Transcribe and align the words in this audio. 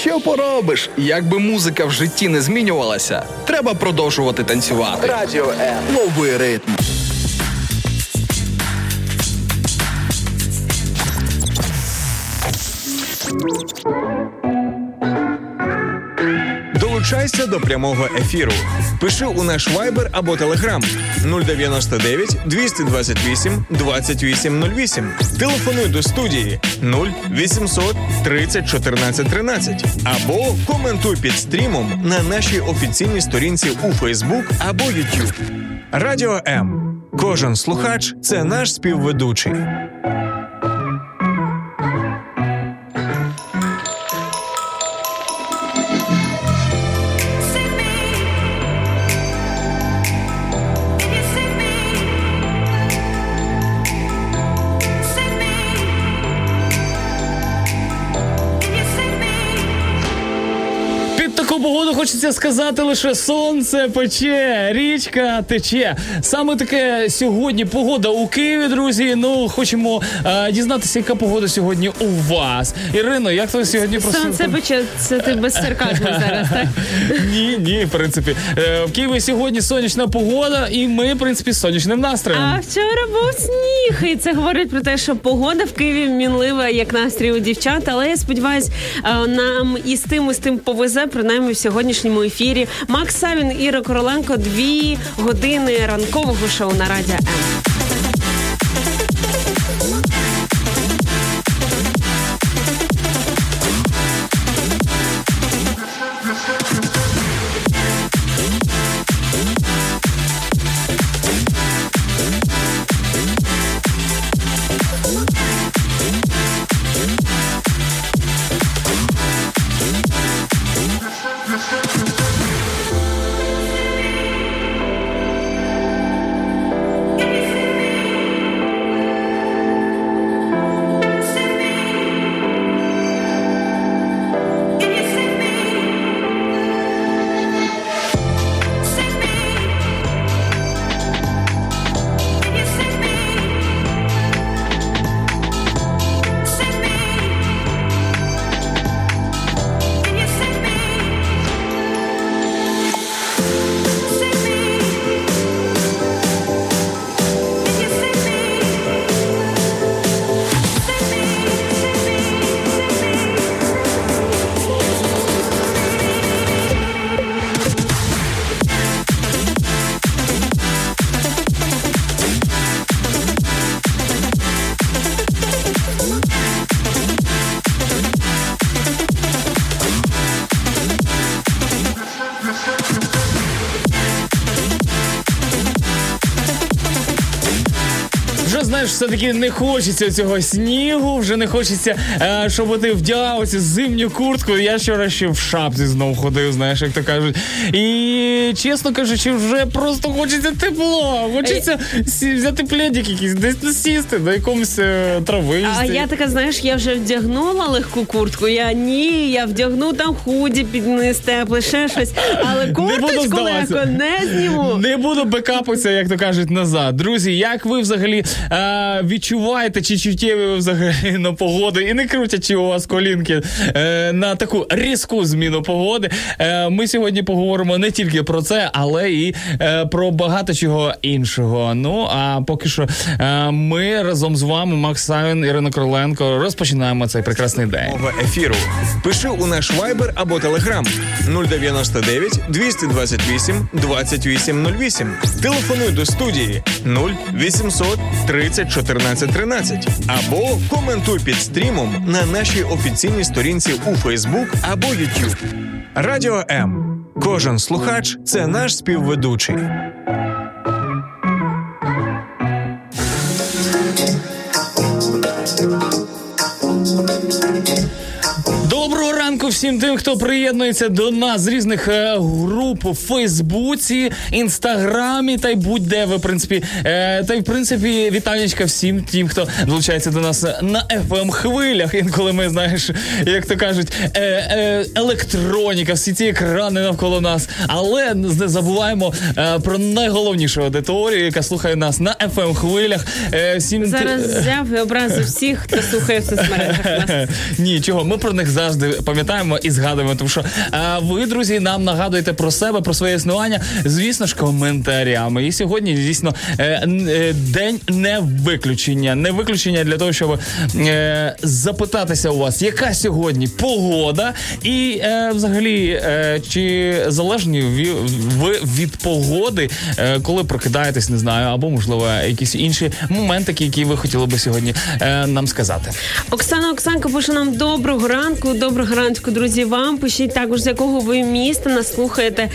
Що 0.00 0.20
поробиш? 0.20 0.90
Якби 0.96 1.38
музика 1.38 1.84
в 1.84 1.90
житті 1.90 2.28
не 2.28 2.40
змінювалася, 2.40 3.22
треба 3.46 3.74
продовжувати 3.74 4.44
танцювати. 4.44 5.06
Радіо 5.06 5.52
Е. 5.60 5.76
Новий 5.92 6.36
ритм. 6.36 6.72
Долучайся 17.10 17.46
до 17.46 17.60
прямого 17.60 18.08
ефіру. 18.18 18.52
Пиши 19.00 19.26
у 19.26 19.42
наш 19.42 19.68
вайбер 19.68 20.08
або 20.12 20.36
телеграм 20.36 20.82
099 21.46 22.36
228 22.46 23.64
2808. 23.70 25.12
Телефонуй 25.38 25.88
до 25.88 26.02
студії 26.02 26.60
0800 26.82 27.96
30 28.24 28.68
14 28.68 29.28
13 29.30 29.84
або 30.04 30.54
коментуй 30.66 31.16
під 31.16 31.32
стрімом 31.32 32.02
на 32.04 32.22
нашій 32.22 32.60
офіційній 32.60 33.20
сторінці 33.20 33.70
у 33.82 33.92
Фейсбук 33.92 34.44
або 34.58 34.84
YouTube. 34.84 35.32
Радіо 35.92 36.40
М. 36.46 37.02
Кожен 37.18 37.56
слухач 37.56 38.14
це 38.22 38.44
наш 38.44 38.74
співведучий. 38.74 39.52
Хочеться 62.00 62.32
сказати 62.32 62.82
лише 62.82 63.14
сонце 63.14 63.88
пече, 63.88 64.68
річка 64.72 65.42
тече. 65.42 65.96
Саме 66.20 66.56
таке 66.56 67.06
сьогодні 67.10 67.64
погода 67.64 68.08
у 68.08 68.26
Києві, 68.26 68.68
друзі. 68.68 69.14
Ну 69.16 69.48
хочемо 69.48 70.02
е, 70.26 70.52
дізнатися, 70.52 70.98
яка 70.98 71.14
погода 71.14 71.48
сьогодні 71.48 71.88
у 71.88 72.32
вас. 72.34 72.74
Ірино, 72.94 73.30
як 73.30 73.54
ви 73.54 73.64
сьогодні 73.64 73.98
просто 73.98 74.22
Сонце 74.22 74.48
пече, 74.48 74.84
це 74.98 75.18
ти 75.18 75.34
без 75.34 75.54
сарказму 75.54 76.06
зараз, 76.20 76.48
так? 76.52 76.66
ні, 77.32 77.58
ні, 77.58 77.84
в 77.84 77.90
принципі. 77.90 78.36
Е, 78.58 78.84
в 78.84 78.92
Києві 78.92 79.20
сьогодні 79.20 79.60
сонячна 79.60 80.08
погода, 80.08 80.68
і 80.70 80.88
ми, 80.88 81.14
в 81.14 81.18
принципі, 81.18 81.52
з 81.52 81.60
сонячним 81.60 82.00
настроєм. 82.00 82.42
А 82.42 82.60
вчора 82.60 83.06
був 83.06 83.40
сніг, 83.40 84.12
і 84.12 84.16
це 84.16 84.32
говорить 84.32 84.70
про 84.70 84.80
те, 84.80 84.96
що 84.96 85.16
погода 85.16 85.64
в 85.64 85.72
Києві 85.72 86.08
мінлива, 86.08 86.68
як 86.68 86.92
настрій 86.92 87.32
у 87.32 87.38
дівчат. 87.38 87.82
Але 87.86 88.08
я 88.08 88.16
сподіваюся, 88.16 88.70
нам 89.28 89.76
і 89.84 89.96
з 89.96 90.00
тим, 90.00 90.30
і 90.30 90.34
з 90.34 90.38
тим 90.38 90.58
повезе, 90.58 91.06
принаймні 91.06 91.52
в 91.52 91.56
сьогоднішньому 91.94 92.22
ефірі. 92.22 92.68
Макс 92.88 93.16
Савін, 93.16 93.60
Іра 93.60 93.82
Короленко, 93.82 94.36
дві 94.36 94.98
години 95.16 95.86
ранкового 95.86 96.48
шоу 96.48 96.72
на 96.72 96.88
радіо 96.88 97.14
М. 97.14 97.69
Вже 189.00 189.06
все 189.08 189.16
таки 189.16 189.32
не 189.32 189.50
хочеться 189.50 190.10
цього 190.10 190.40
снігу, 190.42 191.18
вже 191.18 191.36
не 191.36 191.46
хочеться, 191.46 191.96
е, 192.20 192.50
щоб 192.50 192.80
ти 192.80 192.92
вдягався 192.92 193.60
зимню 193.60 194.10
куртку. 194.10 194.56
Я 194.56 194.76
вчора 194.76 195.10
ще 195.10 195.28
в 195.28 195.38
шапці 195.38 195.86
знов 195.86 196.16
ходив, 196.16 196.52
знаєш, 196.52 196.82
як 196.82 196.90
то 196.92 197.02
кажуть. 197.02 197.36
І 197.72 198.52
чесно 198.56 198.92
кажучи, 198.92 199.32
вже 199.32 199.66
просто 199.66 200.08
хочеться 200.08 200.52
тепло. 200.60 201.30
Хочеться 201.34 201.78
сі- 202.06 202.34
взяти 202.34 202.64
пледик 202.64 203.08
якийсь, 203.08 203.34
десь 203.34 203.62
насісти 203.62 204.18
на 204.18 204.32
якомусь 204.32 204.78
е, 204.78 205.20
трависті. 205.26 205.68
А 205.78 205.84
я 205.84 206.06
така, 206.06 206.28
знаєш, 206.28 206.64
я 206.64 206.76
вже 206.76 206.94
вдягнула 206.94 207.66
легку 207.66 208.04
куртку. 208.04 208.48
Я 208.48 208.72
ні, 208.72 209.30
я 209.30 209.44
вдягну 209.44 209.92
там 209.92 210.14
худі 210.24 210.64
під 210.64 210.86
низ 210.86 211.18
тепле, 211.18 211.60
ще 211.60 211.88
щось. 211.88 212.12
Але 212.50 212.72
курточку 212.72 213.22
здаватися. 213.26 213.74
легко 213.74 213.90
не 213.90 214.28
зніму. 214.32 214.74
Не 214.74 214.96
буду 214.96 215.24
бекапитися, 215.24 215.90
як 215.90 216.08
то 216.08 216.16
кажуть, 216.16 216.50
назад. 216.50 216.96
Друзі, 216.96 217.36
як 217.36 217.66
ви 217.66 217.80
взагалі 217.80 218.24
е, 218.52 218.89
відчуваєте, 219.02 219.82
чи 219.82 219.98
чуттєві 219.98 220.56
взагалі 220.56 221.12
на 221.18 221.32
погоду 221.32 221.80
і 221.80 221.94
не 221.94 222.06
крутячи 222.06 222.56
у 222.56 222.66
вас 222.66 222.86
колінки 222.86 223.42
е, 223.76 224.12
на 224.12 224.34
таку 224.34 224.66
різку 224.70 225.24
зміну 225.24 225.62
погоди? 225.62 226.10
Е, 226.38 226.68
ми 226.68 226.86
сьогодні 226.86 227.22
поговоримо 227.22 227.78
не 227.78 227.90
тільки 227.90 228.22
про 228.22 228.42
це, 228.42 228.70
але 228.72 229.12
і 229.12 229.34
е, 229.60 229.86
про 229.86 230.10
багато 230.10 230.54
чого 230.54 230.94
іншого. 231.02 231.74
Ну 231.74 232.08
а 232.10 232.40
поки 232.46 232.68
що 232.68 232.88
е, 233.20 233.50
ми 233.50 234.02
разом 234.02 234.36
з 234.36 234.42
вами, 234.42 234.76
Макс 234.76 235.04
Савін, 235.04 235.44
Ірина 235.44 235.70
Короленко, 235.70 236.38
розпочинаємо 236.38 237.08
цей 237.08 237.22
прекрасний 237.22 237.66
день. 237.66 237.90
Мого 237.90 238.10
ефіру. 238.22 238.54
Пиши 239.04 239.28
у 239.28 239.46
наш 239.46 239.70
вайбер 239.72 240.12
або 240.14 240.40
телеграм 240.40 240.86
099 241.48 242.40
228 242.48 243.68
2808. 243.72 245.12
Телефонуй 245.42 245.90
до 245.90 246.06
студії 246.06 246.62
0800 247.40 247.98
30 248.26 248.70
14 248.82 249.32
13 249.32 249.88
або 250.06 250.58
коментуй 250.70 251.20
під 251.24 251.34
стрімом 251.34 252.04
на 252.06 252.26
нашій 252.26 252.62
офіційній 252.62 253.24
сторінці 253.24 253.72
у 253.86 253.94
Фейсбук 253.96 254.48
або 254.62 254.86
YouTube. 254.86 255.36
Радіо 255.94 256.44
М. 256.50 257.04
Кожен 257.22 257.58
слухач 257.58 258.16
це 258.24 258.46
наш 258.46 258.76
співведучий. 258.76 259.56
Всім 269.50 269.78
тим, 269.78 269.96
хто 269.96 270.16
приєднується 270.16 270.88
до 270.88 271.10
нас 271.10 271.40
з 271.40 271.46
різних 271.46 271.88
е, 271.88 272.16
груп 272.18 272.84
у 272.84 272.94
Фейсбуці, 272.94 274.12
Інстаграмі 274.32 275.38
та 275.38 275.48
й 275.48 275.54
будь-де 275.54 276.04
ви, 276.04 276.16
в 276.16 276.20
принципі. 276.20 276.62
Е, 276.84 277.24
та 277.24 277.34
й 277.34 277.40
в 277.40 277.44
принципі, 277.44 278.10
вітанечка 278.10 278.64
всім 278.64 279.02
тим, 279.02 279.28
хто 279.28 279.48
долучається 279.66 280.10
до 280.10 280.20
нас 280.20 280.42
на 280.62 280.86
fm 281.08 281.30
хвилях. 281.30 281.94
Інколи 281.94 282.32
ми 282.32 282.48
знаєш, 282.48 282.90
як 283.26 283.46
то 283.46 283.56
кажуть, 283.56 283.92
е, 284.14 284.20
е, 284.20 284.86
електроніка, 284.94 285.92
всі 285.92 286.12
ці 286.12 286.24
екрани 286.24 286.80
навколо 286.80 287.20
нас. 287.20 287.48
Але 287.66 288.14
не 288.14 288.48
забуваємо 288.48 289.14
е, 289.38 289.58
про 289.58 289.78
найголовнішу 289.78 290.62
аудиторію, 290.62 291.24
яка 291.24 291.42
слухає 291.42 291.76
нас 291.76 292.00
на 292.00 292.16
fm 292.36 292.54
хвилях. 292.54 293.06
Е, 293.32 293.56
всім 293.56 293.86
Зараз 293.86 294.36
взяв 294.36 294.74
і 294.76 294.80
образив 294.80 295.24
всіх, 295.24 295.58
хто 295.58 295.82
слухає 295.82 296.18
в 296.18 296.24
соцмережах 296.24 296.84
нас. 296.84 297.28
Ні, 297.58 297.80
чого, 297.80 298.04
ми 298.04 298.18
про 298.18 298.32
них 298.32 298.50
завжди 298.50 298.88
пам'ятаємо 298.88 299.39
і 299.62 299.70
згадуємо. 299.70 300.14
Тому 300.14 300.28
що 300.28 300.44
а, 300.70 300.98
ви, 300.98 301.26
друзі, 301.26 301.60
нам 301.60 301.84
нагадуєте 301.84 302.32
про 302.32 302.50
себе, 302.50 302.80
про 302.80 302.94
своє 302.94 303.14
існування, 303.14 303.60
звісно 303.84 304.26
ж, 304.26 304.36
коментарями. 304.36 305.46
І 305.46 305.52
сьогодні 305.52 305.94
дійсно 305.94 306.34
е, 306.58 306.64
е, 306.64 307.32
день 307.32 307.80
не 307.88 308.18
виключення. 308.20 309.14
Не 309.14 309.30
виключення 309.30 309.84
для 309.84 309.98
того, 309.98 310.12
щоб 310.12 310.38
е, 310.76 311.36
запитатися 311.42 312.30
у 312.30 312.38
вас, 312.38 312.62
яка 312.62 312.94
сьогодні 312.94 313.46
погода, 313.46 314.34
і 314.62 315.00
е, 315.04 315.30
взагалі, 315.34 315.86
е, 315.88 316.40
чи 316.48 316.96
залежні 317.08 317.62
ви 318.38 318.58
від 318.64 318.96
погоди, 318.96 319.70
е, 319.98 320.20
коли 320.20 320.44
прокидаєтесь, 320.44 321.08
не 321.08 321.18
знаю, 321.18 321.46
або 321.46 321.70
можливо 321.70 322.08
якісь 322.26 322.54
інші 322.54 322.92
моментики, 323.08 323.64
які 323.64 323.84
ви 323.84 323.96
хотіли 323.96 324.26
би 324.26 324.38
сьогодні 324.38 324.74
е, 325.00 325.26
нам 325.26 325.46
сказати. 325.46 325.90
Оксана 326.30 326.70
Оксанка 326.70 327.08
пише 327.08 327.32
нам 327.32 327.56
доброго 327.56 328.08
ранку. 328.08 328.54
Доброго 328.54 328.94
ранку, 328.94 329.19
друзі. 329.28 329.64
Вам 329.64 329.98
пишіть 329.98 330.34
також 330.34 330.60
з 330.60 330.66
якого 330.66 331.00
ви 331.00 331.22
міста 331.22 331.70
нас 331.70 331.94
слухаєте. 331.94 332.48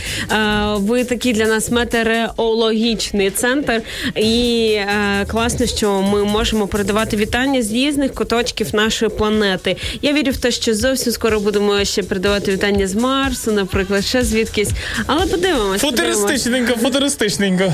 Ви 0.76 1.04
такий 1.04 1.34
для 1.34 1.46
нас 1.46 1.72
метеорологічний 1.72 3.30
центр, 3.30 3.82
і 4.16 4.68
е, 4.78 5.26
класно, 5.28 5.66
що 5.66 6.02
ми 6.02 6.24
можемо 6.24 6.68
передавати 6.68 7.18
вітання 7.18 7.62
з 7.62 7.72
різних 7.72 8.14
куточків 8.14 8.76
нашої 8.76 9.12
планети. 9.12 9.78
Я 10.02 10.14
вірю 10.14 10.32
в 10.32 10.38
те, 10.38 10.52
що 10.52 10.76
зовсім 10.76 11.14
скоро 11.14 11.40
будемо 11.40 11.86
ще 11.86 12.04
передавати 12.04 12.52
вітання 12.52 12.88
з 12.88 12.96
Марсу, 12.96 13.52
наприклад, 13.52 14.06
ще 14.06 14.24
звідкись. 14.24 14.70
Але 15.06 15.26
подивимось. 15.26 15.82
подивимось. 15.82 15.82
Футуристичненько, 15.82 16.74
футуристичненько. 16.80 17.74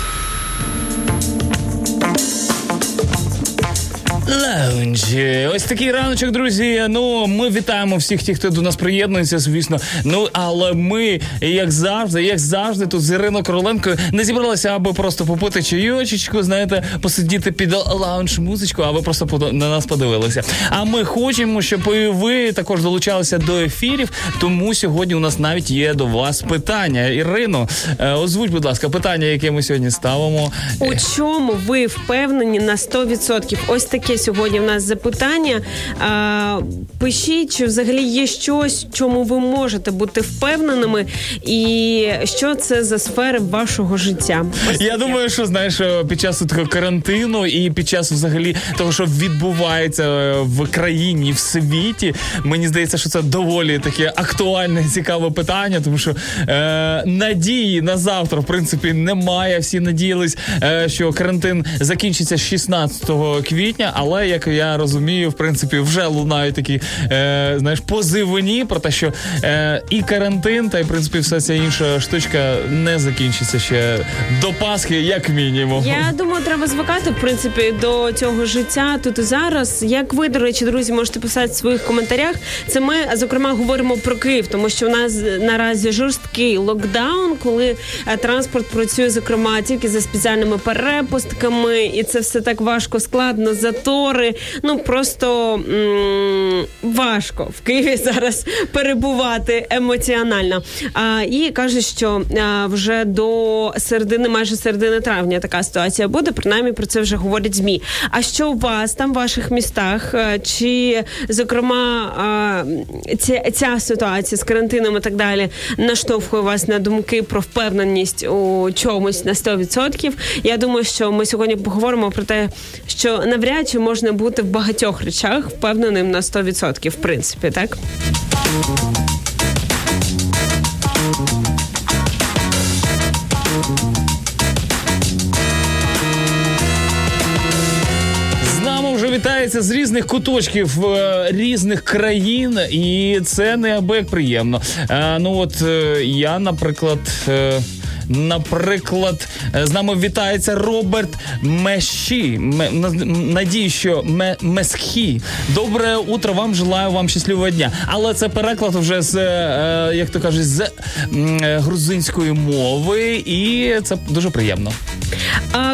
Ось 5.55 5.63
такий 5.63 5.91
раночок, 5.91 6.31
друзі. 6.31 6.85
Ну, 6.89 7.27
ми 7.27 7.49
вітаємо 7.49 7.97
всіх 7.97 8.23
тих, 8.23 8.37
хто 8.37 8.49
до 8.49 8.61
нас 8.61 8.75
приєднується, 8.75 9.39
звісно. 9.39 9.79
Ну, 10.03 10.27
але 10.33 10.73
ми, 10.73 11.19
як 11.41 11.71
завжди, 11.71 12.23
як 12.23 12.39
завжди, 12.39 12.87
тут 12.87 13.01
з 13.01 13.11
Іриною 13.11 13.43
Короленко 13.43 13.95
не 14.11 14.23
зібралися, 14.23 14.69
аби 14.69 14.93
просто 14.93 15.25
попити 15.25 15.63
чайочечку, 15.63 16.43
знаєте, 16.43 16.83
посидіти 17.01 17.51
під 17.51 17.73
лаунж 17.73 18.39
музичку, 18.39 18.81
а 18.81 18.91
ви 18.91 19.01
просто 19.01 19.49
на 19.51 19.69
нас 19.69 19.85
подивилися. 19.85 20.43
А 20.69 20.83
ми 20.83 21.03
хочемо, 21.03 21.61
щоб 21.61 21.81
і 21.95 22.07
ви 22.07 22.51
також 22.51 22.81
долучалися 22.81 23.37
до 23.37 23.59
ефірів. 23.59 24.11
Тому 24.39 24.73
сьогодні 24.73 25.15
у 25.15 25.19
нас 25.19 25.39
навіть 25.39 25.71
є 25.71 25.93
до 25.93 26.05
вас 26.05 26.41
питання. 26.41 27.07
Ірино, 27.07 27.67
е, 27.99 28.11
озвуть, 28.11 28.51
будь 28.51 28.65
ласка, 28.65 28.89
питання, 28.89 29.25
яке 29.25 29.51
ми 29.51 29.63
сьогодні 29.63 29.91
ставимо. 29.91 30.51
У 30.79 30.91
чому 31.15 31.53
ви 31.67 31.85
впевнені 31.85 32.59
на 32.59 32.77
100%? 32.77 33.57
Ось 33.67 33.85
таке 33.85 34.17
сьогодні 34.17 34.59
в 34.59 34.63
нас 34.63 34.83
запитання. 34.83 35.00
А, 35.99 36.59
пишіть, 36.99 37.57
чи 37.57 37.65
взагалі 37.65 38.03
є 38.03 38.27
щось, 38.27 38.87
чому 38.93 39.23
ви 39.23 39.39
можете 39.39 39.91
бути 39.91 40.21
впевненими, 40.21 41.05
і 41.45 42.07
що 42.23 42.55
це 42.55 42.83
за 42.83 42.99
сфери 42.99 43.39
вашого 43.39 43.97
життя. 43.97 44.45
Ось 44.71 44.81
Я 44.81 44.97
думаю, 44.97 45.29
що 45.29 45.45
знаєш, 45.45 45.81
е, 45.81 46.03
під 46.09 46.21
час 46.21 46.39
такого 46.39 46.67
карантину 46.67 47.45
і 47.45 47.71
під 47.71 47.89
час 47.89 48.11
взагалі 48.11 48.55
того, 48.77 48.91
що 48.91 49.05
відбувається 49.05 50.03
е, 50.03 50.41
в 50.41 50.71
країні, 50.71 51.31
в 51.31 51.37
світі, 51.37 52.13
мені 52.43 52.67
здається, 52.67 52.97
що 52.97 53.09
це 53.09 53.21
доволі 53.21 53.79
таке 53.79 54.13
актуальне, 54.15 54.85
цікаве 54.93 55.31
питання, 55.31 55.81
тому 55.81 55.97
що 55.97 56.15
е, 56.47 57.03
надії 57.05 57.81
на 57.81 57.97
завтра, 57.97 58.39
в 58.39 58.45
принципі, 58.45 58.93
немає. 58.93 59.59
Всі 59.59 59.79
надіялись, 59.79 60.37
е, 60.63 60.89
що 60.89 61.13
карантин 61.13 61.65
закінчиться 61.79 62.37
16 62.37 63.09
квітня, 63.49 63.91
але 63.93 64.27
як 64.27 64.47
я 64.47 64.77
розумію, 64.77 64.90
в 65.27 65.33
принципі, 65.33 65.79
вже 65.79 66.05
лунають 66.05 66.55
такі 66.55 66.81
е, 67.11 67.55
знаєш 67.57 67.79
позивні 67.79 68.65
про 68.65 68.79
те, 68.79 68.91
що 68.91 69.13
е, 69.43 69.81
і 69.89 70.01
карантин, 70.01 70.69
та 70.69 70.79
й 70.79 70.83
в 70.83 70.87
принципі 70.87 71.19
вся 71.19 71.41
ця 71.41 71.53
інша 71.53 71.99
штучка 71.99 72.55
не 72.71 72.99
закінчиться 72.99 73.59
ще 73.59 74.05
до 74.41 74.53
Пасхи, 74.53 75.01
як 75.01 75.29
мінімум. 75.29 75.83
Я 75.85 76.13
думаю, 76.17 76.43
треба 76.45 76.67
звикати 76.67 77.09
в 77.09 77.15
принципі 77.21 77.73
до 77.81 78.11
цього 78.11 78.45
життя 78.45 78.97
тут 79.03 79.19
і 79.19 79.21
зараз. 79.21 79.83
Як 79.83 80.13
ви, 80.13 80.29
до 80.29 80.39
речі, 80.39 80.65
друзі, 80.65 80.93
можете 80.93 81.19
писати 81.19 81.47
в 81.47 81.55
своїх 81.55 81.83
коментарях. 81.83 82.35
Це 82.67 82.79
ми 82.79 82.95
зокрема 83.13 83.51
говоримо 83.51 83.97
про 83.97 84.15
Київ, 84.15 84.47
тому 84.47 84.69
що 84.69 84.87
в 84.87 84.89
нас 84.89 85.21
наразі 85.39 85.91
жорсткий 85.91 86.57
локдаун, 86.57 87.35
коли 87.43 87.75
е, 88.07 88.17
транспорт 88.17 88.67
працює 88.67 89.09
зокрема 89.09 89.61
тільки 89.61 89.89
за 89.89 90.01
спеціальними 90.01 90.57
перепустками, 90.57 91.85
і 91.85 92.03
це 92.03 92.19
все 92.19 92.41
так 92.41 92.61
важко, 92.61 92.99
складно, 92.99 93.53
затори. 93.53 94.33
Ну 94.63 94.79
просто 94.81 95.53
м- 95.53 96.65
важко 96.83 97.47
в 97.57 97.61
Києві 97.61 97.95
зараз 97.97 98.45
перебувати 98.71 99.67
емоціонально. 99.69 100.63
А, 100.93 101.21
і 101.21 101.49
каже, 101.51 101.81
що 101.81 102.21
а, 102.43 102.65
вже 102.67 103.05
до 103.05 103.73
середини, 103.77 104.29
майже 104.29 104.55
середини 104.55 104.99
травня 105.01 105.39
така 105.39 105.63
ситуація 105.63 106.07
буде. 106.07 106.31
Принаймні 106.31 106.71
про 106.71 106.85
це 106.85 107.01
вже 107.01 107.15
говорять 107.15 107.55
змі. 107.55 107.81
А 108.11 108.21
що 108.21 108.51
у 108.51 108.57
вас 108.57 108.93
там 108.93 109.11
в 109.11 109.15
ваших 109.15 109.51
містах? 109.51 110.15
Чи 110.43 111.03
зокрема 111.29 112.13
а, 112.17 112.63
ця, 113.19 113.51
ця 113.51 113.79
ситуація 113.79 114.39
з 114.39 114.43
карантином 114.43 114.97
і 114.97 114.99
так 114.99 115.15
далі 115.15 115.49
наштовхує 115.77 116.43
вас 116.43 116.67
на 116.67 116.79
думки 116.79 117.23
про 117.23 117.39
впевненість 117.41 118.23
у 118.27 118.69
чомусь 118.75 119.25
на 119.25 119.33
100%? 119.33 120.11
Я 120.43 120.57
думаю, 120.57 120.83
що 120.85 121.11
ми 121.11 121.25
сьогодні 121.25 121.55
поговоримо 121.55 122.11
про 122.11 122.23
те, 122.23 122.49
що 122.87 123.23
навряд 123.25 123.69
чи 123.69 123.79
можна 123.79 124.11
бути 124.11 124.41
в 124.41 124.45
багатьох 124.45 124.70
речах 125.01 125.49
впевненим 125.49 126.11
на 126.11 126.21
100%, 126.21 126.89
в 126.89 126.95
принципі, 126.95 127.51
так. 127.51 127.77
Вітається 139.21 139.61
з 139.61 139.71
різних 139.71 140.07
куточків 140.07 140.85
е, 140.85 141.27
різних 141.31 141.81
країн, 141.81 142.59
і 142.71 143.19
це 143.25 143.57
неабияк 143.57 144.07
приємно. 144.07 144.61
Е, 144.89 145.19
ну 145.19 145.37
от 145.37 145.61
е, 145.61 146.03
я, 146.05 146.39
наприклад. 146.39 146.99
Е, 148.11 148.17
Наприклад, 148.17 149.27
е, 149.55 149.67
з 149.67 149.71
нами 149.71 149.95
вітається 149.95 150.55
Роберт 150.55 151.09
Меші. 151.41 152.37
Ме- 152.39 152.71
Надію, 153.33 153.69
що 153.69 154.03
Месхі. 154.41 155.21
Добре 155.49 155.95
утро 155.95 156.33
вам 156.33 156.55
желаю 156.55 156.91
вам 156.91 157.09
щасливого 157.09 157.49
дня. 157.49 157.71
Але 157.87 158.13
це 158.13 158.29
переклад 158.29 158.75
вже 158.75 159.01
з, 159.01 159.15
е, 159.15 159.91
як 159.95 160.09
то 160.09 160.19
кажуть, 160.19 160.47
з 160.47 160.59
е, 160.61 160.69
грузинської 161.59 162.31
мови, 162.33 163.23
і 163.25 163.73
це 163.83 163.97
дуже 164.09 164.29
приємно. 164.29 164.71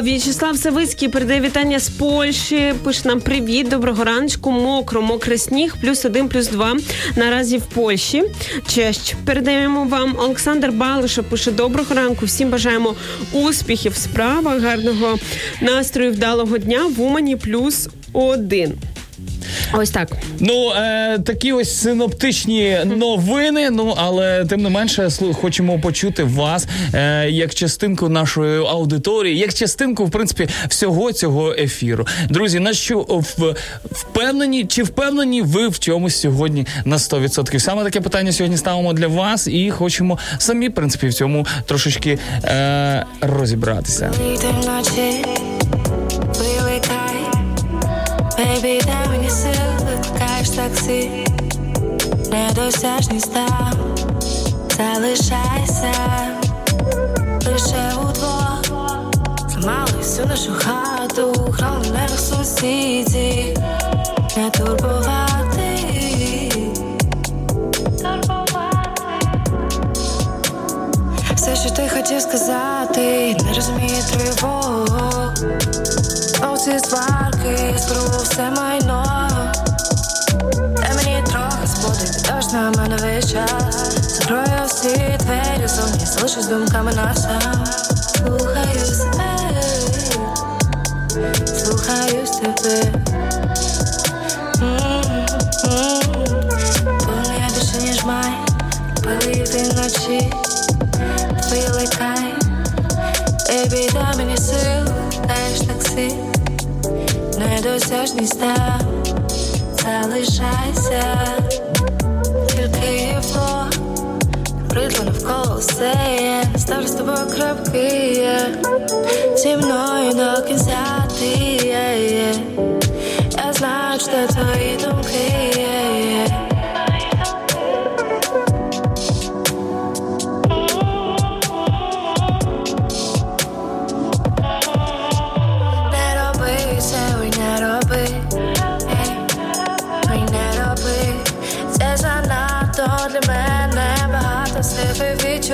В'ячеслав 0.03 0.57
Савицький 0.57 1.09
передає 1.09 1.41
вітання 1.41 1.79
з 1.79 1.89
Польщі. 1.89 2.73
Пише 2.83 3.01
нам 3.05 3.19
привіт, 3.21 3.69
доброго 3.69 4.03
раночку. 4.03 4.51
Мокро, 4.51 5.01
мокрий 5.01 5.37
сніг, 5.37 5.75
плюс 5.81 6.05
один, 6.05 6.27
плюс 6.29 6.47
два. 6.47 6.75
Наразі 7.15 7.57
в 7.57 7.61
Польщі. 7.61 8.23
Честь 8.67 9.15
передаємо 9.25 9.83
вам. 9.83 10.15
Олександр 10.19 10.71
Балиша 10.71 11.23
пише 11.23 11.51
доброго 11.51 11.95
ранку. 11.95 12.26
Всім 12.27 12.49
бажаємо 12.49 12.95
успіхів 13.31 13.91
в 13.91 13.95
справах, 13.95 14.61
гарного 14.61 15.19
настрою, 15.61 16.11
вдалого 16.11 16.57
дня. 16.57 16.85
В 16.97 17.01
Умані 17.01 17.35
плюс 17.35 17.89
один. 18.13 18.73
Ось 19.73 19.89
так. 19.89 20.09
Ну, 20.39 20.69
е, 20.71 21.19
такі 21.19 21.53
ось 21.53 21.81
синоптичні 21.81 22.77
новини. 22.85 23.69
Ну, 23.69 23.93
але 23.97 24.45
тим 24.45 24.61
не 24.61 24.69
менше, 24.69 25.01
слу- 25.05 25.33
хочемо 25.33 25.79
почути 25.79 26.23
вас 26.23 26.67
е, 26.93 27.29
як 27.29 27.53
частинку 27.55 28.09
нашої 28.09 28.59
аудиторії, 28.59 29.37
як 29.37 29.53
частинку, 29.53 30.05
в 30.05 30.11
принципі, 30.11 30.47
всього 30.69 31.11
цього 31.11 31.53
ефіру. 31.53 32.07
Друзі, 32.29 32.59
на 32.59 32.73
що 32.73 32.99
в, 33.09 33.55
впевнені 33.91 34.65
чи 34.65 34.83
впевнені 34.83 35.41
ви 35.41 35.67
в 35.67 35.79
чомусь 35.79 36.15
сьогодні 36.19 36.65
на 36.85 36.97
100%? 36.97 37.59
Саме 37.59 37.83
таке 37.83 38.01
питання 38.01 38.31
сьогодні 38.31 38.57
ставимо 38.57 38.93
для 38.93 39.07
вас 39.07 39.47
і 39.47 39.71
хочемо 39.71 40.19
самі, 40.37 40.69
в 40.69 40.73
принципі, 40.73 41.07
в 41.07 41.13
цьому 41.13 41.45
трошечки 41.65 42.19
е, 42.43 43.05
розібратися. 43.21 44.11
Літи 44.31 44.47
вночі 49.27 49.59
виликай 49.79 50.37
Бейбі, 50.47 50.47
дай 50.47 50.47
мені 50.47 50.49
сил, 50.49 50.49
викликаєш 50.49 50.49
таксі 50.49 51.25
Недосяжний 52.31 53.19
став 53.19 53.73
Залишайся 54.77 55.93
Лише 57.45 57.91
удвох 58.01 58.61
Зламали 59.49 59.97
всю 59.97 60.27
нашу 60.27 60.51
хату 60.53 61.51
Храли 61.51 61.85
нервах 61.89 62.19
сусіді 62.19 63.57
Не 64.37 64.49
турбувати 64.49 65.27
Все, 71.35 71.55
що 71.55 71.69
ти 71.69 71.89
хотів 71.89 72.21
сказати, 72.21 73.37
не 73.45 73.53
розуміє 73.55 74.01
тривог 74.11 75.33
Оці 76.53 76.79
сварки, 76.79 77.75
зберу 77.77 78.23
все 78.23 78.51
майно 78.51 79.06
споди, 82.57 82.63
дощ 82.63 82.63
на 82.63 82.71
мене 82.71 82.97
весь 82.97 83.31
час 83.31 83.93
Закрою 84.01 84.65
всі 84.67 85.17
двері 85.19 85.67
зовні, 85.67 86.05
залишусь 86.05 86.47
думками 86.47 86.93
на 86.93 87.15
сам 87.15 87.65
Слухаю 88.17 88.85
себе, 88.85 89.37
слухаю 91.57 92.27
себе. 92.27 92.93
М-м-м. 94.61 95.23
Коли 96.99 97.35
я 97.39 97.47
більше, 97.55 97.77
ніж 97.81 98.03
май, 98.03 98.31
палити 99.03 99.63
вночі. 99.71 100.33
Викликай, 101.49 102.33
Бейбі, 103.47 103.89
дай 103.93 104.17
мені 104.17 104.37
сил, 104.37 104.93
даєш 105.27 105.59
таксі. 105.67 106.15
Недосяжний 107.37 108.27
став, 108.27 108.81
залишайся 109.83 111.17
притло 115.27 115.37
навколо 115.37 115.57
все 115.59 115.93
є 116.21 116.43
Ставлю 116.57 116.87
з 116.87 116.91
тобою 116.91 117.17
крапки, 117.35 118.13
є 118.13 118.39
Зі 119.35 119.57
мною 119.57 120.13
до 120.13 120.47
кінця 120.47 121.07
ти 121.19 121.25
є, 121.65 122.09
є 122.09 122.33
Я 123.37 123.53
знаю, 123.53 123.99
що 123.99 124.07
це 124.07 124.27
твої 124.27 124.77
думки, 124.83 125.57
є, 125.57 126.11
є 126.11 126.26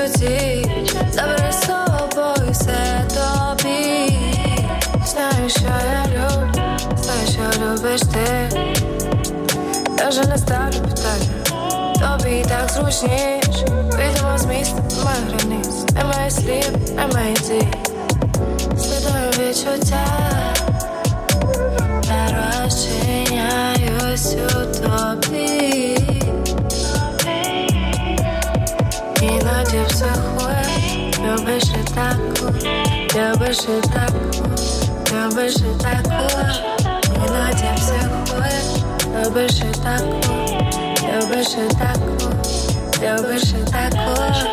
слів 0.07 0.61
і 0.61 0.65
відчуттів 0.65 1.11
Забери 1.11 1.51
з 1.51 1.61
собою 1.61 2.51
все 2.51 3.05
тобі 3.07 4.17
Знаю, 5.05 5.49
що 5.49 5.61
я 5.63 6.05
люблю 6.05 6.51
Знаю, 6.97 7.27
що 7.27 7.61
любиш 7.61 8.01
ти 8.01 8.49
Я 9.99 10.09
вже 10.09 10.25
не 10.25 10.37
ставлю 10.37 10.77
питання 10.77 11.33
Тобі 11.93 12.45
так 12.49 12.69
зручніше 12.69 13.65
Підемо 13.91 14.37
з 14.37 14.45
міста, 14.45 14.83
немає 14.97 15.17
границь 15.29 15.93
Немає 15.93 16.31
слів, 16.31 16.95
немає 16.95 17.33
дій 17.33 17.67
Слідую 18.77 19.29
відчуття, 19.49 20.05
любиш 35.53 35.61
і 35.61 35.83
таку, 35.83 36.35
іноді 37.15 37.69
психує, 37.75 38.61
любиш 39.25 39.57
і 39.57 39.83
таку, 39.83 40.21
любиш 41.13 41.47
і 41.47 41.73
таку, 41.75 42.33
любиш 43.01 43.43
і 43.43 43.71
таку. 43.71 44.13
Доброго 44.13 44.52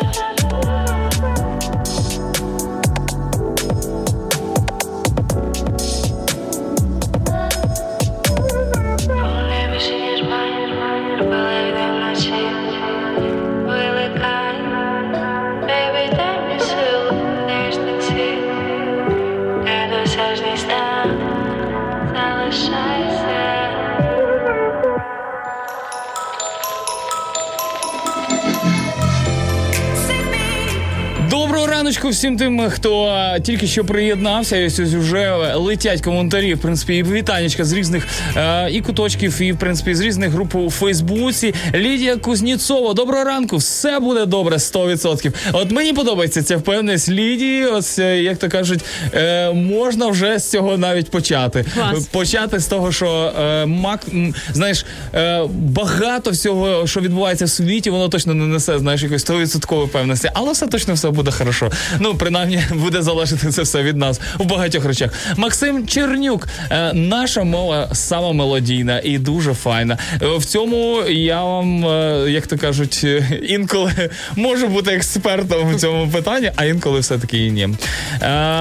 раночку 32.01 32.09
всім 32.09 32.37
тим, 32.37 32.69
хто 32.69 33.07
е, 33.07 33.39
тільки 33.39 33.67
що 33.67 33.85
приєднався. 33.85 34.57
І 34.57 34.65
ось 34.65 34.79
вже 34.79 35.53
летять 35.55 36.01
коментарі, 36.01 36.53
в 36.53 36.59
принципі, 36.59 36.95
і 36.95 37.03
вітанечка 37.03 37.65
з 37.65 37.73
різних 37.73 38.07
е, 38.35 38.69
і 38.71 38.81
куточків, 38.81 39.41
і 39.41 39.51
в 39.51 39.59
принципі 39.59 39.95
з 39.95 40.01
різних 40.01 40.31
груп 40.31 40.55
у 40.55 40.69
Фейсбуці. 40.69 41.53
Лідія 41.75 42.17
Кузніцова, 42.17 42.93
доброго 42.93 43.23
ранку, 43.23 43.57
все 43.57 43.99
буде 43.99 44.25
добре, 44.25 44.55
100%. 44.57 45.33
От 45.51 45.71
мені 45.71 45.93
подобається 45.93 46.43
ця 46.43 46.57
впевненість 46.57 47.09
Лідії. 47.09 47.65
Ось 47.65 47.99
е, 47.99 48.21
як 48.21 48.37
то 48.37 48.49
кажуть, 48.49 48.79
е, 49.13 49.51
можна 49.51 50.07
вже 50.07 50.39
з 50.39 50.49
цього 50.49 50.77
навіть 50.77 51.11
почати. 51.11 51.65
Клас. 51.73 52.07
Почати 52.07 52.59
з 52.59 52.65
того, 52.65 52.91
що 52.91 53.33
е, 53.41 53.65
мак, 53.65 54.01
знаєш, 54.53 54.85
е, 55.15 55.43
багато 55.53 56.31
всього, 56.31 56.87
що 56.87 56.99
відбувається 56.99 57.45
в 57.45 57.49
світі, 57.49 57.89
воно 57.89 58.09
точно 58.09 58.33
не 58.33 58.45
несе, 58.45 58.79
знаєш, 58.79 59.01
якоїсь 59.01 59.25
100% 59.25 59.87
певності, 59.87 60.29
але 60.33 60.51
все 60.51 60.67
точно 60.67 60.93
все 60.93 61.09
буде 61.09 61.31
хорошо. 61.31 61.71
Ну, 61.99 62.15
принаймні, 62.15 62.63
буде 62.71 63.01
залежати 63.01 63.49
це 63.51 63.61
все 63.61 63.83
від 63.83 63.97
нас 63.97 64.21
у 64.37 64.43
багатьох 64.43 64.85
речах. 64.85 65.11
Максим 65.37 65.87
Чернюк, 65.87 66.47
е, 66.71 66.93
наша 66.93 67.43
мова 67.43 67.89
сама 67.93 68.31
мелодійна 68.33 69.01
і 69.03 69.17
дуже 69.17 69.53
файна. 69.53 69.97
Е, 70.21 70.37
В 70.37 70.45
цьому 70.45 71.01
я 71.09 71.43
вам, 71.43 71.85
е, 71.85 72.25
як 72.31 72.47
то 72.47 72.57
кажуть, 72.57 73.05
інколи 73.43 73.91
можу 74.35 74.67
бути 74.67 74.91
експертом 74.91 75.75
в 75.75 75.79
цьому 75.79 76.07
питанні, 76.11 76.51
а 76.55 76.65
інколи 76.65 76.99
все-таки 76.99 77.45
і 77.45 77.51
ні. 77.51 77.69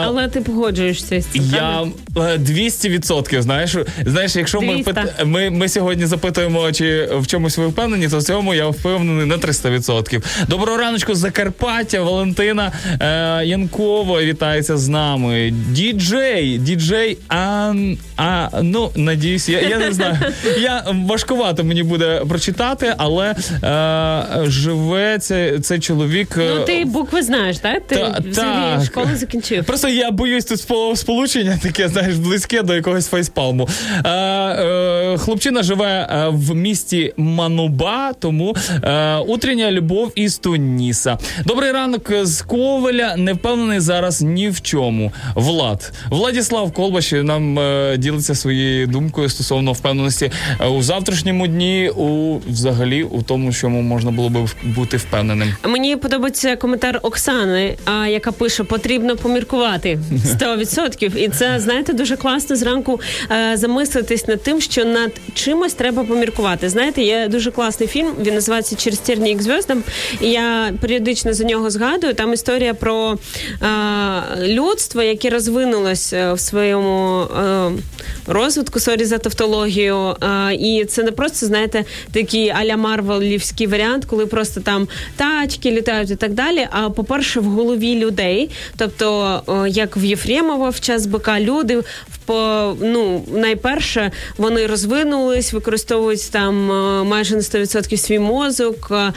Але 0.05 0.29
ти 0.29 0.41
погоджуєшся 0.41 1.21
з 1.21 1.25
цим. 1.27 1.43
я 1.55 1.85
правда? 2.15 2.35
е, 2.35 2.39
200%, 2.39 3.43
знаєш, 3.43 3.77
знаєш, 4.07 4.37
якщо 4.37 4.61
ми, 4.61 4.85
ми, 5.25 5.51
ми 5.51 5.69
сьогодні 5.69 6.07
запитуємо, 6.07 6.73
чи 6.73 7.09
в 7.13 7.27
чомусь 7.27 7.59
ви 7.59 7.67
впевнені, 7.67 8.09
то 8.09 8.19
в 8.19 8.23
цьому 8.23 8.55
я 8.55 8.67
впевнений 8.69 9.27
на 9.27 9.37
300%. 9.37 10.23
Доброго 10.49 10.79
раночку, 10.79 11.15
Закарпаття, 11.15 12.03
Валентина 12.03 12.73
е, 13.01 13.20
Янкова 13.45 14.23
вітається 14.23 14.77
з 14.77 14.89
нами. 14.89 15.53
Діджей, 15.71 16.59
діджей 16.59 17.19
Ан. 17.29 17.99
А, 18.17 18.49
ну, 18.63 18.91
надіюсь, 18.97 19.49
я, 19.49 19.61
я 19.61 19.79
не 19.79 19.93
знаю. 19.93 20.19
Я 20.61 20.85
важкувато 21.09 21.65
мені 21.65 21.83
буде 21.83 22.23
прочитати, 22.29 22.95
і 23.01 23.67
е, 23.67 24.23
живе 24.47 25.19
цей, 25.19 25.61
цей 25.61 25.79
чоловік. 25.79 26.35
е, 26.39 26.51
Ну, 26.55 26.65
ти 26.65 26.85
букви 26.85 27.23
знаєш, 27.23 27.59
так? 27.59 27.87
Ти 27.87 27.95
Та- 27.97 28.19
взагалі 28.31 28.77
так. 28.77 28.85
школу 28.85 29.07
закінчив. 29.17 29.65
Просто 29.65 29.89
я 29.89 30.11
боюсь 30.11 30.45
тут 30.45 30.61
сполучення 30.99 31.59
таке, 31.63 31.89
знаєш, 31.89 32.15
близьке 32.17 32.63
до 32.63 32.75
якогось 32.75 33.09
фейспалму. 33.09 33.69
Е, 34.05 34.11
е, 34.11 35.19
хлопчина 35.19 35.63
живе 35.63 36.09
е, 36.11 36.29
в 36.29 36.55
місті 36.55 37.13
Мануба, 37.17 38.13
тому 38.13 38.57
е, 38.85 39.17
утрення 39.17 39.71
любов 39.71 40.13
із 40.15 40.39
Туніса. 40.39 41.19
Добрий 41.47 41.73
ранок 41.73 42.11
з 42.23 42.43
Ковеля. 42.43 43.10
Не 43.17 43.33
впевнений 43.33 43.81
зараз 43.81 44.23
ні 44.23 44.49
в 44.49 44.61
чому. 44.61 45.13
Влад. 45.35 45.93
Владіслав 46.11 46.73
Колбаш 46.73 47.13
нам 47.13 47.59
е, 47.59 47.97
ділиться 47.97 48.35
своєю 48.35 48.87
думкою 48.87 49.29
стосовно 49.29 49.73
впевненості 49.73 50.31
е, 50.61 50.67
у 50.67 50.83
завтрашньому 50.83 51.47
дні, 51.47 51.91
у 51.97 52.39
взагалі 52.39 53.03
у 53.03 53.23
тому, 53.23 53.53
чому 53.53 53.83
можна 53.83 54.11
було 54.11 54.29
би 54.29 54.41
бути 54.63 54.97
впевненим. 54.97 55.55
Мені 55.65 55.97
подобається 55.97 56.57
коментар 56.57 57.01
Оксани, 57.03 57.77
а, 57.85 58.07
яка 58.07 58.33
пише: 58.33 58.65
потрібно 58.65 59.17
поміркувати 59.17 59.99
100%. 60.41 61.17
І 61.17 61.29
це 61.29 61.59
знаєте 61.59 61.93
дуже 61.93 62.17
класно 62.17 62.57
зранку 62.57 63.01
е, 63.31 63.57
замислитись 63.57 64.29
над 64.29 64.43
тим, 64.43 64.61
що 64.61 64.85
над 64.85 65.13
чимось 65.35 65.75
треба 65.75 66.05
поміркувати. 66.05 66.69
Знаєте, 66.69 67.03
є 67.03 67.29
дуже 67.29 67.51
класний 67.51 67.89
фільм. 67.89 68.13
Він 68.21 68.35
називається 68.35 68.77
Через 68.77 68.99
терні 68.99 69.37
к 69.37 69.43
зв'яздам. 69.43 69.83
Я 70.21 70.73
періодично 70.81 71.35
за 71.35 71.45
нього 71.45 71.71
згадую. 71.71 72.15
Там 72.15 72.33
історія 72.33 72.75
про 72.75 73.00
е, 73.09 73.67
людство, 74.47 75.03
яке 75.03 75.31
розвинулось 75.31 76.13
в 76.13 76.39
своєму 76.39 77.21
е, 77.23 77.71
розвитку, 78.27 78.81
sorry 78.81 79.05
за 79.05 79.19
тавтологію. 79.19 79.97
Е, 80.23 80.55
і 80.55 80.85
це 80.85 81.03
не 81.03 81.13
просто 81.13 81.47
знаєте 81.47 81.85
такий 82.13 82.51
аля 82.51 82.77
Марвелівський 82.77 83.67
варіант, 83.67 84.05
коли 84.05 84.27
просто 84.27 84.61
там 84.61 84.89
тачки 85.17 85.71
літають 85.71 86.11
і 86.11 86.17
так 86.17 86.33
далі. 86.33 86.69
А 86.71 86.91
по-перше, 86.91 87.41
в 87.41 87.45
голові 87.45 87.95
людей, 87.99 88.51
тобто 88.77 89.43
як 89.69 89.97
в 89.97 90.05
Єфремова 90.05 90.69
в 90.69 90.81
час 90.81 91.07
бика, 91.07 91.41
люди 91.41 91.79
в 91.79 91.85
по 92.27 92.77
ну 92.81 93.25
найперше 93.33 94.11
вони 94.37 94.67
розвинулись, 94.67 95.53
використовують 95.53 96.31
там 96.31 96.67
майже 97.09 97.35
на 97.35 97.41
100% 97.41 97.97
свій 97.97 98.19
мозок. 98.19 98.89
е, 98.91 98.95
е, 98.95 99.13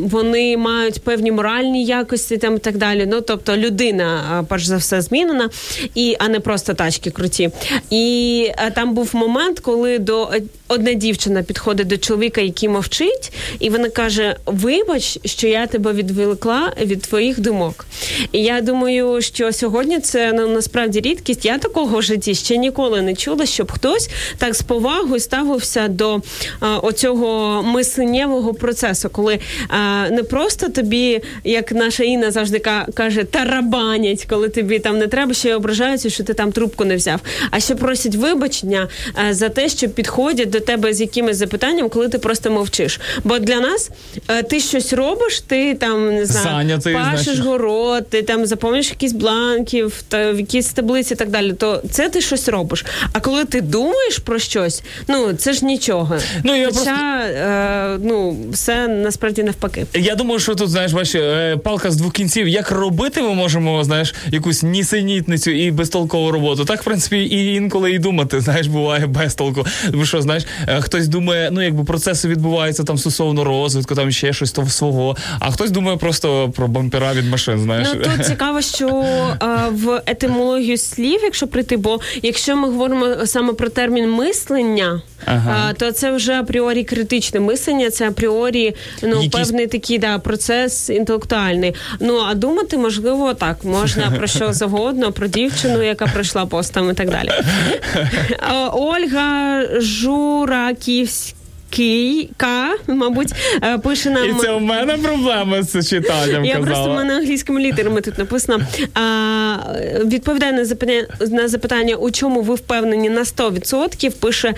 Вони 0.00 0.56
мають 0.56 1.02
певні 1.02 1.32
моральні 1.32 1.84
якості 1.84 2.36
там 2.36 2.56
і 2.56 2.58
так 2.58 2.76
далі. 2.76 2.89
Ну 2.94 3.20
тобто 3.20 3.56
людина, 3.56 4.40
е, 4.40 4.46
перш 4.48 4.64
за 4.64 4.76
все, 4.76 5.00
змінена, 5.00 5.50
і 5.94 6.16
а 6.18 6.28
не 6.28 6.40
просто 6.40 6.74
тачки 6.74 7.10
круті. 7.10 7.50
І 7.90 8.46
е, 8.58 8.70
там 8.70 8.94
був 8.94 9.10
момент, 9.12 9.60
коли 9.60 9.98
до 9.98 10.30
е, 10.32 10.42
одна 10.70 10.92
дівчина 10.92 11.42
підходить 11.42 11.86
до 11.86 11.96
чоловіка, 11.96 12.40
який 12.40 12.68
мовчить, 12.68 13.32
і 13.58 13.70
вона 13.70 13.88
каже: 13.88 14.36
Вибач, 14.46 15.18
що 15.24 15.48
я 15.48 15.66
тебе 15.66 15.92
відволікла 15.92 16.72
від 16.82 17.02
твоїх 17.02 17.40
думок. 17.40 17.86
І 18.32 18.42
я 18.42 18.60
думаю, 18.60 19.22
що 19.22 19.52
сьогодні 19.52 20.00
це 20.00 20.32
ну, 20.32 20.48
насправді 20.48 21.00
рідкість. 21.00 21.44
Я 21.44 21.58
такого 21.58 21.98
в 21.98 22.02
житті 22.02 22.34
ще 22.34 22.56
ніколи 22.56 23.02
не 23.02 23.14
чула, 23.14 23.46
щоб 23.46 23.72
хтось 23.72 24.10
так 24.38 24.54
з 24.54 24.62
повагою 24.62 25.20
ставився 25.20 25.88
до 25.88 26.22
а, 26.60 26.78
оцього 26.78 27.62
мисленнєвого 27.62 28.54
процесу, 28.54 29.10
коли 29.10 29.38
а, 29.68 30.08
не 30.10 30.22
просто 30.22 30.68
тобі, 30.68 31.20
як 31.44 31.72
наша 31.72 32.04
Інна 32.04 32.30
завжди 32.30 32.58
каже, 32.94 33.24
тарабанять, 33.24 34.26
коли 34.30 34.48
тобі 34.48 34.78
там 34.78 34.98
не 34.98 35.06
треба, 35.06 35.34
ще 35.34 35.48
й 35.48 35.52
ображаються, 35.52 36.10
що 36.10 36.24
ти 36.24 36.34
там 36.34 36.52
трубку 36.52 36.84
не 36.84 36.96
взяв, 36.96 37.20
а 37.50 37.60
ще 37.60 37.74
просять 37.74 38.14
вибачення 38.14 38.88
а, 39.14 39.34
за 39.34 39.48
те, 39.48 39.68
що 39.68 39.88
підходять 39.88 40.50
до 40.50 40.59
тебе 40.60 40.94
з 40.94 41.00
якимось 41.00 41.36
запитанням, 41.36 41.88
коли 41.88 42.08
ти 42.08 42.18
просто 42.18 42.50
мовчиш. 42.50 43.00
Бо 43.24 43.38
для 43.38 43.60
нас 43.60 43.90
е, 44.28 44.42
ти 44.42 44.60
щось 44.60 44.92
робиш, 44.92 45.40
ти 45.40 45.74
там 45.74 46.14
не 46.14 46.26
знаю, 46.26 46.46
Зайнятий, 46.46 46.94
пашеш 46.94 47.24
значить. 47.24 47.44
город, 47.44 48.08
ти 48.08 48.22
там 48.22 48.46
заповниш 48.46 48.90
якісь 48.90 49.12
бланків, 49.12 50.02
та 50.08 50.32
в 50.32 50.38
якісь 50.38 50.66
таблиці 50.66 51.14
і 51.14 51.16
так 51.16 51.30
далі, 51.30 51.52
то 51.52 51.82
це 51.90 52.08
ти 52.08 52.20
щось 52.20 52.48
робиш. 52.48 52.84
А 53.12 53.20
коли 53.20 53.44
ти 53.44 53.60
думаєш 53.60 54.18
про 54.18 54.38
щось, 54.38 54.82
ну 55.08 55.32
це 55.32 55.52
ж 55.52 55.64
нічого. 55.64 56.18
Ну, 56.44 56.56
я 56.56 56.70
Хоча 56.74 57.20
е, 57.24 57.98
ну, 58.02 58.36
все 58.52 58.88
насправді 58.88 59.42
навпаки. 59.42 59.86
Я 59.94 60.14
думаю, 60.14 60.40
що 60.40 60.54
тут 60.54 60.70
знаєш, 60.70 60.92
бачиш, 60.92 61.14
е, 61.14 61.56
палка 61.64 61.90
з 61.90 61.96
двох 61.96 62.12
кінців. 62.12 62.48
Як 62.48 62.70
робити, 62.70 63.22
ми 63.22 63.34
можемо, 63.34 63.84
знаєш, 63.84 64.14
якусь 64.30 64.62
нісенітницю 64.62 65.50
і 65.50 65.70
безтолкову 65.70 66.30
роботу. 66.30 66.64
Так, 66.64 66.80
в 66.80 66.84
принципі, 66.84 67.18
і 67.18 67.54
інколи 67.54 67.92
і 67.92 67.98
думати, 67.98 68.40
знаєш, 68.40 68.66
буває 68.66 69.06
без 69.06 69.34
толку. 69.34 69.66
Тому 69.90 70.04
що, 70.04 70.22
знаєш, 70.22 70.46
хтось 70.80 71.08
думає, 71.08 71.48
ну 71.52 71.62
якби 71.62 71.84
процеси 71.84 72.28
відбуваються 72.28 72.84
там 72.84 72.98
стосовно 72.98 73.44
розвитку, 73.44 73.94
там 73.94 74.10
ще 74.10 74.32
щось 74.32 74.52
того 74.52 74.68
свого. 74.68 75.16
А 75.38 75.50
хтось 75.50 75.70
думає 75.70 75.96
просто 75.96 76.52
про 76.56 76.68
бампера 76.68 77.12
від 77.12 77.28
машин. 77.28 77.58
Знаєш, 77.58 77.88
Ну 77.94 78.02
тут 78.02 78.26
цікаво, 78.26 78.60
що 78.60 78.88
е, 78.88 79.46
в 79.70 80.02
етимологію 80.06 80.76
слів, 80.78 81.20
якщо 81.22 81.46
прийти, 81.46 81.76
бо 81.76 82.00
якщо 82.22 82.56
ми 82.56 82.68
говоримо 82.68 83.26
саме 83.26 83.52
про 83.52 83.68
термін 83.68 84.10
мислення, 84.10 85.02
Ага. 85.26 85.70
е, 85.70 85.74
то 85.74 85.92
це 85.92 86.12
вже 86.12 86.32
апріорі 86.32 86.84
критичне 86.84 87.40
мислення, 87.40 87.90
це 87.90 88.08
апріорі 88.08 88.74
ну 89.02 89.22
Якісь- 89.22 89.30
певний 89.30 89.66
такий 89.66 89.98
да 89.98 90.18
процес 90.18 90.90
інтелектуальний. 90.90 91.74
Ну 92.00 92.18
а 92.30 92.34
думати, 92.34 92.78
можливо, 92.78 93.34
так 93.34 93.64
можна 93.64 94.10
про 94.10 94.26
що 94.26 94.52
завгодно, 94.52 95.12
про 95.12 95.26
дівчину, 95.26 95.82
яка 95.82 96.06
пройшла 96.06 96.46
постом 96.46 96.90
і 96.90 96.94
так 96.94 97.10
далі. 97.10 97.30
Е, 97.94 98.68
Ольга 100.40 100.74
Кийка, 101.70 102.76
мабуть, 102.86 103.32
е, 103.62 103.78
пише 103.78 104.10
нам. 104.10 104.30
І 104.30 104.40
це 104.40 104.50
у 104.50 104.60
мене 104.60 104.96
проблеми 104.96 105.62
з 105.62 105.88
читанням. 105.88 106.44
Я 106.44 106.54
казала. 106.54 106.66
просто 106.66 106.90
в 106.90 106.94
мене 106.94 107.16
англійськими 107.16 107.60
літерами 107.60 108.00
тут 108.00 108.18
написано. 108.18 108.66
А, 108.94 109.56
відповідає 110.04 110.52
на 110.52 110.64
запитання, 110.64 111.06
на 111.30 111.48
запитання, 111.48 111.94
у 111.94 112.10
чому 112.10 112.42
ви 112.42 112.54
впевнені 112.54 113.10
на 113.10 113.24
100%, 113.24 114.10
пише 114.10 114.54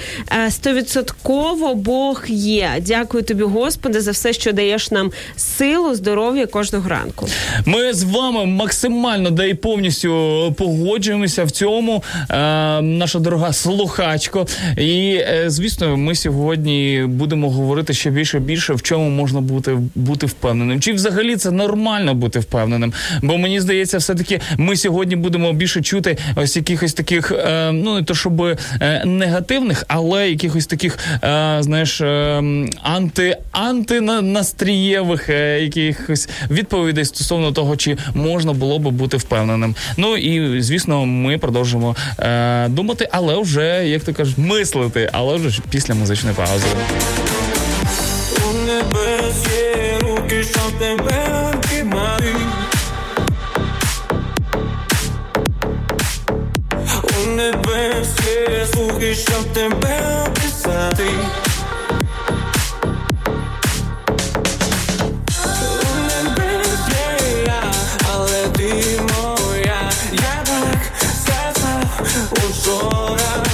е, 0.47 0.51
стовідсотково 0.51 1.75
Бог 1.75 2.25
є. 2.29 2.71
Дякую 2.81 3.23
тобі, 3.23 3.43
Господи, 3.43 4.01
за 4.01 4.11
все, 4.11 4.33
що 4.33 4.53
даєш 4.53 4.91
нам 4.91 5.13
силу, 5.37 5.95
здоров'я 5.95 6.47
кожного 6.47 6.89
ранку. 6.89 7.29
Ми 7.67 7.93
з 7.93 8.03
вами 8.03 8.47
максимально 8.47 9.31
да 9.31 9.45
і 9.45 9.55
повністю 9.55 10.55
погоджуємося 10.59 11.45
в 11.45 11.51
цьому, 11.51 12.05
е, 12.31 12.35
наша 12.81 13.19
дорога 13.19 13.53
слухачко. 13.53 14.47
І 14.79 15.15
е, 15.15 15.45
звісно, 15.47 15.97
ми 15.97 16.15
сьогодні 16.15 17.02
будемо 17.07 17.51
говорити 17.51 17.93
ще 17.95 18.11
більше 18.11 18.39
більше, 18.39 18.75
в 18.75 18.83
чому 18.83 19.11
можна 19.11 19.41
бути 19.41 19.79
бути 19.95 20.27
впевненим. 20.27 20.81
Чи 20.81 20.93
взагалі 20.93 21.37
це 21.37 21.51
нормально 21.51 22.15
бути 22.15 22.39
впевненим? 22.39 22.93
Бо 23.23 23.39
мені 23.39 23.61
здається, 23.61 23.99
все 23.99 24.15
таки 24.15 24.41
ми 24.57 24.77
сьогодні 24.77 25.17
будемо 25.17 25.53
більше 25.53 25.83
чути 25.83 26.17
ось 26.37 26.57
якихось 26.57 26.95
таких, 26.95 27.33
е, 27.33 27.73
ну 27.73 27.95
не 27.95 28.03
то 28.03 28.15
щоб 28.15 28.43
е, 28.43 28.57
негативних, 29.05 29.85
але 29.89 30.31
якихось 30.31 30.67
таких, 30.67 30.99
е, 31.25 31.57
знаєш, 31.61 32.01
е, 32.01 32.43
анти 32.83 33.37
антинастрієвих 33.53 35.29
е, 35.29 35.61
якихось 35.61 36.29
відповідей 36.51 37.05
стосовно 37.05 37.53
того, 37.53 37.77
чи 37.77 37.97
можна 38.15 38.53
було 38.53 38.79
би 38.79 38.91
бути 38.91 39.17
впевненим. 39.17 39.75
Ну 39.97 40.17
і 40.17 40.63
звісно, 40.63 41.07
ми 41.07 41.39
продовжимо 41.39 41.97
е, 42.19 42.69
думати, 42.69 43.09
але 43.13 43.43
вже 43.43 43.89
як 43.89 44.05
ти 44.05 44.13
кажеш, 44.13 44.39
мислити, 44.39 45.11
але 45.13 45.37
вже 45.37 45.63
після 45.71 45.95
музичної 45.95 46.37
паузи. 46.37 46.67
У 48.47 48.53
небес 48.53 49.47
є 49.53 49.99
руки, 50.01 50.45
що 50.45 50.61
тебе 50.79 51.51
обіймають. 51.55 52.37
У 57.05 57.27
небес 57.31 58.09
є 58.27 58.67
слуги, 58.73 59.15
щоб 59.15 59.45
тебе 59.53 60.25
описати. 60.27 61.09
У 65.83 65.97
небес 66.09 66.69
є 66.89 67.45
я, 67.47 67.63
але 68.15 68.49
ти 68.57 69.01
моя. 69.01 69.91
Я 70.13 70.45
так 70.45 70.93
сказав 70.99 72.01
учора. 72.33 73.52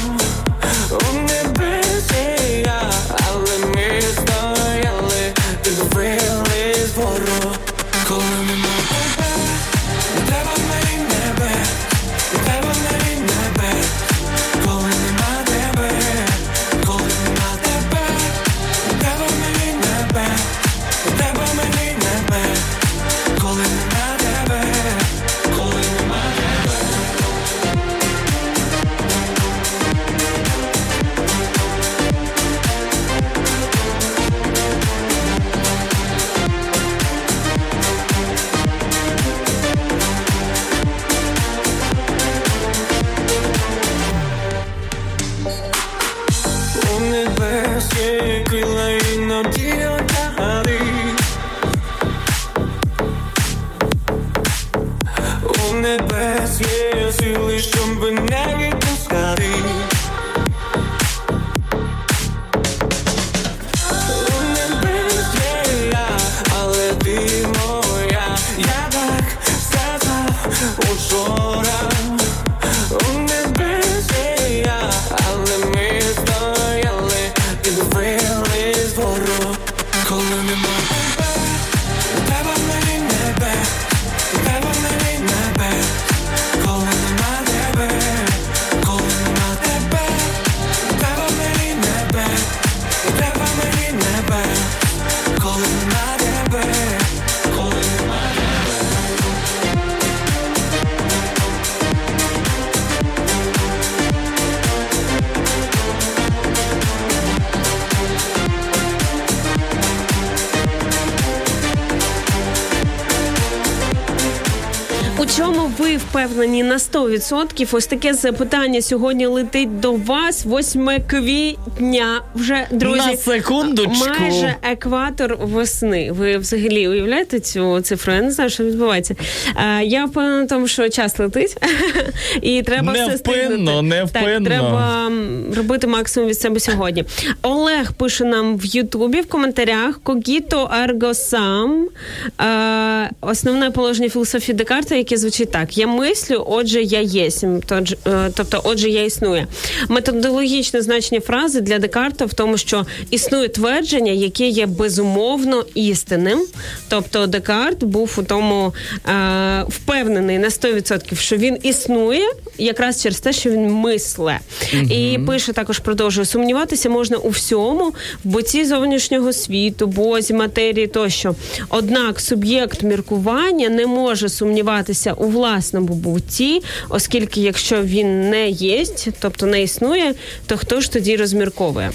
Впевнені 116.79 116.85
на 116.85 116.88
100%? 116.93 117.69
Ось 117.73 117.87
таке 117.87 118.15
запитання 118.15 118.83
сьогодні 118.83 119.27
летить 119.27 119.81
до 119.81 119.93
вас 119.93 120.47
8 120.47 120.91
квітня. 121.07 122.23
Вже 122.35 122.67
друзі, 122.71 122.99
На 123.11 123.17
секундочку. 123.17 124.07
майже 124.21 124.55
екватор 124.63 125.37
весни. 125.41 126.13
Ви 126.13 126.39
взагалі 126.39 126.89
уявляєте 126.89 127.41
цю 127.41 127.81
цифру? 127.81 128.13
Я 128.13 128.21
не 128.23 128.31
знаю, 128.31 128.51
що 128.51 128.65
відбувається. 128.65 129.15
Е, 129.57 129.85
Я 129.85 130.05
впевнена 130.05 130.45
в 130.45 130.49
тому, 130.49 130.69
що 130.69 130.89
час 130.89 131.19
летить, 131.19 131.57
і 132.43 132.63
треба 132.63 132.93
все 132.93 133.07
Невпинно, 133.07 133.39
стигнути. 133.49 133.83
невпинно. 133.83 134.33
Так, 134.35 134.45
треба 134.45 135.13
робити 135.57 135.87
максимум 135.87 136.29
від 136.29 136.39
себе 136.41 136.61
сьогодні. 136.61 137.05
Олег 137.43 137.93
пише 137.93 138.25
нам 138.25 138.59
в 138.59 138.65
Ютубі 138.65 139.21
в 139.21 139.29
коментарях: 139.29 140.01
Когіто 140.03 140.71
ерго 140.85 141.15
сам. 141.15 141.89
Е, 142.41 143.11
Основне 143.21 143.71
положення 143.71 144.09
філософії 144.09 144.57
Декарта, 144.57 144.95
яке 144.95 145.17
звучить 145.17 145.51
так: 145.51 145.79
я 145.79 145.87
мислю, 145.87 146.45
отже, 146.49 146.78
я 146.83 147.01
єсмь. 147.01 147.59
Е, 148.07 148.31
Тобто, 148.35 148.61
отже, 148.65 148.91
я 148.91 149.05
існую. 149.05 149.47
Методологічне 149.89 150.83
значення 150.83 151.21
фрази 151.21 151.61
для 151.61 151.79
Декарта 151.79 152.25
в 152.25 152.35
тому, 152.35 152.59
що 152.59 152.87
існує 153.11 153.49
твердження, 153.49 154.13
яке 154.13 154.49
є 154.49 154.67
безумовно 154.67 155.65
істинним. 155.75 156.47
Тобто, 156.89 157.27
Декарт 157.27 157.85
був 157.85 158.15
у 158.19 158.23
тому 158.23 158.75
е, 159.09 159.65
впевнений 159.69 160.39
на 160.39 160.49
100%, 160.49 161.17
що 161.17 161.37
він 161.37 161.59
існує 161.63 162.29
якраз 162.59 163.03
через 163.03 163.21
те, 163.21 163.33
що 163.33 163.51
він 163.51 163.71
мисле. 163.73 164.39
І 164.91 165.19
пише 165.27 165.53
також 165.53 165.79
продовжує 165.79 166.25
сумніватися 166.25 166.91
можна 166.91 167.17
у 167.17 167.29
всьому, 167.29 167.95
в 168.25 168.29
боці 168.29 168.65
зовнішнього 168.65 169.33
світу, 169.33 169.87
бозі, 169.87 170.35
матерії 170.35 170.87
тощо. 170.87 171.35
Однак 171.69 172.21
суб'єкт 172.21 172.83
міркування 172.83 173.69
не 173.69 173.87
може 173.87 174.29
сумніватися 174.29 175.13
у 175.13 175.29
власному 175.29 175.95
бутті, 175.95 176.63
оскільки 176.89 177.41
якщо 177.41 177.83
він 177.83 178.31
не 178.31 178.51
єсть, 178.51 179.09
тобто 179.21 179.47
не 179.47 179.63
існує, 179.63 180.15
то 180.47 180.57
хто 180.57 180.81
ж 180.81 180.93
тоді 180.93 181.17
розмірковує? 181.17 181.91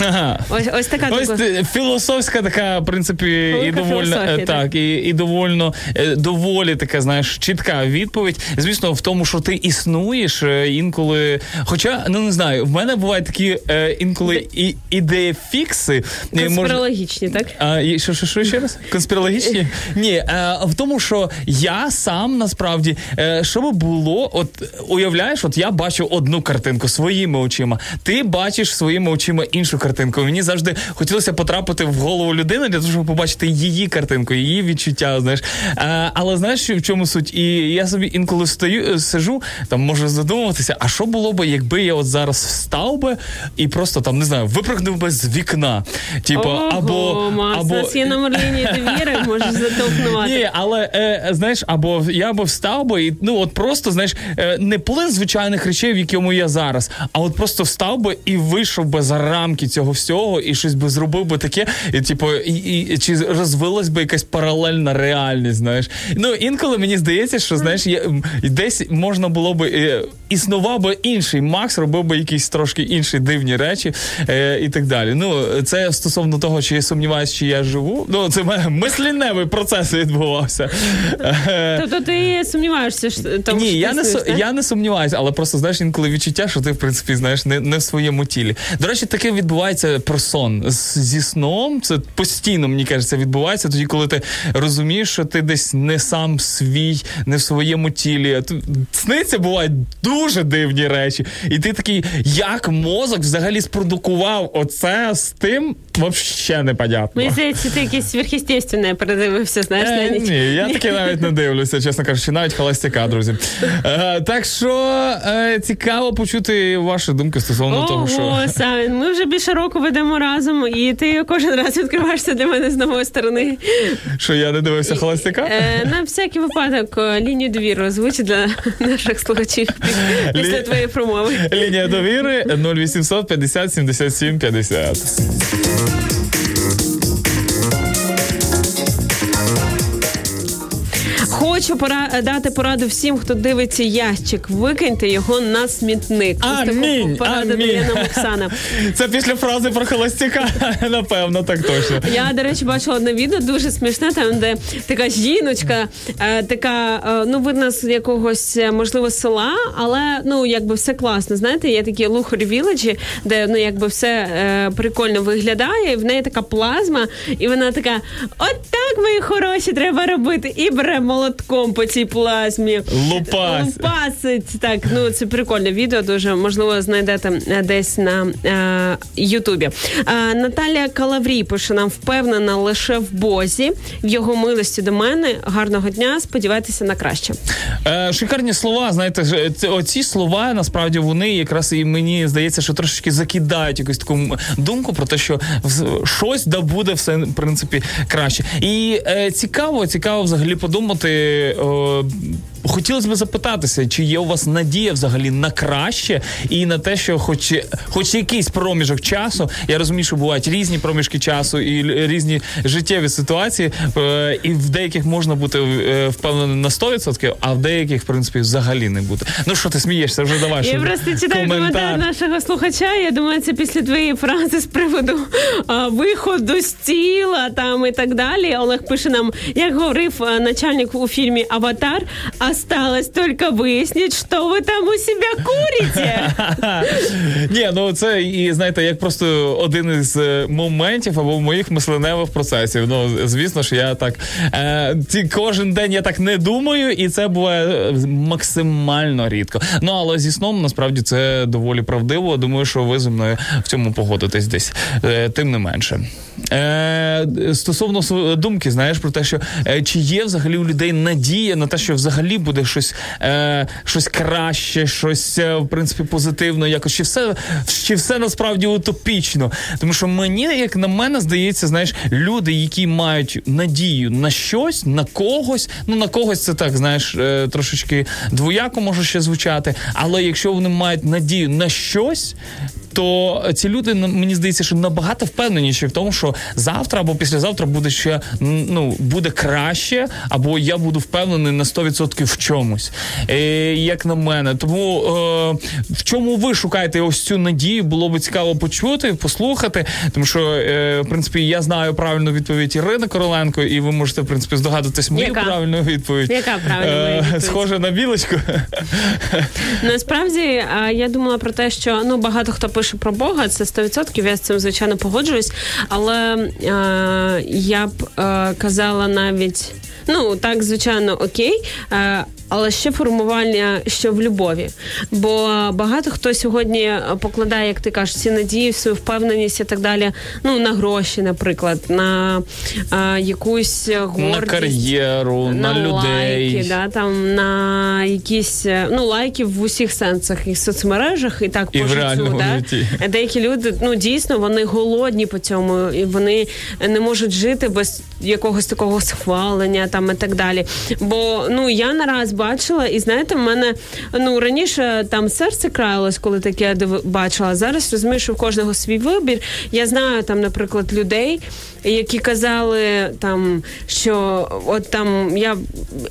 Ага. 0.00 0.44
Ось, 0.50 0.68
ось 0.74 0.86
така 0.86 1.08
Ось 1.12 1.28
думка. 1.28 1.44
ти- 1.44 1.66
філософська 1.72 2.42
така, 2.42 2.78
в 2.78 2.84
принципі, 2.84 3.56
і 3.66 3.70
довольно 3.72 4.16
е, 4.16 4.38
так, 4.38 4.74
і, 4.74 4.94
і 4.94 5.12
довольно 5.12 5.74
е, 5.94 6.16
доволі 6.16 6.76
така, 6.76 7.00
знаєш, 7.00 7.38
чітка 7.38 7.86
відповідь. 7.86 8.38
Звісно, 8.56 8.92
в 8.92 9.00
тому, 9.00 9.24
що 9.24 9.40
ти 9.40 9.54
існуєш 9.54 10.42
е, 10.42 10.72
інколи. 10.72 11.40
Хоча, 11.64 12.04
ну 12.08 12.20
не 12.20 12.32
знаю, 12.32 12.64
в 12.64 12.70
мене 12.70 12.96
бувають 12.96 13.24
такі 13.26 13.58
е, 13.70 13.90
інколи 13.92 14.46
і 14.54 14.74
ідеї 14.90 15.34
фікси. 15.50 16.04
Конспірологічні, 16.30 17.28
так? 17.28 17.46
А, 17.58 17.80
і 17.80 17.98
що, 17.98 18.14
що, 18.14 18.26
що 18.26 18.44
ще 18.44 18.58
раз? 18.60 18.78
Конспірологічні? 18.92 19.66
Ні, 19.96 20.12
е, 20.12 20.58
в 20.66 20.74
тому, 20.74 21.00
що 21.00 21.30
я 21.46 21.90
сам 21.90 22.38
насправді, 22.38 22.96
е, 23.18 23.40
що 23.44 23.60
би 23.62 23.72
було, 23.72 24.30
от 24.32 24.48
уявляєш, 24.88 25.44
от 25.44 25.58
я 25.58 25.70
бачу 25.70 26.04
одну 26.10 26.42
картинку 26.42 26.88
своїми 26.88 27.38
очима, 27.38 27.78
ти 28.02 28.22
бачиш 28.22 28.76
своїми 28.76 29.10
очима 29.10 29.44
іншу 29.52 29.75
картинку. 29.78 30.20
Мені 30.20 30.42
завжди 30.42 30.76
хотілося 30.94 31.32
потрапити 31.32 31.84
в 31.84 31.94
голову 31.94 32.34
людини 32.34 32.68
для 32.68 32.78
того, 32.78 32.92
щоб 32.92 33.06
побачити 33.06 33.46
її 33.46 33.88
картинку, 33.88 34.34
її 34.34 34.62
відчуття. 34.62 35.20
Знаєш, 35.20 35.42
е, 35.78 36.10
але 36.14 36.36
знаєш, 36.36 36.70
в 36.70 36.82
чому 36.82 37.06
суть? 37.06 37.34
І 37.34 37.72
я 37.72 37.86
собі 37.86 38.10
інколи 38.14 38.46
стою, 38.46 38.94
е, 38.94 38.98
сижу, 38.98 39.42
там 39.68 39.80
можу 39.80 40.08
задумуватися, 40.08 40.76
а 40.80 40.88
що 40.88 41.06
було 41.06 41.32
би, 41.32 41.46
якби 41.46 41.82
я 41.82 41.94
от 41.94 42.06
зараз 42.06 42.36
встав 42.36 42.98
би 42.98 43.16
і 43.56 43.68
просто 43.68 44.00
там 44.00 44.18
не 44.18 44.24
знаю, 44.24 44.46
випрыгнув 44.46 44.96
би 44.96 45.10
з 45.10 45.36
вікна. 45.36 45.84
Типу, 46.22 46.48
Ого, 46.48 46.68
або, 46.72 47.30
Макс, 47.30 47.60
або 47.60 47.74
нас 47.74 47.96
є 47.96 48.06
номер 48.06 48.32
лінії 48.32 48.68
довіри, 48.76 49.18
можеш 49.26 49.52
зателефонувати. 49.52 50.30
ні, 50.30 50.50
але 50.52 50.90
е, 50.94 51.28
знаєш, 51.30 51.64
або 51.66 52.04
я 52.10 52.32
би 52.32 52.44
встав 52.44 52.84
би 52.84 53.04
і 53.04 53.16
ну 53.22 53.36
от 53.38 53.54
просто 53.54 53.90
знаєш, 53.90 54.14
е, 54.38 54.58
не 54.58 54.78
плин 54.78 55.10
звичайних 55.10 55.66
речей, 55.66 55.92
в 55.92 55.98
якому 55.98 56.32
я 56.32 56.48
зараз, 56.48 56.90
а 57.12 57.20
от 57.20 57.34
просто 57.36 57.62
встав 57.62 57.98
би 57.98 58.16
і 58.24 58.36
вийшов 58.36 58.84
би 58.84 59.02
за 59.02 59.18
рамки 59.18 59.65
цього 59.68 59.92
всього, 59.92 60.40
і 60.40 60.54
щось 60.54 60.74
би 60.74 60.88
зробив 60.88 61.24
би 61.24 61.38
таке, 61.38 61.66
і 61.92 62.00
типу, 62.00 62.32
і, 62.34 62.80
і 62.80 62.98
чи 62.98 63.16
розвилась 63.16 63.88
би 63.88 64.00
якась 64.00 64.24
паралельна 64.24 64.92
реальність. 64.92 65.58
Знаєш, 65.58 65.90
ну 66.16 66.34
інколи 66.34 66.78
мені 66.78 66.98
здається, 66.98 67.38
що 67.38 67.56
знаєш, 67.56 67.86
є, 67.86 68.04
десь 68.42 68.84
можна 68.90 69.28
було 69.28 69.54
би 69.54 69.68
е, 69.68 70.02
існував 70.28 70.80
би 70.80 70.98
інший 71.02 71.40
Макс, 71.40 71.78
робив 71.78 72.04
би 72.04 72.18
якісь 72.18 72.48
трошки 72.48 72.82
інші 72.82 73.18
дивні 73.18 73.56
речі 73.56 73.92
е, 74.28 74.60
і 74.62 74.68
так 74.68 74.86
далі. 74.86 75.14
Ну 75.14 75.44
це 75.62 75.92
стосовно 75.92 76.38
того, 76.38 76.62
чи 76.62 76.74
я 76.74 76.82
сумніваюся, 76.82 77.34
чи 77.34 77.46
я 77.46 77.64
живу. 77.64 78.06
Ну 78.08 78.28
це 78.30 78.42
мислінневий 78.68 79.46
процес 79.46 79.92
відбувався. 79.94 80.70
Е, 81.20 81.78
Тобто 81.80 82.00
ти 82.00 82.42
сумніваєшся, 82.44 83.10
що 83.10 83.22
тому, 83.38 83.60
ні, 83.60 83.68
що 83.68 83.76
я 83.76 83.88
ти 83.90 83.94
не 83.94 84.02
су- 84.02 84.38
я 84.38 84.52
не 84.52 84.62
сумніваюся, 84.62 85.16
але 85.18 85.32
просто 85.32 85.58
знаєш 85.58 85.80
інколи 85.80 86.10
відчуття, 86.10 86.48
що 86.48 86.60
ти 86.60 86.72
в 86.72 86.76
принципі 86.76 87.16
знаєш 87.16 87.46
не, 87.46 87.60
не 87.60 87.76
в 87.78 87.82
своєму 87.82 88.24
тілі. 88.24 88.56
До 88.80 88.86
речі, 88.86 89.06
таке 89.06 89.32
відбувається 89.32 90.00
про 90.00 90.18
сон 90.18 90.64
зі 90.96 91.20
сном. 91.20 91.80
Це 91.80 91.98
постійно 92.14 92.68
мені 92.68 92.84
кажеться, 92.84 93.16
відбувається 93.16 93.68
тоді, 93.68 93.86
коли 93.86 94.06
ти 94.08 94.22
розумієш, 94.54 95.08
що 95.10 95.24
ти 95.24 95.42
десь 95.42 95.74
не 95.74 95.98
сам 95.98 96.38
свій, 96.40 97.02
не 97.26 97.36
в 97.36 97.40
своєму 97.40 97.90
тілі. 97.90 98.42
Сниться 98.92 99.38
бувають 99.38 99.72
дуже 100.02 100.15
дивні 100.44 100.88
речі, 100.88 101.26
і 101.50 101.58
ти 101.58 101.72
такий, 101.72 102.04
як 102.24 102.68
мозок 102.68 103.18
взагалі 103.18 103.60
спродукував 103.60 104.50
оце 104.54 105.10
з 105.14 105.30
тим, 105.30 105.76
взагалі 105.98 106.64
непонятно. 106.64 107.10
Мені 107.14 107.30
здається, 107.30 107.70
ти 107.70 107.80
якесь 107.80 108.14
сверхъестественне 108.14 108.94
передивився, 108.94 109.62
знаєш, 109.62 109.88
на 109.88 109.96
Е, 110.04 110.10
ніч. 110.10 110.28
ні, 110.30 110.54
я 110.54 110.68
таке 110.68 110.92
навіть 110.92 111.20
не 111.22 111.30
дивлюся, 111.30 111.80
чесно 111.80 112.04
кажучи, 112.04 112.32
навіть 112.32 112.54
холостяка, 112.54 113.06
друзі. 113.08 113.34
Е, 113.84 114.20
так 114.20 114.44
що 114.44 114.70
е, 115.26 115.60
цікаво 115.60 116.12
почути 116.14 116.78
ваші 116.78 117.12
думки 117.12 117.40
стосовно 117.40 117.84
того, 117.86 118.08
що. 118.08 118.22
Ого, 118.22 118.48
Савін, 118.48 118.94
ми 118.98 119.12
вже 119.12 119.24
більше 119.24 119.52
року 119.52 119.80
ведемо 119.80 120.18
разом, 120.18 120.66
і 120.76 120.94
ти 120.94 121.24
кожен 121.24 121.54
раз 121.54 121.76
відкриваєшся 121.76 122.34
для 122.34 122.46
мене 122.46 122.70
з 122.70 122.76
нової 122.76 123.04
сторони. 123.04 123.56
Що 124.18 124.34
я 124.34 124.52
не 124.52 124.60
дивився 124.60 124.96
холостяка? 124.96 125.42
Е, 125.50 125.86
на 125.90 126.02
всякий 126.02 126.42
випадок 126.42 126.94
е, 126.98 127.20
лінію 127.20 127.50
довіри 127.50 127.86
озвучу 127.86 128.22
для 128.22 128.48
наших 128.80 129.20
слухачів 129.20 129.68
після 130.34 130.56
Лі- 130.58 130.62
твоєї 130.64 130.86
промови. 130.88 131.32
Лінія 131.52 131.88
довіри 131.88 132.44
0800 132.74 133.26
50 133.28 133.72
77 133.72 134.38
50. 134.38 135.85
Хочу 141.56 141.76
пора 141.76 142.08
дати 142.22 142.50
пораду 142.50 142.86
всім, 142.86 143.18
хто 143.18 143.34
дивиться 143.34 143.82
ящик. 143.82 144.50
Викиньте 144.50 145.08
його 145.08 145.40
на 145.40 145.68
смітник. 145.68 146.36
Амінь, 146.40 147.18
амінь. 147.20 147.80
нам 147.88 148.04
Оксана. 148.04 148.50
Це 148.94 149.08
після 149.08 149.36
фрази 149.36 149.70
про 149.70 149.86
холостяка, 149.86 150.48
напевно, 150.90 151.42
так 151.42 151.62
точно. 151.62 152.00
Я, 152.14 152.32
до 152.34 152.42
речі, 152.42 152.64
бачила 152.64 152.96
одне 152.96 153.14
відео 153.14 153.40
дуже 153.40 153.70
смішне, 153.70 154.12
там, 154.12 154.38
де 154.38 154.56
така 154.86 155.08
жіночка, 155.08 155.88
е, 156.20 156.42
така, 156.42 156.96
е, 156.96 157.24
ну, 157.26 157.40
видно, 157.40 157.70
з 157.70 157.84
якогось, 157.84 158.56
е, 158.56 158.72
можливо, 158.72 159.10
села, 159.10 159.52
але 159.76 160.20
ну, 160.24 160.46
якби 160.46 160.74
все 160.74 160.94
класно. 160.94 161.36
Знаєте, 161.36 161.68
є 161.68 161.82
такі 161.82 162.06
лухарі 162.06 162.44
віледжі, 162.44 162.98
де 163.24 163.46
ну, 163.46 163.56
якби 163.56 163.86
все 163.86 164.28
прикольно 164.76 165.22
виглядає, 165.22 165.92
і 165.92 165.96
в 165.96 166.04
неї 166.04 166.22
така 166.22 166.42
плазма, 166.42 167.06
і 167.38 167.48
вона 167.48 167.72
така: 167.72 168.00
от 168.38 168.56
так, 168.70 168.98
мої 168.98 169.20
хороші, 169.20 169.72
треба 169.72 170.06
робити. 170.06 170.52
І 170.56 170.70
бере 170.70 171.00
молотком 171.50 171.72
по 171.72 171.86
цій 171.86 172.04
плазмі. 172.04 172.80
Лупась. 173.10 173.66
Лупасить. 173.66 174.60
Так, 174.60 174.80
ну 174.94 175.10
це 175.10 175.26
прикольне 175.26 175.72
відео. 175.72 176.02
Дуже 176.02 176.34
можливо 176.34 176.82
знайдете 176.82 177.40
е, 177.48 177.62
десь 177.62 177.98
на 177.98 178.26
е, 178.44 178.98
Ютубі. 179.16 179.70
Е, 180.08 180.34
Наталія 180.34 180.88
Калаврій 180.88 181.44
пише 181.44 181.74
нам 181.74 181.88
впевнена 181.88 182.56
лише 182.56 182.98
в 182.98 183.12
Бозі, 183.12 183.72
в 184.02 184.06
його 184.08 184.36
милості 184.36 184.82
до 184.82 184.92
мене. 184.92 185.34
Гарного 185.42 185.90
дня. 185.90 186.20
Сподівайтеся 186.20 186.84
на 186.84 186.94
краще. 186.94 187.34
Е, 187.86 188.12
шикарні 188.12 188.52
слова, 188.52 188.92
знаєте, 188.92 189.50
оці 189.68 190.02
слова 190.02 190.54
насправді 190.54 190.98
вони 190.98 191.34
якраз 191.34 191.72
і 191.72 191.84
мені 191.84 192.28
здається, 192.28 192.62
що 192.62 192.74
трошечки 192.74 193.10
закидають 193.10 193.78
якусь 193.78 193.98
таку 193.98 194.18
думку 194.56 194.92
про 194.92 195.06
те, 195.06 195.18
що 195.18 195.40
щось 196.04 196.46
да 196.46 196.60
буде 196.60 196.92
все 196.92 197.16
в 197.16 197.34
принципі 197.34 197.82
краще. 198.08 198.44
І 198.60 199.00
е, 199.06 199.30
цікаво, 199.30 199.86
цікаво 199.86 200.22
взагалі 200.22 200.56
подумати. 200.56 201.35
Е, 201.36 201.54
Хотілося 202.68 203.08
б 203.08 203.16
запитатися, 203.16 203.88
чи 203.88 204.04
є 204.04 204.18
у 204.18 204.24
вас 204.24 204.46
надія 204.46 204.92
взагалі 204.92 205.30
на 205.30 205.50
краще 205.50 206.20
і 206.48 206.66
на 206.66 206.78
те, 206.78 206.96
що 206.96 207.18
хоч, 207.18 207.54
хоч 207.88 208.14
якийсь 208.14 208.48
проміжок 208.48 209.00
часу, 209.00 209.50
я 209.68 209.78
розумію, 209.78 210.04
що 210.04 210.16
бувають 210.16 210.48
різні 210.48 210.78
проміжки 210.78 211.18
часу 211.18 211.58
і 211.58 212.06
різні 212.06 212.42
життєві 212.64 213.08
ситуації, 213.08 213.72
е, 213.96 214.38
і 214.42 214.52
в 214.52 214.70
деяких 214.70 215.04
можна 215.04 215.34
бути 215.34 215.58
е, 215.58 216.08
впевненим 216.08 216.60
на 216.60 216.68
100%, 216.68 217.34
а 217.40 217.52
в 217.52 217.58
деяких, 217.58 218.02
в 218.02 218.04
принципі, 218.06 218.38
взагалі 218.38 218.88
не 218.88 219.02
бути. 219.02 219.26
Ну 219.46 219.54
що 219.54 219.70
ти 219.70 219.80
смієшся? 219.80 220.22
Вже 220.22 220.40
давай. 220.40 220.66
Я 220.66 220.80
просто 220.80 221.20
читаю 221.20 221.48
коментар 221.48 221.98
нашого 221.98 222.40
слухача. 222.40 222.94
Я 222.94 223.10
думаю, 223.10 223.40
це 223.40 223.52
після 223.52 223.82
твоєї 223.82 224.14
фрази 224.14 224.60
з 224.60 224.66
приводу 224.66 225.18
а, 225.66 225.88
виходу 225.88 226.60
з 226.60 226.72
тіла 226.72 227.50
там 227.50 227.86
і 227.86 227.92
так 227.92 228.14
далі. 228.14 228.56
Олег 228.56 228.84
пише 228.88 229.10
нам, 229.10 229.32
як 229.54 229.74
говорив 229.74 230.20
начальник 230.40 230.94
у 230.94 231.08
фільмі 231.08 231.46
Аватар, 231.50 232.02
осталось 232.56 233.08
тільки 233.08 233.48
вияснити, 233.48 234.16
що 234.30 234.48
ви 234.48 234.60
там 234.60 234.88
у 234.88 234.92
себе 234.92 235.44
курите. 235.44 236.32
Ні, 237.50 237.70
ну 237.74 237.92
це 237.92 238.22
і 238.22 238.52
знаєте, 238.52 238.82
як 238.82 238.98
просто 238.98 239.56
один 239.56 240.00
із 240.00 240.16
е, 240.16 240.46
моментів 240.48 241.20
або 241.20 241.40
моїх 241.40 241.70
мисленевих 241.70 242.30
процесів. 242.30 242.84
Ну 242.88 243.10
звісно 243.24 243.62
ж, 243.62 243.76
я 243.76 243.94
так 243.94 244.14
е, 244.54 244.96
ці 245.08 245.24
кожен 245.24 245.72
день 245.72 245.92
я 245.92 246.02
так 246.02 246.18
не 246.18 246.36
думаю, 246.38 246.92
і 246.92 247.08
це 247.08 247.28
буває 247.28 247.66
е, 247.66 247.92
максимально 248.06 249.28
рідко. 249.28 249.60
Ну 249.82 249.92
але 249.92 250.18
зі 250.18 250.32
сном 250.32 250.62
насправді 250.62 251.02
це 251.02 251.46
доволі 251.46 251.82
правдиво. 251.82 252.36
Думаю, 252.36 252.66
що 252.66 252.84
ви 252.84 252.98
зі 252.98 253.10
мною 253.10 253.38
в 253.64 253.68
цьому 253.68 253.92
погодитесь 253.92 254.46
десь. 254.46 254.72
Е, 255.04 255.28
тим 255.28 255.50
не 255.50 255.58
менше. 255.58 256.00
Е, 256.52 257.26
стосовно 257.54 258.00
думки, 258.36 258.70
знаєш 258.70 258.98
про 258.98 259.10
те, 259.10 259.24
що 259.24 259.40
е, 259.66 259.82
чи 259.82 259.98
є 259.98 260.24
взагалі 260.24 260.56
у 260.56 260.64
людей 260.64 260.92
надія 260.92 261.56
на 261.56 261.66
те, 261.66 261.78
що 261.78 261.94
взагалі 261.94 262.38
буде 262.38 262.64
щось, 262.64 262.94
е, 263.22 263.66
щось 263.84 264.08
краще, 264.08 264.86
щось 264.86 265.38
е, 265.38 265.56
в 265.56 265.68
принципі 265.68 266.02
позитивно, 266.02 266.66
якось 266.66 266.92
чи 266.92 267.02
все, 267.02 267.34
чи 267.84 267.94
все 267.94 268.18
насправді 268.18 268.66
утопічно. 268.66 269.52
Тому 269.78 269.92
що 269.92 270.06
мені, 270.06 270.42
як 270.42 270.76
на 270.76 270.88
мене, 270.88 271.20
здається, 271.20 271.66
знаєш, 271.66 271.94
люди, 272.12 272.52
які 272.52 272.86
мають 272.86 273.42
надію 273.46 274.10
на 274.10 274.30
щось, 274.30 274.86
на 274.86 275.04
когось, 275.04 275.70
ну 275.86 275.96
на 275.96 276.08
когось 276.08 276.44
це 276.44 276.54
так, 276.54 276.76
знаєш, 276.76 277.14
е, 277.14 277.48
трошечки 277.48 278.06
двояко 278.32 278.80
може 278.80 279.04
ще 279.04 279.20
звучати. 279.20 279.74
Але 279.94 280.22
якщо 280.22 280.52
вони 280.52 280.68
мають 280.68 281.04
надію 281.04 281.48
на 281.48 281.68
щось. 281.68 282.34
То 282.96 283.44
ці 283.54 283.68
люди 283.68 283.94
мені 283.94 284.34
здається, 284.34 284.64
що 284.64 284.76
набагато 284.76 285.26
впевненіші 285.26 285.86
в 285.86 285.90
тому, 285.90 286.12
що 286.12 286.34
завтра 286.54 287.00
або 287.00 287.14
післязавтра 287.14 287.66
буде 287.66 287.90
ще 287.90 288.20
ну 288.40 288.96
буде 288.98 289.30
краще, 289.30 290.08
або 290.28 290.58
я 290.58 290.76
буду 290.76 290.98
впевнений 290.98 291.52
на 291.52 291.64
100% 291.64 292.24
в 292.24 292.36
чомусь, 292.36 292.92
е, 293.30 293.74
як 293.74 294.06
на 294.06 294.14
мене. 294.14 294.54
Тому 294.54 295.02
е, 295.02 295.66
в 295.90 296.02
чому 296.04 296.36
ви 296.36 296.54
шукаєте 296.54 297.00
ось 297.00 297.22
цю 297.22 297.38
надію? 297.38 297.82
Було 297.82 298.08
би 298.08 298.20
цікаво 298.20 298.56
почути, 298.56 299.14
послухати, 299.14 299.84
тому 300.12 300.26
що 300.26 300.40
е, 300.40 301.00
в 301.00 301.08
принципі 301.08 301.46
я 301.46 301.62
знаю 301.62 301.94
правильну 301.94 302.32
відповідь 302.32 302.76
Ірини 302.76 303.06
Короленко, 303.06 303.62
і 303.62 303.80
ви 303.80 303.92
можете 303.92 304.20
в 304.20 304.26
принципі 304.26 304.56
здогадуватись 304.56 305.10
мою 305.10 305.26
Яка? 305.26 305.42
правильну 305.42 305.82
відповідь. 305.82 306.30
Яка 306.30 306.58
правильна 306.66 307.02
моя 307.02 307.20
відповідь? 307.20 307.44
Схоже 307.44 307.78
на 307.78 307.90
білочку. 307.90 308.36
Насправді 309.82 310.64
я 310.92 311.08
думала 311.08 311.38
про 311.38 311.52
те, 311.52 311.70
що 311.70 312.02
ну 312.04 312.16
багато 312.16 312.52
хто 312.52 312.68
пише 312.68 312.85
про 312.94 313.12
Бога, 313.12 313.48
це 313.48 313.64
100%, 313.64 314.26
я 314.26 314.36
з 314.36 314.40
цим 314.40 314.60
звичайно 314.60 314.96
погоджуюсь. 314.96 315.52
Але 315.88 316.34
е, 316.36 317.44
я 317.48 317.86
б 317.86 318.08
е, 318.18 318.54
казала 318.58 319.08
навіть. 319.08 319.72
Ну 320.08 320.36
так, 320.36 320.62
звичайно, 320.62 321.12
окей, 321.12 321.62
е, 321.92 322.24
але 322.48 322.70
ще 322.70 322.92
формування, 322.92 323.80
що 323.86 324.12
в 324.12 324.22
любові. 324.22 324.68
Бо 325.10 325.48
багато 325.72 326.10
хто 326.10 326.34
сьогодні 326.34 326.92
покладає, 327.20 327.68
як 327.68 327.80
ти 327.80 327.90
кажеш, 327.90 328.16
всі 328.16 328.30
надії, 328.30 328.72
свою 328.72 328.94
впевненість 328.94 329.60
і 329.60 329.64
так 329.64 329.80
далі. 329.80 330.12
Ну 330.42 330.58
на 330.58 330.72
гроші, 330.72 331.22
наприклад, 331.22 331.78
на 331.88 332.42
е, 332.92 333.20
якусь 333.20 333.88
гордість. 333.88 334.40
На 334.40 334.46
кар'єру, 334.46 335.48
на, 335.48 335.74
людей. 335.74 335.92
лайки, 335.92 336.68
да, 336.68 336.88
там 336.88 337.34
на 337.34 338.04
якісь 338.04 338.66
ну 338.90 339.04
лайків 339.06 339.52
в 339.52 339.62
усіх 339.62 339.92
сенсах 339.92 340.46
і 340.46 340.52
в 340.52 340.58
соцмережах, 340.58 341.42
і 341.42 341.48
так 341.48 341.68
І 341.72 341.78
по 341.78 341.86
життю. 341.86 342.34
Да? 342.38 342.56
житті. 342.56 342.86
Деякі 343.08 343.40
люди 343.40 343.74
ну 343.82 343.94
дійсно 343.94 344.38
вони 344.38 344.64
голодні 344.64 345.26
по 345.26 345.38
цьому, 345.38 345.90
і 345.90 346.04
вони 346.04 346.46
не 346.88 347.00
можуть 347.00 347.30
жити 347.30 347.68
без 347.68 348.02
якогось 348.20 348.66
такого 348.66 349.00
схвалення 349.00 349.88
там 349.88 350.10
і 350.10 350.14
так 350.14 350.34
далі. 350.34 350.66
Бо 351.00 351.46
ну 351.50 351.70
я 351.70 351.92
нараз 351.92 352.32
бачила, 352.36 352.86
і 352.86 352.98
знаєте, 352.98 353.34
в 353.34 353.38
мене 353.38 353.74
ну 354.12 354.40
раніше 354.40 355.06
там 355.10 355.28
серце 355.28 355.70
краялось, 355.70 356.18
коли 356.18 356.40
таке 356.40 356.76
бачила. 357.04 357.54
Зараз 357.54 357.92
розумію, 357.92 358.20
що 358.20 358.32
в 358.32 358.36
кожного 358.36 358.74
свій 358.74 358.98
вибір. 358.98 359.38
Я 359.72 359.86
знаю 359.86 360.22
там, 360.22 360.40
наприклад, 360.40 360.92
людей. 360.92 361.40
Які 361.90 362.18
казали 362.18 362.80
там, 363.18 363.62
що 363.86 364.48
от 364.66 364.90
там 364.90 365.36
я 365.36 365.56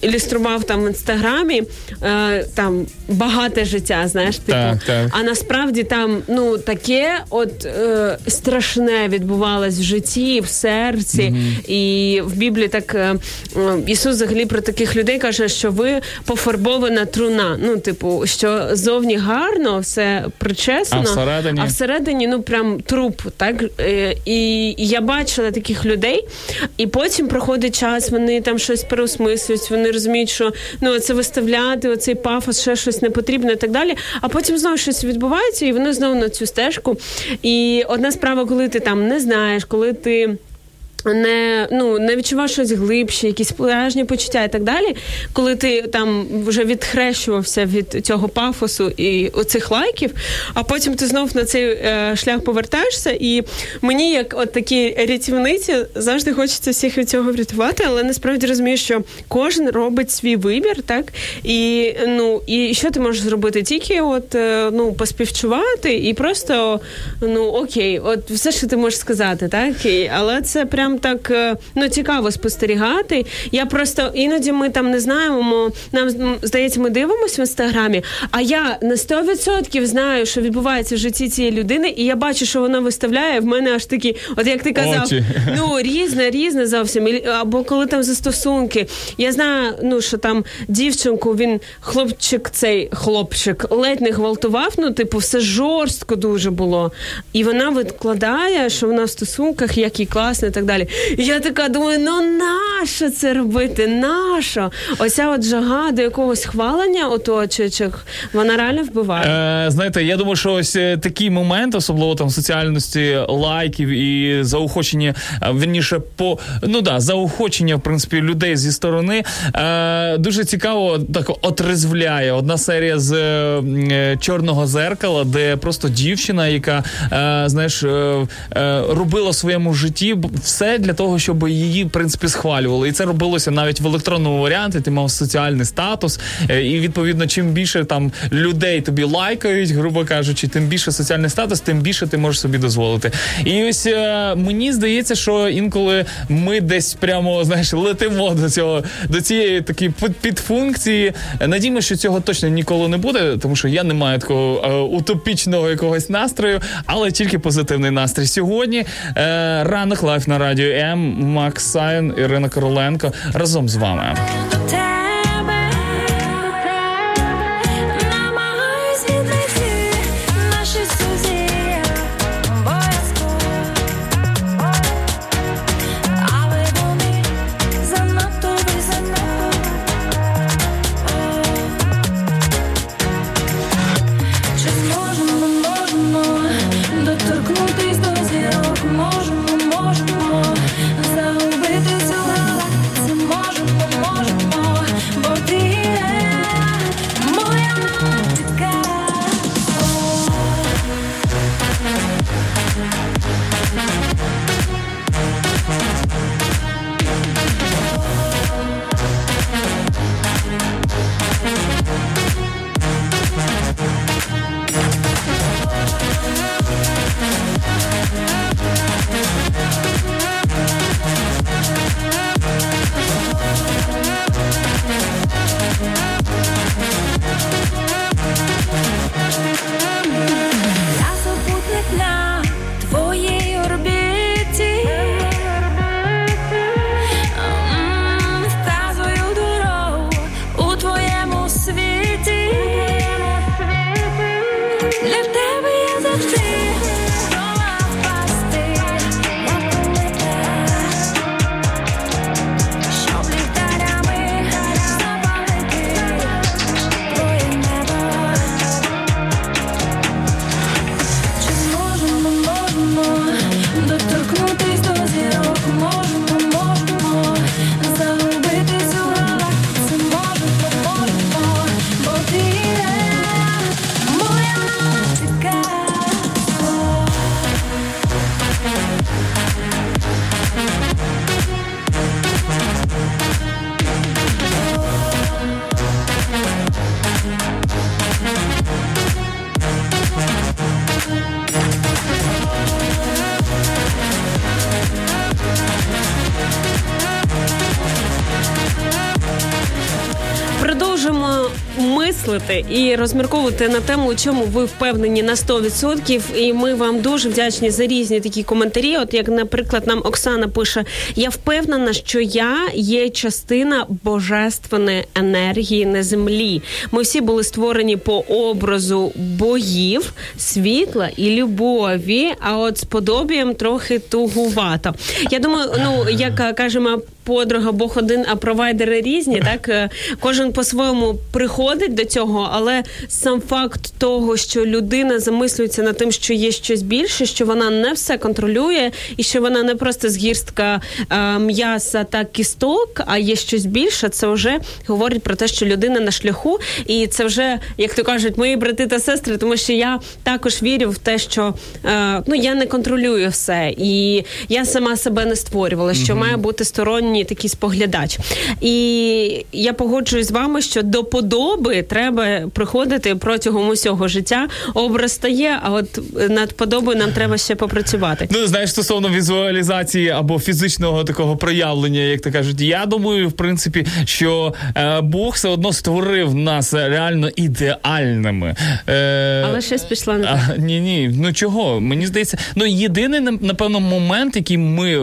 ілюстрував 0.02 0.64
там 0.64 0.84
в 0.84 0.88
інстаграмі 0.88 1.64
е, 2.04 2.44
там 2.56 2.86
багате 3.08 3.66
життя, 3.66 4.08
знаєш, 4.08 4.38
типу. 4.38 4.52
Так, 4.52 4.84
так. 4.86 5.08
А 5.12 5.24
насправді 5.24 5.84
там 5.84 6.22
ну 6.28 6.58
таке 6.58 7.20
от 7.30 7.66
е, 7.66 8.18
страшне 8.28 9.08
відбувалось 9.08 9.80
в 9.80 9.84
житті, 9.84 10.42
в 10.42 10.48
серці. 10.48 11.36
І 11.68 12.22
в 12.26 12.34
Біблії 12.36 12.68
так 12.68 12.96
е, 12.96 13.16
е, 13.58 13.60
Ісус 13.88 14.16
взагалі 14.16 14.46
про 14.46 14.62
таких 14.62 14.96
людей 14.96 15.20
каже, 15.20 15.50
що 15.50 15.72
ви 15.72 16.02
пофарбована 16.26 17.06
труна. 17.06 17.60
Ну, 17.62 17.78
типу, 17.78 18.24
що 18.26 18.68
зовні 18.72 19.16
гарно, 19.16 19.80
все 19.80 20.26
причесано, 20.38 21.02
А 21.02 21.12
всередині? 21.12 21.60
а 21.64 21.66
всередині 21.66 22.28
ну 22.28 22.42
прям 22.42 22.80
труп. 22.80 23.22
Так 23.38 23.56
Е, 23.80 24.16
і, 24.26 24.70
і 24.70 24.88
я 24.88 25.02
бачила 25.02 25.52
таких 25.65 25.86
людей, 25.86 26.28
і 26.78 26.88
потім 26.88 27.28
проходить 27.28 27.80
час, 27.80 28.10
вони 28.10 28.41
там 28.41 28.60
щось 28.60 28.84
переосмислюють, 28.84 29.71
вони 29.71 29.91
розуміють, 29.91 30.30
що 30.30 30.51
ну 30.82 30.99
це 30.99 31.13
виставляти, 31.13 31.89
оцей 31.89 32.15
пафос, 32.15 32.62
ще 32.62 32.75
щось 32.75 33.01
не 33.01 33.10
потрібно 33.10 33.51
і 33.51 33.56
так 33.56 33.71
далі. 33.71 33.95
А 34.21 34.28
потім 34.28 34.58
знову 34.58 34.78
щось 34.78 35.04
відбувається, 35.04 35.65
і 35.65 35.71
вони 35.71 35.93
знову 35.93 36.15
на 36.15 36.30
цю 36.30 36.45
стежку. 36.45 36.97
І 37.41 37.84
одна 37.88 38.12
справа, 38.12 38.45
коли 38.45 38.69
ти 38.69 38.80
там 38.80 39.08
не 39.08 39.19
знаєш, 39.19 39.65
коли 39.65 39.93
ти. 39.93 40.38
Не 41.06 41.68
ну 41.72 42.00
не 42.00 42.15
відчував 42.15 42.50
щось 42.50 42.72
глибше, 42.72 43.28
якісь 43.28 43.52
пляжні 43.52 44.06
почуття 44.06 44.44
і 44.44 44.52
так 44.52 44.63
далі. 44.63 44.96
Коли 45.34 45.56
ти 45.56 45.82
там 45.82 46.26
вже 46.46 46.65
відхрещувався 46.65 47.65
від 47.65 48.06
цього 48.06 48.30
пафосу 48.30 48.91
і 48.98 49.28
оцих 49.28 49.72
лайків, 49.72 50.12
а 50.54 50.63
потім 50.63 50.96
ти 50.96 51.08
знов 51.08 51.36
на 51.36 51.46
цей 51.46 51.63
е, 51.65 52.13
шлях 52.15 52.41
повертаєшся, 52.41 53.18
і 53.20 53.44
мені, 53.82 54.12
як 54.12 54.36
от 54.38 54.52
такі 54.52 54.96
рятівниці, 55.10 55.76
завжди 55.96 56.34
хочеться 56.34 56.72
всіх 56.72 56.98
від 56.98 57.10
цього 57.10 57.32
врятувати, 57.32 57.84
але 57.88 58.04
насправді 58.04 58.48
розумію, 58.48 58.78
що 58.78 59.04
кожен 59.28 59.70
робить 59.70 60.12
свій 60.12 60.36
вибір, 60.36 60.82
так 60.82 61.06
і 61.44 61.91
ну 62.08 62.41
і 62.48 62.74
що 62.74 62.91
ти 62.91 63.00
можеш 63.00 63.22
зробити? 63.22 63.63
Тільки 63.63 64.02
от 64.02 64.36
е, 64.36 64.70
ну 64.74 64.94
поспівчувати 64.94 65.94
і 65.94 66.13
просто 66.13 66.80
ну 67.22 67.44
окей, 67.44 68.00
от 68.00 68.32
все, 68.32 68.52
що 68.52 68.68
ти 68.68 68.78
можеш 68.78 69.00
сказати, 69.00 69.48
так 69.48 69.86
і, 69.86 70.12
але 70.15 70.41
це 70.41 70.65
прям 70.65 70.95
так 71.00 71.32
е, 71.32 71.56
ну 71.76 71.90
цікаво 71.90 72.32
спостерігати. 72.32 73.26
Я 73.52 73.66
просто 73.66 74.12
іноді 74.14 74.52
ми 74.52 74.70
там 74.70 74.92
не 74.92 75.00
знаємо. 75.00 75.72
Нам 75.92 76.10
здається, 76.42 76.80
ми 76.80 76.90
дивимося 76.90 77.36
в 77.38 77.40
інстаграмі. 77.40 78.04
А 78.32 78.42
я 78.42 78.78
на 78.82 78.96
100% 78.96 79.86
знаю, 79.86 80.26
що 80.26 80.42
відбувається 80.42 80.96
в 80.96 80.98
житті 80.98 81.30
цієї 81.30 81.54
людини, 81.54 81.94
і 81.98 82.06
я 82.06 82.16
бачу, 82.16 82.46
що 82.46 82.60
вона 82.60 82.80
виставляє. 82.80 83.40
В 83.40 83.46
мене 83.46 83.76
аж 83.76 83.86
такі, 83.86 84.16
от 84.36 84.48
як 84.48 84.64
ти 84.64 84.72
казав, 84.72 85.04
Очі. 85.06 85.24
ну 85.58 85.82
різне, 85.82 86.30
різне 86.30 86.68
зовсім. 86.68 87.22
Або 87.40 87.64
коли 87.64 87.86
там 87.86 88.04
застосунки. 88.04 88.88
Я 89.18 89.32
знаю, 89.32 89.74
ну 89.84 90.02
що 90.02 90.18
там 90.18 90.46
дівчинку, 90.68 91.36
він 91.36 91.60
хлопчик, 91.80 92.50
цей 92.50 92.90
хлопчик 92.94 93.66
ледь 93.70 94.02
не 94.02 94.12
гвалтував. 94.12 94.74
Ну, 94.78 94.92
типу, 94.92 95.18
все 95.18 95.40
жорстко 95.40 96.16
дуже 96.16 96.52
було. 96.52 96.92
І 97.34 97.44
вона 97.44 97.70
викладає, 97.70 98.70
що 98.70 98.88
вона 98.88 99.04
в 99.04 99.10
стосунках, 99.10 99.78
як 99.78 100.00
їй 100.00 100.06
класно 100.06 100.48
і 100.48 100.52
так 100.52 100.66
далі. 100.66 100.85
Я 101.17 101.39
така 101.39 101.69
думаю, 101.69 102.00
ну 102.00 102.38
нащо 102.38 103.10
це 103.10 103.34
робити? 103.34 103.88
Нащо? 103.88 104.71
Оця 104.98 105.30
от 105.30 105.43
жага 105.43 105.91
до 105.91 106.02
якогось 106.02 106.45
хвалення 106.45 107.08
оточуючих, 107.08 108.06
вона 108.34 108.58
реально 108.58 108.84
вбиває. 108.84 109.28
Е, 109.67 109.71
знаєте, 109.71 110.04
я 110.04 110.17
думаю, 110.17 110.36
що 110.36 110.54
ось 110.54 110.76
е, 110.76 110.98
такий 110.98 111.30
момент, 111.30 111.76
особливо 111.76 112.15
там 112.15 112.30
соціальності 112.30 113.17
лайків 113.28 113.89
і 113.89 114.43
заохочення, 114.43 115.13
е, 115.41 115.52
вірніше, 115.54 116.00
по 116.15 116.39
ну 116.63 116.82
да, 116.82 117.00
заохочення, 117.00 117.76
в 117.76 117.82
принципі, 117.82 118.21
людей 118.21 118.58
зі 118.58 118.71
сторони. 118.71 119.24
Е, 119.56 120.17
дуже 120.17 120.45
цікаво 120.45 121.00
так 121.13 121.32
отрезвляє. 121.41 122.32
Одна 122.32 122.58
серія 122.58 123.00
з 123.00 123.13
е, 123.13 124.17
чорного 124.19 124.67
зеркала, 124.67 125.24
де 125.24 125.56
просто 125.58 125.89
дівчина, 125.89 126.48
яка 126.48 126.84
е, 127.12 127.50
знаєш, 127.50 127.84
е, 127.84 128.28
е, 128.56 128.82
робила 128.89 129.30
в 129.30 129.36
своєму 129.36 129.74
житті 129.74 130.13
б- 130.13 130.28
все 130.65 130.78
для 130.80 130.93
того, 130.93 131.19
щоб 131.19 131.49
її 131.49 131.84
в 131.84 131.89
принципі 131.89 132.28
схвалювали. 132.28 132.89
І 132.89 132.91
це 132.91 133.06
робилося 133.06 133.51
навіть 133.51 133.80
в 133.80 133.88
електронному 133.88 134.41
варіанті. 134.41 134.80
Ти 134.82 134.91
мав 134.91 135.12
соціальний 135.12 135.65
статус, 135.65 136.19
е, 136.49 136.63
і 136.63 136.80
відповідно, 136.80 137.28
чим 137.28 137.49
більше 137.49 137.84
там 137.86 138.12
людей 138.32 138.82
тобі 138.82 139.04
лайкають, 139.04 139.69
грубо 139.71 140.06
кажучи, 140.06 140.47
тим 140.47 140.65
більше 140.67 140.91
соціальний 140.91 141.30
статус, 141.30 141.60
тим 141.62 141.80
більше 141.80 142.08
ти 142.08 142.17
можеш 142.17 142.41
собі 142.41 142.58
дозволити. 142.58 143.12
І 143.45 143.63
ось 143.63 143.86
е, 143.86 144.36
мені 144.36 144.73
здається, 144.73 145.15
що 145.15 145.49
інколи 145.49 146.06
ми 146.30 146.62
десь 146.62 146.93
прямо 146.93 147.43
знаєш 147.43 147.73
летимо 147.73 148.30
до 148.30 148.49
цього 148.49 148.84
до 149.10 149.21
цієї 149.21 149.62
такої 149.62 149.89
під- 149.89 150.15
підфункції. 150.15 151.13
Надіємо, 151.47 151.82
що 151.82 151.95
цього 151.95 152.19
точно 152.19 152.49
ніколи 152.49 152.88
не 152.88 152.97
буде, 152.97 153.38
тому 153.41 153.56
що 153.56 153.67
я 153.67 153.84
не 153.84 153.93
маю 153.93 154.19
такого 154.19 154.62
е, 154.65 154.97
утопічного 154.97 155.69
якогось 155.69 156.10
настрою, 156.10 156.60
але 156.86 157.12
тільки 157.12 157.39
позитивний 157.39 157.91
настрій. 157.91 158.28
Сьогодні 158.28 158.78
е, 158.80 158.86
ранок 159.63 160.04
live 160.04 160.28
на 160.28 160.38
радіо 160.38 160.55
М. 160.60 161.32
Макс 161.34 161.63
Савін, 161.63 162.13
Ірина 162.18 162.50
Короленко 162.50 163.12
разом 163.34 163.70
з 163.70 163.76
вами. 163.76 164.15
Мислити 302.56 302.76
і 302.82 302.95
розмірковувати 302.95 303.70
на 303.70 303.80
тему, 303.80 304.10
у 304.10 304.16
чому 304.16 304.43
ви 304.45 304.66
впевнені 304.66 305.24
на 305.24 305.36
100%. 305.36 306.22
І 306.36 306.53
ми 306.53 306.74
вам 306.74 307.01
дуже 307.01 307.30
вдячні 307.30 307.70
за 307.70 307.88
різні 307.88 308.20
такі 308.20 308.43
коментарі. 308.43 308.97
От 308.97 309.14
як, 309.14 309.28
наприклад, 309.28 309.88
нам 309.88 310.01
Оксана 310.03 310.47
пише: 310.47 310.86
я 311.16 311.30
впевнена, 311.30 311.93
що 311.93 312.20
я 312.20 312.58
є 312.74 313.10
частина 313.10 313.86
божественної 314.03 315.03
енергії 315.16 315.86
на 315.86 316.03
землі. 316.03 316.62
Ми 316.91 317.01
всі 317.01 317.22
були 317.22 317.43
створені 317.43 317.97
по 317.97 318.20
образу 318.20 319.12
богів, 319.16 320.14
світла 320.38 321.10
і 321.18 321.30
любові. 321.30 322.34
А 322.39 322.58
от 322.58 322.78
з 322.78 322.84
подобієм 322.84 323.56
трохи 323.56 323.99
тугувато. 323.99 324.95
Я 325.32 325.39
думаю, 325.39 325.72
ну 325.84 326.06
як 326.10 326.56
каже 326.56 326.80
подруга, 327.26 327.71
Бог 327.71 327.93
один, 327.95 328.26
а 328.32 328.36
провайдери 328.36 329.01
різні. 329.01 329.41
Так 329.45 329.69
Е, 329.76 329.89
кожен 330.19 330.53
по-своєму 330.53 331.15
приходить 331.32 331.93
до 331.93 332.05
цього, 332.05 332.49
але 332.51 332.84
сам 333.07 333.41
факт 333.41 333.93
того, 333.97 334.38
що 334.38 334.65
людина 334.65 335.19
замислюється 335.19 335.84
над 335.84 335.97
тим, 335.97 336.11
що 336.11 336.34
є 336.34 336.51
щось 336.51 336.82
більше, 336.82 337.26
що 337.26 337.45
вона 337.45 337.69
не 337.69 337.93
все 337.93 338.17
контролює, 338.17 338.91
і 339.17 339.23
що 339.23 339.41
вона 339.41 339.63
не 339.63 339.76
просто 339.76 340.09
згірстка 340.09 340.82
е, 341.09 341.39
м'яса 341.39 342.03
та 342.03 342.26
кісток, 342.26 343.01
а 343.05 343.17
є 343.17 343.36
щось 343.36 343.65
більше. 343.65 344.09
Це 344.09 344.28
вже 344.28 344.59
говорить 344.88 345.23
про 345.23 345.36
те, 345.36 345.47
що 345.47 345.65
людина 345.65 345.99
на 345.99 346.11
шляху, 346.11 346.59
і 346.86 347.07
це 347.07 347.26
вже, 347.26 347.59
як 347.78 347.93
то 347.93 348.03
кажуть, 348.03 348.38
мої 348.38 348.55
брати 348.55 348.88
та 348.88 348.99
сестри, 348.99 349.38
тому 349.38 349.57
що 349.57 349.73
я 349.73 349.99
також 350.23 350.63
вірю 350.63 350.89
в 350.89 350.97
те, 350.97 351.17
що 351.17 351.53
е, 351.86 352.23
ну 352.28 352.36
я 352.36 352.55
не 352.55 352.65
контролюю 352.65 353.30
все, 353.30 353.73
і 353.78 354.23
я 354.49 354.65
сама 354.65 354.97
себе 354.97 355.26
не 355.26 355.36
створювала, 355.36 355.93
що 355.93 356.15
має 356.15 356.38
бути 356.38 356.65
сторонній 357.16 357.24
такий 357.26 357.49
споглядач. 357.49 358.20
І 358.61 359.45
я 359.51 359.74
погоджуюсь 359.74 360.28
з 360.28 360.32
вами, 360.32 360.61
що 360.61 360.82
до 360.82 361.03
подоби 361.03 361.82
треба 361.82 362.26
приходити 362.53 363.16
протягом 363.16 363.70
усього 363.70 364.07
життя. 364.07 364.47
Образ 364.74 365.11
стає, 365.11 365.59
а 365.63 365.72
от 365.72 365.99
над 366.30 366.53
подобою 366.57 366.97
нам 366.97 367.11
треба 367.11 367.38
ще 367.38 367.55
попрацювати. 367.55 368.28
Ну, 368.32 368.47
знаєш, 368.47 368.70
стосовно 368.70 369.09
візуалізації 369.09 370.09
або 370.09 370.39
фізичного 370.39 371.03
такого 371.03 371.38
проявлення, 371.38 371.99
як 371.99 372.22
то 372.22 372.32
кажуть, 372.32 372.61
я 372.61 372.86
думаю, 372.86 373.30
в 373.30 373.32
принципі, 373.32 373.86
що 374.05 374.53
е, 374.78 375.01
Бог 375.01 375.34
все 375.34 375.49
одно 375.49 375.74
створив 375.74 376.36
нас 376.36 376.74
реально 376.74 377.30
ідеальними. 377.36 378.55
Е, 378.89 379.45
Але 379.49 379.61
щось 379.61 379.84
пішла 379.84 380.18
не 380.18 380.24
так. 380.24 380.39
Ні, 380.57 380.80
ні, 380.80 381.11
ну 381.22 381.34
чого? 381.34 381.80
Мені 381.82 382.07
здається, 382.07 382.38
ну 382.55 382.66
єдиний 382.66 383.20
на- 383.20 383.38
напевно 383.41 383.80
момент, 383.80 384.36
який 384.36 384.57
ми 384.57 384.95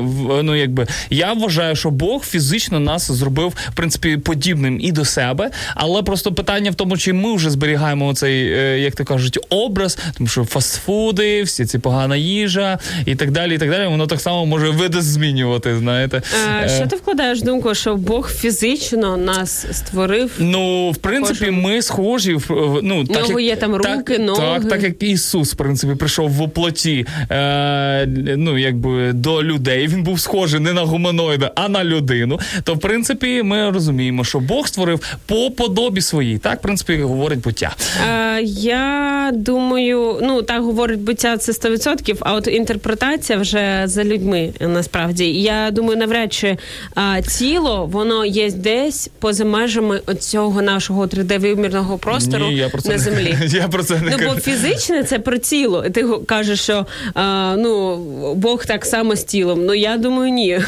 ну 0.42 0.56
якби 0.56 0.86
я 1.10 1.32
вважаю, 1.32 1.76
що 1.76 1.90
Бог 2.02 2.24
фізично 2.24 2.80
нас 2.80 3.10
зробив 3.10 3.48
в 3.48 3.74
принципі 3.74 4.16
подібним 4.16 4.80
і 4.80 4.92
до 4.92 5.04
себе, 5.04 5.50
але 5.74 6.02
просто 6.02 6.32
питання 6.32 6.70
в 6.70 6.74
тому, 6.74 6.96
чи 6.96 7.12
ми 7.12 7.36
вже 7.36 7.50
зберігаємо 7.50 8.14
цей, 8.14 8.44
як 8.82 8.94
то 8.96 9.04
кажуть, 9.04 9.38
образ, 9.50 9.98
тому 10.18 10.28
що 10.28 10.44
фастфуди, 10.44 11.42
всі 11.42 11.64
ці 11.66 11.78
погана 11.78 12.16
їжа 12.16 12.78
і 13.06 13.14
так 13.14 13.30
далі. 13.30 13.54
І 13.54 13.58
так 13.58 13.70
далі, 13.70 13.86
воно 13.88 14.06
так 14.06 14.20
само 14.20 14.46
може 14.46 14.70
видозмінювати. 14.70 15.76
Знаєте, 15.76 16.22
Е, 16.64 16.68
Що 16.76 16.86
ти 16.86 16.96
вкладаєш 16.96 17.42
думку, 17.42 17.74
що 17.74 17.94
Бог 17.96 18.30
фізично 18.30 19.16
нас 19.16 19.66
створив? 19.72 20.30
Ну, 20.38 20.90
в 20.90 20.96
принципі, 20.96 21.38
Кожен. 21.38 21.54
ми 21.60 21.82
схожі. 21.82 22.38
Ну, 22.82 23.04
так, 23.04 23.16
нього 23.28 23.40
як- 23.40 23.50
є 23.50 23.56
там 23.56 23.78
так, 23.80 23.96
руки, 23.96 24.18
ноги. 24.18 24.40
Так, 24.40 24.68
так 24.68 24.82
як 24.82 25.02
Ісус, 25.02 25.52
в 25.52 25.56
принципі, 25.56 25.94
прийшов 25.94 26.30
в 26.30 26.42
оплоті 26.42 27.06
е, 27.30 28.06
ну, 28.36 28.58
якби, 28.58 29.12
до 29.12 29.42
людей. 29.42 29.88
Він 29.88 30.02
був 30.02 30.20
схожий 30.20 30.60
не 30.60 30.72
на 30.72 30.82
гуманоїда, 30.82 31.52
а 31.54 31.68
на 31.68 31.84
людину. 31.92 32.40
То, 32.64 32.74
в 32.74 32.78
принципі, 32.78 33.42
ми 33.42 33.70
розуміємо, 33.70 34.24
що 34.24 34.40
Бог 34.40 34.68
створив 34.68 35.18
по 35.26 35.50
подобі 35.50 36.00
своїй. 36.00 36.38
Так, 36.38 36.58
в 36.58 36.62
принципі, 36.62 37.02
говорить 37.02 37.40
буття. 37.40 37.76
Е, 38.08 38.42
я 38.42 39.30
думаю, 39.34 40.18
ну 40.22 40.42
так 40.42 40.62
говорить 40.62 41.00
буття 41.00 41.36
це 41.36 41.52
100%, 41.52 42.16
а 42.20 42.34
от 42.34 42.46
інтерпретація 42.46 43.38
вже 43.38 43.82
за 43.84 44.04
людьми 44.04 44.52
насправді. 44.60 45.24
Я 45.24 45.70
думаю, 45.70 45.96
навряд 45.98 46.32
чи 46.32 46.56
а, 46.94 47.20
тіло 47.20 47.86
воно 47.92 48.24
є 48.24 48.50
десь 48.50 49.10
поза 49.18 49.44
межами 49.44 50.00
цього 50.20 50.62
нашого 50.62 51.06
3D-вимірного 51.06 51.98
простору 51.98 52.46
Ні, 52.46 52.56
я 52.56 52.68
про 52.68 52.82
це 52.82 52.88
на 52.88 52.94
не- 52.94 53.00
землі. 53.00 53.38
Я 53.52 53.68
про 53.68 53.82
це 53.82 53.94
не 54.00 54.16
Ну, 54.16 54.28
бо 54.34 54.40
фізичне 54.40 55.04
це 55.04 55.18
про 55.18 55.38
тіло. 55.38 55.84
Ти 55.92 56.04
кажеш, 56.26 56.60
що 56.60 56.86
а, 57.14 57.54
ну 57.58 57.96
Бог 58.34 58.66
так 58.66 58.84
само 58.84 59.16
з 59.16 59.24
тілом. 59.24 59.64
Ну 59.64 59.74
я 59.74 59.96
думаю, 59.96 60.32
ні. 60.32 60.60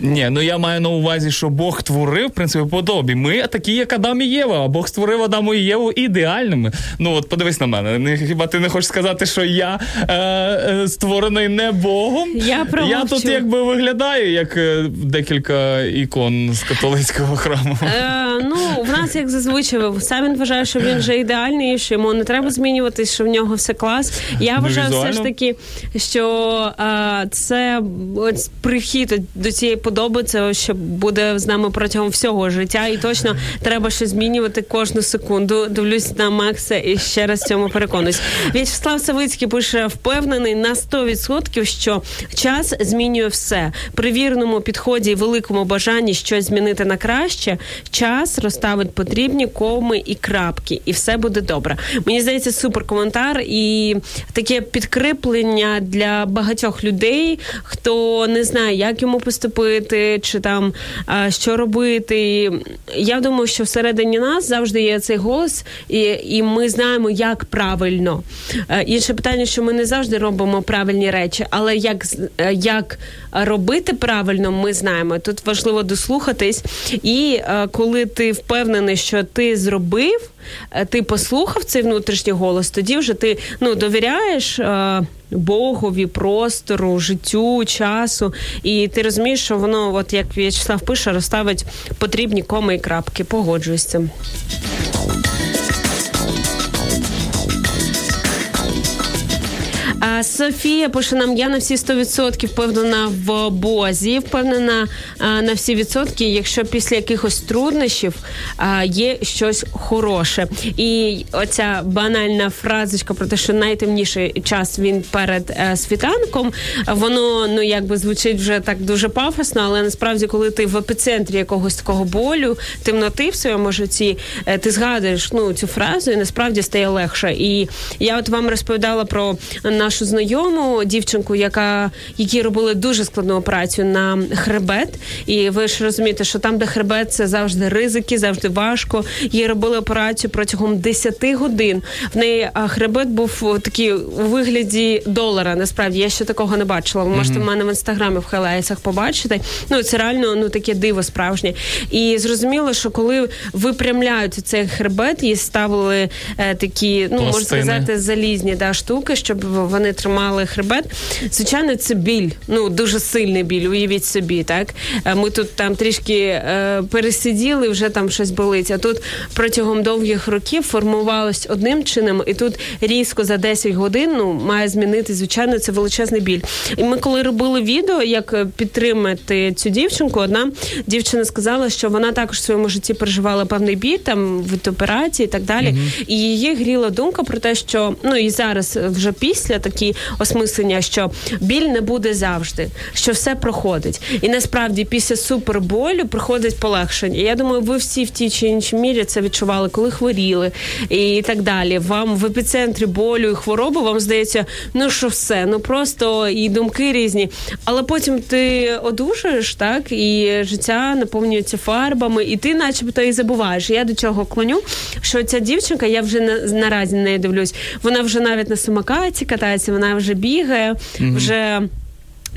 Ні, 0.00 0.28
ну 0.30 0.42
я 0.46 0.58
маю 0.58 0.80
на 0.80 0.88
увазі, 0.88 1.30
що 1.30 1.48
Бог 1.48 1.82
творив, 1.82 2.26
в 2.28 2.30
принципі, 2.30 2.64
подобі. 2.70 3.14
Ми 3.14 3.46
такі, 3.46 3.74
як 3.74 3.92
Адам 3.92 4.20
і 4.22 4.26
Єва. 4.26 4.64
А 4.64 4.68
Бог 4.68 4.88
створив 4.88 5.22
Адаму 5.22 5.54
і 5.54 5.58
Єву 5.58 5.92
ідеальними. 5.92 6.72
Ну 6.98 7.12
от 7.14 7.28
подивись 7.28 7.60
на 7.60 7.66
мене. 7.66 8.16
Хіба 8.16 8.46
ти 8.46 8.58
не 8.58 8.68
хочеш 8.68 8.88
сказати, 8.88 9.26
що 9.26 9.44
я 9.44 9.80
е, 10.08 10.14
е, 10.14 10.88
створений 10.88 11.48
не 11.48 11.72
Богом? 11.72 12.28
Я 12.34 12.64
промовчу. 12.64 12.98
Я 12.98 13.04
тут 13.04 13.24
якби 13.24 13.62
виглядаю 13.62 14.32
як 14.32 14.56
е, 14.56 14.84
декілька 14.88 15.80
ікон 15.82 16.54
з 16.54 16.62
католицького 16.62 17.36
храму. 17.36 17.78
Е, 17.82 18.42
ну, 18.44 18.82
в 18.84 18.88
нас 18.90 19.14
як 19.16 19.28
зазвичай 19.28 19.80
сам 20.00 20.24
він 20.24 20.36
вважає, 20.36 20.64
що 20.64 20.80
він 20.80 20.98
вже 20.98 21.16
ідеальний, 21.16 21.78
що 21.78 21.94
йому 21.94 22.14
не 22.14 22.24
треба 22.24 22.50
змінюватись, 22.50 23.14
що 23.14 23.24
в 23.24 23.26
нього 23.26 23.54
все 23.54 23.74
клас. 23.74 24.20
Я 24.40 24.56
Ну, 24.56 24.62
вважаю 24.62 24.88
все 24.90 25.12
ж 25.12 25.22
таки, 25.22 25.56
що 25.96 26.26
е, 26.80 27.28
це 27.30 27.82
ось 28.16 28.50
прихід 28.60 29.20
до 29.34 29.52
цієї 29.52 29.76
подоби, 29.76 30.22
це 30.22 30.35
ось 30.42 30.58
що 30.58 30.74
буде 30.74 31.38
з 31.38 31.46
нами 31.46 31.70
протягом 31.70 32.08
всього 32.08 32.50
життя, 32.50 32.86
і 32.86 32.96
точно 32.96 33.36
треба 33.62 33.90
щось 33.90 34.10
змінювати 34.10 34.62
кожну 34.62 35.02
секунду. 35.02 35.66
Дивлюсь 35.66 36.16
на 36.16 36.30
Макса 36.30 36.76
і 36.76 36.98
ще 36.98 37.26
раз 37.26 37.40
цьому 37.40 37.68
переконуюсь. 37.68 38.20
В'ячеслав 38.54 39.00
Савицький 39.00 39.48
пише 39.48 39.86
впевнений 39.86 40.54
на 40.54 40.74
100%, 40.74 41.64
що 41.64 42.02
час 42.34 42.74
змінює 42.80 43.26
все. 43.26 43.72
При 43.94 44.12
вірному 44.12 44.60
підході 44.60 45.10
і 45.10 45.14
великому 45.14 45.64
бажанні 45.64 46.14
щось 46.14 46.44
змінити 46.44 46.84
на 46.84 46.96
краще, 46.96 47.58
час 47.90 48.38
розставить 48.38 48.94
потрібні 48.94 49.46
коми 49.46 50.02
і 50.06 50.14
крапки, 50.14 50.80
і 50.84 50.92
все 50.92 51.16
буде 51.16 51.40
добре. 51.40 51.76
Мені 52.06 52.20
здається, 52.20 52.52
супер 52.52 52.84
коментар 52.84 53.42
і 53.46 53.96
таке 54.32 54.60
підкріплення 54.60 55.78
для 55.80 56.26
багатьох 56.26 56.84
людей, 56.84 57.38
хто 57.62 58.26
не 58.26 58.44
знає, 58.44 58.76
як 58.76 59.02
йому 59.02 59.20
поступити, 59.20 60.18
чи 60.26 60.40
там 60.40 60.72
що 61.28 61.56
робити. 61.56 62.50
Я 62.96 63.20
думаю, 63.20 63.46
що 63.46 63.64
всередині 63.64 64.18
нас 64.18 64.48
завжди 64.48 64.82
є 64.82 65.00
цей 65.00 65.16
голос, 65.16 65.64
і, 65.88 66.00
і 66.24 66.42
ми 66.42 66.68
знаємо, 66.68 67.10
як 67.10 67.44
правильно. 67.44 68.22
Е, 68.68 68.82
Інше 68.82 69.14
питання, 69.14 69.46
що 69.46 69.62
ми 69.62 69.72
не 69.72 69.86
завжди 69.86 70.18
робимо 70.18 70.62
правильні 70.62 71.10
речі, 71.10 71.46
але 71.50 71.76
як, 71.76 72.06
е, 72.38 72.52
як 72.52 72.98
робити 73.32 73.92
правильно, 73.92 74.52
ми 74.52 74.72
знаємо. 74.72 75.18
Тут 75.18 75.46
важливо 75.46 75.82
дослухатись. 75.82 76.64
І 77.02 77.40
е, 77.40 77.68
коли 77.72 78.06
ти 78.06 78.32
впевнений, 78.32 78.96
що 78.96 79.24
ти 79.24 79.56
зробив, 79.56 80.30
ти 80.88 81.02
послухав 81.02 81.64
цей 81.64 81.82
внутрішній 81.82 82.32
голос, 82.32 82.70
тоді 82.70 82.96
вже 82.96 83.14
ти 83.14 83.38
ну, 83.60 83.74
довіряєш. 83.74 84.58
е, 84.58 85.02
Богові, 85.30 86.06
простору, 86.06 86.98
життю, 86.98 87.64
часу, 87.64 88.34
і 88.62 88.88
ти 88.88 89.02
розумієш, 89.02 89.40
що 89.44 89.58
воно, 89.58 89.94
от 89.94 90.12
як 90.12 90.26
В'ячеслав 90.36 90.80
пише, 90.80 91.12
розставить 91.12 91.64
потрібні 91.98 92.42
коми 92.42 92.74
і 92.74 92.78
крапки. 92.78 93.24
Погоджуюсь 93.24 93.86
з. 93.86 94.10
Софія 100.22 100.88
пише 100.88 101.16
нам: 101.16 101.36
я 101.36 101.48
на 101.48 101.58
всі 101.58 101.76
100% 101.76 102.46
впевнена 102.46 103.06
в 103.24 103.50
Бозі, 103.50 104.18
впевнена 104.18 104.88
на 105.20 105.52
всі 105.54 105.74
відсотки, 105.74 106.24
якщо 106.24 106.64
після 106.64 106.96
якихось 106.96 107.40
труднощів 107.40 108.14
є 108.84 109.18
щось 109.22 109.64
хороше. 109.72 110.46
І 110.76 111.24
оця 111.32 111.82
банальна 111.84 112.50
фразочка 112.50 113.14
про 113.14 113.26
те, 113.26 113.36
що 113.36 113.52
найтемніший 113.52 114.42
час 114.44 114.78
він 114.78 115.04
перед 115.10 115.50
е, 115.50 115.76
світанком, 115.76 116.52
воно 116.86 117.48
ну 117.48 117.62
якби 117.62 117.96
звучить 117.96 118.36
вже 118.36 118.60
так 118.60 118.80
дуже 118.80 119.08
пафосно, 119.08 119.62
але 119.64 119.82
насправді, 119.82 120.26
коли 120.26 120.50
ти 120.50 120.66
в 120.66 120.76
епіцентрі 120.76 121.36
якогось 121.36 121.74
такого 121.74 122.04
болю, 122.04 122.58
темноти 122.82 123.30
в 123.30 123.34
своєму 123.34 123.72
житті, 123.72 124.18
е, 124.46 124.58
ти 124.58 124.70
згадуєш 124.70 125.32
ну 125.32 125.52
цю 125.52 125.66
фразу, 125.66 126.10
і 126.10 126.16
насправді 126.16 126.62
стає 126.62 126.88
легше. 126.88 127.32
І 127.32 127.68
я 127.98 128.18
от 128.18 128.28
вам 128.28 128.48
розповідала 128.48 129.04
про 129.04 129.36
нашу 129.64 130.05
нашу 130.06 130.16
знайому 130.16 130.84
дівчинку, 130.84 131.34
яка 131.34 131.90
якій 132.18 132.42
робили 132.42 132.74
дуже 132.74 133.04
складну 133.04 133.34
операцію 133.36 133.86
на 133.86 134.18
хребет. 134.34 134.88
І 135.26 135.50
ви 135.50 135.68
ж 135.68 135.84
розумієте, 135.84 136.24
що 136.24 136.38
там, 136.38 136.58
де 136.58 136.66
хребет, 136.66 137.12
це 137.12 137.26
завжди 137.26 137.68
ризики, 137.68 138.18
завжди 138.18 138.48
важко. 138.48 139.04
Їй 139.20 139.46
робили 139.46 139.78
операцію 139.78 140.30
протягом 140.30 140.78
10 140.78 141.34
годин. 141.34 141.82
В 142.14 142.16
неї 142.16 142.50
хребет 142.68 143.08
був 143.08 143.58
такий 143.62 143.92
у 143.92 144.26
вигляді 144.26 145.02
долара. 145.06 145.56
Насправді 145.56 145.98
я 145.98 146.08
ще 146.08 146.24
такого 146.24 146.56
не 146.56 146.64
бачила. 146.64 147.04
Ви 147.04 147.16
можете 147.16 147.38
в 147.38 147.44
мене 147.44 147.64
в 147.64 147.68
інстаграмі 147.68 148.18
в 148.18 148.24
хайлайтсах 148.24 148.80
побачити. 148.80 149.40
Ну 149.70 149.82
це 149.82 149.98
реально 149.98 150.34
ну 150.36 150.48
таке 150.48 150.74
диво 150.74 151.02
справжнє. 151.02 151.54
І 151.90 152.18
зрозуміло, 152.18 152.72
що 152.72 152.90
коли 152.90 153.28
випрямляють 153.52 154.34
цей 154.34 154.68
хребет, 154.68 155.22
їй 155.22 155.36
ставили 155.36 156.08
е, 156.38 156.54
такі, 156.54 157.08
ну 157.10 157.22
можна 157.22 157.40
сказати, 157.40 157.98
залізні 157.98 158.54
да, 158.54 158.74
штуки, 158.74 159.16
щоб 159.16 159.44
вони 159.44 159.92
тримали 159.96 160.46
хребет. 160.46 160.84
Звичайно, 161.30 161.76
це 161.76 161.94
біль, 161.94 162.30
ну 162.48 162.68
дуже 162.68 163.00
сильний 163.00 163.42
біль. 163.42 163.68
Уявіть 163.68 164.04
собі, 164.04 164.42
так 164.42 164.74
Е, 165.04 165.14
ми 165.14 165.30
тут 165.30 165.54
там 165.54 165.76
трішки 165.76 166.18
е, 166.18 166.82
пересиділи, 166.90 167.68
вже 167.68 167.88
там 167.88 168.10
щось 168.10 168.30
болить. 168.30 168.70
А 168.70 168.78
тут 168.78 169.02
протягом 169.34 169.82
довгих 169.82 170.28
років 170.28 170.62
формувалось 170.62 171.46
одним 171.50 171.84
чином, 171.84 172.22
і 172.26 172.34
тут 172.34 172.58
різко 172.80 173.24
за 173.24 173.36
10 173.36 173.72
годин 173.72 174.14
ну 174.16 174.32
має 174.32 174.68
змінити. 174.68 175.14
Звичайно, 175.14 175.58
це 175.58 175.72
величезний 175.72 176.20
біль. 176.20 176.40
І 176.76 176.84
ми, 176.84 176.98
коли 176.98 177.22
робили 177.22 177.62
відео, 177.62 178.02
як 178.02 178.32
е, 178.32 178.46
підтримати 178.56 179.52
цю 179.52 179.70
дівчинку, 179.70 180.20
одна 180.20 180.50
дівчина 180.86 181.24
сказала, 181.24 181.70
що 181.70 181.88
вона 181.88 182.12
також 182.12 182.38
в 182.38 182.42
своєму 182.42 182.68
житті 182.68 182.94
переживала 182.94 183.44
певний 183.44 183.76
біль 183.76 183.98
там 183.98 184.42
від 184.42 184.68
операції 184.68 185.26
і 185.26 185.30
так 185.30 185.42
далі. 185.42 185.74
І 186.06 186.18
її 186.18 186.54
гріла 186.54 186.90
думка 186.90 187.22
про 187.22 187.38
те, 187.38 187.54
що 187.54 187.94
ну 188.02 188.16
і 188.16 188.30
зараз 188.30 188.76
е, 188.76 188.88
вже 188.88 189.12
після 189.12 189.58
такі 189.58 189.85
осмислення, 190.18 190.82
що 190.82 191.10
біль 191.40 191.68
не 191.68 191.80
буде 191.80 192.14
завжди, 192.14 192.68
що 192.94 193.12
все 193.12 193.34
проходить. 193.34 194.00
І 194.20 194.28
насправді 194.28 194.84
після 194.84 195.16
суперболю 195.16 196.06
приходить 196.06 196.60
полегшення. 196.60 197.20
Я 197.20 197.34
думаю, 197.34 197.60
ви 197.60 197.76
всі 197.76 198.04
в 198.04 198.10
тій 198.10 198.30
чи 198.30 198.46
іншій 198.46 198.76
мірі 198.76 199.04
це 199.04 199.20
відчували, 199.20 199.68
коли 199.68 199.90
хворіли 199.90 200.52
і 200.88 201.22
так 201.26 201.42
далі. 201.42 201.78
Вам 201.78 202.16
в 202.16 202.26
епіцентрі 202.26 202.86
болю 202.86 203.30
і 203.30 203.34
хвороби 203.34 203.80
вам 203.80 204.00
здається, 204.00 204.46
ну 204.74 204.90
що 204.90 205.08
все, 205.08 205.46
ну 205.46 205.60
просто 205.60 206.28
і 206.28 206.48
думки 206.48 206.92
різні. 206.92 207.30
Але 207.64 207.82
потім 207.82 208.20
ти 208.20 208.70
одужуєш, 208.82 209.54
так 209.54 209.92
і 209.92 210.40
життя 210.42 210.94
наповнюється 210.94 211.56
фарбами, 211.56 212.24
і 212.24 212.36
ти, 212.36 212.54
начебто, 212.54 213.02
і 213.02 213.12
забуваєш. 213.12 213.70
Я 213.70 213.84
до 213.84 213.94
чого 213.94 214.24
клоню, 214.24 214.60
що 215.00 215.22
ця 215.22 215.38
дівчинка, 215.38 215.86
я 215.86 216.00
вже 216.00 216.20
на, 216.20 216.38
наразі 216.40 216.96
на 216.96 217.02
неї 217.02 217.18
дивлюсь, 217.18 217.54
вона 217.82 218.00
вже 218.02 218.20
навіть 218.20 218.50
на 218.50 218.56
самокаті 218.56 219.24
катається, 219.24 219.72
вона 219.76 219.94
вже 219.94 220.14
бігає, 220.14 220.76
вже. 221.00 221.62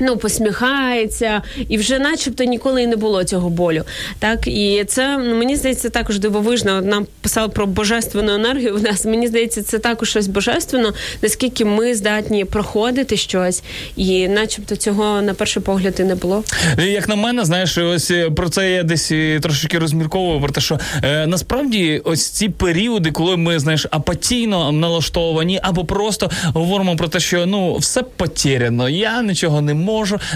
Ну, 0.00 0.16
посміхається, 0.16 1.42
і 1.68 1.78
вже, 1.78 1.98
начебто, 1.98 2.44
ніколи 2.44 2.82
і 2.82 2.86
не 2.86 2.96
було 2.96 3.24
цього 3.24 3.50
болю. 3.50 3.84
Так 4.18 4.46
і 4.46 4.84
це 4.88 5.18
ну, 5.18 5.34
мені 5.34 5.56
здається 5.56 5.90
також 5.90 6.18
дивовижно. 6.18 6.80
Нам 6.80 7.06
писали 7.20 7.48
про 7.48 7.66
божественну 7.66 8.34
енергію. 8.34 8.74
В 8.74 8.82
нас 8.82 9.04
мені 9.04 9.28
здається, 9.28 9.62
це 9.62 9.78
також 9.78 10.10
щось 10.10 10.26
божественно, 10.26 10.94
наскільки 11.22 11.64
ми 11.64 11.94
здатні 11.94 12.44
проходити 12.44 13.16
щось, 13.16 13.62
і 13.96 14.28
начебто 14.28 14.76
цього 14.76 15.22
на 15.22 15.34
перший 15.34 15.62
погляд 15.62 15.94
і 16.00 16.04
не 16.04 16.14
було. 16.14 16.44
Як 16.78 17.08
на 17.08 17.16
мене, 17.16 17.44
знаєш, 17.44 17.78
ось 17.78 18.10
е, 18.10 18.30
про 18.30 18.48
це 18.48 18.70
я 18.70 18.82
десь 18.82 19.12
е, 19.12 19.40
трошечки 19.40 19.78
розмірковував, 19.78 20.40
про 20.40 20.50
те, 20.50 20.60
що 20.60 20.78
е, 21.02 21.26
насправді 21.26 22.02
ось 22.04 22.28
ці 22.28 22.48
періоди, 22.48 23.10
коли 23.10 23.36
ми 23.36 23.58
знаєш 23.58 23.86
апатійно 23.90 24.72
налаштовані, 24.72 25.60
або 25.62 25.84
просто 25.84 26.30
говоримо 26.44 26.96
про 26.96 27.08
те, 27.08 27.20
що 27.20 27.46
ну 27.46 27.76
все 27.76 28.02
потеряно, 28.02 28.88
я 28.88 29.22
нічого 29.22 29.60
не 29.60 29.74
можу, 29.74 29.89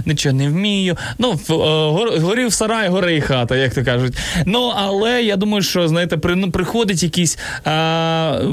нічого 0.07 0.35
не 0.35 0.49
вмію. 0.49 0.97
Ну 1.19 1.33
в, 1.33 1.53
е, 1.53 2.19
горів 2.19 2.53
сарай, 2.53 2.89
горе 2.89 3.17
і 3.17 3.21
хата, 3.21 3.57
як 3.57 3.75
то 3.75 3.85
кажуть. 3.85 4.17
Ну 4.47 4.73
але 4.77 5.23
я 5.23 5.37
думаю, 5.37 5.63
що 5.63 5.89
знаєте, 5.89 6.17
при, 6.17 6.37
ну, 6.37 6.51
приходить 6.51 7.03
якийсь 7.03 7.39
е, 7.67 7.71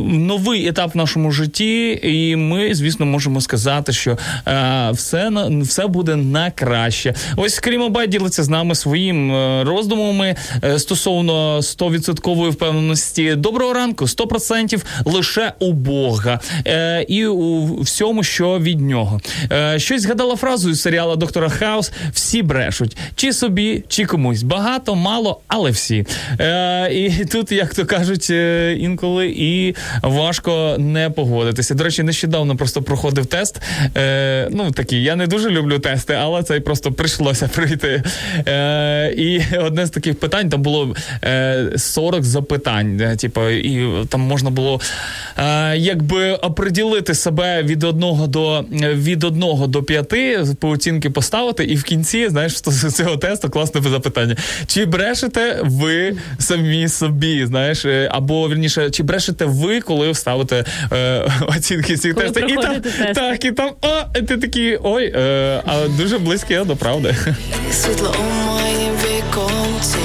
новий 0.01 0.67
етап 0.67 0.93
в 0.93 0.97
нашому 0.97 1.31
житті, 1.31 1.99
і 2.03 2.35
ми, 2.35 2.75
звісно, 2.75 3.05
можемо 3.05 3.41
сказати, 3.41 3.93
що 3.93 4.17
е, 4.47 4.89
все 4.91 5.31
все 5.61 5.87
буде 5.87 6.15
на 6.15 6.51
краще. 6.51 7.13
Ось 7.37 7.59
Крім 7.59 7.81
Обай 7.81 8.07
ділиться 8.07 8.43
з 8.43 8.49
нами 8.49 8.75
своїм 8.75 9.31
е, 9.31 9.63
роздумами 9.63 10.35
е, 10.63 10.79
стосовно 10.79 11.57
100% 11.57 12.49
впевненості. 12.49 13.35
Доброго 13.35 13.73
ранку, 13.73 14.05
100% 14.05 14.83
лише 15.05 15.53
у 15.59 15.73
Бога 15.73 16.39
е, 16.67 17.05
і 17.07 17.25
у 17.25 17.81
всьому, 17.81 18.23
що 18.23 18.59
від 18.59 18.81
нього. 18.81 19.21
Е, 19.51 19.79
щось 19.79 20.01
згадала 20.01 20.35
фразу 20.35 20.69
із 20.69 20.81
серіалу 20.91 21.15
Доктора 21.15 21.49
Хаус: 21.49 21.91
всі 22.13 22.43
брешуть, 22.43 22.97
чи 23.15 23.33
собі, 23.33 23.83
чи 23.87 24.05
комусь. 24.05 24.43
Багато, 24.43 24.95
мало, 24.95 25.41
але 25.47 25.71
всі. 25.71 26.05
Е, 26.39 26.93
і 26.93 27.25
тут, 27.25 27.51
як 27.51 27.73
то 27.73 27.85
кажуть, 27.85 28.27
е, 28.29 28.75
інколи 28.79 29.27
і 29.37 29.75
важко 30.01 30.75
не 30.79 31.09
погодитися. 31.09 31.73
До 31.75 31.83
речі, 31.83 32.03
нещодавно 32.03 32.55
просто 32.55 32.81
проходив 32.81 33.25
тест. 33.25 33.61
Е, 33.97 34.47
ну 34.51 34.71
такий, 34.71 35.03
я 35.03 35.15
не 35.15 35.27
дуже 35.27 35.49
люблю 35.49 35.79
тести, 35.79 36.13
але 36.13 36.43
цей 36.43 36.59
просто 36.59 36.91
прийшлося 36.91 37.47
пройти. 37.47 38.03
Е, 38.47 39.13
і 39.17 39.41
одне 39.57 39.85
з 39.85 39.89
таких 39.89 40.19
питань 40.19 40.49
там 40.49 40.61
було 40.61 40.95
е, 41.23 41.69
40 41.77 42.23
запитань. 42.23 42.97
Де, 42.97 43.15
типу, 43.15 43.49
і 43.49 44.05
там 44.09 44.21
можна 44.21 44.49
було 44.49 44.81
е, 45.37 45.77
якби 45.77 46.33
оприділити 46.33 47.13
себе 47.13 47.63
від 47.63 47.83
одного 47.83 48.27
до 48.27 48.65
від 48.71 49.23
одного 49.23 49.67
до 49.67 49.83
п'яти 49.83 50.43
оцінки 50.81 51.09
поставити, 51.09 51.63
і 51.63 51.75
в 51.75 51.83
кінці, 51.83 52.29
знаєш, 52.29 52.53
з 52.65 52.91
цього 52.91 53.17
тесту 53.17 53.49
класне 53.49 53.81
запитання. 53.81 54.35
Чи 54.67 54.85
брешете 54.85 55.59
ви 55.63 56.17
самі 56.39 56.87
собі? 56.87 57.45
Знаєш, 57.45 57.85
е, 57.85 58.09
або 58.11 58.49
вірніше, 58.49 58.89
чи 58.89 59.03
брешете 59.03 59.45
ви, 59.45 59.81
коли 59.81 60.13
ставите 60.13 60.65
е, 60.93 61.31
оцінки 61.47 61.97
цих 61.97 62.13
тестів? 62.13 62.51
І 62.51 62.55
там, 62.55 62.81
тест. 62.81 63.13
так, 63.13 63.45
і 63.45 63.51
там, 63.51 63.71
о, 63.81 64.19
ти 64.21 64.37
такий, 64.37 64.77
ой, 64.83 65.13
е, 65.15 65.61
а 65.65 65.87
дуже 65.87 66.17
близьке 66.17 66.63
до 66.63 66.75
правди. 66.75 67.15
Світло 67.71 68.15
у 68.19 68.51
моїм 68.51 68.93
віконці 68.93 69.97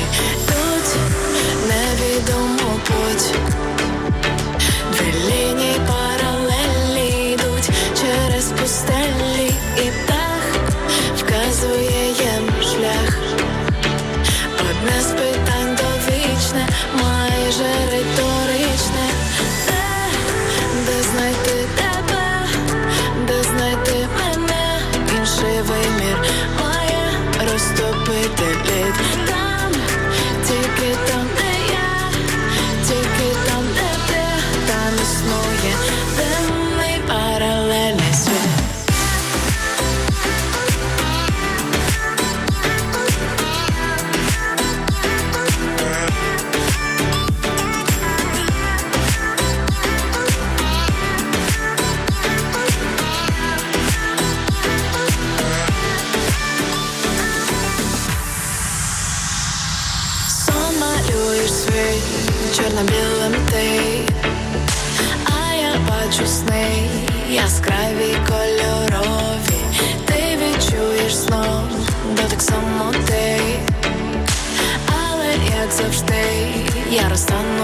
я 76.96 77.08
розтану 77.08 77.55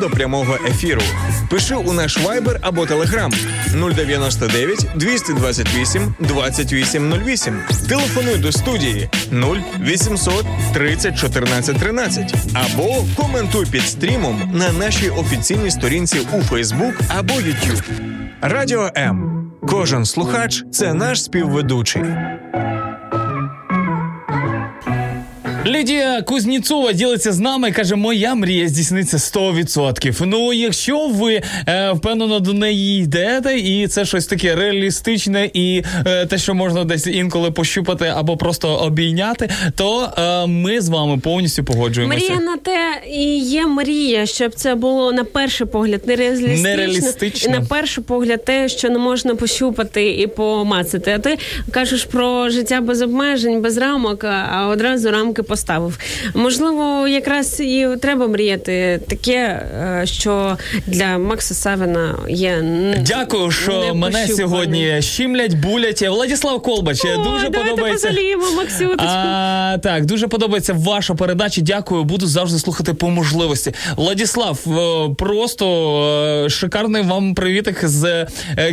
до 0.00 0.10
прямого 0.10 0.58
ефіру. 0.68 1.02
Пиши 1.50 1.74
у 1.74 1.92
наш 1.92 2.18
Viber 2.18 2.58
або 2.60 2.84
Telegram 2.84 3.34
099 3.94 4.86
228 4.94 6.14
2808. 6.20 7.60
Телефонуй 7.88 8.38
до 8.38 8.52
студії 8.52 9.08
0800 9.32 10.46
30 10.74 11.18
14 11.18 11.78
13 11.78 12.34
або 12.54 13.04
коментуй 13.16 13.66
під 13.66 13.82
стрімом 13.82 14.52
на 14.54 14.72
нашій 14.72 15.10
офіційній 15.10 15.70
сторінці 15.70 16.18
у 16.32 16.36
Facebook 16.54 16.92
або 17.08 17.34
YouTube. 17.34 17.82
Радіо 18.40 18.90
М. 18.96 19.50
Кожен 19.68 20.04
слухач 20.04 20.64
це 20.72 20.94
наш 20.94 21.22
співведучий. 21.22 22.02
Лідія 25.66 26.22
Кузніцова 26.22 26.92
ділиться 26.92 27.32
з 27.32 27.38
нами 27.38 27.68
і 27.68 27.72
каже: 27.72 27.96
моя 27.96 28.34
мрія 28.34 28.68
здійсниться 28.68 29.16
100%. 29.16 30.26
Ну, 30.26 30.52
якщо 30.52 31.08
ви 31.08 31.42
е, 31.68 31.92
впевнено 31.92 32.40
до 32.40 32.52
неї 32.52 33.02
йдете, 33.02 33.58
і 33.58 33.88
це 33.88 34.04
щось 34.04 34.26
таке 34.26 34.54
реалістичне, 34.54 35.50
і 35.54 35.82
е, 36.06 36.26
те, 36.26 36.38
що 36.38 36.54
можна 36.54 36.84
десь 36.84 37.06
інколи 37.06 37.50
пощупати 37.50 38.12
або 38.16 38.36
просто 38.36 38.68
обійняти, 38.68 39.50
то 39.76 40.12
е, 40.18 40.46
ми 40.46 40.80
з 40.80 40.88
вами 40.88 41.18
повністю 41.18 41.64
погоджуємося. 41.64 42.18
Мрія 42.18 42.40
на 42.40 42.56
те 42.56 43.02
і 43.10 43.38
є 43.38 43.66
мрія, 43.66 44.26
щоб 44.26 44.54
це 44.54 44.74
було 44.74 45.12
на 45.12 45.24
перший 45.24 45.66
погляд 45.66 46.00
нереалістично, 46.06 46.62
Нереалістично. 46.68 47.50
і 47.50 47.58
на 47.58 47.66
перший 47.66 48.04
погляд 48.04 48.44
те, 48.44 48.68
що 48.68 48.90
не 48.90 48.98
можна 48.98 49.34
пощупати 49.34 50.10
і 50.12 50.26
помацати. 50.26 51.12
А 51.12 51.18
ти 51.18 51.38
кажеш 51.70 52.04
про 52.04 52.48
життя 52.50 52.80
без 52.80 53.02
обмежень, 53.02 53.60
без 53.60 53.76
рамок, 53.76 54.24
а 54.24 54.68
одразу 54.72 55.10
рамки 55.10 55.42
поставив. 55.50 55.98
Можливо, 56.34 57.08
якраз 57.08 57.60
і 57.60 57.88
треба 58.02 58.26
мріяти 58.26 59.00
таке, 59.08 59.66
е, 60.02 60.02
що 60.06 60.58
для 60.86 61.18
Макса 61.18 61.54
Савіна 61.54 62.18
є 62.28 62.64
Дякую, 63.06 63.50
що 63.50 63.94
мене 63.94 64.28
сьогодні 64.28 65.02
щімлять, 65.02 65.54
булять. 65.54 66.02
Владислав 66.02 66.62
Колбач, 66.62 67.04
О, 67.04 67.24
дуже 67.32 67.50
подобається. 67.50 68.08
позаліємо 68.08 68.44
А, 68.98 69.78
так, 69.82 70.04
дуже 70.04 70.28
подобається 70.28 70.72
ваша 70.72 71.14
передача. 71.14 71.60
Дякую, 71.60 72.04
буду 72.04 72.26
завжди 72.26 72.58
слухати 72.58 72.94
по 72.94 73.10
можливості. 73.10 73.72
Владіслав, 73.96 74.58
е, 74.66 75.14
просто 75.14 75.66
е, 76.44 76.48
шикарний 76.48 77.02
вам 77.02 77.34
привітик 77.34 77.88
з 77.88 78.26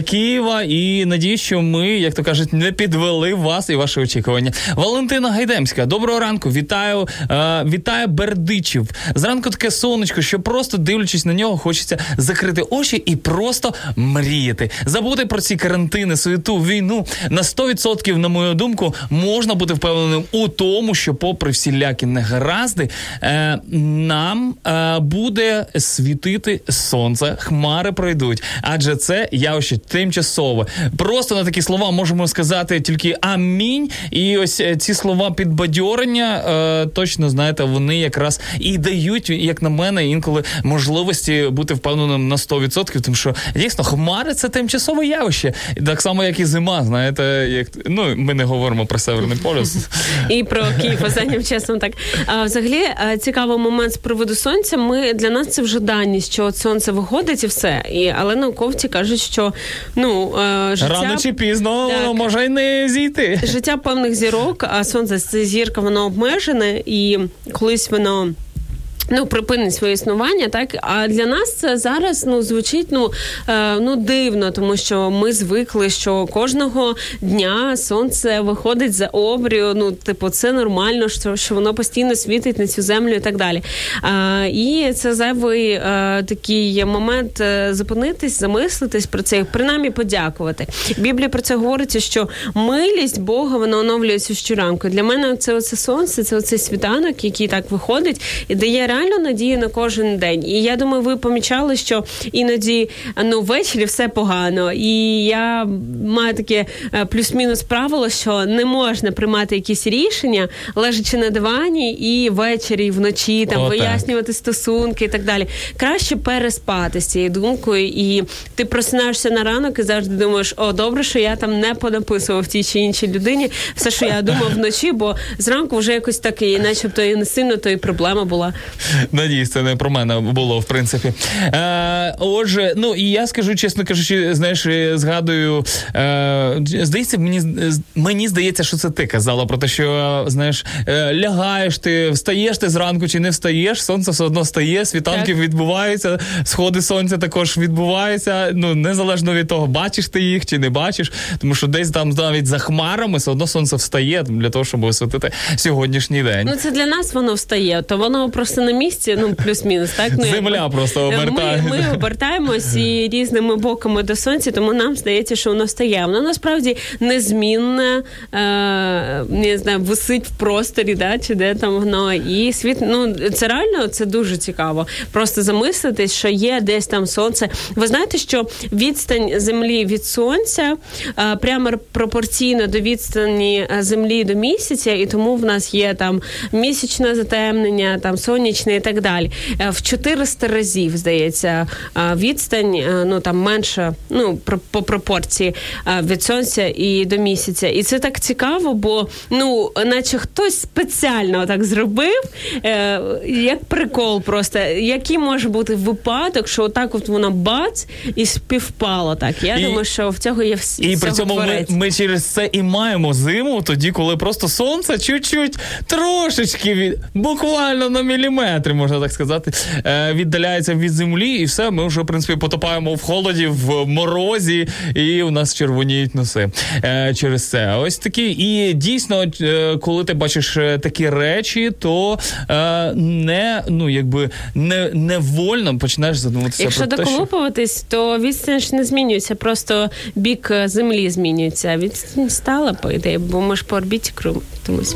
Києва. 0.05 0.63
І 0.63 1.05
надію, 1.05 1.38
що 1.38 1.61
ми, 1.61 1.88
як 1.89 2.13
то 2.13 2.23
кажуть, 2.23 2.53
не 2.53 2.71
підвели 2.71 3.34
вас 3.34 3.69
і 3.69 3.75
ваші 3.75 3.99
очікування. 3.99 4.51
Валентина 4.75 5.32
Гайдемська, 5.32 5.86
доброго 5.86 6.19
ранку. 6.19 6.49
Вітаю, 6.68 7.07
е, 7.32 7.63
вітаю 7.63 8.07
Бердичів. 8.07 8.89
Зранку 9.15 9.49
таке 9.49 9.72
сонечко, 9.72 10.22
що 10.22 10.39
просто 10.39 10.78
дивлячись 10.78 11.26
на 11.26 11.34
нього, 11.34 11.57
хочеться 11.57 11.97
закрити 12.18 12.61
очі 12.61 12.97
і 12.97 13.15
просто 13.15 13.74
мріяти. 13.95 14.70
Забути 14.86 15.26
про 15.26 15.41
ці 15.41 15.55
карантини, 15.55 16.18
суету, 16.18 16.57
війну 16.57 17.05
на 17.30 17.41
100%, 17.41 18.18
на 18.18 18.28
мою 18.28 18.53
думку, 18.53 18.95
можна 19.09 19.55
бути 19.55 19.74
впевненим 19.74 20.24
у 20.32 20.47
тому, 20.47 20.95
що, 20.95 21.15
попри 21.15 21.51
всілякі 21.51 22.05
негаразди, 22.05 22.89
е, 23.22 23.59
нам 23.72 24.55
е, 24.68 24.99
буде 24.99 25.65
світити 25.76 26.61
сонце, 26.70 27.36
хмари 27.39 27.91
пройдуть, 27.91 28.43
адже 28.61 28.95
це 28.95 29.30
явище 29.32 29.78
тимчасове. 29.78 30.65
Просто 30.97 31.36
на 31.36 31.43
такі 31.43 31.61
слова 31.61 31.91
можемо 31.91 32.28
сказати 32.28 32.82
тільки 32.82 33.15
амінь. 33.22 33.89
І 34.11 34.38
ось 34.38 34.59
е, 34.59 34.76
ці 34.76 34.93
слова 34.93 35.32
підбадьорення, 35.32 36.43
е, 36.47 36.57
точно 36.93 37.30
знаєте, 37.30 37.64
вони 37.64 37.97
якраз 37.97 38.41
і 38.60 38.78
дають, 38.78 39.30
як 39.30 39.62
на 39.62 39.70
мене, 39.70 40.08
інколи 40.08 40.43
можливості 40.64 41.47
бути 41.51 41.74
впевненим 41.74 42.28
на 42.28 42.36
100%, 42.36 43.01
тому 43.01 43.16
що 43.16 43.36
дійсно 43.55 43.84
хмари 43.84 44.34
це 44.34 44.49
тимчасове 44.49 45.05
явище. 45.05 45.53
Так 45.86 46.01
само, 46.01 46.24
як 46.24 46.39
і 46.39 46.45
зима, 46.45 46.84
знаєте, 46.84 47.24
як 47.49 47.68
ну 47.86 48.16
ми 48.16 48.34
не 48.34 48.43
говоримо 48.43 48.86
про 48.86 48.99
Северний 48.99 49.38
полюс. 49.38 49.78
І 50.30 50.43
про 50.43 50.66
Київ 50.82 51.03
останнім 51.05 51.43
часом 51.43 51.80
так. 51.80 51.91
А, 52.26 52.43
взагалі, 52.43 52.82
цікавий 53.22 53.58
момент 53.58 53.93
з 53.93 53.97
приводу 53.97 54.36
сонця. 54.36 54.78
Ми 54.78 55.14
для 55.14 55.30
нас 55.30 55.47
це 55.47 55.62
вже 55.62 55.80
даність, 55.80 56.34
що 56.34 56.45
от 56.45 56.58
сонце 56.58 56.91
виходить 56.91 57.43
і 57.43 57.47
все. 57.47 57.84
І 57.91 58.14
але 58.20 58.36
науковці 58.36 58.88
кажуть, 58.88 59.20
що 59.20 59.53
ну 59.95 60.36
е, 60.39 60.76
життя 60.76 60.93
Рано 60.93 61.18
чи 61.18 61.34
пізно 61.34 61.89
Так. 61.89 62.14
може 62.16 62.45
й 62.45 62.49
не 62.49 62.89
зійти. 62.89 63.41
життя 63.43 63.78
певних 63.78 64.16
зірок, 64.16 64.66
а 64.70 64.84
сонце 64.84 65.20
це 65.20 65.45
зірка, 65.45 65.82
воно 65.82 66.10
обмежене, 66.48 66.82
і 66.86 67.20
колись 67.52 67.91
воно. 67.91 68.34
Ну, 69.10 69.26
припинить 69.26 69.74
своє 69.74 69.93
існування, 69.93 70.47
так 70.47 70.76
а 70.82 71.08
для 71.08 71.26
нас 71.26 71.55
це 71.55 71.78
зараз 71.78 72.26
ну 72.26 72.41
звучить 72.41 72.88
ну, 72.89 73.12
е, 73.49 73.80
ну 73.80 73.95
дивно, 73.95 74.51
тому 74.51 74.78
що 74.78 75.10
ми 75.10 75.34
звикли, 75.34 75.89
що 75.89 76.26
кожного 76.26 76.95
дня 77.22 77.78
сонце 77.78 78.39
виходить 78.39 78.93
за 78.93 79.08
обрію. 79.08 79.74
Ну, 79.76 79.91
типу, 79.91 80.30
це 80.30 80.51
нормально, 80.51 81.10
що, 81.10 81.36
що 81.36 81.55
воно 81.55 81.74
постійно 81.74 82.16
світить 82.16 82.60
на 82.60 82.68
цю 82.68 82.82
землю 82.82 83.14
і 83.14 83.20
так 83.20 83.38
далі. 83.38 83.64
А, 84.01 84.45
і 84.51 84.93
це 84.95 85.14
зайвий 85.14 85.70
е, 85.70 85.82
такий 86.28 86.86
момент 86.86 87.41
е, 87.41 87.74
зупинитись, 87.74 88.39
замислитись 88.39 89.05
про 89.05 89.22
це, 89.22 89.43
принаймні 89.51 89.89
подякувати. 89.91 90.68
В 90.97 91.01
Біблії 91.01 91.30
про 91.30 91.41
це 91.41 91.55
говориться, 91.55 91.99
що 91.99 92.28
милість 92.53 93.22
Бога 93.22 93.58
вона 93.58 93.78
оновлюється 93.78 94.34
щоранку. 94.34 94.89
Для 94.89 95.03
мене 95.03 95.38
це 95.38 95.53
оце 95.53 95.76
сонце, 95.76 96.24
це 96.24 96.36
оцей 96.36 96.60
світанок, 96.60 97.24
який 97.24 97.47
так 97.47 97.72
виходить 97.72 98.22
і 98.47 98.55
дає 98.55 98.88
реально 98.98 99.20
надію 99.20 99.58
на 99.58 99.68
кожен 99.68 100.18
день. 100.18 100.43
І 100.45 100.64
я 100.64 100.76
думаю, 100.76 101.04
ви 101.04 101.18
помічали, 101.18 101.76
що 101.76 102.04
іноді 102.32 102.89
ну 103.26 103.41
ввечері 103.41 103.86
все 103.86 104.08
погано. 104.08 104.72
І 104.74 105.26
я 105.26 105.68
маю 106.06 106.34
таке 106.34 106.66
е, 106.93 107.06
плюс-мінус 107.06 107.64
правило, 107.64 108.10
що 108.10 108.45
не 108.45 108.66
можна 108.66 109.12
приймати 109.12 109.56
якісь 109.56 109.88
рішення, 109.88 110.50
лежачи 110.76 111.18
на 111.18 111.30
дивані, 111.30 111.93
і 111.93 112.30
ввечері, 112.30 112.86
і 112.86 112.91
вночі 112.91 113.45
там 113.45 113.62
О, 113.62 113.70
так. 113.70 113.80
вияснювати 113.80 114.34
стосунки 114.34 115.06
і 115.06 115.08
так 115.08 115.24
далі. 115.24 115.48
Краще 115.78 116.16
переспати 116.16 117.02
з 117.02 117.06
цією 117.06 117.30
думкою, 117.30 117.88
і 117.88 118.24
ти 118.56 118.66
просинаєшся 118.66 119.30
на 119.30 119.43
ранок 119.43 119.80
і 119.80 119.84
завжди 119.84 120.16
думаєш, 120.16 120.54
о, 120.58 120.74
добре, 120.74 121.04
що 121.04 121.20
я 121.20 121.36
там 121.36 121.60
не 121.60 121.74
понаписував 121.74 122.48
тій 122.48 122.64
чи 122.64 122.80
іншій 122.80 123.08
людині 123.08 123.52
все, 123.76 123.91
що 123.91 124.06
я 124.06 124.22
думав 124.22 124.54
вночі, 124.54 124.91
бо 124.91 125.16
зранку 125.38 125.78
вже 125.78 125.93
якось 125.93 126.20
так 126.20 126.41
і 126.41 126.60
начебто 126.60 127.02
і 127.02 127.16
не 127.16 127.26
сильно 127.26 127.58
то 127.58 127.70
і 127.70 127.78
проблема 127.78 128.26
була. 128.26 128.54
Надіюсь, 129.11 129.49
це 129.51 129.61
не 129.63 129.75
про 129.75 129.89
мене 129.89 130.19
було, 130.19 130.59
в 130.59 130.65
принципі. 130.65 131.13
Е, 131.43 132.15
отже, 132.19 132.73
ну 132.77 132.95
і 132.95 133.09
я 133.09 133.27
скажу, 133.27 133.55
чесно 133.55 133.85
кажучи, 133.85 134.35
знаєш, 134.35 134.65
е, 134.65 134.97
згадую, 134.97 135.65
е, 135.95 136.59
здається, 136.65 137.17
мені 137.17 137.41
мені 137.95 138.27
здається, 138.27 138.63
що 138.63 138.77
це 138.77 138.89
ти 138.89 139.07
казала 139.07 139.45
про 139.45 139.57
те, 139.57 139.67
що 139.67 140.25
знаєш, 140.27 140.65
е, 140.88 141.13
лягаєш 141.15 141.77
ти, 141.77 142.09
встаєш 142.09 142.57
ти 142.57 142.69
зранку 142.69 143.07
чи 143.07 143.19
не 143.19 143.29
встаєш, 143.29 143.83
сонце 143.83 144.11
все 144.11 144.23
одно 144.23 144.45
стає, 144.45 144.85
світанки 144.85 145.31
Так. 145.33 145.41
відбуваються, 145.41 146.19
сходи 146.43 146.81
сонця 146.81 147.17
також 147.17 147.57
відбуваються. 147.57 148.51
Ну 148.53 148.75
незалежно 148.75 149.33
від 149.33 149.47
того, 149.47 149.67
бачиш 149.67 150.07
ти 150.07 150.21
їх 150.21 150.45
чи 150.45 150.59
не 150.59 150.69
бачиш, 150.69 151.11
тому 151.39 151.55
що 151.55 151.67
десь 151.67 151.91
там 151.91 152.09
навіть 152.09 152.45
за 152.45 152.59
хмарами 152.59 153.17
все 153.17 153.31
одно 153.31 153.47
сонце 153.47 153.75
встає 153.75 154.23
для 154.23 154.49
того, 154.49 154.65
щоб 154.65 154.83
освітити 154.83 155.31
сьогоднішній 155.55 156.23
день. 156.23 156.47
Ну 156.51 156.55
це 156.55 156.71
для 156.71 156.85
нас 156.85 157.13
воно 157.13 157.33
встає, 157.33 157.81
то 157.81 157.97
воно 157.97 158.29
просто 158.29 158.61
не 158.61 158.73
місці, 158.78 159.17
ну 159.19 159.34
плюс-мінус, 159.34 159.89
так 159.97 160.11
ну 160.17 160.25
Земля 160.25 160.69
просто 160.69 161.01
обертає. 161.01 161.63
Ми, 161.69 161.78
ми 161.78 161.95
обертаємось 161.95 162.75
і 162.75 163.09
різними 163.11 163.55
боками 163.55 164.03
до 164.03 164.15
сонця, 164.15 164.51
тому 164.51 164.73
нам 164.73 164.95
здається, 164.95 165.36
що 165.36 165.49
воно 165.49 165.67
стає. 165.67 166.05
Воно 166.05 166.21
насправді 166.21 166.78
незмінне, 166.99 168.03
е, 168.34 168.39
не 169.30 169.57
знаю, 169.57 169.80
висить 169.80 170.25
в 170.28 170.32
просторі, 170.38 170.95
да, 170.95 171.17
чи 171.19 171.36
де 171.36 171.55
там 171.55 171.80
воно. 171.80 172.13
І 172.13 172.53
світ, 172.53 172.78
ну 172.82 173.15
це 173.34 173.47
реально 173.47 173.88
це 173.88 174.05
дуже 174.05 174.38
цікаво. 174.38 174.88
Просто 175.11 175.41
замислитись, 175.41 176.13
що 176.13 176.28
є 176.28 176.61
десь 176.61 176.88
там 176.88 177.07
сонце. 177.07 177.49
Ви 177.75 177.88
знаєте, 177.88 178.17
що 178.17 178.45
відстань 178.71 179.39
землі 179.39 179.86
від 179.86 180.05
сонця 180.05 180.75
е, 181.19 181.36
прямо 181.36 181.71
пропорційно 181.91 182.67
до 182.67 182.80
відстані 182.80 183.67
е, 183.78 183.84
землі 183.84 184.23
до 184.23 184.34
місяця, 184.34 184.91
і 184.91 185.05
тому 185.05 185.36
в 185.36 185.45
нас 185.45 185.73
є 185.73 185.93
там 185.93 186.21
місячне 186.51 187.15
затемнення, 187.15 187.99
там 188.03 188.17
сонячне 188.17 188.66
і 188.76 188.80
так 188.80 189.01
далі. 189.01 189.32
Е, 189.59 189.70
В 189.70 189.82
400 189.82 190.47
разів 190.47 190.97
здається 190.97 191.68
е, 191.97 192.15
відстань, 192.15 192.76
е, 192.76 193.03
ну 193.05 193.20
там 193.20 193.38
менше, 193.38 193.93
ну 194.09 194.38
по 194.72 194.82
пропорції 194.82 195.55
від 196.03 196.24
сонця 196.24 196.74
і 196.76 197.05
до 197.05 197.18
місяця. 197.18 197.68
І 197.68 197.84
це 197.84 197.99
так 197.99 198.20
цікаво, 198.20 198.74
бо 198.74 199.07
ну, 199.30 199.72
наче 199.86 200.18
хтось 200.18 200.61
спеціально 200.61 201.45
так 201.45 201.63
зробив, 201.63 202.22
як 203.26 203.65
прикол, 203.68 204.22
просто 204.22 204.59
який 204.59 205.18
може 205.18 205.49
бути 205.49 205.76
випадок, 205.76 206.47
що 206.47 206.63
отак 206.63 206.95
от 206.95 207.07
воно 207.07 207.32
бац 207.32 207.88
і 208.15 208.26
співпало 208.26 209.15
так. 209.15 209.43
Я 209.43 209.55
І- 209.57 209.63
думаю, 209.63 209.86
що 209.86 210.09
в 210.09 210.18
цього 210.18 210.43
є 210.43 210.55
всі. 210.55 210.84
І 210.84 210.97
при 210.97 211.11
цьому 211.11 211.36
ми, 211.36 211.65
ми 211.70 211.91
через 211.91 212.26
це 212.26 212.49
і 212.51 212.63
маємо 212.63 213.13
зиму, 213.13 213.61
тоді, 213.61 213.91
коли 213.91 214.18
просто 214.18 214.47
сонце 214.47 214.97
чуть-чуть 214.97 215.57
трошечки 215.88 216.74
від 216.74 216.99
буквально 217.13 217.89
на 217.89 218.01
міліметри, 218.58 218.74
можна 218.74 218.99
так 218.99 219.12
сказати, 219.12 219.51
е, 219.86 220.14
віддаляється 220.14 220.74
від 220.74 220.91
землі, 220.91 221.30
і 221.30 221.45
все, 221.45 221.72
ми 221.72 221.88
вже 221.88 222.01
в 222.01 222.05
принципі 222.05 222.39
потопаємо 222.39 222.93
в 222.93 223.01
холоді, 223.01 223.47
в 223.47 223.86
морозі, 223.86 224.68
і 224.95 225.24
у 225.24 225.32
нас 225.32 225.55
червоніють 225.55 226.16
носи 226.16 226.49
е, 226.84 227.14
через 227.16 227.49
це. 227.49 227.76
Ось 227.76 227.97
такі. 227.97 228.32
І 228.32 228.74
дійсно, 228.74 229.26
е, 229.41 229.78
коли 229.78 230.03
ти 230.03 230.14
бачиш 230.14 230.58
такі 230.82 231.10
речі, 231.10 231.72
то 231.80 232.20
не 232.95 233.64
ну 233.70 233.89
якби 233.89 234.30
не 234.55 234.89
невольно 234.93 235.78
починаєш 235.78 236.18
задумуватися 236.18 236.64
Якщо 236.64 236.88
про 236.88 237.49
те, 237.51 237.66
що... 237.68 237.86
то 237.89 238.20
відстань 238.20 238.60
ж 238.60 238.76
не 238.76 238.84
змінюється, 238.84 239.36
просто 239.36 239.89
бік 240.16 240.51
землі 240.66 241.10
змінюється. 241.10 241.78
Відстань 241.78 242.30
стала, 242.30 242.74
по 242.74 242.91
ідеї, 242.91 243.18
бо 243.18 243.41
ми 243.41 243.55
ж 243.55 243.66
по 243.66 243.76
орбіті 243.76 244.12
крутимось. 244.16 244.95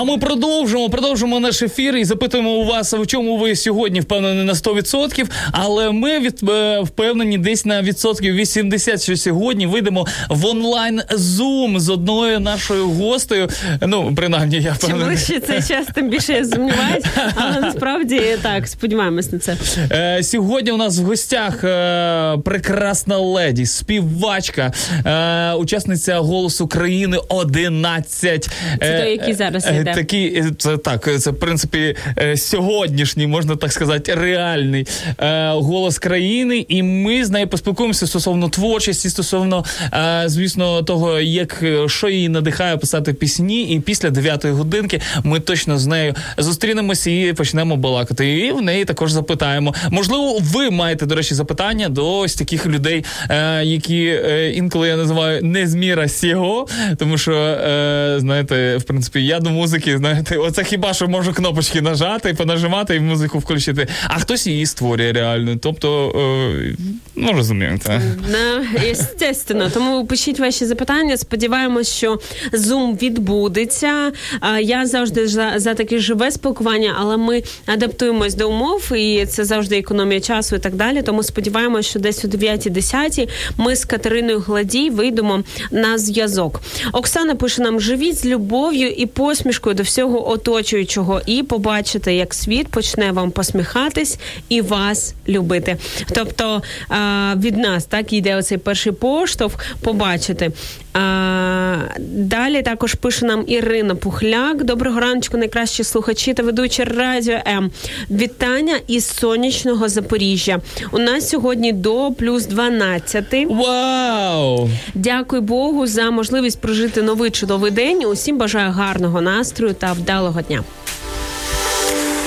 А 0.00 0.04
ми 0.04 0.18
продовжимо, 0.18 0.90
продовжимо 0.90 1.40
наш 1.40 1.62
ефір 1.62 1.96
і 1.96 2.04
запитуємо 2.04 2.50
у 2.50 2.64
вас, 2.64 2.92
в 2.92 3.06
чому 3.06 3.36
ви 3.36 3.56
сьогодні 3.56 4.00
впевнені 4.00 4.44
на 4.44 4.52
100%, 4.52 5.26
але 5.52 5.90
ми 5.90 6.18
від, 6.18 6.48
е, 6.48 6.80
впевнені 6.80 7.38
десь 7.38 7.64
на 7.64 7.82
відсотків 7.82 8.34
80, 8.34 9.02
що 9.02 9.16
сьогодні 9.16 9.66
вийдемо 9.66 10.06
в 10.28 10.46
онлайн 10.46 11.00
зум 11.10 11.80
з 11.80 11.88
одною 11.88 12.40
нашою 12.40 12.88
гостею. 12.88 13.48
Ну, 13.80 14.12
принаймні, 14.16 14.56
я 14.56 14.62
Чим 14.62 14.72
впевнений. 14.72 15.06
ближче 15.06 15.40
цей 15.40 15.62
час, 15.62 15.86
тим 15.94 16.08
більше 16.10 16.32
я 16.32 16.44
сумніваюся. 16.44 17.08
Але 17.36 17.60
насправді 17.60 18.22
так, 18.42 18.68
сподіваємось 18.68 19.32
на 19.32 19.38
це. 19.38 19.56
Е, 19.92 20.22
сьогодні 20.22 20.72
у 20.72 20.76
нас 20.76 20.98
в 20.98 21.02
гостях 21.02 21.64
е, 21.64 22.38
прекрасна 22.44 23.18
леді, 23.18 23.66
співачка, 23.66 24.72
е, 25.06 25.52
учасниця 25.52 26.18
голосу 26.18 26.68
країни 26.68 27.18
11. 27.28 28.48
Це 28.80 29.00
той, 29.00 29.10
який 29.10 29.34
зараз 29.34 29.66
е, 29.66 29.87
йде. 29.90 30.00
Такий, 30.00 30.38
е, 30.38 30.50
це 30.58 30.76
так, 30.76 31.20
це 31.20 31.30
в 31.30 31.38
принципі 31.38 31.96
е, 32.18 32.36
сьогоднішній, 32.36 33.26
можна 33.26 33.56
так 33.56 33.72
сказати, 33.72 34.14
реальний 34.14 34.86
е, 35.20 35.50
голос 35.50 35.98
країни. 35.98 36.66
І 36.68 36.82
ми 36.82 37.24
з 37.24 37.30
нею 37.30 37.48
поспілкуємося 37.48 38.06
стосовно 38.06 38.48
творчості, 38.48 39.10
стосовно, 39.10 39.64
е, 39.92 40.22
звісно, 40.26 40.82
того, 40.82 41.20
як 41.20 41.62
е, 41.62 41.88
що 41.88 42.08
її 42.08 42.28
надихає 42.28 42.76
писати 42.76 43.12
пісні. 43.12 43.62
І 43.62 43.80
після 43.80 44.08
9-ї 44.08 44.52
годинки 44.52 45.00
ми 45.24 45.40
точно 45.40 45.78
з 45.78 45.86
нею 45.86 46.14
зустрінемося 46.38 47.10
і 47.10 47.32
почнемо 47.32 47.76
балакати. 47.76 48.38
І 48.38 48.52
в 48.52 48.62
неї 48.62 48.84
також 48.84 49.12
запитаємо. 49.12 49.74
Можливо, 49.90 50.38
ви 50.40 50.70
маєте, 50.70 51.06
до 51.06 51.14
речі, 51.14 51.34
запитання 51.34 51.88
до 51.88 52.18
ось 52.18 52.34
таких 52.34 52.66
людей, 52.66 53.04
е, 53.30 53.64
які 53.64 54.06
е, 54.06 54.50
інколи 54.50 54.88
я 54.88 54.96
називаю 54.96 55.42
не 55.42 55.66
з 55.66 55.74
міра 55.74 56.08
сього, 56.08 56.66
тому 56.96 57.18
що, 57.18 57.32
е, 57.32 58.14
знаєте, 58.18 58.76
в 58.76 58.82
принципі, 58.82 59.26
я 59.26 59.40
до 59.40 59.50
музики, 59.50 59.77
знаєте, 59.86 60.36
оце 60.36 60.64
хіба 60.64 60.94
що 60.94 61.08
можу 61.08 61.32
кнопочки 61.32 61.80
нажати, 61.80 62.34
понажимати 62.34 62.96
і 62.96 63.00
музику 63.00 63.38
включити, 63.38 63.88
а 64.08 64.18
хтось 64.18 64.46
її 64.46 64.66
створює 64.66 65.12
реально. 65.12 65.56
Тобто, 65.56 66.12
е, 66.60 66.74
ну 67.16 67.32
розумієте. 67.32 68.00
Ну, 68.30 68.64
естественно. 68.90 69.70
Тому 69.74 70.06
пишіть 70.06 70.40
ваші 70.40 70.66
запитання. 70.66 71.16
Сподіваємось, 71.16 71.88
що 71.88 72.20
Zoom 72.52 73.02
відбудеться. 73.02 74.12
Я 74.60 74.86
завжди 74.86 75.28
за, 75.28 75.52
за 75.56 75.74
таке 75.74 75.98
живе 75.98 76.30
спілкування, 76.30 76.96
але 77.00 77.16
ми 77.16 77.42
адаптуємось 77.66 78.34
до 78.34 78.50
умов, 78.50 78.92
і 78.92 79.26
це 79.26 79.44
завжди 79.44 79.78
економія 79.78 80.20
часу 80.20 80.56
і 80.56 80.58
так 80.58 80.74
далі. 80.74 81.02
Тому 81.02 81.22
сподіваємось, 81.22 81.86
що 81.86 81.98
десь 81.98 82.24
о 82.24 82.28
9-10 82.28 83.28
ми 83.56 83.76
з 83.76 83.84
Катериною 83.84 84.40
Гладій 84.40 84.90
вийдемо 84.90 85.44
на 85.70 85.98
зв'язок. 85.98 86.60
Оксана 86.92 87.34
пише 87.34 87.62
нам: 87.62 87.80
живіть 87.80 88.18
з 88.18 88.26
любов'ю 88.26 88.88
і 88.88 89.06
посмішкою 89.06 89.67
до 89.74 89.82
всього 89.82 90.30
оточуючого, 90.30 91.20
і 91.26 91.42
побачите, 91.42 92.14
як 92.14 92.34
світ 92.34 92.68
почне 92.68 93.12
вам 93.12 93.30
посміхатись 93.30 94.18
і 94.48 94.60
вас 94.60 95.14
любити. 95.28 95.76
Тобто 96.14 96.62
а, 96.88 97.34
від 97.36 97.56
нас 97.56 97.84
так 97.84 98.12
йде 98.12 98.36
оцей 98.36 98.58
перший 98.58 98.92
поштовх 98.92 99.54
побачити. 99.80 100.50
А, 100.94 101.76
далі 102.08 102.62
також 102.62 102.94
пише 102.94 103.26
нам 103.26 103.44
Ірина 103.46 103.94
Пухляк. 103.94 104.64
Доброго 104.64 105.00
раночку, 105.00 105.36
найкращі 105.36 105.84
слухачі 105.84 106.34
та 106.34 106.42
ведучі 106.42 106.84
радіо 106.84 107.38
М. 107.46 107.70
Вітання 108.10 108.74
із 108.86 109.06
сонячного 109.06 109.88
Запоріжжя. 109.88 110.60
У 110.92 110.98
нас 110.98 111.28
сьогодні 111.28 111.72
до 111.72 112.10
плюс 112.18 112.46
12. 112.46 113.24
Вау! 113.48 114.70
Дякую 114.94 115.42
Богу 115.42 115.86
за 115.86 116.10
можливість 116.10 116.60
прожити 116.60 117.02
новий 117.02 117.30
чудовий 117.30 117.70
день. 117.70 118.04
Усім 118.04 118.38
бажаю 118.38 118.72
гарного 118.72 119.20
настрою 119.20 119.57
та 119.58 119.92
вдалого 119.92 120.42
дня. 120.42 120.64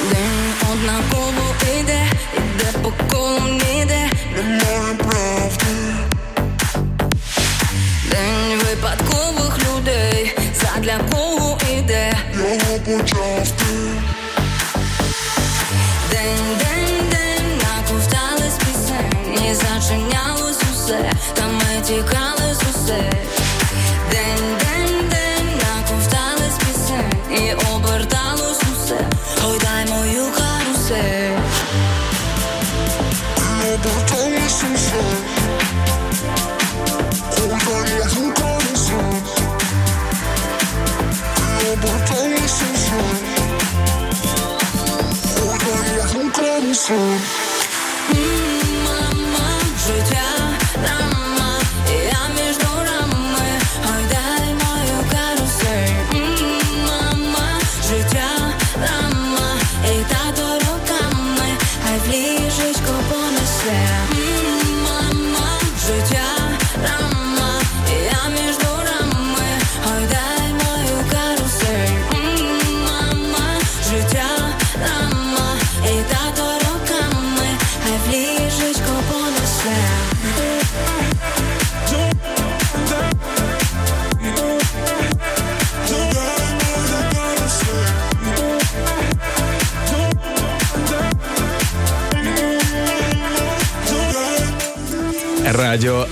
День 0.10 0.54
однаково 0.72 1.56
іде, 1.80 2.06
іде 2.38 2.80
по 2.84 2.94
колу 3.16 3.40
ніде, 3.48 4.10
немає 4.36 4.98
правди. 4.98 5.66
День 8.10 8.60
випадкових 8.60 9.58
людей, 9.60 10.38
задля 10.62 11.00
кого 11.12 11.58
іде, 11.78 12.14
його 12.36 12.80
почав. 12.80 13.48
День, 16.12 16.58
день, 16.60 17.10
день, 17.12 17.58
наковтались 17.58 18.58
пісень, 18.60 19.56
зачинялось 19.56 20.62
усе, 20.74 21.12
та 21.34 21.48
ми 21.48 21.82
тікали 21.86 22.54
з 22.54 22.60
усе. 22.76 23.12
Радіо 95.72 96.08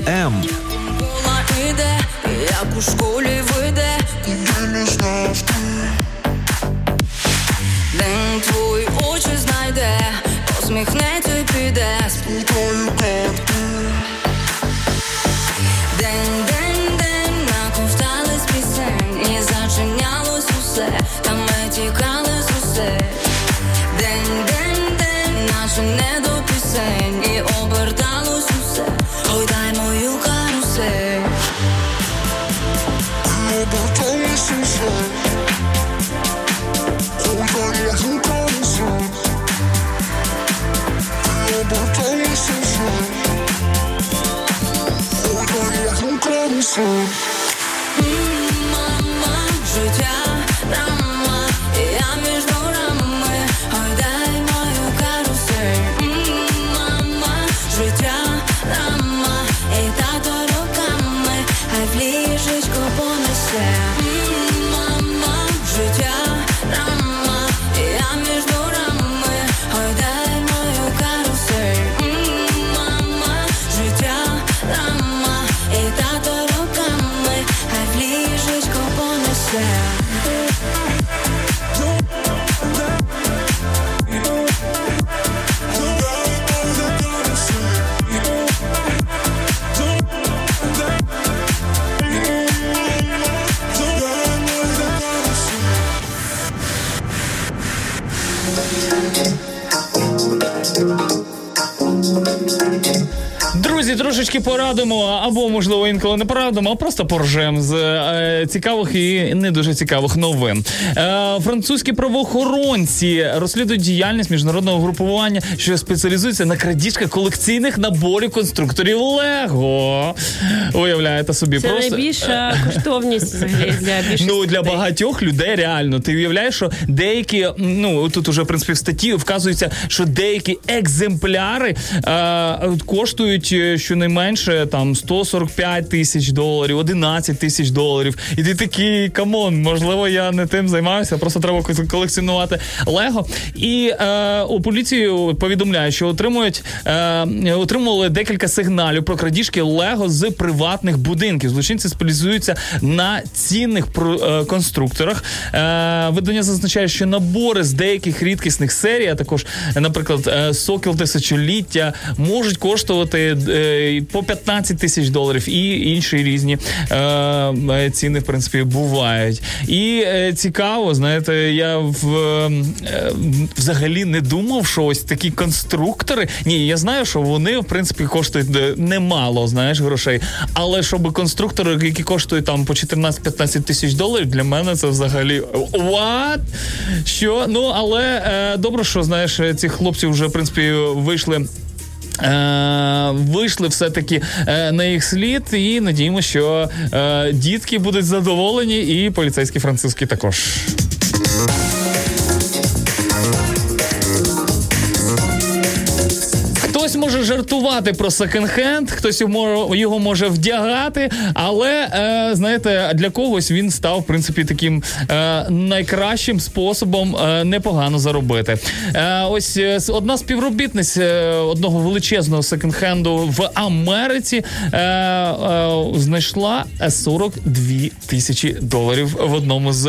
порадимо, 104.41 105.25
можливо 106.10 106.18
не 106.18 106.26
порадимо, 106.26 106.72
а 106.72 106.76
просто 106.76 107.05
поржем 107.05 107.62
з 107.62 107.74
е, 107.74 108.45
цікавих 108.47 108.95
і 108.95 109.34
не 109.36 109.51
дуже 109.51 109.74
цікавих 109.76 110.18
новин. 110.18 110.66
Е, 110.97 111.39
французькі 111.43 111.93
правоохоронці 111.93 113.28
розслідують 113.36 113.82
діяльність 113.82 114.30
міжнародного 114.30 114.80
групування, 114.80 115.41
що 115.57 115.78
спеціалізується 115.78 116.45
на 116.45 116.57
крадіжках 116.57 117.10
колекційних 117.10 117.78
наборів 117.78 118.32
конструкторів 118.32 119.01
Лего. 119.01 120.16
Уявляєте 120.74 121.34
собі, 121.34 121.60
Це 121.60 121.68
просто 121.68 121.95
найбільша 121.95 122.53
коштовність 122.66 123.36
взагалі 123.36 123.74
для 123.80 124.01
більшості. 124.01 124.26
Ну 124.28 124.45
для 124.45 124.60
людей. 124.60 124.74
багатьох 124.74 125.24
людей 125.24 125.55
реально. 125.55 125.99
Ти 125.99 126.16
уявляєш, 126.16 126.55
що 126.55 126.72
деякі, 126.88 127.47
ну 127.57 128.10
тут 128.10 128.28
уже 128.28 128.41
в 128.41 128.47
принципі 128.47 128.74
в 128.74 128.78
статті 128.78 129.14
вказується, 129.14 129.72
що 129.88 130.05
деякі 130.05 130.57
екземпляри 130.68 131.76
е, 132.07 132.78
коштують 132.86 133.49
е, 133.53 133.78
щонайменше 133.78 134.68
там 134.72 134.95
145 134.95 135.89
тисяч 135.89 135.98
доларів, 136.31 136.77
11 136.77 137.39
тисяч 137.39 137.69
доларів. 137.69 138.17
І 138.37 138.43
ти 138.43 138.55
такий 138.55 139.09
come 139.09 139.39
on, 139.39 139.61
можливо, 139.61 140.07
я 140.07 140.31
не 140.31 140.45
тим 140.47 140.69
займаюся, 140.69 141.17
просто 141.17 141.39
треба 141.39 141.63
колекціонувати 141.91 142.59
Лего. 142.85 143.27
І 143.55 143.91
е, 143.99 144.41
у 144.41 144.61
поліції 144.61 145.09
повідомляють, 145.39 145.95
що 145.95 146.07
отримують 146.07 146.63
е, 146.85 147.53
отримували 147.53 148.09
декілька 148.09 148.47
сигналів 148.47 149.05
про 149.05 149.17
крадіжки 149.17 149.61
Лего 149.61 150.09
з 150.09 150.29
приватних 150.31 150.97
будинків. 150.97 151.49
Злочинці 151.49 151.89
спеціалізуються 151.89 152.55
на 152.81 153.21
цінних 153.33 153.87
про- 153.87 154.15
е, 154.41 154.45
конструкторах. 154.45 155.23
Е, 155.53 156.09
видання 156.09 156.43
зазначає, 156.43 156.87
що 156.87 157.05
набори 157.05 157.63
з 157.63 157.73
деяких 157.73 158.23
рідкісних 158.23 158.71
серій, 158.71 159.07
а 159.07 159.15
також, 159.15 159.45
наприклад, 159.75 160.27
е, 160.27 160.53
сокіл 160.53 160.95
тисячоліття, 160.95 161.93
можуть 162.17 162.57
коштувати 162.57 163.37
е, 163.49 164.01
по 164.11 164.23
15 164.23 164.77
тисяч 164.77 165.09
доларів 165.09 165.49
і 165.49 165.69
інші 165.91 166.17
різні 166.17 166.57
е, 166.91 166.95
е, 166.95 167.91
ціни, 167.91 168.19
в 168.19 168.23
принципі, 168.23 168.63
бувають. 168.63 169.41
І 169.67 170.03
е, 170.05 170.33
цікаво, 170.33 170.95
знаєте, 170.95 171.35
я 171.35 171.77
в, 171.77 172.17
е, 172.17 172.51
взагалі 173.57 174.05
не 174.05 174.21
думав, 174.21 174.65
що 174.65 174.83
ось 174.83 174.99
такі 174.99 175.31
конструктори. 175.31 176.27
Ні, 176.45 176.67
я 176.67 176.77
знаю, 176.77 177.05
що 177.05 177.21
вони 177.21 177.59
в 177.59 177.65
принципі 177.65 178.03
коштують 178.03 178.55
е, 178.55 178.73
немало, 178.77 179.47
знаєш, 179.47 179.81
грошей. 179.81 180.21
Але 180.53 180.83
щоб 180.83 181.13
конструктори, 181.13 181.87
які 181.87 182.03
коштують 182.03 182.45
там 182.45 182.65
по 182.65 182.73
14-15 182.73 183.61
тисяч 183.61 183.93
доларів, 183.93 184.25
для 184.25 184.43
мене 184.43 184.75
це 184.75 184.87
взагалі 184.87 185.41
what? 185.73 186.39
Що? 187.05 187.45
Ну 187.49 187.63
але 187.75 188.03
е, 188.03 188.57
добре, 188.57 188.83
що 188.83 189.03
знаєш, 189.03 189.41
ці 189.57 189.69
хлопці 189.69 190.07
вже 190.07 190.25
в 190.27 190.31
принципі 190.31 190.71
вийшли. 190.95 191.45
Е, 192.24 193.11
вийшли 193.11 193.67
все-таки 193.67 194.22
е, 194.47 194.72
на 194.72 194.84
їх 194.84 195.03
слід, 195.03 195.43
і 195.53 195.82
надіємо, 195.82 196.22
що 196.22 196.70
е, 196.93 197.34
дітки 197.34 197.78
будуть 197.78 198.05
задоволені, 198.05 198.80
і 198.80 199.09
поліцейські 199.09 199.59
французькі 199.59 200.05
також. 200.05 200.65
Жартувати 207.39 207.93
про 207.93 208.09
секонд-хенд, 208.09 208.91
хтось 208.91 209.21
його, 209.71 209.99
може 209.99 210.27
вдягати, 210.27 211.09
але 211.33 211.71
е, 211.71 212.29
знаєте, 212.33 212.91
для 212.95 213.09
когось 213.09 213.51
він 213.51 213.71
став 213.71 213.99
в 213.99 214.03
принципі 214.03 214.43
таким 214.43 214.83
е, 215.09 215.45
найкращим 215.49 216.39
способом 216.39 217.15
е, 217.15 217.43
непогано 217.43 217.99
заробити. 217.99 218.57
Е, 218.95 219.23
ось 219.29 219.57
е, 219.57 219.79
одна 219.89 220.17
співробітниць 220.17 220.97
е, 220.97 221.31
одного 221.33 221.79
величезного 221.79 222.41
секонд-хенду 222.41 223.31
в 223.31 223.49
Америці 223.53 224.43
знайшла 225.95 226.65
42 226.89 227.89
тисячі 228.07 228.55
доларів 228.61 229.17
в 229.19 229.33
одному 229.33 229.73
з 229.73 229.85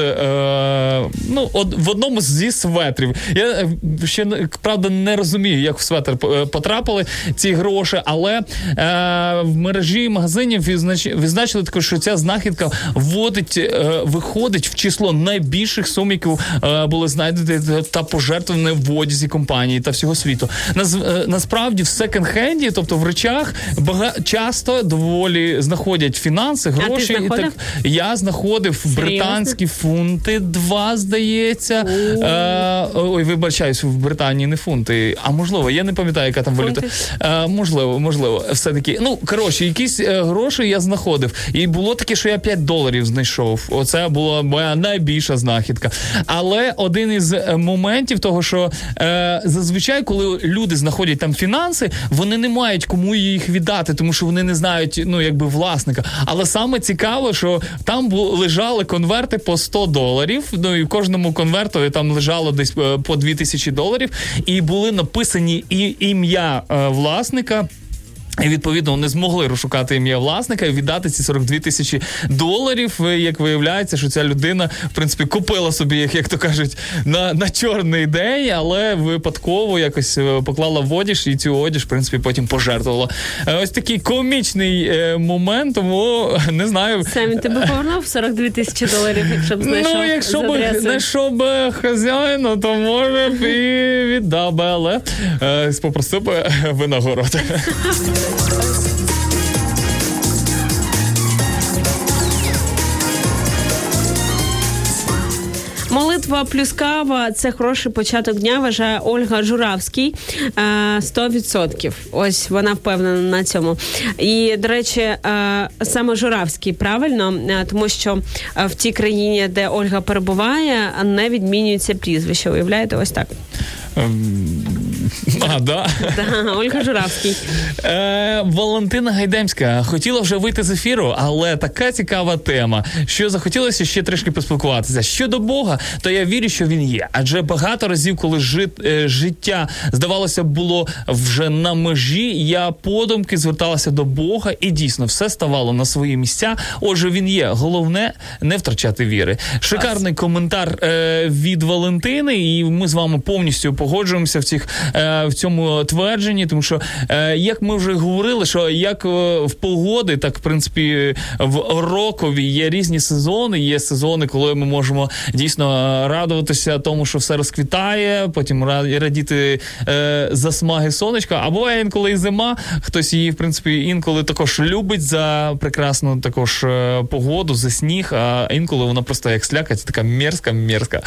ну 1.28 1.50
в 1.76 1.88
одному 1.88 2.20
зі 2.20 2.52
светрів. 2.52 3.14
Я 3.34 3.68
ще 4.04 4.26
правда 4.62 4.90
не 4.90 5.16
розумію, 5.16 5.60
як 5.60 5.78
в 5.78 5.82
светр 5.82 6.16
потрапили 6.52 7.06
ці 7.40 7.52
гроші, 7.52 8.02
але 8.04 8.32
е, 8.38 8.42
в 9.42 9.56
мережі 9.56 10.08
магазинів 10.08 10.62
відзнач- 10.68 11.20
відзначили 11.20 11.64
також, 11.64 11.86
що 11.86 11.98
ця 11.98 12.16
знахідка 12.16 12.70
вводить, 12.94 13.54
е, 13.58 14.00
виходить 14.04 14.68
в 14.68 14.74
число 14.74 15.12
найбільших 15.12 15.88
сум, 15.88 16.12
які 16.12 16.28
е, 16.64 16.86
були 16.86 17.08
знайдені 17.08 17.82
та 17.90 18.02
пожертвовані 18.02 18.70
в 18.70 18.96
одязі 18.98 19.28
компанії 19.28 19.80
та 19.80 19.90
всього 19.90 20.14
світу. 20.14 20.48
Наз, 20.74 20.94
е, 20.94 21.24
насправді 21.26 21.82
в 21.82 21.86
секонд-хенді, 21.86 22.70
тобто 22.74 22.96
в 22.96 23.04
речах, 23.04 23.54
бага, 23.78 24.12
часто 24.24 24.82
доволі 24.82 25.62
знаходять 25.62 26.16
фінанси, 26.16 26.70
ти 26.72 26.76
гроші. 26.82 27.12
і 27.26 27.28
так 27.28 27.52
я 27.84 28.16
знаходив 28.16 28.76
Серйозно? 28.76 29.02
британські 29.02 29.66
фунти, 29.66 30.40
два 30.40 30.96
здається. 30.96 31.74
Е, 31.74 32.86
ой, 32.94 33.24
вибачаюсь, 33.24 33.82
в 33.84 33.88
Британії 33.88 34.46
не 34.46 34.56
фунти. 34.56 35.16
А 35.22 35.30
можливо, 35.30 35.70
я 35.70 35.84
не 35.84 35.92
пам'ятаю, 35.92 36.26
яка 36.26 36.42
там 36.42 36.54
валюта. 36.54 36.80
Фунти? 36.80 36.94
Е, 37.30 37.46
можливо, 37.46 38.00
можливо, 38.00 38.44
все 38.52 38.72
таки. 38.72 38.98
Ну 39.00 39.16
коротше, 39.26 39.64
якісь 39.64 40.00
е, 40.00 40.22
гроші 40.22 40.68
я 40.68 40.80
знаходив. 40.80 41.32
І 41.54 41.66
було 41.66 41.94
таке, 41.94 42.16
що 42.16 42.28
я 42.28 42.38
5 42.38 42.64
доларів 42.64 43.06
знайшов. 43.06 43.68
Оце 43.70 44.08
була 44.08 44.42
моя 44.42 44.76
найбільша 44.76 45.36
знахідка. 45.36 45.90
Але 46.26 46.74
один 46.76 47.12
із 47.12 47.32
е, 47.32 47.56
моментів 47.56 48.18
того, 48.20 48.42
що 48.42 48.70
е, 49.00 49.42
зазвичай, 49.44 50.02
коли 50.02 50.38
люди 50.44 50.76
знаходять 50.76 51.18
там 51.18 51.34
фінанси, 51.34 51.90
вони 52.10 52.38
не 52.38 52.48
мають 52.48 52.86
кому 52.86 53.14
їх 53.14 53.48
віддати, 53.48 53.94
тому 53.94 54.12
що 54.12 54.26
вони 54.26 54.42
не 54.42 54.54
знають, 54.54 55.02
ну 55.06 55.20
якби 55.20 55.46
власника. 55.46 56.04
Але 56.24 56.46
саме 56.46 56.80
цікаво, 56.80 57.32
що 57.32 57.60
там 57.84 58.08
бу- 58.08 58.22
лежали 58.36 58.84
конверти 58.84 59.38
по 59.38 59.56
100 59.56 59.86
доларів. 59.86 60.44
Ну 60.52 60.76
і 60.76 60.82
в 60.82 60.88
кожному 60.88 61.32
конвертові 61.32 61.90
там 61.90 62.10
лежало 62.10 62.52
десь 62.52 62.72
е, 62.78 62.98
по 62.98 63.16
2000 63.16 63.70
доларів, 63.70 64.10
і 64.46 64.60
були 64.60 64.92
написані 64.92 65.64
і 65.70 65.96
ім'я 66.00 66.62
е, 66.70 66.88
власника 66.88 67.19
власника. 67.20 67.68
І 68.42 68.48
відповідно 68.48 68.96
не 68.96 69.08
змогли 69.08 69.48
розшукати 69.48 69.96
ім'я 69.96 70.18
власника 70.18 70.66
і 70.66 70.70
віддати 70.70 71.10
ці 71.10 71.22
42 71.22 71.58
тисячі 71.58 72.00
доларів. 72.28 72.98
Е, 73.00 73.18
Як 73.18 73.40
виявляється, 73.40 73.96
що 73.96 74.08
ця 74.08 74.24
людина 74.24 74.70
в 74.84 74.94
принципі 74.94 75.24
купила 75.24 75.72
собі, 75.72 75.96
їх, 75.96 76.14
як 76.14 76.28
то 76.28 76.38
кажуть, 76.38 76.76
на, 77.04 77.34
на 77.34 77.50
чорний 77.50 78.06
день, 78.06 78.50
але 78.50 78.94
випадково 78.94 79.78
якось 79.78 80.18
е, 80.18 80.42
поклала 80.44 80.80
в 80.80 80.92
одіж, 80.92 81.26
і 81.26 81.36
цю 81.36 81.56
одіж, 81.56 81.84
в 81.84 81.88
принципі, 81.88 82.18
потім 82.18 82.46
пожертвувала. 82.46 83.08
Е, 83.46 83.54
Ось 83.62 83.70
такий 83.70 83.98
комічний 83.98 84.90
момент, 85.18 85.74
тому 85.74 86.30
не 86.50 86.66
знаю. 86.66 87.04
Сам 87.04 87.30
він 87.30 87.38
тебе 87.38 87.66
повернув 87.66 88.06
42 88.06 88.50
тисячі 88.50 88.86
доларів, 88.86 89.26
якщо 89.34 89.56
б 89.56 89.62
знайшов 89.62 89.92
Ну, 89.94 90.04
якщо 90.04 90.42
б 90.42 90.80
знайшов 90.80 91.32
би 91.32 91.72
хазяїна, 91.72 92.56
то 92.56 92.74
може 92.74 93.28
б 93.28 93.42
і 93.42 94.04
віддав 94.06 94.52
би, 94.52 94.64
але 94.64 95.00
попросив 95.82 96.22
би 96.22 96.50
винагороду. 96.70 97.38
Молитва 105.90 106.44
плюс 106.44 106.72
кава 106.72 107.32
це 107.32 107.52
хороший 107.52 107.92
початок 107.92 108.36
дня, 108.38 108.58
вважає 108.58 109.00
Ольга 109.04 109.42
Журавський. 109.42 110.14
е, 110.42 111.00
100%. 111.00 111.92
Ось 112.12 112.50
вона 112.50 112.72
впевнена 112.72 113.20
на 113.36 113.44
цьому. 113.44 113.76
І, 114.18 114.56
до 114.58 114.68
речі, 114.68 115.00
е, 115.00 115.18
саме 115.82 116.16
Журавський 116.16 116.72
правильно, 116.72 117.34
е, 117.48 117.66
тому 117.70 117.88
що 117.88 118.18
е, 118.56 118.66
в 118.66 118.74
тій 118.74 118.92
країні, 118.92 119.48
де 119.48 119.68
Ольга 119.68 120.00
перебуває, 120.00 120.92
не 121.04 121.28
відмінюється 121.28 121.94
прізвище. 121.94 122.50
Уявляєте, 122.50 122.96
ось 122.96 123.10
так. 123.10 123.26
А, 125.48 125.60
да. 125.60 125.86
Да, 126.16 126.52
Ольга 126.52 126.84
Журавський. 126.84 127.36
Е, 127.84 128.42
Валентина 128.44 129.12
Гайдемська 129.12 129.82
хотіла 129.82 130.20
вже 130.20 130.36
вийти 130.36 130.62
з 130.62 130.70
ефіру, 130.70 131.14
але 131.18 131.56
така 131.56 131.92
цікава 131.92 132.36
тема, 132.36 132.84
що 133.06 133.30
захотілося 133.30 133.84
ще 133.84 134.02
трішки 134.02 134.30
поспілкуватися. 134.30 135.02
Щодо 135.02 135.38
Бога, 135.38 135.78
то 136.00 136.10
я 136.10 136.24
вірю, 136.24 136.48
що 136.48 136.66
він 136.66 136.82
є. 136.82 137.08
Адже 137.12 137.42
багато 137.42 137.88
разів, 137.88 138.16
коли 138.16 138.40
жит, 138.40 138.70
е, 138.84 139.08
життя 139.08 139.68
здавалося 139.92 140.42
було 140.42 140.86
вже 141.08 141.48
на 141.48 141.74
межі, 141.74 142.46
я 142.46 142.70
подумки 142.70 143.36
зверталася 143.36 143.90
до 143.90 144.04
Бога, 144.04 144.52
і 144.60 144.70
дійсно 144.70 145.04
все 145.04 145.30
ставало 145.30 145.72
на 145.72 145.84
свої 145.84 146.16
місця. 146.16 146.56
Отже, 146.80 147.10
він 147.10 147.28
є. 147.28 147.48
Головне 147.48 148.12
не 148.40 148.56
втрачати 148.56 149.04
віри. 149.04 149.36
Шикарний 149.60 150.14
коментар 150.14 150.78
е, 150.82 151.28
від 151.28 151.62
Валентини, 151.62 152.58
і 152.58 152.64
ми 152.64 152.88
з 152.88 152.94
вами 152.94 153.18
повністю 153.18 153.74
погоджуємося 153.74 154.38
в 154.38 154.44
цих 154.44 154.68
в 155.26 155.34
цьому 155.34 155.84
твердженні, 155.84 156.46
тому 156.46 156.62
що 156.62 156.80
е, 157.08 157.36
як 157.36 157.62
ми 157.62 157.76
вже 157.76 157.92
говорили, 157.92 158.46
що 158.46 158.70
як 158.70 159.04
е, 159.04 159.38
в 159.40 159.54
погоди, 159.54 160.16
так 160.16 160.38
в 160.38 160.40
принципі 160.40 161.14
в 161.38 161.80
рокові 161.80 162.44
є 162.44 162.70
різні 162.70 163.00
сезони. 163.00 163.60
Є 163.60 163.80
сезони, 163.80 164.26
коли 164.26 164.54
ми 164.54 164.66
можемо 164.66 165.10
дійсно 165.34 165.72
е, 166.04 166.08
радуватися 166.08 166.78
тому, 166.78 167.06
що 167.06 167.18
все 167.18 167.36
розквітає, 167.36 168.28
потім 168.28 168.64
ра- 168.64 168.98
радіти 168.98 169.60
е, 169.88 170.28
засмаги 170.32 170.90
сонечка. 170.92 171.40
А 171.44 171.50
буває 171.50 171.80
інколи 171.80 172.10
і 172.12 172.16
зима. 172.16 172.56
Хтось 172.82 173.12
її, 173.12 173.30
в 173.30 173.34
принципі, 173.36 173.82
інколи 173.84 174.24
також 174.24 174.60
любить 174.60 175.02
за 175.02 175.56
прекрасну 175.60 176.20
також 176.20 176.64
е, 176.64 177.04
погоду, 177.10 177.54
за 177.54 177.70
сніг, 177.70 178.14
а 178.14 178.48
інколи 178.50 178.84
вона 178.84 179.02
просто 179.02 179.30
як 179.30 179.44
слякать, 179.44 179.84
така 179.84 180.02
мерзка, 180.02 180.52
мерзка. 180.52 181.02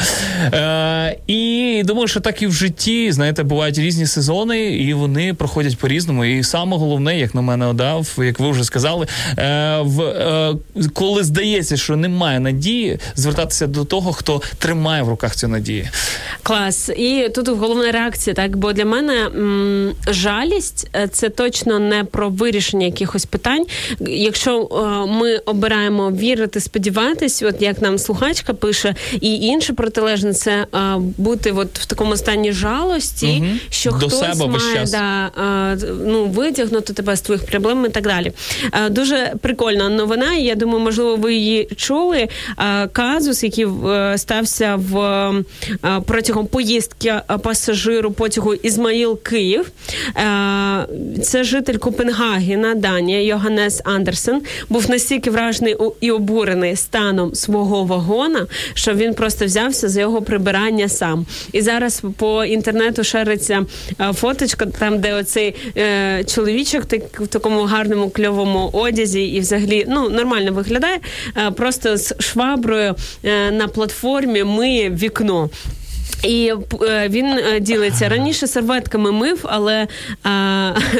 Е, 0.52 1.16
і 1.26 1.82
думаю, 1.84 2.08
що 2.08 2.20
так 2.20 2.42
і 2.42 2.46
в 2.46 2.52
житті, 2.52 3.12
знаєте, 3.12 3.42
бувають 3.42 3.78
різні 3.84 4.06
сезони, 4.06 4.62
і 4.62 4.94
вони 4.94 5.34
проходять 5.34 5.78
по-різному. 5.78 6.24
І 6.24 6.42
саме 6.44 6.76
головне, 6.76 7.18
як 7.18 7.34
на 7.34 7.40
мене, 7.40 7.66
одав, 7.66 8.08
як 8.18 8.40
ви 8.40 8.50
вже 8.50 8.64
сказали, 8.64 9.06
е, 9.38 9.78
в, 9.82 10.00
е, 10.02 10.54
коли 10.94 11.24
здається, 11.24 11.76
що 11.76 11.96
немає 11.96 12.40
надії, 12.40 12.98
звертатися 13.14 13.66
до 13.66 13.84
того, 13.84 14.12
хто 14.12 14.42
тримає 14.58 15.02
в 15.02 15.08
руках 15.08 15.36
цю 15.36 15.48
надію. 15.48 15.88
Клас. 16.42 16.88
І 16.96 17.28
тут 17.34 17.48
головна 17.48 17.92
реакція, 17.92 18.34
так 18.34 18.56
бо 18.56 18.72
для 18.72 18.84
мене 18.84 19.14
м, 19.36 19.92
жалість 20.08 20.90
е, 20.96 21.08
це 21.08 21.28
точно 21.28 21.78
не 21.78 22.04
про 22.04 22.28
вирішення 22.30 22.86
якихось 22.86 23.26
питань. 23.26 23.66
Якщо 24.00 24.60
е, 24.60 25.12
ми 25.12 25.36
обираємо 25.36 26.10
вірити, 26.10 26.60
сподіватись, 26.60 27.42
от 27.42 27.62
як 27.62 27.82
нам 27.82 27.98
слухачка 27.98 28.54
пише, 28.54 28.94
і 29.20 29.34
інше 29.36 29.72
протилежне 29.72 30.32
це 30.34 30.52
е, 30.74 30.78
бути 31.16 31.52
от 31.52 31.78
в 31.78 31.86
такому 31.86 32.16
стані 32.16 32.52
жалості, 32.52 33.26
Мгм. 33.26 33.60
Що 33.74 33.90
До 33.90 33.96
хтось 33.96 34.18
себе 34.18 34.46
має 34.46 34.74
час. 34.74 34.90
да, 34.90 35.30
ну, 36.06 36.24
витягнути 36.24 36.92
тебе 36.92 37.16
з 37.16 37.20
твоїх 37.20 37.46
проблем 37.46 37.84
і 37.86 37.88
так 37.88 38.04
далі. 38.04 38.32
Е, 38.72 38.88
Дуже 38.88 39.32
прикольна 39.40 39.88
новина. 39.88 40.34
Я 40.34 40.54
думаю, 40.54 40.78
можливо, 40.78 41.16
ви 41.16 41.34
її 41.34 41.68
чули. 41.76 42.28
Е, 42.58 42.88
Казус, 42.88 43.44
який 43.44 43.66
е, 43.86 44.18
стався 44.18 44.76
в 44.76 45.32
протягом 46.06 46.46
поїздки 46.46 47.14
пасажиру 47.42 48.10
потягу 48.10 48.54
Ізмаїл 48.54 49.22
Київ. 49.22 49.70
Це 51.22 51.44
житель 51.44 51.76
Копенгагена, 51.76 52.74
Данія 52.74 53.22
Йоганнес 53.22 53.80
Андерсен. 53.84 54.42
Був 54.68 54.90
настільки 54.90 55.30
вражений 55.30 55.76
і 56.00 56.10
обурений 56.10 56.76
станом 56.76 57.34
свого 57.34 57.84
вагона, 57.84 58.46
що 58.74 58.94
він 58.94 59.14
просто 59.14 59.44
взявся 59.44 59.88
за 59.88 60.00
його 60.00 60.22
прибирання 60.22 60.88
сам. 60.88 61.26
І 61.52 61.60
зараз 61.60 62.02
по 62.16 62.44
інтернету 62.44 63.04
шериться 63.04 63.63
фоточка, 64.12 64.66
там, 64.66 65.00
де 65.00 65.14
оцей 65.14 65.54
е, 65.76 66.24
чоловічок 66.24 66.84
так, 66.84 67.20
в 67.20 67.26
такому 67.26 67.62
гарному 67.62 68.10
кльовому 68.10 68.70
одязі, 68.72 69.22
і 69.22 69.40
взагалі 69.40 69.84
ну 69.88 70.08
нормально 70.08 70.52
виглядає. 70.52 71.00
е, 71.36 71.50
просто 71.50 71.96
з 71.96 72.14
шваброю 72.18 72.94
е, 73.24 73.50
на 73.50 73.68
платформі 73.68 74.44
миє 74.44 74.90
вікно. 74.90 75.50
І 76.24 76.52
е, 76.82 77.08
він 77.08 77.26
е, 77.26 77.60
ділиться 77.60 78.08
раніше 78.08 78.46
серветками 78.46 79.12
мив, 79.12 79.40
але 79.42 79.74
е, 79.74 79.88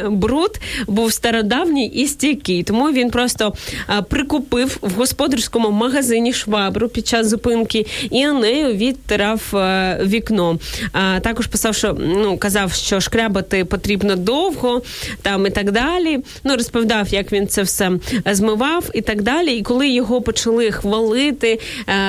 бруд 0.09 0.61
був 0.87 1.13
стародавній 1.13 1.87
і 1.87 2.07
стійкий. 2.07 2.63
Тому 2.63 2.93
він 2.93 3.11
просто 3.11 3.55
прикупив 4.09 4.79
в 4.81 4.93
господарському 4.93 5.71
магазині 5.71 6.33
швабру 6.33 6.89
під 6.89 7.07
час 7.07 7.29
зупинки 7.29 7.87
і 8.11 8.27
нею 8.27 8.75
відтирав 8.75 9.41
вікно. 10.03 10.59
Е, 11.17 11.21
також 11.21 11.47
писав, 11.47 11.75
що 11.75 11.97
ну 11.99 12.39
казав, 12.39 12.73
що 12.73 13.01
шкрябати 13.01 13.65
потрібно 13.65 14.17
довго, 14.17 14.83
там 15.23 15.47
і 15.47 15.51
так 15.51 15.73
далі. 15.73 16.19
Ну 16.45 16.57
розповідав, 16.57 17.09
як 17.09 17.33
він 17.33 17.49
це 17.49 17.63
все 17.63 17.91
змивав 18.27 18.91
і 18.95 19.01
так 19.01 19.23
далі. 19.23 19.57
І 19.57 19.63
коли 19.63 19.89
його 19.89 20.21
почали 20.21 20.71
хвалити, 20.71 21.61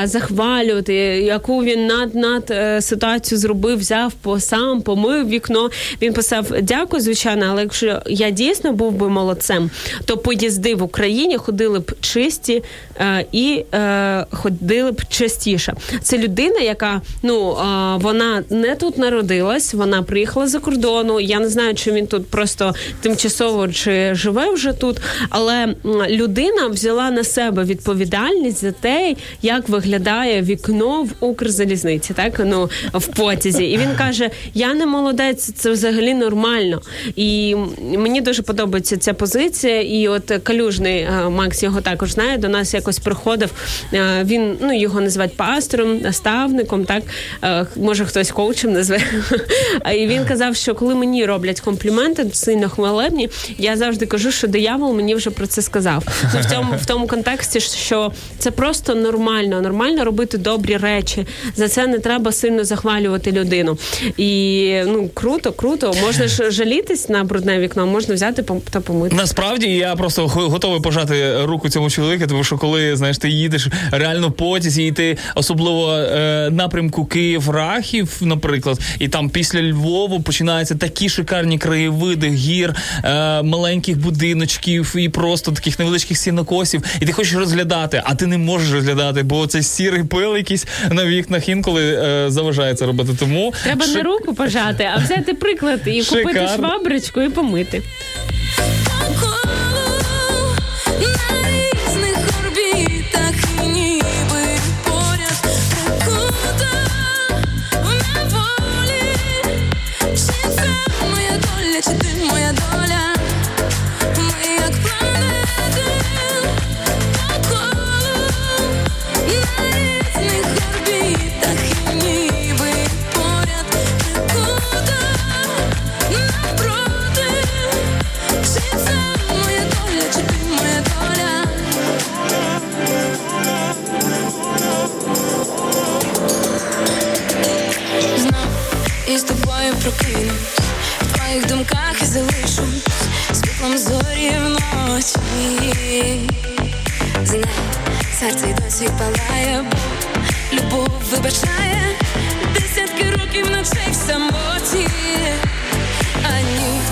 захвалювати, 0.03 0.93
яку 0.93 1.63
він 1.63 1.88
над 1.88 2.16
над 2.16 2.51
е, 2.51 2.82
ситуацію 3.06 3.39
зробив, 3.39 3.78
взяв 3.78 4.14
по 4.14 4.39
сам, 4.39 4.82
помив 4.82 5.30
вікно. 5.30 5.70
Він 6.01 6.14
писав: 6.14 6.45
дякую, 6.62 7.01
звичайно, 7.03 7.45
але 7.49 7.62
якщо 7.62 8.01
я 8.06 8.30
дійсно 8.30 8.74
був 8.74 8.93
би 8.93 9.10
молодцем, 9.10 9.70
то 10.06 10.18
поїзди 10.18 10.76
в 10.76 10.84
Україні 10.84 11.38
ходили 11.38 11.80
б 11.80 11.91
чисті 12.01 12.64
е, 12.99 13.26
і 13.32 13.64
е, 13.74 14.26
ходили 14.32 14.91
б 14.91 15.01
частіше. 15.10 15.74
Це 16.01 16.18
людина, 16.18 16.60
яка 16.60 17.01
ну 17.24 17.51
е, 17.51 17.56
вона 17.97 18.43
не 18.49 18.76
тут 18.76 18.97
народилась, 18.97 19.74
вона 19.74 20.03
приїхала 20.03 20.47
за 20.47 20.60
кордону. 20.60 21.20
Я 21.20 21.39
не 21.39 21.49
знаю, 21.49 21.76
чи 21.76 21.91
він 21.91 22.08
тут 22.08 22.30
просто 22.30 22.76
тимчасово 23.01 23.68
чи 23.68 24.16
живе 24.16 24.51
вже 24.51 24.74
тут, 24.74 24.97
але 25.30 25.76
людина 26.10 26.68
взяла 26.68 27.12
на 27.12 27.24
себе 27.24 27.64
відповідальність 27.64 28.62
за 28.62 28.72
те, 28.72 29.16
як 29.41 29.70
виглядає 29.70 30.41
вікно 30.41 31.03
в 31.03 31.10
Укрзалізниці, 31.20 32.14
так 32.14 32.41
ну 32.45 32.70
в 32.93 33.07
потязі. 33.07 33.63
І 33.65 33.77
він 33.77 33.95
каже: 33.97 34.29
Я 34.53 34.73
не 34.73 34.86
молодець, 34.86 35.51
це 35.55 35.71
взагалі 35.71 36.13
нормально. 36.13 36.81
І 37.15 37.55
мені 37.97 38.21
дуже 38.21 38.41
подобається 38.41 38.97
ця 38.97 39.13
позиція. 39.13 39.81
І 39.81 40.07
от 40.07 40.31
калюжний 40.43 40.97
е, 40.97 41.29
Макс 41.29 41.63
його 41.63 41.81
також 41.81 42.11
знає. 42.11 42.38
До 42.38 42.49
нас 42.49 42.73
якось 42.73 42.99
приходив. 42.99 43.51
е, 43.93 44.23
Він 44.23 44.57
ну 44.61 44.77
його 44.79 45.01
називають 45.01 45.38
пастором, 45.38 45.97
наставником, 45.97 46.86
так 46.86 47.03
Е, 47.43 47.65
може 47.75 48.05
хтось 48.05 48.31
коучем 48.31 48.73
назве. 48.73 48.99
І 49.95 50.07
він 50.07 50.25
казав, 50.25 50.55
що 50.55 50.75
коли 50.75 50.95
мені 50.95 51.25
роблять 51.25 51.61
компліменти, 51.61 52.27
сильно 52.33 52.69
хвалебні, 52.69 53.29
я 53.57 53.77
завжди 53.77 54.05
кажу, 54.05 54.31
що 54.31 54.47
диявол 54.47 54.93
мені 54.95 55.15
вже 55.15 55.29
про 55.29 55.47
це 55.47 55.61
сказав. 55.61 56.03
Ну, 56.33 56.39
в 56.41 56.45
цьому 56.45 56.73
в 56.81 56.86
тому 56.86 57.07
контексті, 57.07 57.59
що 57.59 58.11
це 58.39 58.51
просто 58.51 58.95
нормально, 58.95 59.61
нормально 59.61 60.05
робити 60.05 60.38
добрі 60.38 60.77
речі. 60.77 61.25
За 61.55 61.67
це 61.67 61.88
не 61.88 61.99
треба 61.99 62.31
сильно 62.31 62.63
захвалювати 62.76 63.32
людину. 63.32 63.78
І 64.17 64.82
ну 64.86 65.09
круто, 65.13 65.51
круто. 65.51 65.93
Можна 66.05 66.28
ж 66.28 66.51
жалітись 66.51 67.09
на 67.09 67.23
брудне 67.23 67.59
вікно, 67.59 67.86
можна 67.86 68.15
взяти 68.15 68.43
та 68.69 68.80
помити. 68.80 69.15
Насправді 69.15 69.67
я 69.67 69.95
просто 69.95 70.28
готовий 70.28 70.82
пожати 70.82 71.45
руку 71.45 71.69
цьому 71.69 71.89
чоловіку, 71.89 72.28
тому 72.28 72.43
що 72.43 72.57
коли 72.57 72.95
знаєш, 72.95 73.17
ти 73.17 73.30
їдеш 73.30 73.67
реально 73.91 74.32
потязі, 74.32 74.88
і 74.88 74.91
ти 74.91 75.17
особливо 75.36 75.93
е, 75.93 76.49
напрямку 76.51 77.05
Київ 77.05 77.49
Рахів, 77.49 78.17
наприклад, 78.21 78.80
і 78.99 79.07
там 79.07 79.30
після 79.30 79.61
Львову 79.61 80.21
починаються 80.21 80.76
такі 80.76 81.09
шикарні 81.09 81.57
краєвиди, 81.57 82.30
гір, 82.30 82.76
е, 83.03 83.41
маленьких 83.41 83.97
будиночків 83.99 84.95
і 84.97 85.09
просто 85.09 85.51
таких 85.51 85.80
невеличких 85.80 86.17
сінокосів. 86.17 86.84
І 87.01 87.05
ти 87.05 87.11
хочеш 87.11 87.34
розглядати, 87.34 88.01
а 88.05 88.15
ти 88.15 88.28
не 88.28 88.38
можеш 88.38 88.71
розглядати, 88.71 89.23
бо 89.23 89.47
це 89.47 89.63
сірий 89.63 90.03
пил 90.03 90.38
якийсь 90.38 90.67
на 90.91 91.05
вікнах 91.05 91.49
інколи 91.49 91.84
е, 91.84 92.26
заважає 92.32 92.64
це 92.74 92.86
робити. 92.86 93.09
Тому 93.20 93.53
Треба 93.63 93.86
шик- 93.86 93.93
не 93.95 94.03
руку 94.03 94.34
пожати, 94.34 94.89
а 94.95 94.97
взяти 94.97 95.34
приклад 95.34 95.80
і 95.86 96.03
купити 96.03 96.47
швабричку 96.55 97.22
і 97.22 97.30
помити. 97.30 97.82
Прокинусь, 139.86 140.57
в 141.01 141.13
твоїх 141.13 141.45
думках 141.45 142.01
і 142.01 142.05
залишусь. 142.05 142.86
Світлом 143.33 143.77
зорі 143.77 144.31
вночі. 144.39 146.29
Знай, 147.23 147.45
серце 148.19 148.47
й 148.49 148.53
досі 148.53 148.89
палає, 148.99 149.65
бо 149.71 150.57
любов 150.57 150.89
вибачає. 151.11 151.97
Десятки 152.53 153.11
років 153.11 153.51
ночей 153.51 153.91
в 153.91 153.95
самоті, 153.95 154.88
а 156.23 156.39
ніч 156.39 156.83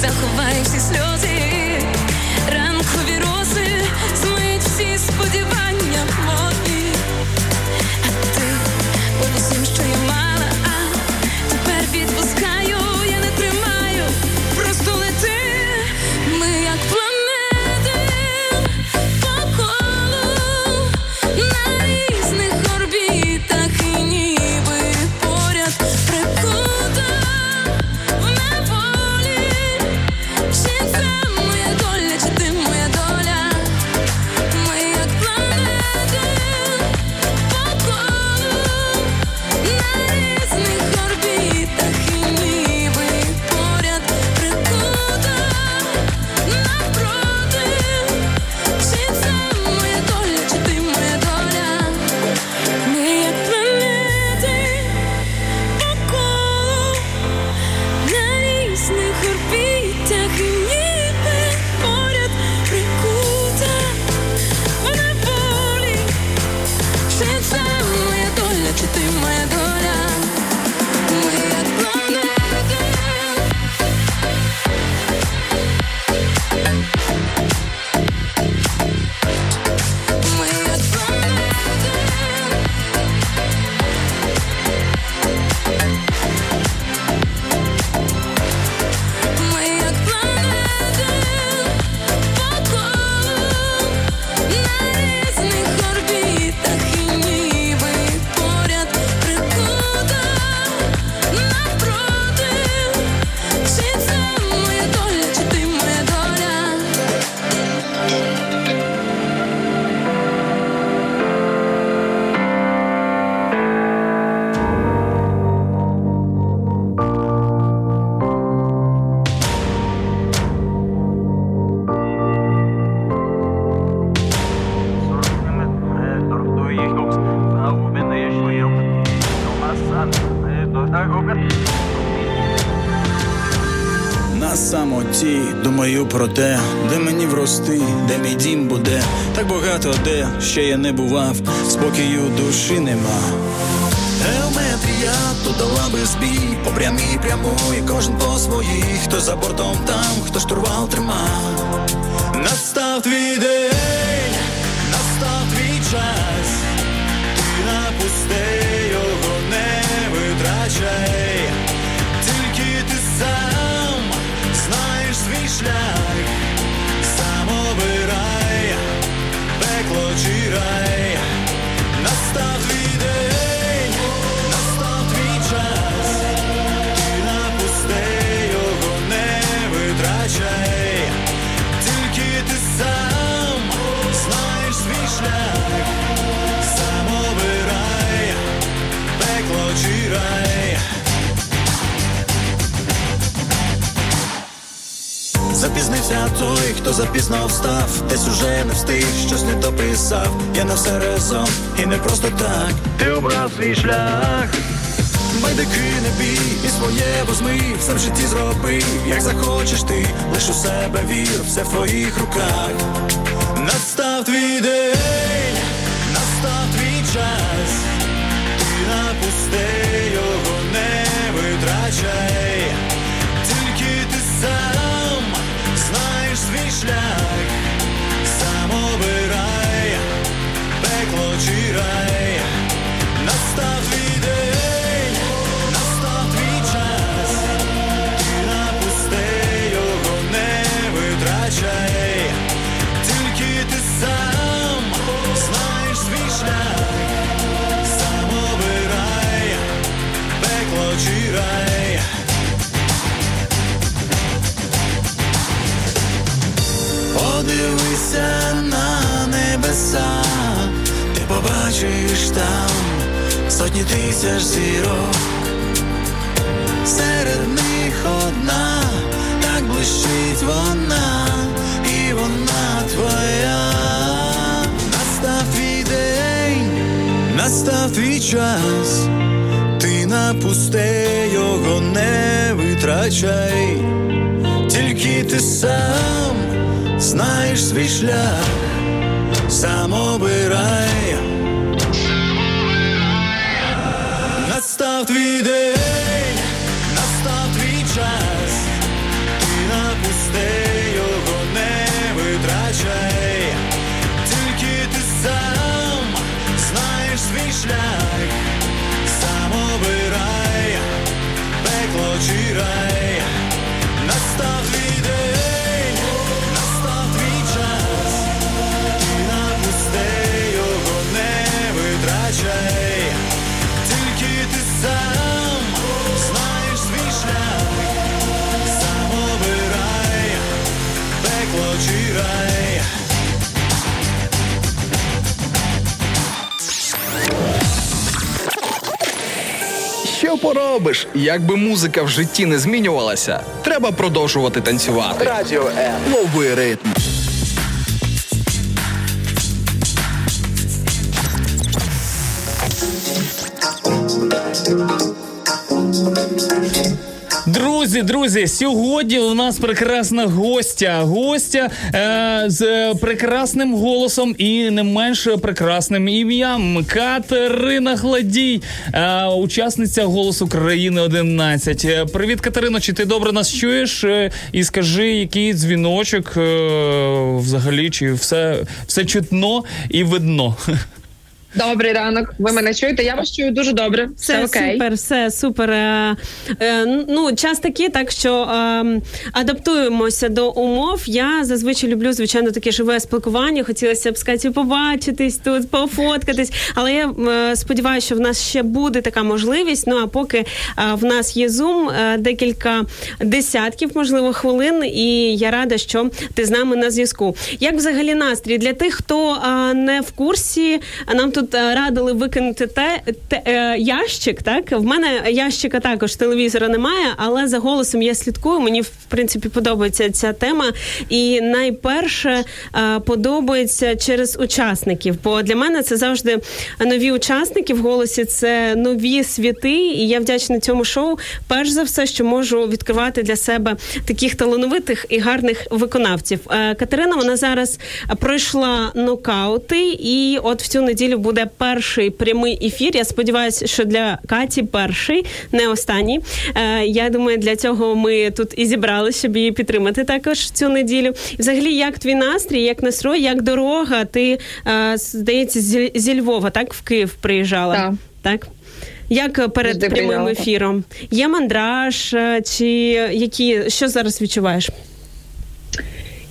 заховає 0.00 0.62
всі 0.62 0.80
сльози, 0.80 1.29
ще 140.50 140.62
я 140.62 140.76
не 140.76 140.92
бував, 140.92 141.36
спокою 141.68 142.20
душі 142.36 142.80
нема. 142.80 143.20
Геометрія 144.22 145.14
тут 145.44 145.56
дала 145.58 145.88
би 145.92 145.98
збій, 145.98 146.40
по 146.64 146.70
прямій 146.70 147.18
прямує 147.22 147.82
кожен 147.88 148.14
по 148.18 148.38
своїй, 148.38 148.84
хто 149.04 149.20
за 149.20 149.36
бортом 149.36 149.76
запізно 197.20 197.46
встав, 197.46 198.02
десь 198.08 198.28
уже 198.28 198.64
не 198.64 198.72
встиг, 198.72 199.06
щось 199.26 199.44
не 199.44 199.54
дописав. 199.54 200.28
Я 200.54 200.64
на 200.64 200.74
все 200.74 200.98
разом, 200.98 201.46
і 201.78 201.86
не 201.86 201.96
просто 201.96 202.28
так. 202.38 202.72
Ти 202.98 203.10
обрав 203.10 203.50
свій 203.56 203.74
шлях. 203.74 204.48
байдики 205.42 205.80
не 206.02 206.24
бій, 206.24 206.40
і 206.64 206.68
своє 206.68 207.24
возьми, 207.26 207.60
все 207.80 207.94
в 207.94 207.98
житті 207.98 208.26
зроби, 208.26 208.82
як 209.08 209.20
захочеш 209.20 209.82
ти, 209.82 210.06
лиш 210.34 210.48
у 210.50 210.52
себе 210.52 211.00
вір, 211.08 211.40
все 211.46 211.62
в 211.62 211.68
твоїх 211.68 212.18
руках. 212.18 212.70
Настав 213.56 214.24
твій 214.24 214.60
день, 214.60 215.56
настав 216.12 216.64
твій 216.76 217.00
час, 217.14 217.70
ти 218.58 218.94
напусти 218.94 219.66
його 220.14 220.58
не 220.72 221.04
витрачай, 221.34 222.62
свій 226.50 226.70
шлях, 226.70 227.20
сам 228.24 228.70
обирай, 228.70 229.98
пекло 230.82 231.34
чи 231.44 231.72
рай, 231.72 232.40
небеса, 259.90 260.22
ти 261.14 261.20
побачиш 261.28 262.30
там 262.34 262.70
сотні 263.50 263.84
тисяч 263.84 264.42
зірок. 264.42 265.14
Серед 266.86 267.48
них 267.48 268.06
одна, 268.26 268.82
так 269.40 269.64
блищить 269.64 270.42
вона, 270.42 271.26
і 271.84 272.12
вона 272.12 272.82
твоя. 272.94 273.72
Настав 274.92 275.42
твій 275.54 275.84
день, 275.84 276.70
настав 277.36 277.92
твій 277.92 278.20
час, 278.20 279.06
ти 279.80 280.06
напусти 280.06 281.30
його 281.32 281.80
не 281.80 282.52
витрачай, 282.54 283.76
тільки 284.68 285.24
ти 285.24 285.40
сам 285.40 286.36
знаєш 286.98 287.68
свій 287.68 287.88
шлях, 287.88 288.44
сам 289.60 289.92
обирай. 289.92 291.09
Поробиш? 340.40 341.06
Якби 341.14 341.56
музика 341.56 342.02
в 342.02 342.08
житті 342.08 342.46
не 342.46 342.58
змінювалася, 342.58 343.40
треба 343.64 343.92
продовжувати 343.92 344.60
танцювати. 344.60 345.24
Радіо 345.24 345.66
М. 345.66 345.94
новий 346.12 346.54
ритм. 346.54 346.88
Друзі, 358.00 358.12
друзі, 358.12 358.46
сьогодні 358.46 359.18
у 359.18 359.34
нас 359.34 359.58
прекрасна 359.58 360.26
гостя. 360.26 361.00
Гостя 361.02 361.70
е, 361.94 362.44
з 362.46 362.94
прекрасним 362.94 363.74
голосом 363.74 364.34
і 364.38 364.70
не 364.70 364.82
менш 364.82 365.28
прекрасним 365.42 366.08
ім'ям. 366.08 366.84
Катерина 366.84 367.96
Гладій, 367.96 368.62
е, 368.94 369.26
учасниця 369.26 370.04
голосу 370.04 370.48
країни 370.48 371.00
11. 371.00 371.84
Е, 371.84 372.04
Привіт, 372.04 372.40
Катерино. 372.40 372.80
Чи 372.80 372.92
ти 372.92 373.04
добре 373.04 373.32
нас 373.32 373.54
чуєш? 373.54 374.04
Е, 374.04 374.30
І 374.52 374.64
скажи, 374.64 375.08
який 375.08 375.54
дзвіночок 375.54 376.36
е, 376.36 376.40
взагалі, 377.36 377.90
чи 377.90 378.12
все, 378.12 378.56
все 378.86 379.04
чутно 379.04 379.64
і 379.90 380.04
видно? 380.04 380.56
Добрий 381.54 381.92
ранок. 381.92 382.34
Ви 382.38 382.52
мене 382.52 382.74
чуєте? 382.74 383.02
Я 383.04 383.14
вас 383.14 383.32
чую 383.32 383.50
дуже 383.50 383.72
добре. 383.72 384.08
Все, 384.16 384.44
Все 384.44 384.44
окей. 384.44 384.72
супер, 384.72 384.94
все 384.94 385.30
супер. 385.30 385.70
Е, 385.70 386.16
е, 386.60 386.86
ну, 387.08 387.32
час 387.32 387.58
такий, 387.58 387.88
так 387.88 388.10
що 388.10 388.42
е, 388.42 388.84
адаптуємося 389.32 390.28
до 390.28 390.50
умов. 390.50 391.02
Я 391.06 391.44
зазвичай 391.44 391.90
люблю, 391.90 392.12
звичайно, 392.12 392.50
таке 392.50 392.70
живе 392.72 393.00
спілкування. 393.00 393.64
Хотілося 393.64 394.12
б 394.12 394.18
з 394.18 394.22
Катю 394.22 394.52
побачитись 394.52 395.36
тут, 395.36 395.70
пофоткатись. 395.70 396.52
Але 396.74 396.92
я 396.92 397.12
сподіваюся, 397.56 398.06
що 398.06 398.14
в 398.14 398.20
нас 398.20 398.48
ще 398.48 398.62
буде 398.62 399.00
така 399.00 399.22
можливість. 399.22 399.86
Ну 399.86 399.96
а 399.96 400.06
поки 400.06 400.44
в 400.92 401.04
нас 401.04 401.36
є 401.36 401.48
е, 401.48 402.18
декілька 402.18 402.84
десятків, 403.20 403.90
можливо, 403.94 404.32
хвилин, 404.32 404.84
і 404.84 405.36
я 405.36 405.50
рада, 405.50 405.78
що 405.78 406.10
ти 406.34 406.44
з 406.44 406.50
нами 406.50 406.76
на 406.76 406.90
зв'язку. 406.90 407.36
Як 407.60 407.74
взагалі 407.74 408.14
настрій 408.14 408.58
для 408.58 408.72
тих, 408.72 408.94
хто 408.94 409.36
не 409.74 410.00
в 410.00 410.10
курсі, 410.10 410.80
нам 411.14 411.32
тут 411.32 411.39
е, 411.54 411.74
радили 411.74 412.12
викинути 412.12 412.66
те, 412.66 413.00
те 413.28 413.42
е, 413.46 413.78
ящик. 413.78 414.42
Так 414.42 414.72
в 414.72 414.84
мене 414.84 415.22
ящика 415.30 415.80
також 415.80 416.14
телевізора 416.14 416.68
немає, 416.68 417.06
але 417.16 417.48
за 417.48 417.58
голосом 417.58 418.02
я 418.02 418.14
слідкую. 418.14 418.60
Мені 418.60 418.80
в 418.80 418.90
принципі 419.08 419.48
подобається 419.48 420.10
ця 420.10 420.32
тема. 420.32 420.72
І 421.08 421.40
найперше 421.40 422.44
е, 422.74 423.00
подобається 423.00 423.96
через 423.96 424.38
учасників. 424.40 425.16
Бо 425.24 425.42
для 425.42 425.56
мене 425.56 425.82
це 425.82 425.96
завжди 425.96 426.38
нові 426.80 427.12
учасники 427.12 427.74
в 427.74 427.78
голосі. 427.78 428.24
Це 428.24 428.74
нові 428.76 429.24
світи, 429.24 429.72
і 429.72 430.08
я 430.08 430.20
вдячна 430.20 430.60
цьому 430.60 430.84
шоу. 430.84 431.16
Перш 431.48 431.70
за 431.70 431.82
все, 431.82 432.06
що 432.06 432.24
можу 432.24 432.66
відкривати 432.66 433.22
для 433.22 433.36
себе 433.36 433.76
таких 434.04 434.34
талановитих 434.34 435.06
і 435.08 435.18
гарних 435.18 435.66
виконавців. 435.70 436.40
Е, 436.50 436.74
Катерина 436.74 437.16
вона 437.16 437.36
зараз 437.36 437.78
пройшла 438.20 438.92
нокаути, 438.94 439.90
і 439.90 440.38
от 440.42 440.62
в 440.62 440.68
цю 440.68 440.82
неділю 440.82 441.18
буде 441.18 441.29
перший 441.58 442.10
прямий 442.10 442.66
ефір. 442.66 442.90
Я 442.96 443.04
сподіваюся, 443.04 443.66
що 443.66 443.84
для 443.84 444.18
Каті 444.26 444.62
перший, 444.62 445.24
не 445.52 445.68
останній. 445.68 446.20
Е, 446.54 446.84
Я 446.86 447.10
думаю, 447.10 447.38
для 447.38 447.56
цього 447.56 447.94
ми 447.94 448.30
тут 448.30 448.54
і 448.56 448.66
зібралися, 448.66 449.18
щоб 449.18 449.36
її 449.36 449.52
підтримати 449.52 450.04
також 450.04 450.50
цю 450.50 450.68
неділю. 450.68 451.12
Взагалі, 451.38 451.74
як 451.74 451.98
твій 451.98 452.14
настрій, 452.14 452.62
як 452.62 452.82
настрой, 452.82 453.22
як 453.22 453.42
дорога? 453.42 454.04
Ти 454.04 454.38
е, 454.66 454.96
здається, 454.96 455.60
зі, 455.60 455.92
зі 455.94 456.20
Львова, 456.20 456.50
так 456.50 456.74
в 456.74 456.82
Київ 456.82 457.14
приїжджала? 457.20 457.74
Так. 457.76 457.92
Так. 458.22 458.48
Як 459.12 459.52
перед 459.52 459.72
Завжди 459.72 459.88
прямим 459.88 460.08
приїжджала. 460.08 460.30
ефіром? 460.32 460.84
Є 461.10 461.28
мандраж, 461.28 462.14
е, 462.14 462.42
чи 462.56 462.66
які 463.12 463.70
що 463.70 463.88
зараз 463.88 464.22
відчуваєш? 464.22 464.70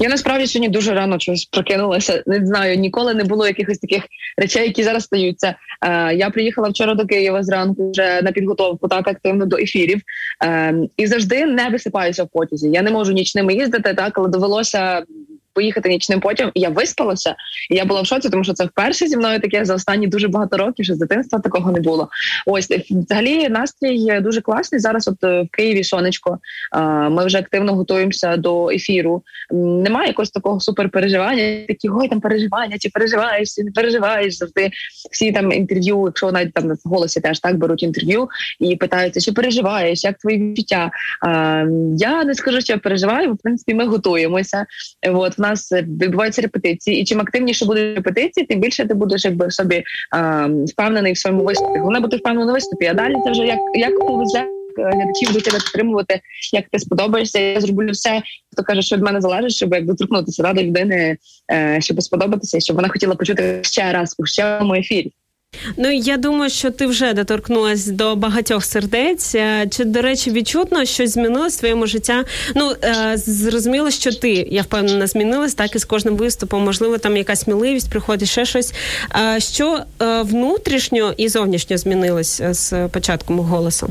Я 0.01 0.09
насправді 0.09 0.47
сьогодні 0.47 0.69
дуже 0.69 0.93
рано 0.93 1.19
щось 1.19 1.45
прокинулася. 1.45 2.23
Не 2.27 2.45
знаю, 2.45 2.77
ніколи 2.77 3.13
не 3.13 3.23
було 3.23 3.47
якихось 3.47 3.77
таких 3.77 4.03
речей, 4.37 4.67
які 4.67 4.83
зараз 4.83 5.03
стаються. 5.03 5.55
Е, 5.81 6.15
я 6.15 6.29
приїхала 6.29 6.69
вчора 6.69 6.95
до 6.95 7.05
Києва 7.05 7.43
зранку 7.43 7.91
вже 7.91 8.21
на 8.21 8.31
підготовку 8.31 8.87
так 8.87 9.07
активно 9.07 9.45
до 9.45 9.57
ефірів. 9.57 10.01
Е, 10.43 10.75
і 10.97 11.07
завжди 11.07 11.45
не 11.45 11.69
висипаюся 11.69 12.23
в 12.23 12.27
потязі. 12.27 12.69
Я 12.69 12.81
не 12.81 12.91
можу 12.91 13.11
нічними 13.11 13.53
їздити, 13.53 13.93
так 13.93 14.17
але 14.17 14.29
довелося 14.29 15.03
поїхати 15.59 15.89
нічним 15.89 16.19
потягом. 16.19 16.51
І 16.55 16.59
я 16.59 16.69
виспалася, 16.69 17.35
і 17.69 17.75
я 17.75 17.85
була 17.85 18.01
в 18.01 18.05
шоці, 18.05 18.29
тому 18.29 18.43
що 18.43 18.53
це 18.53 18.65
вперше 18.65 19.07
зі 19.07 19.17
мною 19.17 19.39
таке 19.39 19.65
за 19.65 19.75
останні 19.75 20.07
дуже 20.07 20.27
багато 20.27 20.57
років. 20.57 20.85
Що 20.85 20.95
з 20.95 20.97
дитинства 20.97 21.39
такого 21.39 21.71
не 21.71 21.79
було. 21.79 22.09
Ось 22.45 22.71
е, 22.71 22.83
взагалі 22.89 23.49
настрій 23.49 24.21
дуже 24.21 24.41
класний. 24.41 24.81
Зараз, 24.81 25.07
от 25.07 25.23
е, 25.23 25.41
в 25.41 25.47
Києві 25.51 25.83
сонечко. 25.83 26.37
Ми 27.09 27.25
вже 27.25 27.37
активно 27.37 27.75
готуємося 27.75 28.37
до 28.37 28.69
ефіру. 28.69 29.23
Немає 29.51 30.07
якогось 30.07 30.29
такого 30.29 30.59
суперпереживання. 30.59 31.65
Такі 31.67 31.89
ой, 31.89 32.07
там 32.07 32.19
переживання, 32.19 32.77
чи 32.79 32.89
переживаєш, 32.89 33.55
чи 33.55 33.63
не 33.63 33.71
переживаєш 33.71 34.37
завжди. 34.37 34.69
Всі 35.11 35.31
там 35.31 35.51
інтерв'ю, 35.51 36.03
якщо 36.05 36.31
навіть 36.31 36.53
там 36.53 36.69
в 36.69 36.89
голосі 36.89 37.21
теж 37.21 37.39
так 37.39 37.57
беруть 37.57 37.83
інтерв'ю 37.83 38.29
і 38.59 38.75
питаються, 38.75 39.21
чи 39.21 39.31
переживаєш, 39.31 40.03
як 40.03 40.17
твої 40.17 40.37
відчуття. 40.37 40.91
Я 41.97 42.23
не 42.23 42.35
скажу, 42.35 42.61
що 42.61 42.73
я 42.73 42.79
переживаю. 42.79 43.33
В 43.33 43.37
принципі, 43.37 43.73
ми 43.73 43.85
готуємося. 43.85 44.65
От 45.07 45.37
в 45.37 45.41
нас 45.49 45.71
е, 45.71 45.81
відбуваються 45.81 46.41
репетиції, 46.41 47.01
і 47.01 47.05
чим 47.05 47.21
активніше 47.21 47.65
будуть 47.65 47.95
репетиції, 47.95 48.45
тим 48.45 48.59
більше 48.59 48.85
ти 48.85 48.93
будеш 48.93 49.25
якби 49.25 49.47
в 49.47 49.53
собі 49.53 49.83
а, 50.11 50.47
впевнений 50.67 51.13
в 51.13 51.17
своєму 51.17 51.43
виступі. 51.43 51.79
Головне 51.79 51.99
бути 51.99 52.17
впевнений 52.17 52.49
у 52.49 52.53
виступі. 52.53 52.85
А 52.85 52.93
далі 52.93 53.15
це 53.25 53.31
вже 53.31 53.45
як, 53.45 53.59
як 53.73 53.99
повезе. 53.99 54.45
глядачів 54.77 54.99
Глядачі 54.99 55.25
будуть 55.27 55.43
тебе 55.43 55.57
підтримувати, 55.57 56.21
як 56.53 56.65
ти 56.71 56.79
сподобаєшся. 56.79 57.39
Я 57.39 57.61
зроблю 57.61 57.91
все, 57.91 58.21
хто 58.53 58.63
каже, 58.63 58.81
що 58.81 58.95
від 58.95 59.03
мене 59.03 59.21
залежить, 59.21 59.55
щоб 59.55 59.73
як 59.73 59.85
доторкнутися 59.85 60.43
да, 60.43 60.53
до 60.53 60.63
людини, 60.63 61.17
е, 61.51 61.77
щоб 61.81 62.01
сподобатися, 62.01 62.59
щоб 62.59 62.75
вона 62.75 62.89
хотіла 62.89 63.15
почути 63.15 63.59
ще 63.63 63.91
раз 63.91 64.15
у 64.17 64.25
ще 64.25 64.43
моєму 64.43 64.75
ефірі. 64.75 65.11
Ну 65.77 65.91
я 65.91 66.17
думаю, 66.17 66.49
що 66.49 66.71
ти 66.71 66.87
вже 66.87 67.13
доторкнулась 67.13 67.87
до 67.87 68.15
багатьох 68.15 68.65
сердець. 68.65 69.35
Е, 69.35 69.67
Чи 69.71 69.85
до 69.85 70.01
речі, 70.01 70.31
відчутно 70.31 70.85
щось 70.85 71.11
змінилось 71.11 71.55
в 71.55 71.59
твоєму 71.59 71.87
життя? 71.87 72.25
Ну 72.55 72.71
е, 72.83 73.17
зрозуміло, 73.17 73.91
що 73.91 74.11
ти 74.11 74.31
я 74.31 74.61
впевнена 74.61 75.07
змінилась, 75.07 75.53
так 75.53 75.75
і 75.75 75.79
з 75.79 75.85
кожним 75.85 76.15
виступом. 76.15 76.63
Можливо, 76.63 76.97
там 76.97 77.17
якась 77.17 77.41
сміливість 77.41 77.89
приходить 77.89 78.29
ще 78.29 78.45
щось. 78.45 78.73
Е, 79.35 79.39
Що 79.39 79.79
внутрішньо 80.21 81.13
і 81.17 81.29
зовнішньо 81.29 81.77
змінилось 81.77 82.41
з 82.51 82.87
початком 82.87 83.39
голосу? 83.39 83.89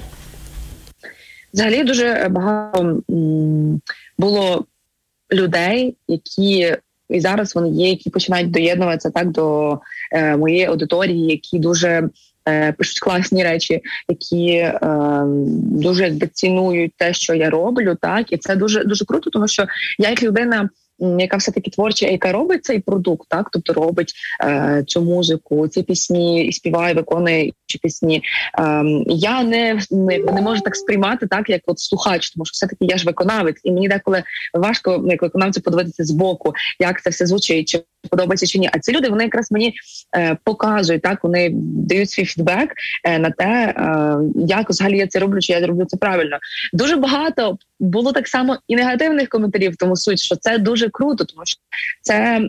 Взагалі 1.55 1.85
дуже 1.85 2.27
багато 2.31 3.03
було 4.19 4.65
людей, 5.33 5.97
які 6.09 6.77
і 7.11 7.21
зараз 7.21 7.55
вони 7.55 7.69
є, 7.69 7.89
які 7.89 8.11
починають 8.11 8.51
доєднуватися 8.51 9.11
так 9.11 9.31
до 9.31 9.79
е, 10.13 10.37
моєї 10.37 10.65
аудиторії, 10.65 11.27
які 11.27 11.59
дуже 11.59 12.09
е, 12.49 12.73
пишуть 12.73 13.01
класні 13.01 13.45
речі, 13.45 13.81
які 14.09 14.49
е, 14.51 14.81
дуже 15.57 16.05
якби 16.05 16.27
цінують 16.27 16.93
те, 16.97 17.15
що 17.15 17.35
я 17.35 17.51
роблю, 17.51 17.97
так 18.01 18.33
і 18.33 18.37
це 18.37 18.57
дуже 18.57 18.85
дуже 18.85 19.05
круто, 19.05 19.31
тому 19.31 19.49
що 19.49 19.67
я 19.99 20.11
як 20.11 20.23
людина. 20.23 20.69
Яка 20.99 21.37
все 21.37 21.53
таки 21.53 21.71
творча, 21.71 22.07
яка 22.07 22.33
робить 22.33 22.65
цей 22.65 22.79
продукт, 22.79 23.29
так 23.29 23.49
тобто 23.53 23.73
робить 23.73 24.13
е, 24.45 24.85
цю 24.87 25.03
музику, 25.03 25.69
ці 25.69 25.83
пісні 25.83 26.47
і 26.47 26.53
співає, 26.53 26.95
виконує 26.95 27.53
ці 27.67 27.79
пісні. 27.79 28.23
Ем, 28.59 29.05
я 29.07 29.43
не, 29.43 29.81
не, 29.91 30.19
не 30.19 30.41
можу 30.41 30.61
так 30.61 30.77
сприймати, 30.77 31.27
так 31.27 31.51
як 31.51 31.63
от 31.67 31.79
слухач, 31.79 32.31
тому 32.31 32.45
що 32.45 32.53
все 32.53 32.67
таки 32.67 32.85
я 32.85 32.97
ж 32.97 33.05
виконавець, 33.05 33.61
і 33.65 33.73
мені 33.73 33.89
деколи 33.89 34.23
важко 34.55 34.99
ну, 35.03 35.11
як 35.11 35.23
виконавцю 35.23 35.61
подивитися 35.61 36.05
з 36.05 36.11
боку, 36.11 36.53
як 36.81 37.03
це 37.03 37.11
все 37.11 37.27
звучить, 37.27 37.69
чи 37.69 37.83
подобається 38.11 38.47
чи 38.47 38.59
ні. 38.59 38.71
А 38.73 38.79
ці 38.79 38.93
люди 38.93 39.09
вони 39.09 39.25
якраз 39.25 39.53
мені 39.53 39.75
е, 40.17 40.37
показують, 40.45 41.03
так 41.03 41.25
вони 41.25 41.51
дають 41.55 42.11
свій 42.11 42.25
фідбек 42.25 42.75
е, 43.05 43.19
на 43.19 43.31
те, 43.31 43.75
е, 43.77 44.17
як 44.47 44.71
взагалі 44.71 44.99
я 44.99 45.07
це 45.07 45.19
роблю, 45.19 45.41
чи 45.41 45.53
я 45.53 45.67
роблю 45.67 45.85
це 45.85 45.97
правильно. 45.97 46.39
Дуже 46.73 46.97
багато 46.97 47.59
було 47.81 48.13
так 48.13 48.29
само 48.29 48.57
і 48.69 48.77
негативних 48.77 49.29
коментарів, 49.29 49.77
тому 49.77 49.97
суть, 49.97 50.21
що 50.21 50.37
це 50.37 50.59
дуже 50.59 50.89
круто, 50.89 51.25
тому 51.25 51.43
що 51.45 51.61
це 52.03 52.41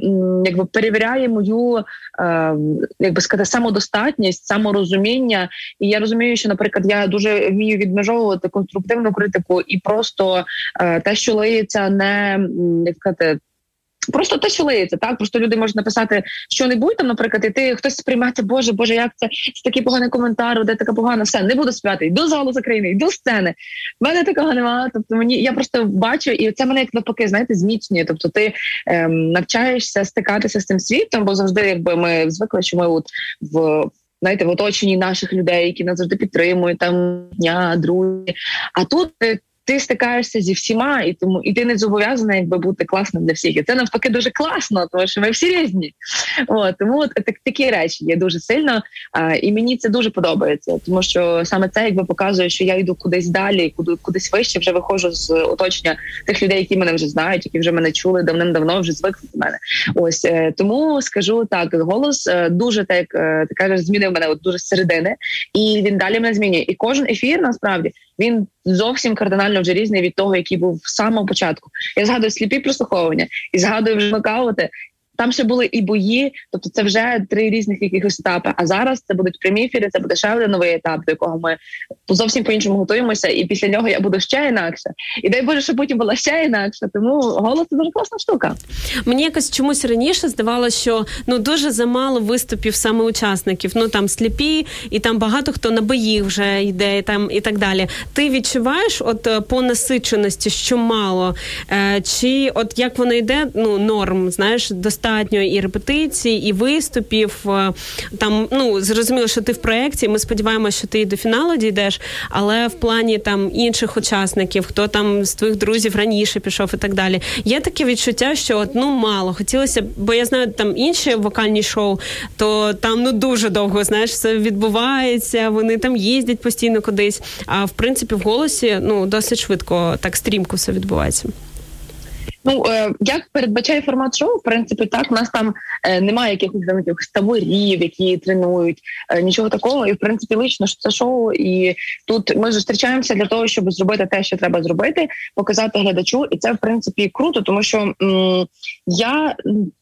якби 0.46 0.66
перевіряє 0.66 1.30
мою 1.30 1.78
е, 2.20 2.56
як 3.00 3.22
сказати 3.22 3.50
самодостатність, 3.50 4.46
саморозуміння. 4.46 5.50
І 5.80 5.90
я 5.90 6.00
розумію, 6.00 6.38
що, 6.38 6.50
наприклад, 6.50 6.86
я 6.90 7.08
дуже 7.08 7.50
вмію 7.50 7.78
відмежовувати 7.78 8.50
конструктивну 8.50 9.14
критику 9.14 9.62
і 9.62 9.80
просто 9.80 10.46
е, 10.82 11.00
те, 11.00 11.16
що 11.16 11.34
лиється, 11.34 11.90
не 11.90 12.40
як 12.86 12.96
сказати. 12.96 13.40
Просто 14.14 14.38
те, 14.38 14.50
що 14.50 14.64
лиється, 14.64 14.98
так 14.98 15.18
просто 15.18 15.40
люди 15.40 15.56
можуть 15.56 15.76
написати 15.76 16.24
що-небудь 16.50 16.98
там, 16.98 17.08
наприклад, 17.08 17.46
і 17.46 17.50
ти 17.50 17.76
хтось 17.76 17.96
сприймати, 17.96 18.42
боже, 18.42 18.72
боже, 18.72 18.94
як 18.96 19.12
це 19.16 19.28
це 19.28 19.62
такий 19.64 19.84
поганий 19.84 20.10
коментар, 20.10 20.66
де 20.66 20.76
така 20.76 20.94
погана, 20.94 21.24
все 21.24 21.44
не 21.44 21.56
буду 21.56 21.72
співати, 21.72 22.06
йду 22.06 22.28
залу 22.28 22.52
України, 22.52 22.90
йду 22.90 23.12
з 23.12 23.14
сцени. 23.14 23.54
В 24.02 24.04
мене 24.04 24.24
такого 24.24 24.54
немає. 24.54 24.90
Тобто 24.94 25.16
мені 25.16 25.42
я 25.42 25.54
просто 25.54 25.86
бачу, 25.86 26.32
і 26.32 26.52
це 26.52 26.66
мене 26.66 26.80
як 26.80 26.94
навпаки, 26.94 27.28
знаєте, 27.28 27.54
зміцнює. 27.56 28.06
Тобто, 28.06 28.30
ти 28.30 28.54
ем, 28.88 29.32
навчаєшся 29.32 30.06
стикатися 30.06 30.60
з 30.60 30.66
цим 30.66 30.80
світом, 30.80 31.26
бо 31.26 31.36
завжди, 31.36 31.62
якби 31.62 31.96
ми 31.96 32.32
звикли, 32.32 32.62
що 32.62 32.78
ми 32.78 32.88
от 32.88 33.06
в. 33.42 33.84
Знаєте, 34.22 34.46
в 34.46 34.50
оточенні 34.50 34.98
наших 34.98 35.34
людей, 35.34 35.66
які 35.66 35.84
нас 35.84 35.98
завжди 35.98 36.16
підтримують, 36.16 36.78
там 36.78 37.24
дня, 37.32 37.76
друзі. 37.78 38.34
А 38.74 38.86
тут 38.86 39.12
ти, 39.70 39.74
ти 39.74 39.80
стикаєшся 39.80 40.42
зі 40.42 40.54
всіма, 40.54 41.02
і 41.02 41.14
тому 41.14 41.42
і 41.44 41.54
ти 41.54 41.66
не 41.66 41.78
зобов'язаний 41.78 42.40
якби 42.40 42.58
бути 42.58 42.86
класним 42.86 43.26
для 43.26 43.34
всіх. 43.34 43.58
І 43.58 43.64
це 43.64 43.76
навпаки 43.76 44.10
дуже 44.10 44.30
класно, 44.30 44.88
тому 44.92 45.08
що 45.08 45.22
ми 45.22 45.32
всі 45.32 45.46
різні. 45.46 45.94
От 46.48 46.76
тому 46.80 47.00
от 47.00 47.14
так, 47.14 47.36
такі 47.46 47.70
речі 47.70 48.06
є 48.06 48.16
дуже 48.16 48.40
сильно. 48.40 48.82
А, 49.12 49.36
і 49.36 49.52
мені 49.52 49.78
це 49.78 49.90
дуже 49.90 50.10
подобається, 50.10 50.80
тому 50.86 51.02
що 51.02 51.42
саме 51.46 51.70
це 51.70 51.86
якби 51.86 52.04
показує, 52.06 52.50
що 52.50 52.64
я 52.64 52.76
йду 52.76 52.96
кудись 52.96 53.28
далі, 53.28 53.74
куди 53.78 53.96
кудись 54.02 54.32
вище. 54.34 54.60
Вже 54.60 54.72
виходжу 54.72 55.12
з 55.12 55.32
оточення 55.32 55.98
тих 56.28 56.44
людей, 56.44 56.60
які 56.60 56.78
мене 56.78 56.94
вже 56.94 57.08
знають, 57.08 57.46
які 57.46 57.60
вже 57.60 57.72
мене 57.72 57.92
чули 57.92 58.24
давним-давно, 58.24 58.82
вже 58.82 58.92
звикли 58.92 59.30
до 59.34 59.40
мене. 59.40 59.58
Ось 59.96 60.26
е, 60.26 60.54
тому 60.58 61.02
скажу 61.02 61.48
так: 61.52 61.74
голос 61.74 62.28
е, 62.28 62.50
дуже 62.50 62.84
так 62.84 63.16
е, 63.16 63.46
ти 63.50 63.56
кажеш, 63.56 63.82
змінив 63.82 64.12
мене 64.12 64.28
от 64.28 64.42
дуже 64.42 64.60
з 64.60 64.68
середини, 64.68 65.16
і 65.54 65.84
він 65.86 65.98
далі 65.98 66.20
мене 66.20 66.34
змінює. 66.34 66.66
І 66.68 66.76
кожен 66.76 67.06
ефір 67.06 67.42
насправді 67.42 67.92
він 68.20 68.48
зовсім 68.66 69.16
кардинально 69.16 69.62
вже 69.62 69.74
різний 69.74 70.02
від 70.02 70.16
того, 70.16 70.36
який 70.36 70.58
був 70.58 70.82
з 70.84 70.96
самого 70.96 71.26
початку. 71.26 71.70
Я 71.98 72.06
згадую 72.06 72.32
сліпі 72.32 72.60
прослуховування 72.60 73.28
і 73.54 73.60
згадую 73.60 73.98
вже 73.98 74.12
нокаути. 74.12 74.70
Там 75.20 75.32
ще 75.32 75.44
були 75.44 75.66
і 75.66 75.82
бої, 75.82 76.34
тобто 76.52 76.70
це 76.70 76.84
вже 76.84 77.26
три 77.30 77.50
різних 77.50 77.82
якихось 77.82 78.20
етапи. 78.20 78.54
А 78.56 78.66
зараз 78.66 79.02
це 79.08 79.14
будуть 79.14 79.40
прямі 79.40 79.66
ефіри, 79.66 79.90
це 79.92 80.00
буде 80.00 80.16
ще 80.16 80.36
один 80.36 80.52
новий 80.52 80.74
етап, 80.74 81.02
до 81.06 81.12
якого 81.12 81.40
ми 81.40 81.58
зовсім 82.10 82.44
по 82.44 82.52
іншому 82.52 82.78
готуємося. 82.78 83.28
І 83.28 83.46
після 83.46 83.68
нього 83.68 83.88
я 83.88 84.00
буду 84.00 84.20
ще 84.20 84.48
інакше. 84.48 84.90
І 85.24 85.30
дай 85.30 85.42
Боже, 85.42 85.62
щоб 85.62 85.76
потім 85.76 85.98
була 85.98 86.16
ще 86.16 86.44
інакше. 86.44 86.88
Тому 86.94 87.20
голос 87.22 87.68
це 87.70 87.76
дуже 87.76 87.92
класна 87.92 88.20
штука. 88.20 88.56
Мені 89.06 89.24
якось 89.24 89.52
чомусь 89.52 89.86
раніше 89.86 90.30
здавалося, 90.30 90.78
що 90.78 91.06
ну 91.28 91.40
дуже 91.40 91.72
замало 91.72 92.20
виступів 92.20 92.76
саме 92.76 93.04
учасників. 93.04 93.72
Ну 93.76 93.88
там 93.88 94.08
сліпі, 94.08 94.66
і 94.90 95.00
там 95.00 95.18
багато 95.18 95.52
хто 95.52 95.72
на 95.72 95.82
бої 95.82 96.22
вже 96.22 96.64
йде, 96.64 96.98
і 96.98 97.02
там 97.02 97.28
і 97.32 97.42
так 97.42 97.58
далі. 97.58 97.88
Ти 98.14 98.30
відчуваєш, 98.30 99.02
от 99.02 99.28
е, 99.28 99.42
по 99.42 99.62
насиченості, 99.62 100.50
що 100.50 100.78
мало, 100.78 101.36
е, 101.72 102.02
чи 102.02 102.52
от 102.56 102.80
як 102.80 102.98
воно 102.98 103.14
йде, 103.14 103.48
ну 103.56 103.78
норм, 103.78 104.32
знаєш, 104.32 104.70
достатньо 104.70 105.09
і 105.32 105.62
репетицій, 105.62 106.30
і 106.30 106.54
виступів. 106.54 107.36
е, 107.48 107.74
Там 108.18 108.48
ну 108.52 108.82
зрозуміло, 108.82 109.28
що 109.28 109.42
ти 109.42 109.52
в 109.52 109.58
проєкті. 109.58 110.08
Ми 110.08 110.20
сподіваємося, 110.20 110.78
що 110.78 110.88
ти 110.88 111.06
до 111.06 111.18
фіналу 111.18 111.58
дійдеш, 111.58 112.02
але 112.30 112.68
в 112.68 112.74
плані 112.74 113.18
там 113.18 113.52
інших 113.54 113.98
учасників, 113.98 114.66
хто 114.66 114.88
там 114.88 115.26
з 115.26 115.36
твоїх 115.36 115.56
друзів 115.56 115.96
раніше 115.96 116.40
пішов 116.40 116.72
і 116.74 116.78
так 116.78 116.94
далі. 116.94 117.22
Є 117.46 117.60
таке 117.60 117.86
відчуття, 117.86 118.36
що 118.36 118.58
от 118.58 118.76
ну 118.76 118.90
мало 118.90 119.34
хотілося 119.34 119.84
бо 119.98 120.14
я 120.14 120.26
знаю 120.26 120.52
там 120.52 120.78
інші 120.78 121.16
вокальні 121.16 121.64
шоу, 121.64 122.00
то 122.38 122.74
там 122.74 123.04
ну 123.04 123.12
дуже 123.12 123.50
довго 123.50 123.84
знаєш, 123.84 124.12
все 124.12 124.38
відбувається. 124.38 125.50
Вони 125.50 125.78
там 125.78 125.98
їздять 125.98 126.42
постійно 126.42 126.82
кудись. 126.82 127.22
А 127.46 127.66
в 127.66 127.70
принципі, 127.70 128.16
в 128.16 128.20
голосі 128.20 128.80
ну 128.82 129.06
досить 129.06 129.40
швидко, 129.40 129.96
так 130.02 130.16
стрімко 130.16 130.56
все 130.56 130.72
відбувається. 130.72 131.30
Ну 132.44 132.64
е, 132.68 132.94
як 133.00 133.30
передбачає 133.32 133.82
формат 133.82 134.18
шоу, 134.18 134.38
в 134.38 134.44
принципі, 134.44 134.86
так 134.86 135.12
у 135.12 135.16
нас 135.16 135.30
там 135.30 135.54
е, 135.84 136.02
немає 136.02 136.32
якихось 136.32 136.66
там 136.68 136.78
якихось 136.78 137.08
таборів, 137.08 137.82
які 137.82 138.18
тренують, 138.18 138.82
е, 139.10 139.22
нічого 139.22 139.50
такого. 139.50 139.88
І 139.88 139.94
в 139.94 139.98
принципі, 139.98 140.36
лично 140.36 140.68
що 140.68 140.80
це 140.80 140.92
шоу, 140.92 141.32
і 141.34 141.76
тут 142.08 142.36
ми 142.36 142.52
зустрічаємося 142.52 143.16
для 143.16 143.26
того, 143.26 143.48
щоб 143.48 143.72
зробити 143.72 144.08
те, 144.12 144.24
що 144.24 144.38
треба 144.38 144.64
зробити, 144.64 145.08
показати 145.36 145.80
глядачу, 145.80 146.26
і 146.32 146.38
це 146.38 146.54
в 146.54 146.58
принципі 146.58 147.10
круто, 147.14 147.42
тому 147.42 147.64
що 147.64 147.94
м, 148.02 148.48
я 148.88 149.36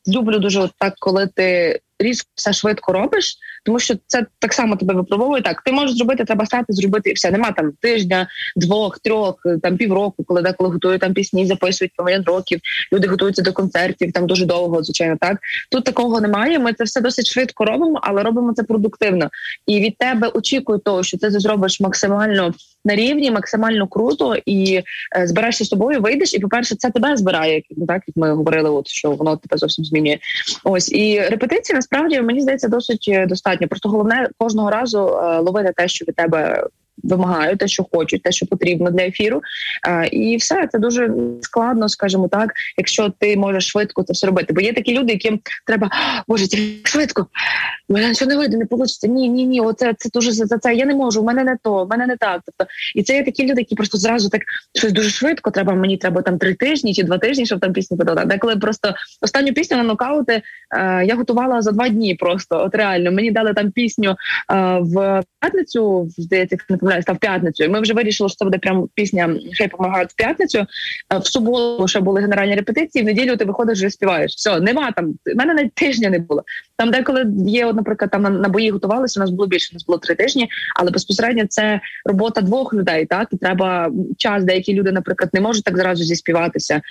люблю 0.08 0.40
дуже 0.40 0.70
так, 0.80 0.94
коли 1.00 1.30
ти 1.36 1.80
різко 2.00 2.30
все 2.36 2.54
швидко 2.54 2.94
робиш, 2.94 3.38
тому 3.66 3.80
що 3.80 3.96
це 4.08 4.26
так 4.40 4.54
само 4.54 4.76
тебе 4.76 4.94
випробовує. 4.94 5.42
Так, 5.42 5.62
ти 5.62 5.72
можеш 5.72 5.98
зробити, 5.98 6.26
треба 6.26 6.46
стати, 6.46 6.74
зробити 6.74 7.10
і 7.10 7.14
все. 7.14 7.32
Нема 7.32 7.52
там 7.52 7.72
тижня, 7.82 8.28
двох, 8.56 9.00
трьох, 9.00 9.36
там 9.64 9.78
півроку, 9.78 10.24
коли 10.24 10.42
деколи 10.42 10.70
готують 10.70 11.02
там 11.02 11.14
пісні, 11.14 11.46
записують 11.46 11.92
по 11.96 12.04
мільйон 12.04 12.24
років. 12.24 12.60
Люди 12.94 13.08
готуються 13.08 13.42
до 13.42 13.54
концертів, 13.54 14.12
там 14.12 14.28
дуже 14.28 14.46
довго, 14.46 14.84
звичайно. 14.84 15.18
Так 15.22 15.38
тут 15.72 15.84
такого 15.84 16.22
немає. 16.22 16.60
Ми 16.60 16.74
це 16.74 16.84
все 16.84 17.02
досить 17.02 17.28
швидко 17.28 17.66
робимо, 17.66 18.00
але 18.04 18.24
робимо 18.24 18.54
це 18.54 18.64
продуктивно. 18.64 19.30
І 19.66 19.80
від 19.80 19.98
тебе 19.98 20.28
очікують 20.28 20.84
того, 20.84 21.04
що 21.04 21.18
ти 21.18 21.32
зробиш 21.32 21.80
максимально 21.80 22.54
на 22.88 22.96
рівні 22.96 23.32
максимально 23.32 23.88
круто 23.88 24.36
і 24.46 24.82
е, 25.18 25.28
збираєшся 25.28 25.64
з 25.64 25.68
собою, 25.68 26.02
вийдеш, 26.02 26.34
і 26.34 26.40
по-перше, 26.40 26.76
це 26.76 26.90
тебе 26.90 27.18
збирає, 27.18 27.62
ну, 27.78 27.86
так 27.86 28.02
як 28.08 28.18
ми 28.18 28.34
говорили, 28.34 28.70
от 28.70 28.88
що 28.88 29.12
воно 29.12 29.38
тебе 29.38 29.58
зовсім 29.58 29.86
змінює. 29.86 30.18
Ось 30.64 30.92
і 30.92 31.20
репетиції 31.20 31.76
насправді 31.76 32.22
мені 32.22 32.42
здається 32.42 32.68
досить 32.68 33.06
е, 33.10 33.26
достатньо. 33.26 33.68
Просто 33.68 33.90
головне 33.90 34.30
кожного 34.38 34.70
разу 34.72 35.00
е, 35.00 35.40
ловити 35.40 35.74
те, 35.76 35.88
що 35.88 36.06
від 36.06 36.16
тебе. 36.16 36.68
Вимагають 37.04 37.60
те, 37.60 37.68
що 37.68 37.86
хочуть, 37.92 38.24
те, 38.24 38.32
що 38.32 38.46
потрібно 38.46 38.92
для 38.92 39.04
ефіру, 39.04 39.42
Е, 39.88 40.08
і 40.08 40.38
все 40.38 40.68
це 40.72 40.80
дуже 40.80 41.12
складно, 41.42 41.90
скажімо 41.90 42.28
так, 42.28 42.54
якщо 42.78 43.14
ти 43.20 43.38
можеш 43.38 43.68
швидко 43.68 44.04
це 44.04 44.14
все 44.14 44.28
робити. 44.28 44.54
Бо 44.54 44.62
є 44.62 44.74
такі 44.74 45.00
люди, 45.00 45.14
яким 45.14 45.40
треба 45.66 45.90
боже, 46.28 46.46
швидко. 46.84 47.28
Мене 47.90 48.10
нічого 48.10 48.30
не 48.32 48.38
вийде, 48.38 48.58
не 48.58 48.66
вийде. 48.70 49.08
Ні, 49.08 49.30
ні, 49.30 49.46
ні, 49.46 49.62
оце 49.62 49.94
це 49.98 50.10
дуже 50.14 50.32
за 50.32 50.58
це. 50.58 50.76
Я 50.76 50.86
не 50.86 50.96
можу. 50.96 51.22
У 51.22 51.26
мене 51.26 51.44
не 51.44 51.58
то, 51.64 51.86
в 51.86 51.90
мене 51.90 52.08
не 52.08 52.18
так. 52.18 52.42
Тобто, 52.46 52.74
і 52.96 53.04
це 53.04 53.16
є 53.16 53.24
такі 53.24 53.44
люди, 53.44 53.62
які 53.62 53.76
просто 53.76 53.98
зразу 53.98 54.30
так 54.30 54.42
щось 54.76 54.92
дуже 54.92 55.10
швидко. 55.10 55.52
Треба 55.52 55.74
мені 55.74 55.98
треба 55.98 56.22
там 56.22 56.38
три 56.38 56.54
тижні 56.54 56.94
чи 56.94 57.04
два 57.04 57.18
тижні, 57.18 57.46
щоб 57.46 57.60
там 57.60 57.74
пісню 57.74 57.98
подати. 57.98 58.26
Деколи 58.26 58.56
просто 58.56 58.94
останню 59.22 59.54
пісню 59.54 59.78
на 59.78 59.84
нокаути 59.84 60.42
е, 60.78 61.06
я 61.06 61.16
готувала 61.16 61.62
за 61.62 61.72
два 61.72 61.90
дні. 61.90 62.16
Просто 62.16 62.64
от 62.66 62.76
реально 62.76 63.12
мені 63.12 63.32
дали 63.32 63.54
там 63.54 63.72
пісню 63.72 64.16
е, 64.52 64.78
в 64.82 65.24
п'ятницю. 65.40 66.10
Здається, 66.18 66.58
не 66.70 66.78
помиляюсь, 66.88 67.06
в 67.08 67.18
п'ятницю. 67.18 67.64
І 67.64 67.68
ми 67.68 67.82
вже 67.82 67.94
вирішили, 67.94 68.30
що 68.30 68.38
це 68.38 68.46
буде 68.46 68.58
прям 68.58 68.90
пісня 68.96 69.36
«Хай 69.58 69.68
помагають 69.68 70.10
в 70.10 70.16
п'ятницю. 70.16 70.66
Е, 71.14 71.18
в 71.18 71.28
суботу 71.28 71.88
ще 71.88 72.00
були 72.00 72.22
генеральні 72.22 72.56
репетиції. 72.56 73.04
В 73.04 73.06
неділю 73.06 73.38
ти 73.38 73.46
виходиш 73.46 73.82
і 73.82 73.90
співаєш. 73.90 74.34
Все, 74.34 74.60
нема 74.60 74.92
там. 74.92 75.14
в 75.26 75.36
мене 75.36 75.54
навіть 75.54 75.74
тижня 75.74 76.10
не 76.10 76.20
було. 76.20 76.44
Там 76.78 76.92
деколи 76.92 77.26
є, 77.48 77.66
от, 77.66 77.76
наприклад, 77.76 78.12
там 78.12 78.22
на, 78.22 78.30
на 78.30 78.50
бої 78.50 78.72
готувалися. 78.72 79.20
У 79.20 79.24
нас 79.24 79.30
було 79.30 79.48
більше, 79.48 79.70
у 79.72 79.76
нас 79.76 79.86
було 79.86 79.98
три 79.98 80.16
тижні, 80.16 80.50
але 80.76 80.92
безпосередньо 80.92 81.44
це 81.50 81.80
робота 82.06 82.42
двох 82.42 82.74
людей. 82.74 83.06
Так 83.06 83.28
і 83.32 83.38
треба 83.38 83.92
час. 84.18 84.44
Деякі 84.44 84.74
люди, 84.74 84.92
наприклад, 84.92 85.30
не 85.34 85.42
можуть 85.42 85.64
так 85.64 85.78
зразу 85.78 86.04
зіспіватися. 86.04 86.82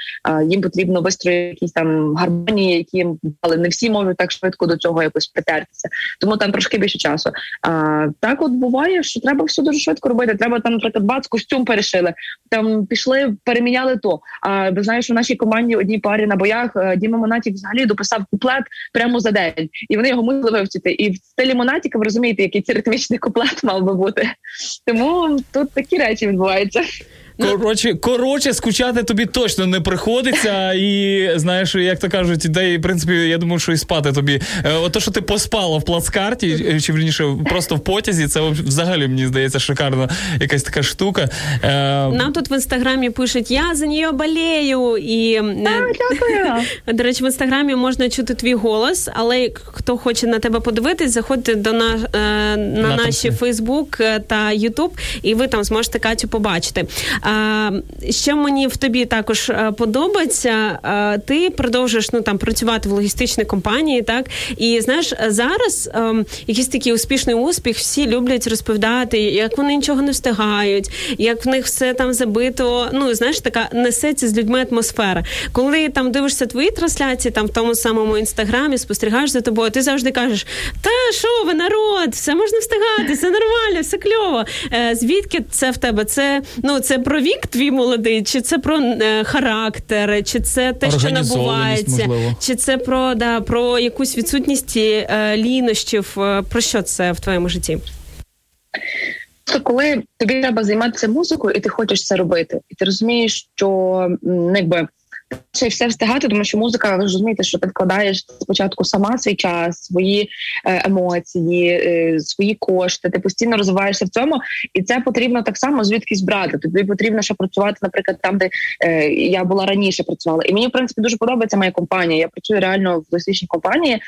Їм 0.48 0.60
потрібно 0.60 1.01
вистроїти 1.01 1.48
якісь 1.48 1.73
там 1.73 2.14
гармонії, 2.14 2.77
які 2.77 2.97
їм 2.97 3.18
але 3.40 3.56
не 3.56 3.68
всі 3.68 3.90
можуть 3.90 4.16
так 4.16 4.32
швидко 4.32 4.66
до 4.66 4.77
цього 4.77 5.02
якось 5.02 5.27
притертися. 5.27 5.89
Тому 6.20 6.36
там 6.36 6.52
трошки 6.52 6.78
більше 6.78 6.98
часу. 6.98 7.31
А 7.62 8.06
так, 8.20 8.43
от 8.43 8.52
буває, 8.52 9.02
що 9.02 9.20
треба 9.20 9.44
все 9.44 9.62
дуже 9.62 9.81
швидко 9.86 10.08
робити. 10.08 10.34
Треба 10.34 10.60
там, 10.60 10.72
наприклад, 10.72 11.04
бац, 11.04 11.26
костюм 11.26 11.64
перешили. 11.64 12.14
Там 12.50 12.86
пішли, 12.86 13.36
переміняли 13.44 13.96
то. 13.96 14.20
А 14.42 14.70
ви 14.70 14.82
знаєш, 14.82 15.10
у 15.10 15.14
нашій 15.14 15.36
команді 15.36 15.76
одній 15.76 15.98
парі 15.98 16.26
на 16.26 16.36
боях 16.36 16.70
е, 16.76 16.96
Діма 16.96 17.18
Монатік 17.18 17.54
взагалі 17.54 17.86
дописав 17.86 18.24
куплет 18.30 18.64
прямо 18.92 19.20
за 19.20 19.30
день, 19.30 19.68
і 19.88 19.96
вони 19.96 20.08
його 20.08 20.22
мусили 20.22 20.50
вивчити. 20.50 20.92
І 20.92 21.10
в 21.10 21.16
стилі 21.16 21.54
Монатіка 21.54 21.98
ви 21.98 22.04
розумієте, 22.04 22.42
який 22.42 22.62
це 22.62 22.72
ритмічний 22.72 23.18
куплет 23.18 23.64
мав 23.64 23.82
би 23.82 23.94
бути. 23.94 24.30
Тому 24.86 25.38
тут 25.52 25.70
такі 25.70 25.96
речі 25.96 26.26
відбуваються. 26.26 26.82
Коротше, 27.38 27.94
коротше, 27.94 28.54
скучати 28.54 29.02
тобі 29.02 29.26
точно 29.26 29.66
не 29.66 29.80
приходиться, 29.80 30.72
і 30.72 31.30
знаєш, 31.36 31.74
як 31.74 31.98
то 31.98 32.08
кажуть, 32.08 32.46
де 32.48 32.72
і, 32.72 32.78
в 32.78 32.82
принципі, 32.82 33.12
я 33.12 33.38
думаю, 33.38 33.58
що 33.58 33.72
і 33.72 33.76
спати 33.76 34.12
тобі. 34.12 34.40
Е, 34.64 34.72
Ото, 34.72 35.00
що 35.00 35.10
ти 35.10 35.20
поспала 35.20 35.78
в 35.78 35.84
плацкарті, 35.84 36.66
е, 36.68 36.80
чи 36.80 36.92
верніше, 36.92 37.24
просто 37.50 37.74
в 37.74 37.80
потязі, 37.80 38.28
це 38.28 38.40
взагалі 38.50 39.08
мені 39.08 39.26
здається 39.26 39.58
шикарна 39.58 40.08
якась 40.40 40.62
така 40.62 40.82
штука. 40.82 41.28
Е, 41.62 41.68
Нам 42.08 42.32
тут 42.32 42.50
в 42.50 42.52
інстаграмі 42.52 43.10
пишуть 43.10 43.50
Я 43.50 43.74
за 43.74 43.86
неї 43.86 44.06
болею. 44.12 44.96
І 44.96 45.40
до 46.86 47.02
речі, 47.02 47.22
в 47.22 47.26
інстаграмі 47.26 47.74
можна 47.74 48.08
чути 48.08 48.34
твій 48.34 48.54
голос, 48.54 49.08
але 49.14 49.50
хто 49.64 49.96
хоче 49.96 50.26
на 50.26 50.38
тебе 50.38 50.60
подивитись, 50.60 51.12
заходьте 51.12 51.54
до 51.54 51.72
на, 51.72 51.96
на 52.12 52.56
На 52.56 52.96
наші. 52.96 53.30
Фейсбук 53.30 54.00
та 54.26 54.52
Ютуб, 54.52 54.92
і 55.22 55.34
ви 55.34 55.48
там 55.48 55.64
зможете 55.64 55.98
Катю 55.98 56.28
побачити. 56.28 56.86
Що 58.11 58.36
мені 58.36 58.66
в 58.66 58.77
тобі 58.77 59.05
також 59.05 59.51
е, 59.51 59.73
подобається, 59.78 60.78
е, 60.85 61.19
ти 61.19 61.51
продовжуєш 61.51 62.12
ну 62.12 62.20
там 62.20 62.39
працювати 62.39 62.89
в 62.89 62.93
логістичній 62.93 63.44
компанії, 63.44 64.03
так 64.03 64.27
і 64.57 64.81
знаєш, 64.81 65.12
зараз 65.28 65.90
ем, 65.94 66.27
якийсь 66.47 66.69
такий 66.69 66.93
успішний 66.93 67.35
успіх, 67.35 67.77
всі 67.77 68.07
люблять 68.07 68.47
розповідати, 68.47 69.19
як 69.19 69.59
вони 69.59 69.77
нічого 69.77 70.03
не 70.03 70.11
встигають, 70.11 70.90
як 71.19 71.47
в 71.47 71.48
них 71.48 71.65
все 71.65 71.94
там 71.94 72.12
забито. 72.12 72.89
Ну 72.93 73.15
знаєш, 73.15 73.40
така 73.40 73.69
несеться 73.73 74.28
з 74.28 74.39
людьми 74.39 74.66
атмосфера. 74.70 75.24
Коли 75.53 75.89
там 75.89 76.12
дивишся 76.12 76.47
твої 76.47 76.70
трансляції, 76.70 77.32
там 77.32 77.47
в 77.47 77.53
тому 77.53 77.74
самому 77.74 78.19
інстаграмі, 78.19 78.78
спостерігаєш 78.78 79.31
за 79.31 79.40
тобою, 79.40 79.70
ти 79.70 79.82
завжди 79.82 80.11
кажеш: 80.11 80.47
Та 80.82 80.90
що 81.19 81.28
ви, 81.47 81.55
народ, 81.55 82.09
все 82.11 82.35
можна 82.35 82.59
встигати, 82.59 83.12
все 83.15 83.31
нормально, 83.31 83.81
все 83.81 83.98
кльово. 83.98 84.44
Е, 84.73 84.94
звідки 84.94 85.44
це 85.51 85.70
в 85.70 85.77
тебе? 85.77 86.05
Це 86.05 86.43
ну 86.62 86.81
це 86.81 86.98
про 86.98 87.15
вік 87.20 87.47
твій 87.47 87.70
молодий, 87.70 88.22
чи 88.22 88.40
це 88.40 88.59
про 88.59 88.78
е, 88.78 89.24
характер, 89.24 90.24
чи 90.24 90.40
це 90.40 90.72
те, 90.72 90.90
що 90.90 91.10
набувається, 91.10 92.06
можливо. 92.06 92.36
чи 92.40 92.55
це 92.55 92.78
про 92.78 93.14
да 93.14 93.40
про 93.40 93.78
якусь 93.78 94.18
відсутність 94.18 94.76
е, 94.76 95.36
лінощів? 95.36 96.14
Е, 96.18 96.43
Про 96.43 96.60
що 96.60 96.82
це 96.82 97.12
в 97.12 97.20
твоєму 97.20 97.48
житті? 97.48 97.78
Тобто, 99.44 99.62
коли 99.62 100.02
тобі 100.16 100.40
треба 100.40 100.64
займатися 100.64 101.09
музикою, 101.09 101.55
і 101.56 101.60
ти 101.60 101.68
хочеш 101.68 102.06
це 102.06 102.16
робити, 102.16 102.60
і 102.68 102.74
ти 102.74 102.84
розумієш, 102.84 103.48
що 103.55 104.09
якби 104.55 104.88
ще 105.57 105.69
все 105.69 105.86
встигати, 105.86 106.28
тому 106.28 106.44
що 106.44 106.59
музика, 106.59 106.97
ви 106.97 106.97
ж 106.97 107.12
розумієте, 107.12 107.43
що 107.43 107.59
ти 107.59 107.66
вкладаєш 107.66 108.24
спочатку 108.40 108.85
сама 108.85 109.19
свій 109.19 109.35
час, 109.35 109.85
свої 109.85 110.31
е, 110.65 110.82
емоції, 110.85 111.69
е, 111.69 112.20
свої 112.20 112.55
кошти. 112.55 113.11
Ти 113.11 113.19
постійно 113.19 113.57
розвиваєшся 113.57 114.05
в 114.05 114.09
цьому, 114.09 114.40
і 114.74 114.82
це 114.82 115.01
потрібно 115.01 115.43
так 115.43 115.57
само 115.57 115.85
звідкись 115.85 116.20
брати. 116.20 116.59
Тобі 116.59 116.85
потрібно 116.85 117.23
ще 117.23 117.35
працювати, 117.35 117.78
наприклад, 117.82 118.19
там, 118.23 118.39
де 118.39 118.51
е, 118.81 119.09
я 119.12 119.44
була 119.44 119.66
раніше 119.66 120.03
працювала. 120.03 120.43
І 120.43 120.53
мені 120.53 120.66
в 120.66 120.70
принципі 120.70 121.01
дуже 121.01 121.16
подобається 121.16 121.57
моя 121.57 121.70
компанія. 121.70 122.20
Я 122.20 122.28
працюю 122.28 122.61
реально 122.61 122.98
в 122.98 123.05
логістичній 123.12 123.48
компанії. 123.48 123.98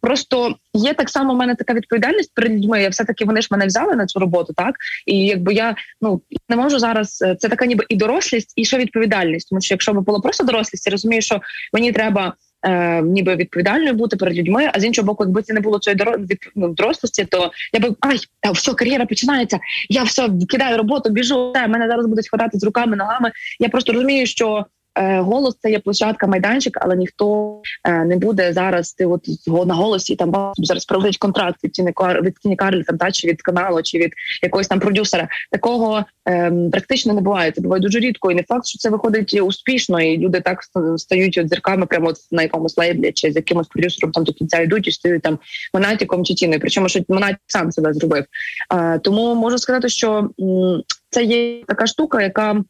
Просто 0.00 0.56
є 0.74 0.94
так 0.94 1.10
само 1.10 1.34
в 1.34 1.36
мене 1.36 1.54
така 1.54 1.74
відповідальність 1.74 2.34
перед 2.34 2.52
людьми. 2.52 2.82
Я 2.82 2.88
все 2.88 3.04
таки 3.04 3.24
вони 3.24 3.42
ж 3.42 3.48
мене 3.50 3.66
взяли 3.66 3.96
на 3.96 4.06
цю 4.06 4.18
роботу, 4.18 4.52
так 4.56 4.74
і 5.06 5.26
якби 5.26 5.54
я 5.54 5.74
ну 6.00 6.20
не 6.48 6.56
можу 6.56 6.78
зараз. 6.78 7.16
Це 7.16 7.48
така 7.48 7.66
ніби 7.66 7.84
і 7.88 7.96
дорослість, 7.96 8.52
і 8.56 8.64
ще 8.64 8.78
відповідальність. 8.78 9.48
Тому 9.48 9.60
що 9.60 9.74
якщо 9.74 9.92
б 9.92 10.04
було 10.04 10.21
просто 10.22 10.44
дорослість, 10.44 10.86
я 10.86 10.90
розумію, 10.90 11.22
що 11.22 11.40
мені 11.72 11.92
треба. 11.92 12.34
Е, 12.64 13.02
ніби 13.02 13.36
відповідальною 13.36 13.94
бути 13.94 14.16
перед 14.16 14.36
людьми, 14.36 14.70
а 14.74 14.80
з 14.80 14.84
іншого 14.84 15.06
боку, 15.06 15.24
якби 15.24 15.42
це 15.42 15.54
не 15.54 15.60
було 15.60 15.78
цієї 15.78 16.00
ну, 16.54 16.68
дорослості, 16.68 17.24
то 17.24 17.50
я 17.72 17.80
би 17.80 17.96
ай, 18.00 18.18
та 18.40 18.50
все, 18.50 18.74
кар'єра 18.74 19.06
починається. 19.06 19.58
Я 19.88 20.02
все 20.02 20.28
кидаю 20.48 20.76
роботу, 20.76 21.10
біжу. 21.10 21.50
Та 21.54 21.66
мене 21.66 21.88
зараз 21.88 22.06
будуть 22.06 22.28
хватати 22.28 22.58
з 22.58 22.64
руками, 22.64 22.96
ногами. 22.96 23.32
Я 23.58 23.68
просто 23.68 23.92
розумію, 23.92 24.26
що 24.26 24.66
голос 25.00 25.56
це 25.60 25.70
є 25.70 25.78
площадка, 25.78 26.26
майданчик, 26.26 26.78
але 26.80 26.96
ніхто 26.96 27.60
е, 27.84 28.04
не 28.04 28.16
буде 28.16 28.52
зараз. 28.52 28.92
Ти 28.92 29.06
от 29.06 29.26
на 29.66 29.74
голосі 29.74 30.16
там 30.16 30.52
зараз 30.56 30.84
проводить 30.84 31.18
контракт 31.18 31.64
від 31.64 31.90
Кар- 31.94 32.22
від 32.22 32.34
Тіні 32.34 32.56
Карлі, 32.56 32.82
там 32.82 32.98
та 32.98 33.10
чи 33.10 33.28
від 33.28 33.42
каналу, 33.42 33.82
чи 33.82 33.98
від 33.98 34.12
якогось 34.42 34.68
там 34.68 34.80
продюсера. 34.80 35.28
Такого 35.50 36.04
ем, 36.26 36.70
практично 36.70 37.14
не 37.14 37.20
буває. 37.20 37.50
Це 37.52 37.60
буває 37.60 37.82
дуже 37.82 37.98
рідко, 37.98 38.30
і 38.30 38.34
не 38.34 38.42
факт, 38.42 38.66
що 38.66 38.78
це 38.78 38.90
виходить 38.90 39.40
успішно, 39.42 40.00
і 40.00 40.18
люди 40.18 40.40
так 40.40 40.58
стають 40.96 41.38
от 41.38 41.48
зірками 41.48 41.86
прямо 41.86 42.08
от 42.08 42.16
на 42.30 42.42
якомусь 42.42 42.78
лейблі 42.78 43.12
чи 43.12 43.32
з 43.32 43.36
якимось 43.36 43.68
продюсером 43.68 44.12
там 44.12 44.24
до 44.24 44.32
кінця 44.32 44.60
йдуть 44.60 44.88
і 44.88 44.92
стають 44.92 45.22
там 45.22 45.38
монатіком 45.74 46.24
чи 46.24 46.34
тіною. 46.34 46.60
Причому 46.60 46.88
що 46.88 47.00
Монатік 47.08 47.38
сам 47.46 47.72
себе 47.72 47.92
зробив. 47.92 48.24
Е, 48.74 48.98
тому 48.98 49.34
можу 49.34 49.58
сказати, 49.58 49.88
що 49.88 50.30
м, 50.40 50.82
це 51.10 51.24
є 51.24 51.64
така 51.66 51.86
штука, 51.86 52.22
яка 52.22 52.62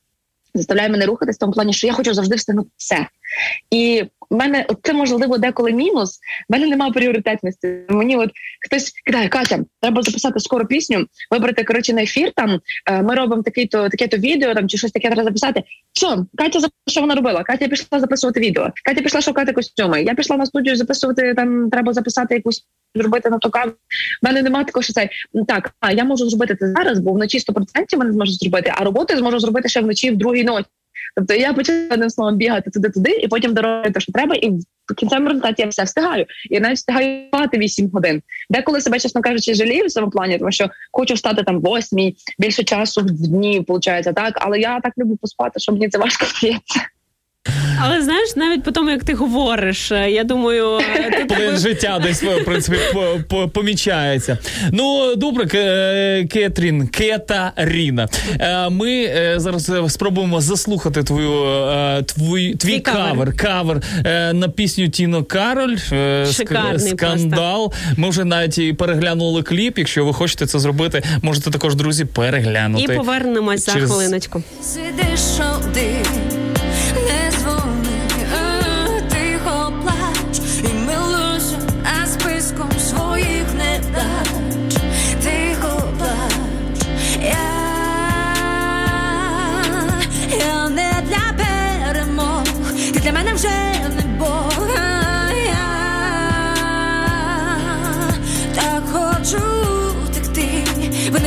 заставляє 0.54 0.88
мене 0.88 1.06
рухатись 1.06 1.36
в 1.36 1.38
тому 1.38 1.52
плані, 1.52 1.72
що 1.72 1.86
я 1.86 1.92
хочу 1.92 2.14
завжди 2.14 2.36
встигнути 2.36 2.68
все. 2.76 3.06
І 3.70 4.04
в 4.30 4.36
мене 4.36 4.66
це 4.82 4.92
можливо 4.92 5.38
деколи 5.38 5.72
мінус. 5.72 6.18
В 6.48 6.52
мене 6.52 6.66
немає 6.66 6.92
пріоритетності. 6.92 7.76
Мені 7.88 8.16
от 8.16 8.30
хтось 8.66 8.92
кидає 9.06 9.28
Катя, 9.28 9.58
треба 9.80 10.02
записати 10.02 10.40
скоро 10.40 10.66
пісню, 10.66 11.06
вибрати 11.30 11.64
коротше 11.64 11.92
на 11.92 12.02
ефір. 12.02 12.32
Там 12.36 12.60
е, 12.86 13.02
ми 13.02 13.14
робимо 13.14 13.42
такий 13.42 13.66
то 13.66 13.88
таке 13.88 14.08
то 14.08 14.16
відео, 14.16 14.54
там 14.54 14.68
чи 14.68 14.78
щось 14.78 14.92
таке 14.92 15.08
треба 15.08 15.24
записати. 15.24 15.62
Все, 15.92 16.18
Катя 16.34 16.68
що 16.86 17.00
вона 17.00 17.14
робила. 17.14 17.42
Катя 17.42 17.68
пішла 17.68 18.00
записувати 18.00 18.40
відео. 18.40 18.70
Катя 18.84 19.02
пішла 19.02 19.20
шукати 19.20 19.52
костюми. 19.52 20.02
Я 20.02 20.14
пішла 20.14 20.36
на 20.36 20.46
студію 20.46 20.76
записувати. 20.76 21.34
Там 21.34 21.70
треба 21.70 21.92
записати 21.92 22.34
якусь 22.34 22.66
зробити 22.94 23.30
на 23.30 23.38
токам. 23.38 23.70
В 23.70 23.74
мене 24.22 24.42
немає 24.42 24.64
такого, 24.64 24.82
що 24.82 24.92
це 24.92 25.08
так. 25.48 25.70
А 25.80 25.92
я 25.92 26.04
можу 26.04 26.30
зробити 26.30 26.56
це 26.56 26.72
зараз, 26.72 26.98
бо 26.98 27.12
вночі 27.12 27.38
100% 27.38 27.96
мене 27.96 28.12
зможу 28.12 28.32
зробити, 28.32 28.72
а 28.76 28.84
роботу 28.84 29.14
я 29.14 29.18
зможу 29.18 29.40
зробити 29.40 29.68
ще 29.68 29.80
вночі 29.80 30.10
в 30.10 30.16
другій 30.16 30.44
ночі. 30.44 30.68
Тобто 31.16 31.34
я 31.34 31.52
почала 31.52 31.88
одним 31.90 32.10
словом 32.10 32.36
бігати 32.36 32.70
туди-туди, 32.70 33.10
і 33.10 33.28
потім 33.28 33.54
дорогою 33.54 33.92
те, 33.92 34.00
що 34.00 34.12
треба, 34.12 34.34
і 34.34 34.50
в 34.50 34.94
кінцевому 34.96 35.28
результаті 35.28 35.62
я 35.62 35.68
все 35.68 35.84
встигаю. 35.84 36.26
І 36.50 36.60
навіть 36.60 36.76
встигаю 36.76 37.28
спати 37.28 37.58
8 37.58 37.90
годин. 37.90 38.22
Деколи 38.50 38.80
себе, 38.80 38.98
чесно 38.98 39.22
кажучи, 39.22 39.54
жалію 39.54 39.86
в 39.86 39.90
цьому 39.90 40.10
плані, 40.10 40.38
тому 40.38 40.52
що 40.52 40.70
хочу 40.92 41.14
встати 41.14 41.42
там 41.42 41.60
восьмій, 41.60 42.16
більше 42.38 42.64
часу 42.64 43.00
в 43.00 43.10
дні, 43.10 43.64
виходить 43.68 44.14
так. 44.14 44.38
Але 44.40 44.60
я 44.60 44.80
так 44.80 44.92
люблю 44.98 45.16
поспати, 45.16 45.60
що 45.60 45.72
мені 45.72 45.88
це 45.88 45.98
важко 45.98 46.26
дається. 46.42 46.80
Але 47.84 48.02
знаєш, 48.02 48.36
навіть 48.36 48.62
по 48.62 48.70
тому, 48.70 48.90
як 48.90 49.04
ти 49.04 49.14
говориш, 49.14 49.92
е, 49.92 50.10
я 50.10 50.24
думаю, 50.24 50.78
е, 50.96 51.10
ти 51.10 51.34
Плин 51.34 51.56
життя 51.56 52.00
десь 52.02 52.22
в 52.22 52.44
принципі 52.44 52.78
по- 52.92 53.18
по- 53.28 53.48
помічається. 53.48 54.38
Ну 54.72 55.14
добре, 55.16 55.46
е, 55.54 56.24
Кетрін, 56.30 56.86
Кетаріна. 56.88 58.08
Ми 58.70 59.08
зараз 59.36 59.72
спробуємо 59.88 60.40
заслухати 60.40 61.02
твою 61.02 61.32
твій, 62.06 62.54
твій 62.54 62.80
кавер. 62.80 63.36
кавер, 63.36 63.36
кавер 63.36 63.80
на 64.34 64.48
пісню 64.48 64.88
Тіно 64.88 65.24
Кароль. 65.24 65.76
Шикарний 66.32 66.90
скандал. 66.90 67.72
Ми 67.96 68.08
вже 68.10 68.24
навіть 68.24 68.58
і 68.58 68.72
переглянули 68.72 69.42
кліп. 69.42 69.78
Якщо 69.78 70.04
ви 70.04 70.12
хочете 70.12 70.46
це 70.46 70.58
зробити, 70.58 71.02
можете 71.22 71.50
також 71.50 71.74
друзі 71.74 72.04
переглянути. 72.04 72.92
і 72.92 72.96
повернемось 72.96 73.66
за 73.66 73.72
хвилиночку. 73.72 74.42
Сидиш 74.62 75.20
один, 75.64 76.31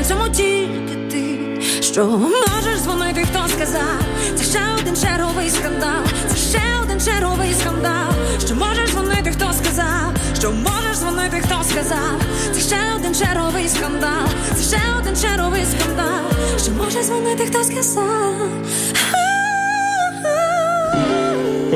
цьому 0.08 0.30
тільки 0.30 0.96
ти. 1.12 1.62
Що 1.82 2.06
можеш 2.08 2.80
дзвонити, 2.84 3.26
хто 3.32 3.50
сказав? 3.50 4.00
Це 4.36 4.44
ще 4.44 4.60
один 4.82 4.96
черговий 4.96 5.50
скандал, 5.50 6.04
це 6.30 6.36
ще 6.38 6.62
один 6.84 7.00
черговий 7.02 7.54
скандал. 7.54 8.12
Що 8.46 8.56
можеш 8.56 8.90
дзвонити, 8.90 9.32
хто 9.32 9.54
сказав? 9.54 10.12
Що 10.40 10.52
можеш 10.52 10.98
дзвонити, 10.98 11.42
хто 11.46 11.64
сказав? 11.64 12.22
Це 12.54 12.60
ще 12.62 12.78
один 12.96 13.16
черговий 13.16 13.70
скандал, 13.70 14.28
це 14.56 14.64
ще 14.78 14.82
один 15.00 15.16
черговий 15.16 15.66
скандал. 15.66 16.26
Що 16.64 16.72
можеш 16.72 17.06
дзвонити, 17.06 17.46
хто 17.46 17.64
сказав? 17.64 18.36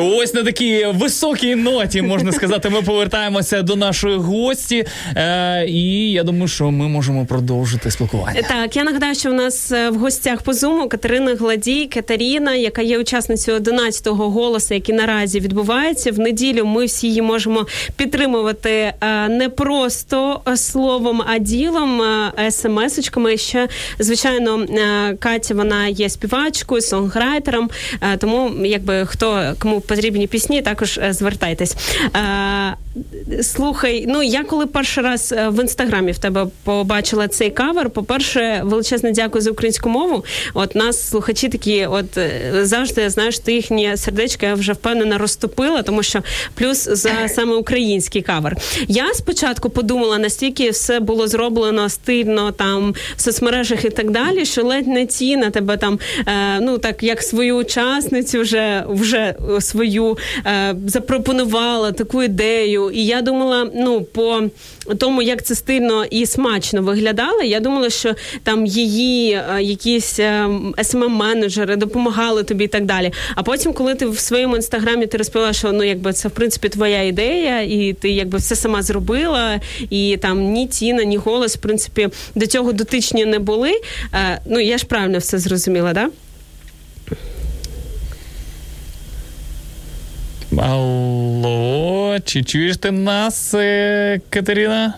Ось 0.01 0.33
на 0.33 0.43
такій 0.43 0.85
високій 0.93 1.55
ноті, 1.55 2.01
можна 2.01 2.31
сказати, 2.31 2.69
ми 2.69 2.81
повертаємося 2.81 3.61
до 3.61 3.75
нашої 3.75 4.17
гості. 4.17 4.85
Е, 5.15 5.65
і 5.67 6.11
я 6.11 6.23
думаю, 6.23 6.47
що 6.47 6.71
ми 6.71 6.87
можемо 6.87 7.25
продовжити 7.25 7.91
спілкування. 7.91 8.41
Так, 8.47 8.75
я 8.75 8.83
нагадаю, 8.83 9.15
що 9.15 9.29
в 9.29 9.33
нас 9.33 9.71
е, 9.71 9.89
в 9.89 9.95
гостях 9.95 10.41
по 10.41 10.53
зуму 10.53 10.89
Катерина 10.89 11.35
Гладій, 11.35 11.85
Катерина, 11.93 12.55
яка 12.55 12.81
є 12.81 12.99
учасницею 12.99 13.57
11-го 13.57 14.29
голосу, 14.29 14.73
який 14.73 14.95
наразі 14.95 15.39
відбувається. 15.39 16.11
В 16.11 16.19
неділю 16.19 16.65
ми 16.65 16.85
всі 16.85 17.07
її 17.07 17.21
можемо 17.21 17.67
підтримувати 17.95 18.93
е, 19.01 19.27
не 19.27 19.49
просто 19.49 20.41
словом, 20.55 21.21
а 21.27 21.37
ділом, 21.37 22.01
е, 22.01 22.31
смс-очками. 22.49 23.37
Ще 23.37 23.67
звичайно, 23.99 24.65
Катя 25.19 25.53
вона 25.53 25.87
є 25.87 26.09
співачкою, 26.09 26.81
сонграйтером. 26.81 27.69
Тому, 28.19 28.51
якби 28.65 29.05
хто 29.09 29.53
кому 29.59 29.81
потрібні 29.81 30.27
пісні, 30.27 30.61
також 30.61 30.97
е, 30.97 31.13
звертайтесь. 31.13 31.75
Е, 32.15 32.75
Слухай, 33.41 34.05
ну 34.07 34.23
я 34.23 34.43
коли 34.43 34.65
перший 34.65 35.03
раз 35.03 35.31
е, 35.37 35.49
в 35.49 35.61
інстаграмі 35.61 36.11
в 36.11 36.17
тебе 36.17 36.47
побачила 36.63 37.27
цей 37.27 37.49
кавер. 37.51 37.89
По-перше, 37.89 38.61
величезне 38.63 39.11
дякую 39.11 39.41
за 39.41 39.51
українську 39.51 39.89
мову. 39.89 40.25
От 40.53 40.75
нас 40.75 41.09
слухачі 41.09 41.49
такі, 41.49 41.85
от 41.85 42.05
завжди 42.61 43.09
знаєш, 43.09 43.39
ти 43.39 43.53
їхні 43.53 43.97
сердечка 43.97 44.45
я 44.45 44.53
вже 44.53 44.73
впевнена 44.73 45.17
розтопила, 45.17 45.81
тому 45.81 46.03
що 46.03 46.23
плюс 46.55 46.89
за 46.91 47.11
саме 47.27 47.55
український 47.55 48.21
кавер. 48.21 48.57
Я 48.87 49.13
спочатку 49.13 49.69
подумала, 49.69 50.17
настільки 50.17 50.69
все 50.69 50.99
було 50.99 51.27
зроблено 51.27 51.89
стильно 51.89 52.51
там 52.51 52.95
в 53.15 53.21
соцмережах 53.21 53.85
і 53.85 53.89
так 53.89 54.11
далі, 54.11 54.45
що 54.45 54.63
ледь 54.63 54.87
не 54.87 55.05
ціна 55.05 55.49
тебе 55.49 55.77
там, 55.77 55.99
е, 56.27 56.59
ну 56.61 56.77
так 56.77 57.03
як 57.03 57.23
свою 57.23 57.55
учасницю 57.55 58.41
вже 58.41 58.85
вже 58.99 59.35
е, 59.57 59.61
свою 59.61 60.17
е, 60.45 60.75
запропонувала 60.87 61.91
таку 61.91 62.23
ідею. 62.23 62.91
І 62.91 63.05
я 63.05 63.21
думала, 63.21 63.69
ну 63.75 64.01
по 64.01 64.41
тому, 64.99 65.21
як 65.21 65.43
це 65.43 65.55
стильно 65.55 66.05
і 66.05 66.25
смачно 66.25 66.81
виглядало, 66.81 67.41
я 67.41 67.59
думала, 67.59 67.89
що 67.89 68.15
там 68.43 68.65
її 68.65 69.31
е, 69.33 69.61
якісь 69.61 70.19
смм 70.83 71.11
менеджери 71.11 71.75
допомагали 71.75 72.43
тобі 72.43 72.63
і 72.63 72.67
так 72.67 72.85
далі. 72.85 73.11
А 73.35 73.43
потім, 73.43 73.73
коли 73.73 73.95
ти 73.95 74.05
в 74.05 74.19
своєму 74.19 74.55
інстаграмі 74.55 75.07
ти 75.07 75.17
розповіла, 75.17 75.53
що 75.53 75.71
ну 75.71 75.83
якби 75.83 76.13
це 76.13 76.27
в 76.27 76.31
принципі 76.31 76.69
твоя 76.69 77.03
ідея, 77.03 77.61
і 77.61 77.93
ти 77.93 78.09
якби 78.09 78.37
все 78.37 78.55
сама 78.55 78.81
зробила, 78.81 79.59
і 79.89 80.17
там 80.21 80.43
ні 80.43 80.67
ціна, 80.67 81.03
ні 81.03 81.17
голос, 81.17 81.55
в 81.55 81.59
принципі, 81.59 82.09
до 82.35 82.47
цього 82.47 82.71
дотичні 82.73 83.25
не 83.25 83.39
були. 83.39 83.71
Е, 84.13 84.41
ну 84.45 84.59
я 84.59 84.77
ж 84.77 84.85
правильно 84.85 85.17
все 85.17 85.39
зрозуміла, 85.39 85.93
да? 85.93 86.09
Алло, 90.61 92.17
чи 92.25 92.43
чуєш 92.43 92.77
ти 92.77 92.91
нас, 92.91 93.53
е, 93.53 94.21
Катерина? 94.29 94.93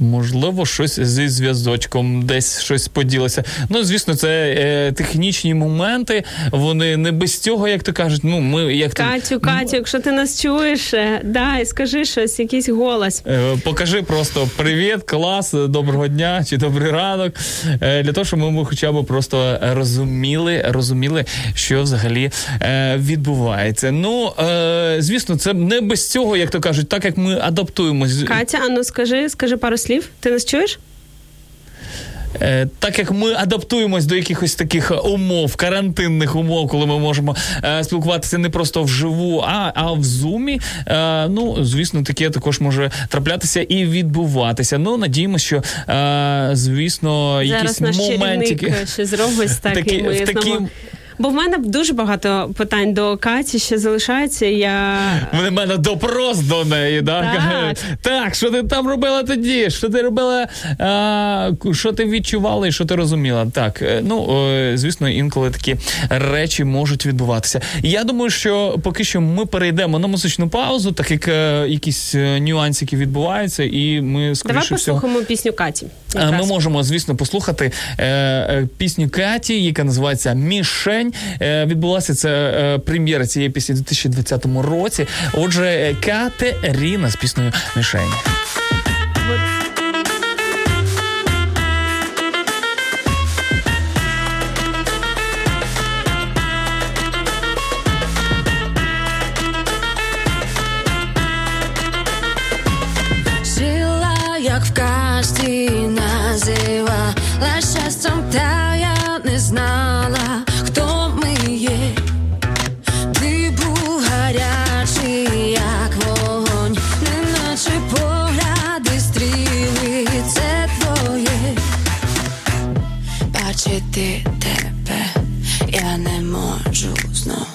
Можливо, 0.00 0.66
щось 0.66 1.00
зі 1.00 1.28
зв'язочком 1.28 2.22
десь 2.26 2.60
щось 2.60 2.88
поділося. 2.88 3.44
Ну, 3.68 3.84
звісно, 3.84 4.14
це 4.14 4.28
е, 4.58 4.92
технічні 4.92 5.54
моменти. 5.54 6.24
Вони 6.52 6.96
не 6.96 7.12
без 7.12 7.38
цього, 7.38 7.68
як 7.68 7.82
то 7.82 7.92
кажуть. 7.92 8.20
Ну, 8.24 8.40
ми 8.40 8.74
як 8.76 8.94
то- 8.94 9.02
Катю, 9.02 9.40
Катю, 9.40 9.76
якщо 9.76 10.00
ти 10.00 10.12
нас 10.12 10.42
чуєш, 10.42 10.94
е, 10.94 11.20
дай, 11.24 11.66
скажи 11.66 12.04
щось, 12.04 12.38
якийсь 12.38 12.68
голос. 12.68 13.22
Е, 13.26 13.40
Покажи 13.64 14.02
просто 14.02 14.48
привіт, 14.56 14.96
клас, 15.04 15.52
доброго 15.52 16.08
дня 16.08 16.44
чи 16.48 16.56
добрий 16.56 16.90
ранок. 16.90 17.34
Е, 17.82 18.02
Для 18.02 18.12
того, 18.12 18.24
щоб 18.24 18.38
ми 18.38 18.64
хоча 18.64 18.92
б 18.92 19.04
просто 19.06 19.58
розуміли, 19.62 20.64
розуміли, 20.68 21.24
що 21.54 21.82
взагалі 21.82 22.30
е, 22.62 22.96
відбувається. 22.98 23.90
Ну, 23.92 24.32
е, 24.38 24.96
звісно, 24.98 25.36
це 25.36 25.54
не 25.54 25.80
без 25.80 26.10
цього, 26.10 26.36
як 26.36 26.50
то 26.50 26.60
кажуть, 26.60 26.88
так 26.88 27.04
як 27.04 27.16
ми 27.16 27.38
адаптуємось. 27.42 28.22
Катя, 28.22 28.58
ну 28.70 28.84
скажи, 28.84 29.28
скажи 29.28 29.56
пару 29.56 29.76
слів. 29.76 29.89
Ти 30.20 30.30
нас 30.30 30.44
чуєш? 30.44 30.78
Е, 32.42 32.68
Так 32.78 32.98
як 32.98 33.10
ми 33.10 33.32
адаптуємось 33.34 34.06
до 34.06 34.16
якихось 34.16 34.54
таких 34.54 35.04
умов, 35.04 35.56
карантинних 35.56 36.36
умов, 36.36 36.68
коли 36.68 36.86
ми 36.86 36.98
можемо 36.98 37.36
е, 37.64 37.84
спілкуватися 37.84 38.38
не 38.38 38.50
просто 38.50 38.82
вживу, 38.82 39.44
а, 39.46 39.72
а 39.74 39.92
в 39.92 40.04
зумі. 40.04 40.60
Е, 40.86 41.28
ну, 41.28 41.64
звісно, 41.64 42.02
таке 42.02 42.30
також 42.30 42.60
може 42.60 42.90
траплятися 43.08 43.62
і 43.62 43.84
відбуватися. 43.84 44.78
Ну, 44.78 44.96
надіємося, 44.96 45.44
що 45.46 45.62
е, 45.94 46.50
звісно, 46.52 47.42
якісь 47.42 47.80
наш 47.80 47.96
моментики. 47.96 48.74
ще 48.92 49.06
зробить 49.06 49.50
так, 49.62 49.74
Такі- 49.74 49.96
і 49.96 50.02
ми 50.02 50.20
такі- 50.20 50.40
знову... 50.42 50.68
Бо 51.20 51.28
в 51.28 51.34
мене 51.34 51.58
дуже 51.58 51.92
багато 51.92 52.50
питань 52.56 52.94
до 52.94 53.16
Каті 53.16 53.58
ще 53.58 53.78
залишається. 53.78 54.46
Я 54.46 54.98
В 55.32 55.50
мене 55.50 55.76
допрос 55.76 56.38
до 56.38 56.64
неї, 56.64 57.02
да? 57.02 57.20
Так. 57.20 57.76
так, 58.02 58.34
що 58.34 58.50
ти 58.50 58.62
там 58.62 58.88
робила 58.88 59.22
тоді? 59.22 59.70
Що 59.70 59.88
ти 59.88 60.02
робила? 60.02 60.48
А, 60.78 61.50
що 61.72 61.92
ти 61.92 62.04
відчувала 62.04 62.66
і 62.66 62.72
що 62.72 62.84
ти 62.84 62.94
розуміла? 62.94 63.46
Так, 63.52 63.82
е, 63.82 64.00
ну 64.04 64.46
е, 64.46 64.72
звісно, 64.76 65.08
інколи 65.08 65.50
такі 65.50 65.76
речі 66.10 66.64
можуть 66.64 67.06
відбуватися. 67.06 67.60
Я 67.82 68.04
думаю, 68.04 68.30
що 68.30 68.78
поки 68.82 69.04
що 69.04 69.20
ми 69.20 69.46
перейдемо 69.46 69.98
на 69.98 70.06
музичну 70.06 70.48
паузу, 70.48 70.92
так 70.92 71.10
як 71.10 71.28
е, 71.28 71.64
якісь 71.68 72.14
нюансики 72.40 72.96
відбуваються, 72.96 73.62
і 73.64 74.00
ми 74.00 74.20
давай 74.20 74.34
скоріше 74.34 74.74
всього. 74.74 74.96
послухаємо 74.96 75.20
пісню 75.20 75.52
Каті. 75.52 75.86
Е, 76.16 76.30
Ми 76.30 76.46
можемо, 76.46 76.82
звісно, 76.82 77.16
послухати 77.16 77.72
пісню 78.76 79.08
Каті, 79.10 79.64
яка 79.64 79.84
називається 79.84 80.34
Мішень. 80.34 81.09
Е, 81.42 81.66
відбулася 81.66 82.14
це 82.14 82.30
е, 82.30 82.78
прем'єра 82.78 83.26
цієї 83.26 83.50
пісні 83.50 83.74
у 83.74 83.78
2020 83.78 84.46
році. 84.62 85.06
Отже, 85.32 85.96
Катеріна 86.04 86.70
Катерина 86.70 87.10
з 87.10 87.16
піснею 87.16 87.52
Мішень. 87.76 88.10
Бачити 123.70 124.24
тебе 124.40 125.06
я 125.68 125.96
не 125.96 126.20
можу 126.20 126.96
знов. 127.12 127.46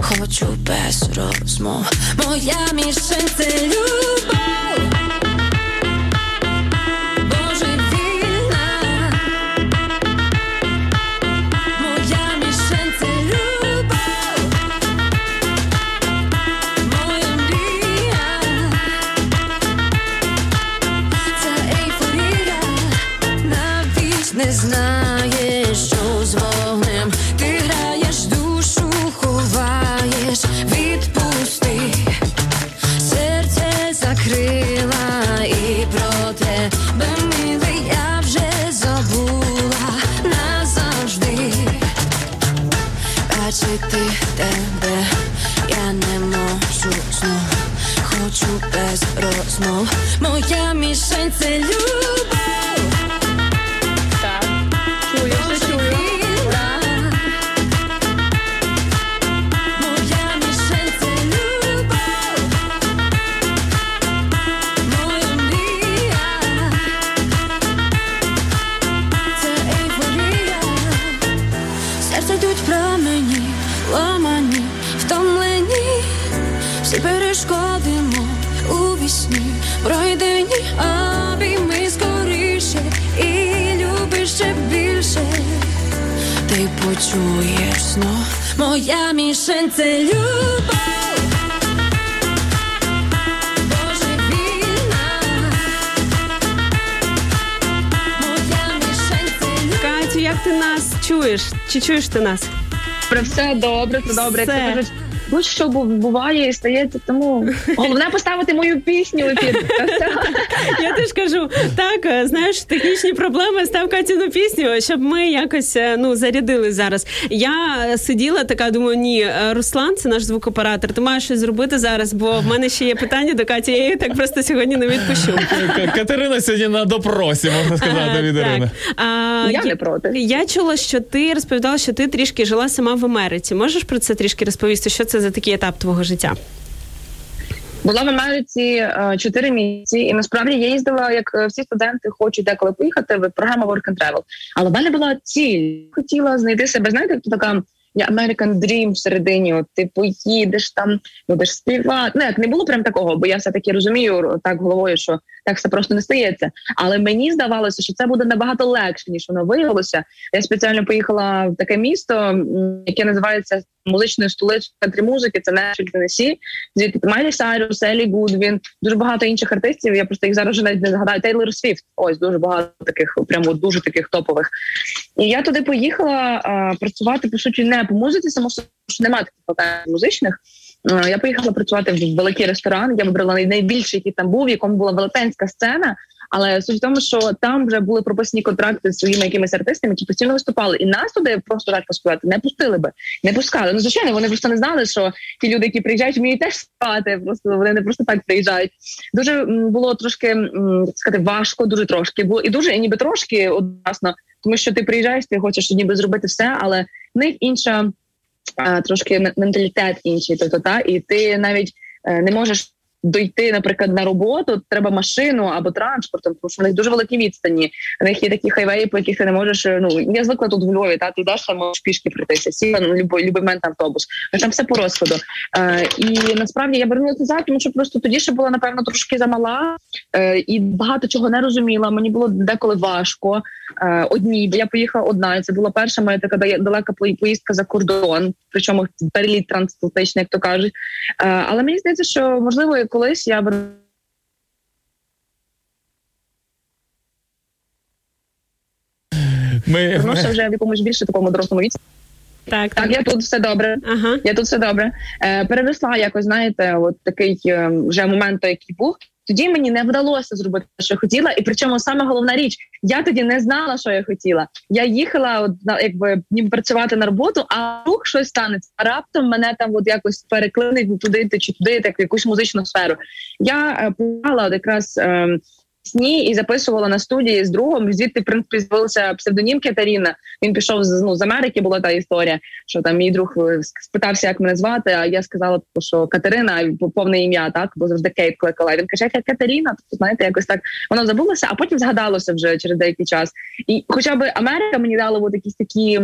хочу 0.00 0.46
без 0.46 1.10
розмов. 1.16 1.90
Моя 2.26 2.72
мішень 2.72 3.28
це 3.36 3.66
любов. 3.66 4.90
Божевільна. 7.30 8.80
Моя 11.80 12.36
моя 88.76 89.12
мішень 89.12 89.70
це 89.70 90.04
любов. 90.04 90.60
Катю, 99.82 100.18
як 100.18 100.36
ти 100.44 100.52
нас 100.52 100.92
чуєш? 101.06 101.42
Чи 101.68 101.80
чуєш 101.80 102.08
ти 102.08 102.20
нас? 102.20 102.42
Про 103.10 103.22
все 103.22 103.54
добре, 103.54 103.98
все 104.06 104.14
добре. 104.24 104.40
Як 104.40 104.48
Все. 104.50 104.58
кажеш, 104.68 104.86
будь-що 105.28 105.68
бу- 105.68 105.84
буває 105.84 106.48
і 106.48 106.52
стається, 106.52 107.00
тому 107.06 107.48
головне 107.76 108.06
поставити 108.12 108.54
мою 108.54 108.80
пісню 108.80 109.24
в 109.24 109.28
ефір. 109.28 109.64
Я 110.82 110.92
теж 110.92 111.12
кажу, 111.12 111.50
так, 111.76 112.06
е, 112.06 112.26
знаєш, 112.26 112.62
технічні 112.62 113.12
проблеми, 113.12 113.66
став 113.66 113.88
Катіну 113.88 114.30
пісню, 114.30 114.80
щоб 114.80 115.00
ми 115.00 115.30
якось 115.30 115.76
е, 115.76 115.96
ну, 115.98 116.16
зарядили 116.16 116.72
зараз. 116.72 117.06
Я 117.30 117.76
е, 117.92 117.98
сиділа 117.98 118.44
така, 118.44 118.70
думаю, 118.70 118.96
ні, 118.96 119.26
Руслан, 119.50 119.96
це 119.96 120.08
наш 120.08 120.22
звукоператор, 120.22 120.92
ти 120.92 121.00
маєш 121.00 121.24
щось 121.24 121.38
зробити 121.38 121.78
зараз, 121.78 122.12
бо 122.12 122.40
в 122.40 122.46
мене 122.46 122.68
ще 122.68 122.84
є 122.84 122.94
питання 122.94 123.34
до 123.34 123.44
Каті, 123.44 123.72
я 123.72 123.78
її 123.78 123.96
так 123.96 124.14
просто 124.14 124.42
сьогодні 124.42 124.76
не 124.76 124.86
відпущу. 124.86 125.38
Катерина 125.94 126.40
сьогодні 126.40 126.68
на 126.68 126.84
допросі, 126.84 127.50
можна 127.58 127.76
сказати, 127.76 128.22
від. 128.22 128.36
Ірини. 128.36 128.70
А, 128.96 129.02
Я 129.50 129.64
не 129.64 129.76
проти. 129.76 130.10
Я 130.14 130.46
чула, 130.46 130.76
що 130.76 131.00
ти 131.00 131.34
розповідала, 131.34 131.78
що 131.78 131.92
ти 131.92 132.06
трішки 132.06 132.44
жила 132.44 132.68
сама 132.68 132.94
в 132.94 133.04
Америці. 133.04 133.54
Можеш 133.54 133.82
про 133.82 133.98
це 133.98 134.14
трішки 134.14 134.44
розповісти? 134.44 134.90
Що 134.90 135.04
це 135.04 135.15
за 135.20 135.30
такий 135.30 135.54
етап 135.54 135.78
твого 135.78 136.02
життя? 136.02 136.34
Була 137.84 138.02
в 138.02 138.08
Америці 138.08 138.62
е, 138.62 139.16
чотири 139.18 139.50
місяці, 139.50 139.98
і 139.98 140.12
насправді 140.12 140.52
я 140.52 140.68
їздила, 140.68 141.10
як 141.10 141.30
е, 141.34 141.46
всі 141.46 141.62
студенти 141.62 142.08
хочуть 142.10 142.44
деколи 142.44 142.72
поїхати 142.72 143.16
в 143.16 143.30
програму 143.30 143.66
Work 143.66 143.82
and 143.90 143.94
Travel. 143.94 144.22
Але 144.56 144.70
в 144.70 144.72
мене 144.72 144.90
була 144.90 145.16
ціль. 145.22 145.80
Хотіла 145.92 146.38
знайти 146.38 146.66
себе. 146.66 146.90
Знаєте, 146.90 147.20
така 147.30 147.62
American 148.04 148.54
Dream 148.54 148.90
всередині. 148.90 149.54
От 149.54 149.66
ти 149.74 149.90
поїдеш 149.94 150.70
там, 150.70 151.00
будеш 151.28 151.52
співати. 151.52 152.12
Ну 152.14 152.24
як 152.24 152.38
не 152.38 152.46
було 152.46 152.64
прям 152.64 152.82
такого, 152.82 153.16
бо 153.16 153.26
я 153.26 153.36
все 153.36 153.50
таки 153.50 153.72
розумію 153.72 154.40
так 154.44 154.60
головою, 154.60 154.96
що 154.96 155.18
так 155.44 155.56
все 155.56 155.68
просто 155.68 155.94
не 155.94 156.02
стається. 156.02 156.50
Але 156.76 156.98
мені 156.98 157.32
здавалося, 157.32 157.82
що 157.82 157.92
це 157.92 158.06
буде 158.06 158.24
набагато 158.24 158.66
легше 158.66 159.10
ніж 159.10 159.26
воно 159.28 159.44
виявилося. 159.44 160.04
Я 160.32 160.42
спеціально 160.42 160.84
поїхала 160.84 161.46
в 161.46 161.56
таке 161.56 161.76
місто, 161.76 162.44
яке 162.86 163.04
називається 163.04 163.62
музичною 163.86 164.30
столицею 164.30 164.72
кантрі 164.78 165.02
музики. 165.02 165.40
Це 165.40 165.52
Нешвіль, 165.52 165.86
Теннессі. 165.92 166.38
звідти 166.76 167.08
Майлі 167.08 167.32
Сайрус, 167.32 167.82
Елі 167.82 168.10
Гудвін, 168.10 168.60
дуже 168.82 168.96
багато 168.96 169.26
інших 169.26 169.52
артистів. 169.52 169.94
Я 169.94 170.04
просто 170.04 170.26
їх 170.26 170.34
зараз 170.34 170.56
вже 170.56 170.64
навіть 170.64 170.82
не 170.82 170.90
згадаю. 170.90 171.20
Тейлор 171.20 171.54
Свіфт. 171.54 171.84
Ось 171.96 172.18
дуже 172.18 172.38
багато 172.38 172.84
таких, 172.86 173.14
прямо 173.28 173.54
дуже 173.54 173.80
таких 173.80 174.08
топових. 174.08 174.50
І 175.16 175.28
я 175.28 175.42
туди 175.42 175.62
поїхала 175.62 176.40
а, 176.44 176.74
працювати 176.80 177.28
по 177.28 177.38
суті 177.38 177.64
не 177.64 177.84
по 177.86 177.94
музиці, 177.94 178.30
само 178.30 178.50
що 178.50 178.62
немає 179.00 179.24
таких 179.24 179.40
вакансій 179.46 179.90
музичних. 179.90 180.38
Я 181.08 181.18
поїхала 181.18 181.52
працювати 181.52 181.92
в 181.92 182.16
великий 182.16 182.46
ресторан. 182.46 182.96
Я 182.98 183.04
вибрала 183.04 183.34
най- 183.34 183.46
найбільший, 183.46 183.98
який 183.98 184.12
там 184.12 184.30
був, 184.30 184.44
в 184.44 184.48
якому 184.48 184.76
була 184.76 184.92
велетенська 184.92 185.48
сцена. 185.48 185.96
Але 186.30 186.62
суть 186.62 186.76
в 186.76 186.80
тому, 186.80 187.00
що 187.00 187.18
там 187.40 187.66
вже 187.66 187.80
були 187.80 188.02
прописані 188.02 188.42
контракти 188.42 188.92
з 188.92 188.98
своїми 188.98 189.24
якимись 189.24 189.54
артистами, 189.54 189.92
які 189.92 190.04
постійно 190.04 190.32
виступали, 190.32 190.76
і 190.76 190.86
нас 190.86 191.12
туди 191.12 191.42
просто 191.46 191.72
так 191.72 191.84
поспівати 191.86 192.28
не 192.28 192.38
пустили 192.38 192.78
би, 192.78 192.92
не 193.24 193.32
пускали. 193.32 193.72
Ну 193.72 193.78
звичайно, 193.78 194.12
вони 194.12 194.28
просто 194.28 194.48
не 194.48 194.56
знали, 194.56 194.86
що 194.86 195.12
ті 195.40 195.54
люди, 195.54 195.66
які 195.66 195.80
приїжджають, 195.80 196.18
вміють 196.18 196.40
теж 196.40 196.54
співати. 196.54 197.20
Просто 197.24 197.56
вони 197.56 197.72
не 197.72 197.82
просто 197.82 198.04
так 198.04 198.22
приїжджають. 198.26 198.70
Дуже 199.14 199.44
було 199.44 199.94
трошки 199.94 200.34
так 200.86 200.98
сказати 200.98 201.24
важко, 201.24 201.66
дуже 201.66 201.86
трошки 201.86 202.24
було 202.24 202.40
і 202.40 202.50
дуже 202.50 202.72
і 202.72 202.78
ніби 202.78 202.96
трошки 202.96 203.48
односно, 203.48 204.14
тому 204.42 204.56
що 204.56 204.72
ти 204.72 204.82
приїжджаєш, 204.82 205.26
ти 205.26 205.38
хочеш 205.38 205.70
ніби 205.70 205.96
зробити 205.96 206.26
все, 206.26 206.56
але 206.60 206.86
в 207.14 207.18
них 207.18 207.36
інша 207.40 207.92
трошки 208.84 209.32
менталітет 209.36 209.96
інший. 210.04 210.36
Тобто, 210.36 210.58
та 210.58 210.80
і 210.80 211.00
ти 211.00 211.38
навіть 211.38 211.72
е, 212.04 212.22
не 212.22 212.30
можеш 212.30 212.72
дойти, 213.06 213.52
наприклад, 213.52 213.94
на 213.94 214.04
роботу, 214.04 214.62
треба 214.68 214.90
машину 214.90 215.44
або 215.44 215.70
транспортом, 215.70 216.34
тому 216.34 216.50
що 216.50 216.62
в 216.62 216.64
них 216.64 216.74
дуже 216.74 216.90
великі 216.90 217.18
відстані. 217.18 217.70
В 218.00 218.04
них 218.04 218.22
є 218.22 218.28
такі 218.28 218.50
хайвеї, 218.50 218.86
по 218.86 218.98
яких 218.98 219.18
ти 219.18 219.24
не 219.24 219.32
можеш. 219.32 219.66
е, 219.66 219.78
Ну 219.82 220.00
я 220.00 220.24
звикла 220.24 220.48
тут 220.48 220.64
в 220.64 220.72
Львові, 220.72 220.96
та 220.96 221.10
ти 221.10 221.20
йдеш 221.20 221.46
там 221.46 221.56
можеш 221.56 221.80
пішки 221.80 222.10
пройтися, 222.10 222.52
сіла 222.52 222.80
на 222.80 222.94
любой, 222.94 223.26
любий 223.26 223.42
момент 223.42 223.66
автобус. 223.66 224.06
А 224.32 224.38
там 224.38 224.50
все 224.50 224.64
по 224.64 224.74
розкладу. 224.74 225.14
Е, 225.58 225.88
і 225.98 226.34
насправді 226.34 226.78
я 226.78 226.86
вернулася 226.86 227.18
назад, 227.18 227.42
тому 227.46 227.60
що 227.60 227.72
просто 227.72 228.00
тоді 228.00 228.20
ще 228.20 228.32
була 228.32 228.50
напевно 228.50 228.82
трошки 228.82 229.18
замала 229.18 229.76
е, 230.16 230.38
і 230.38 230.60
багато 230.60 231.08
чого 231.08 231.30
не 231.30 231.40
розуміла. 231.40 231.90
Мені 231.90 232.10
було 232.10 232.28
деколи 232.28 232.74
важко 232.74 233.42
е, 233.82 234.06
одній, 234.10 234.48
бо 234.48 234.56
я 234.56 234.66
поїхала 234.66 235.04
одна. 235.04 235.42
Це 235.42 235.52
була 235.52 235.70
перша 235.70 236.02
моя 236.02 236.18
така 236.18 236.36
далека 236.36 236.92
поїздка 237.20 237.54
за 237.54 237.64
кордон, 237.64 238.34
причому 238.50 238.86
переліт 239.12 239.46
трансатлантичний, 239.46 240.22
як 240.22 240.28
то 240.28 240.38
кажуть. 240.38 240.72
Е, 241.24 241.44
але 241.48 241.62
мені 241.62 241.78
здається, 241.78 242.04
що 242.04 242.40
можливо 242.40 242.76
і 242.76 242.84
колись 242.96 243.26
я 243.26 243.42
б. 243.42 243.52
Ми, 249.66 249.98
вже 249.98 250.48
в 250.48 250.52
якомусь 250.52 250.80
більше 250.80 251.06
такому 251.06 251.30
дорослому 251.30 251.60
віці. 251.60 251.78
Так, 252.44 252.74
Так, 252.74 252.90
я 252.90 253.02
тут 253.02 253.20
все 253.20 253.38
добре. 253.38 253.78
Ага. 253.86 254.18
Я 254.24 254.34
тут 254.34 254.44
все 254.44 254.58
добре. 254.58 254.92
Е, 255.22 255.44
переросла 255.44 255.96
якось, 255.96 256.24
знаєте, 256.24 256.76
от 256.76 257.00
такий 257.02 257.40
е, 257.46 257.68
вже 257.68 258.06
момент, 258.06 258.44
який 258.44 258.76
був. 258.78 258.96
Тоді 259.26 259.48
мені 259.48 259.70
не 259.70 259.82
вдалося 259.82 260.36
зробити 260.36 260.66
що 260.78 260.96
хотіла, 260.96 261.32
і 261.32 261.42
причому 261.42 261.78
саме 261.78 262.04
головна 262.04 262.36
річ, 262.36 262.56
я 262.82 263.02
тоді 263.02 263.22
не 263.22 263.40
знала, 263.40 263.78
що 263.78 263.90
я 263.90 264.04
хотіла. 264.04 264.48
Я 264.70 264.84
їхала, 264.84 265.40
от, 265.40 265.82
якби 265.82 266.22
ніби 266.30 266.48
працювати 266.48 266.96
на 266.96 267.06
роботу, 267.06 267.44
а 267.48 267.82
рух 267.86 268.06
щось 268.06 268.28
станеться. 268.28 268.70
А 268.76 268.84
раптом 268.84 269.28
мене 269.28 269.56
там 269.58 269.74
от 269.74 269.86
якось 269.86 270.22
переклинить 270.22 271.00
туди 271.00 271.28
чи 271.38 271.52
туди, 271.52 271.80
так 271.80 271.98
в 271.98 272.00
якусь 272.00 272.26
музичну 272.26 272.66
сферу. 272.66 272.96
Я 273.40 273.70
е, 273.70 273.90
попала 273.98 274.46
от 274.46 274.52
якраз. 274.52 274.98
Е, 274.98 275.38
пісні 275.86 276.24
і 276.24 276.34
записувала 276.34 276.88
на 276.88 276.98
студії 276.98 277.44
з 277.44 277.50
другом. 277.50 277.92
Звідти 277.92 278.20
в 278.20 278.24
принципі 278.24 278.58
з'явився 278.58 279.14
псевдонім 279.14 279.60
Катерина. 279.60 280.16
Він 280.42 280.52
пішов 280.52 280.84
з 280.84 281.02
ну 281.02 281.16
з 281.16 281.22
Америки. 281.22 281.60
Була 281.60 281.80
та 281.80 281.90
історія, 281.90 282.40
що 282.66 282.82
там 282.82 282.96
мій 282.96 283.10
друг 283.10 283.34
е, 283.36 283.60
спитався, 283.62 284.28
як 284.28 284.40
мене 284.40 284.56
звати. 284.56 284.90
А 284.90 285.06
я 285.06 285.22
сказала, 285.22 285.58
типу, 285.58 285.80
що 285.80 286.06
Катерина 286.06 286.72
повне 286.94 287.22
ім'я, 287.22 287.50
так 287.50 287.72
бо 287.76 287.88
завжди 287.88 288.10
Кейт 288.10 288.36
кликала. 288.38 288.76
Він 288.76 288.86
каже, 288.86 289.10
як 289.14 289.24
Катерина. 289.24 289.70
Тобто, 289.70 289.96
знаєте, 289.96 290.24
якось 290.24 290.46
так 290.46 290.60
воно 290.90 291.06
забулося, 291.06 291.46
а 291.50 291.54
потім 291.54 291.78
згадалося 291.78 292.34
вже 292.34 292.56
через 292.56 292.78
деякий 292.78 293.06
час. 293.06 293.32
І 293.66 293.84
хоча 293.88 294.16
б 294.16 294.32
Америка 294.34 294.78
мені 294.78 294.96
дала 294.96 295.18
от 295.18 295.34
якісь 295.34 295.54
такі 295.54 296.00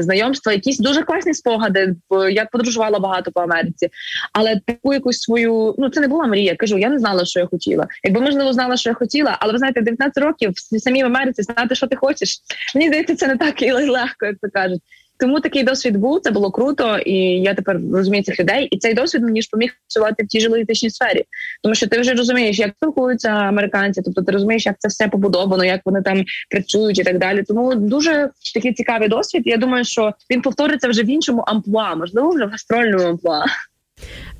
знайомства, 0.00 0.52
якісь 0.52 0.78
дуже 0.78 1.02
класні 1.02 1.34
спогади. 1.34 1.94
Я 2.30 2.44
подорожувала 2.44 2.98
багато 2.98 3.32
по 3.32 3.40
Америці, 3.40 3.88
але 4.32 4.60
таку 4.66 4.94
якусь 4.94 5.18
свою 5.18 5.74
ну 5.78 5.90
це 5.90 6.00
не 6.00 6.08
була 6.08 6.26
мрія. 6.26 6.56
Кажу, 6.56 6.78
я 6.78 6.88
не 6.88 6.98
знала, 6.98 7.24
що 7.24 7.40
я 7.40 7.46
хотіла. 7.46 7.86
Якби 8.04 8.20
можливо 8.20 8.52
знала, 8.52 8.76
що 8.84 8.90
я 8.90 8.94
хотіла, 8.94 9.36
але 9.40 9.52
ви 9.52 9.58
знаєте, 9.58 9.80
19 9.80 10.24
років 10.24 10.50
в 10.50 10.80
самій 10.80 11.02
Америці 11.02 11.42
знати, 11.42 11.74
що 11.74 11.86
ти 11.86 11.96
хочеш. 11.96 12.38
Мені 12.74 12.88
здається, 12.88 13.16
це 13.16 13.26
не 13.26 13.36
так 13.36 13.62
і 13.62 13.72
легко, 13.88 14.26
як 14.26 14.36
то 14.42 14.48
кажуть. 14.52 14.80
Тому 15.18 15.40
такий 15.40 15.62
досвід 15.62 15.96
був, 15.96 16.20
це 16.20 16.30
було 16.30 16.50
круто, 16.50 16.98
і 16.98 17.14
я 17.40 17.54
тепер 17.54 17.80
розумію 17.92 18.22
цих 18.22 18.40
людей. 18.40 18.66
І 18.66 18.78
цей 18.78 18.94
досвід 18.94 19.22
мені 19.22 19.42
ж 19.42 19.48
поміг 19.52 19.70
працювати 19.80 20.22
в 20.22 20.26
тій 20.26 20.40
железотичній 20.40 20.90
сфері, 20.90 21.24
тому 21.62 21.74
що 21.74 21.86
ти 21.86 22.00
вже 22.00 22.12
розумієш, 22.12 22.58
як 22.58 22.70
спілкуються 22.76 23.28
американці, 23.28 24.02
тобто 24.04 24.22
ти 24.22 24.32
розумієш, 24.32 24.66
як 24.66 24.76
це 24.78 24.88
все 24.88 25.08
побудовано, 25.08 25.64
як 25.64 25.80
вони 25.84 26.02
там 26.02 26.24
працюють 26.50 26.98
і 26.98 27.04
так 27.04 27.18
далі. 27.18 27.42
Тому 27.42 27.74
дуже 27.74 28.30
такий 28.54 28.72
цікавий 28.72 29.08
досвід. 29.08 29.42
Я 29.46 29.56
думаю, 29.56 29.84
що 29.84 30.12
він 30.30 30.42
повториться 30.42 30.88
вже 30.88 31.02
в 31.02 31.10
іншому 31.10 31.40
амплуа, 31.40 31.94
можливо, 31.94 32.30
вже 32.30 32.44
в 32.44 32.50
гастрольному 32.50 33.08
амплуа. 33.08 33.44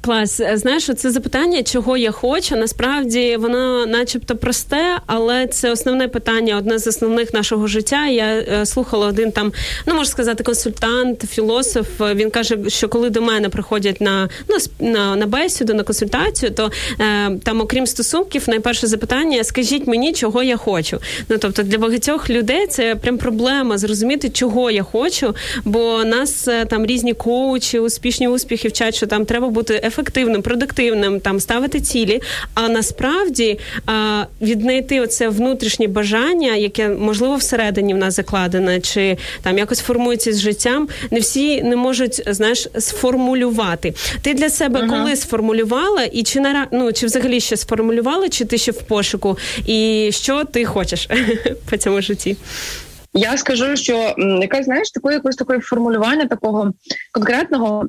Клас, 0.04 0.40
знаєш, 0.54 0.90
це 0.96 1.10
запитання, 1.10 1.62
чого 1.62 1.96
я 1.96 2.10
хочу. 2.10 2.56
Насправді 2.56 3.36
воно, 3.36 3.86
начебто, 3.86 4.36
просте, 4.36 4.98
але 5.06 5.46
це 5.46 5.72
основне 5.72 6.08
питання, 6.08 6.56
одне 6.56 6.78
з 6.78 6.86
основних 6.86 7.34
нашого 7.34 7.66
життя. 7.66 8.06
Я 8.06 8.24
е, 8.24 8.66
слухала 8.66 9.06
один 9.06 9.32
там, 9.32 9.52
ну 9.86 9.94
можна 9.94 10.10
сказати, 10.10 10.44
консультант, 10.44 11.24
філософ. 11.30 11.86
Він 12.00 12.30
каже, 12.30 12.58
що 12.68 12.88
коли 12.88 13.10
до 13.10 13.22
мене 13.22 13.48
приходять 13.48 14.00
на 14.00 14.28
ну 14.48 14.56
на, 14.88 15.16
на 15.16 15.26
бесіду, 15.26 15.74
на 15.74 15.82
консультацію, 15.82 16.50
то 16.52 16.70
е, 17.00 17.30
там, 17.44 17.60
окрім 17.60 17.86
стосунків, 17.86 18.44
найперше 18.46 18.86
запитання: 18.86 19.44
скажіть 19.44 19.86
мені, 19.86 20.12
чого 20.12 20.42
я 20.42 20.56
хочу. 20.56 20.98
Ну 21.28 21.36
тобто 21.38 21.62
для 21.62 21.78
багатьох 21.78 22.30
людей 22.30 22.66
це 22.66 22.94
прям 22.94 23.18
проблема 23.18 23.78
зрозуміти, 23.78 24.30
чого 24.30 24.70
я 24.70 24.82
хочу, 24.82 25.34
бо 25.64 26.04
нас 26.04 26.48
е, 26.48 26.64
там 26.64 26.86
різні 26.86 27.14
коучі, 27.14 27.78
успішні 27.78 28.28
успіхи 28.28 28.68
вчать, 28.68 28.94
що 28.94 29.06
там 29.06 29.24
треба 29.24 29.48
бути 29.48 29.80
ефективним, 29.94 30.42
продуктивним, 30.42 31.20
там 31.20 31.40
ставити 31.40 31.80
цілі. 31.80 32.22
А 32.54 32.68
насправді 32.68 33.58
а, 33.86 34.24
віднайти 34.40 35.00
оце 35.00 35.28
внутрішнє 35.28 35.86
бажання, 35.86 36.54
яке 36.56 36.88
можливо 36.88 37.36
всередині 37.36 37.94
в 37.94 37.96
нас 37.96 38.14
закладене, 38.14 38.80
чи 38.80 39.16
там 39.42 39.58
якось 39.58 39.80
формується 39.80 40.32
з 40.32 40.40
життям. 40.40 40.88
Не 41.10 41.20
всі 41.20 41.62
не 41.62 41.76
можуть 41.76 42.22
знаєш 42.26 42.68
сформулювати. 42.78 43.94
Ти 44.22 44.34
для 44.34 44.50
себе 44.50 44.80
uh 44.80 44.88
коли 44.88 45.16
сформулювала, 45.16 46.02
і 46.12 46.22
чи 46.22 46.40
на 46.40 46.66
ну, 46.72 46.92
чи 46.92 47.06
взагалі 47.06 47.40
ще 47.40 47.56
сформулювала, 47.56 48.28
чи 48.28 48.44
ти 48.44 48.58
ще 48.58 48.72
в 48.72 48.82
пошуку, 48.82 49.38
і 49.66 50.10
що 50.12 50.44
ти 50.44 50.64
хочеш 50.64 51.08
по 51.70 51.76
цьому 51.76 52.02
житті? 52.02 52.36
Я 53.14 53.36
скажу, 53.36 53.76
що 53.76 54.14
якась 54.18 54.64
знаєш 54.64 54.90
такої 54.90 55.14
якось 55.14 55.36
такої 55.36 55.60
формулювання 55.60 56.26
такого 56.26 56.72
конкретного. 57.12 57.86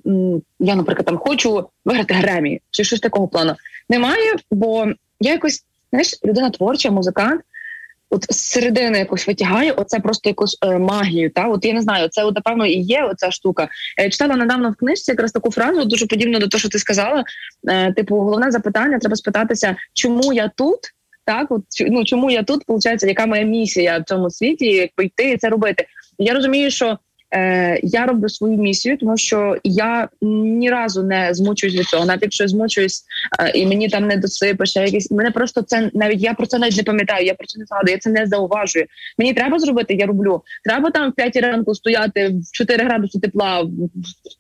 Я, 0.60 0.76
наприклад, 0.76 1.06
там 1.06 1.18
хочу 1.18 1.70
виграти 1.86 2.14
Гремі 2.14 2.62
чи 2.72 2.84
щось 2.84 3.00
такого 3.00 3.28
плану. 3.28 3.56
Немає, 3.90 4.36
бо 4.52 4.88
я 5.20 5.32
якось 5.32 5.64
знаєш, 5.90 6.20
людина 6.26 6.50
творча, 6.50 6.92
музикант. 6.92 7.42
От 8.10 8.34
з 8.34 8.38
середини 8.38 9.00
якось 9.00 9.28
витягає 9.28 9.72
оце 9.72 10.00
просто 10.00 10.30
якусь 10.30 10.58
е, 10.62 10.80
магію. 10.80 11.30
Та 11.30 11.48
от 11.48 11.66
я 11.66 11.74
не 11.74 11.82
знаю, 11.82 12.10
це 12.10 12.24
от, 12.24 12.36
напевно 12.36 12.66
і 12.66 12.74
є 12.74 13.04
оця 13.04 13.32
штука. 13.32 13.68
Я 13.98 14.10
читала 14.10 14.36
недавно 14.36 14.72
в 14.72 14.76
книжці 14.76 15.12
якраз 15.12 15.32
таку 15.32 15.52
фразу, 15.52 15.86
дуже 15.86 16.08
подібно 16.08 16.40
до 16.40 16.48
того, 16.48 16.60
що 16.60 16.70
ти 16.70 16.80
сказала. 16.80 17.24
Е, 17.68 17.94
типу, 17.94 18.16
головне 18.16 18.52
запитання 18.52 19.00
треба 19.00 19.16
спитатися, 19.16 19.76
чому 19.94 20.34
я 20.34 20.52
тут. 20.56 20.80
Так, 21.26 21.52
от 21.52 21.64
ну 21.90 22.06
чому 22.06 22.32
я 22.32 22.44
тут 22.44 22.64
виходить, 22.68 23.04
яка 23.04 23.26
моя 23.26 23.44
місія 23.44 24.00
в 24.00 24.04
цьому 24.04 24.30
світі, 24.30 24.66
як 24.66 24.90
пойти 24.96 25.32
і 25.32 25.38
це 25.38 25.50
робити? 25.50 25.86
Я 26.18 26.34
розумію, 26.34 26.72
що 26.72 26.98
е, 27.36 27.80
я 27.84 28.06
роблю 28.06 28.30
свою 28.30 28.58
місію, 28.58 28.98
тому 28.98 29.18
що 29.18 29.58
я 29.64 30.10
ні 30.22 30.70
разу 30.70 31.04
не 31.04 31.34
змучуюсь 31.34 31.76
від 31.76 31.86
цього. 31.86 32.06
Навіть 32.06 32.22
якщо 32.22 32.48
змучуюсь 32.48 33.04
е, 33.40 33.52
і 33.56 33.66
мені 33.66 33.90
там 33.90 34.08
не 34.08 34.18
досипиш, 34.18 34.70
ще 34.70 34.80
якісь 34.80 35.12
мене 35.12 35.32
просто 35.32 35.62
це 35.62 35.92
навіть 35.94 36.22
я 36.22 36.34
про 36.34 36.46
це 36.46 36.60
навіть 36.60 36.78
не 36.78 36.84
пам'ятаю. 36.84 37.26
Я 37.26 37.34
про 37.34 37.48
це 37.48 37.60
не 37.60 37.66
згадую, 37.66 37.92
я 37.92 37.98
це 37.98 38.10
не 38.10 38.26
зауважую. 38.26 38.86
Мені 39.18 39.34
треба 39.34 39.60
зробити, 39.60 39.94
я 39.94 40.06
роблю. 40.06 40.42
Треба 40.64 40.92
там 40.92 41.12
в 41.12 41.16
п'ятій 41.16 41.40
ранку 41.40 41.76
стояти 41.76 42.28
в 42.28 42.52
4 42.52 42.84
градуси 42.84 43.20
тепла 43.20 43.62
в 43.62 43.70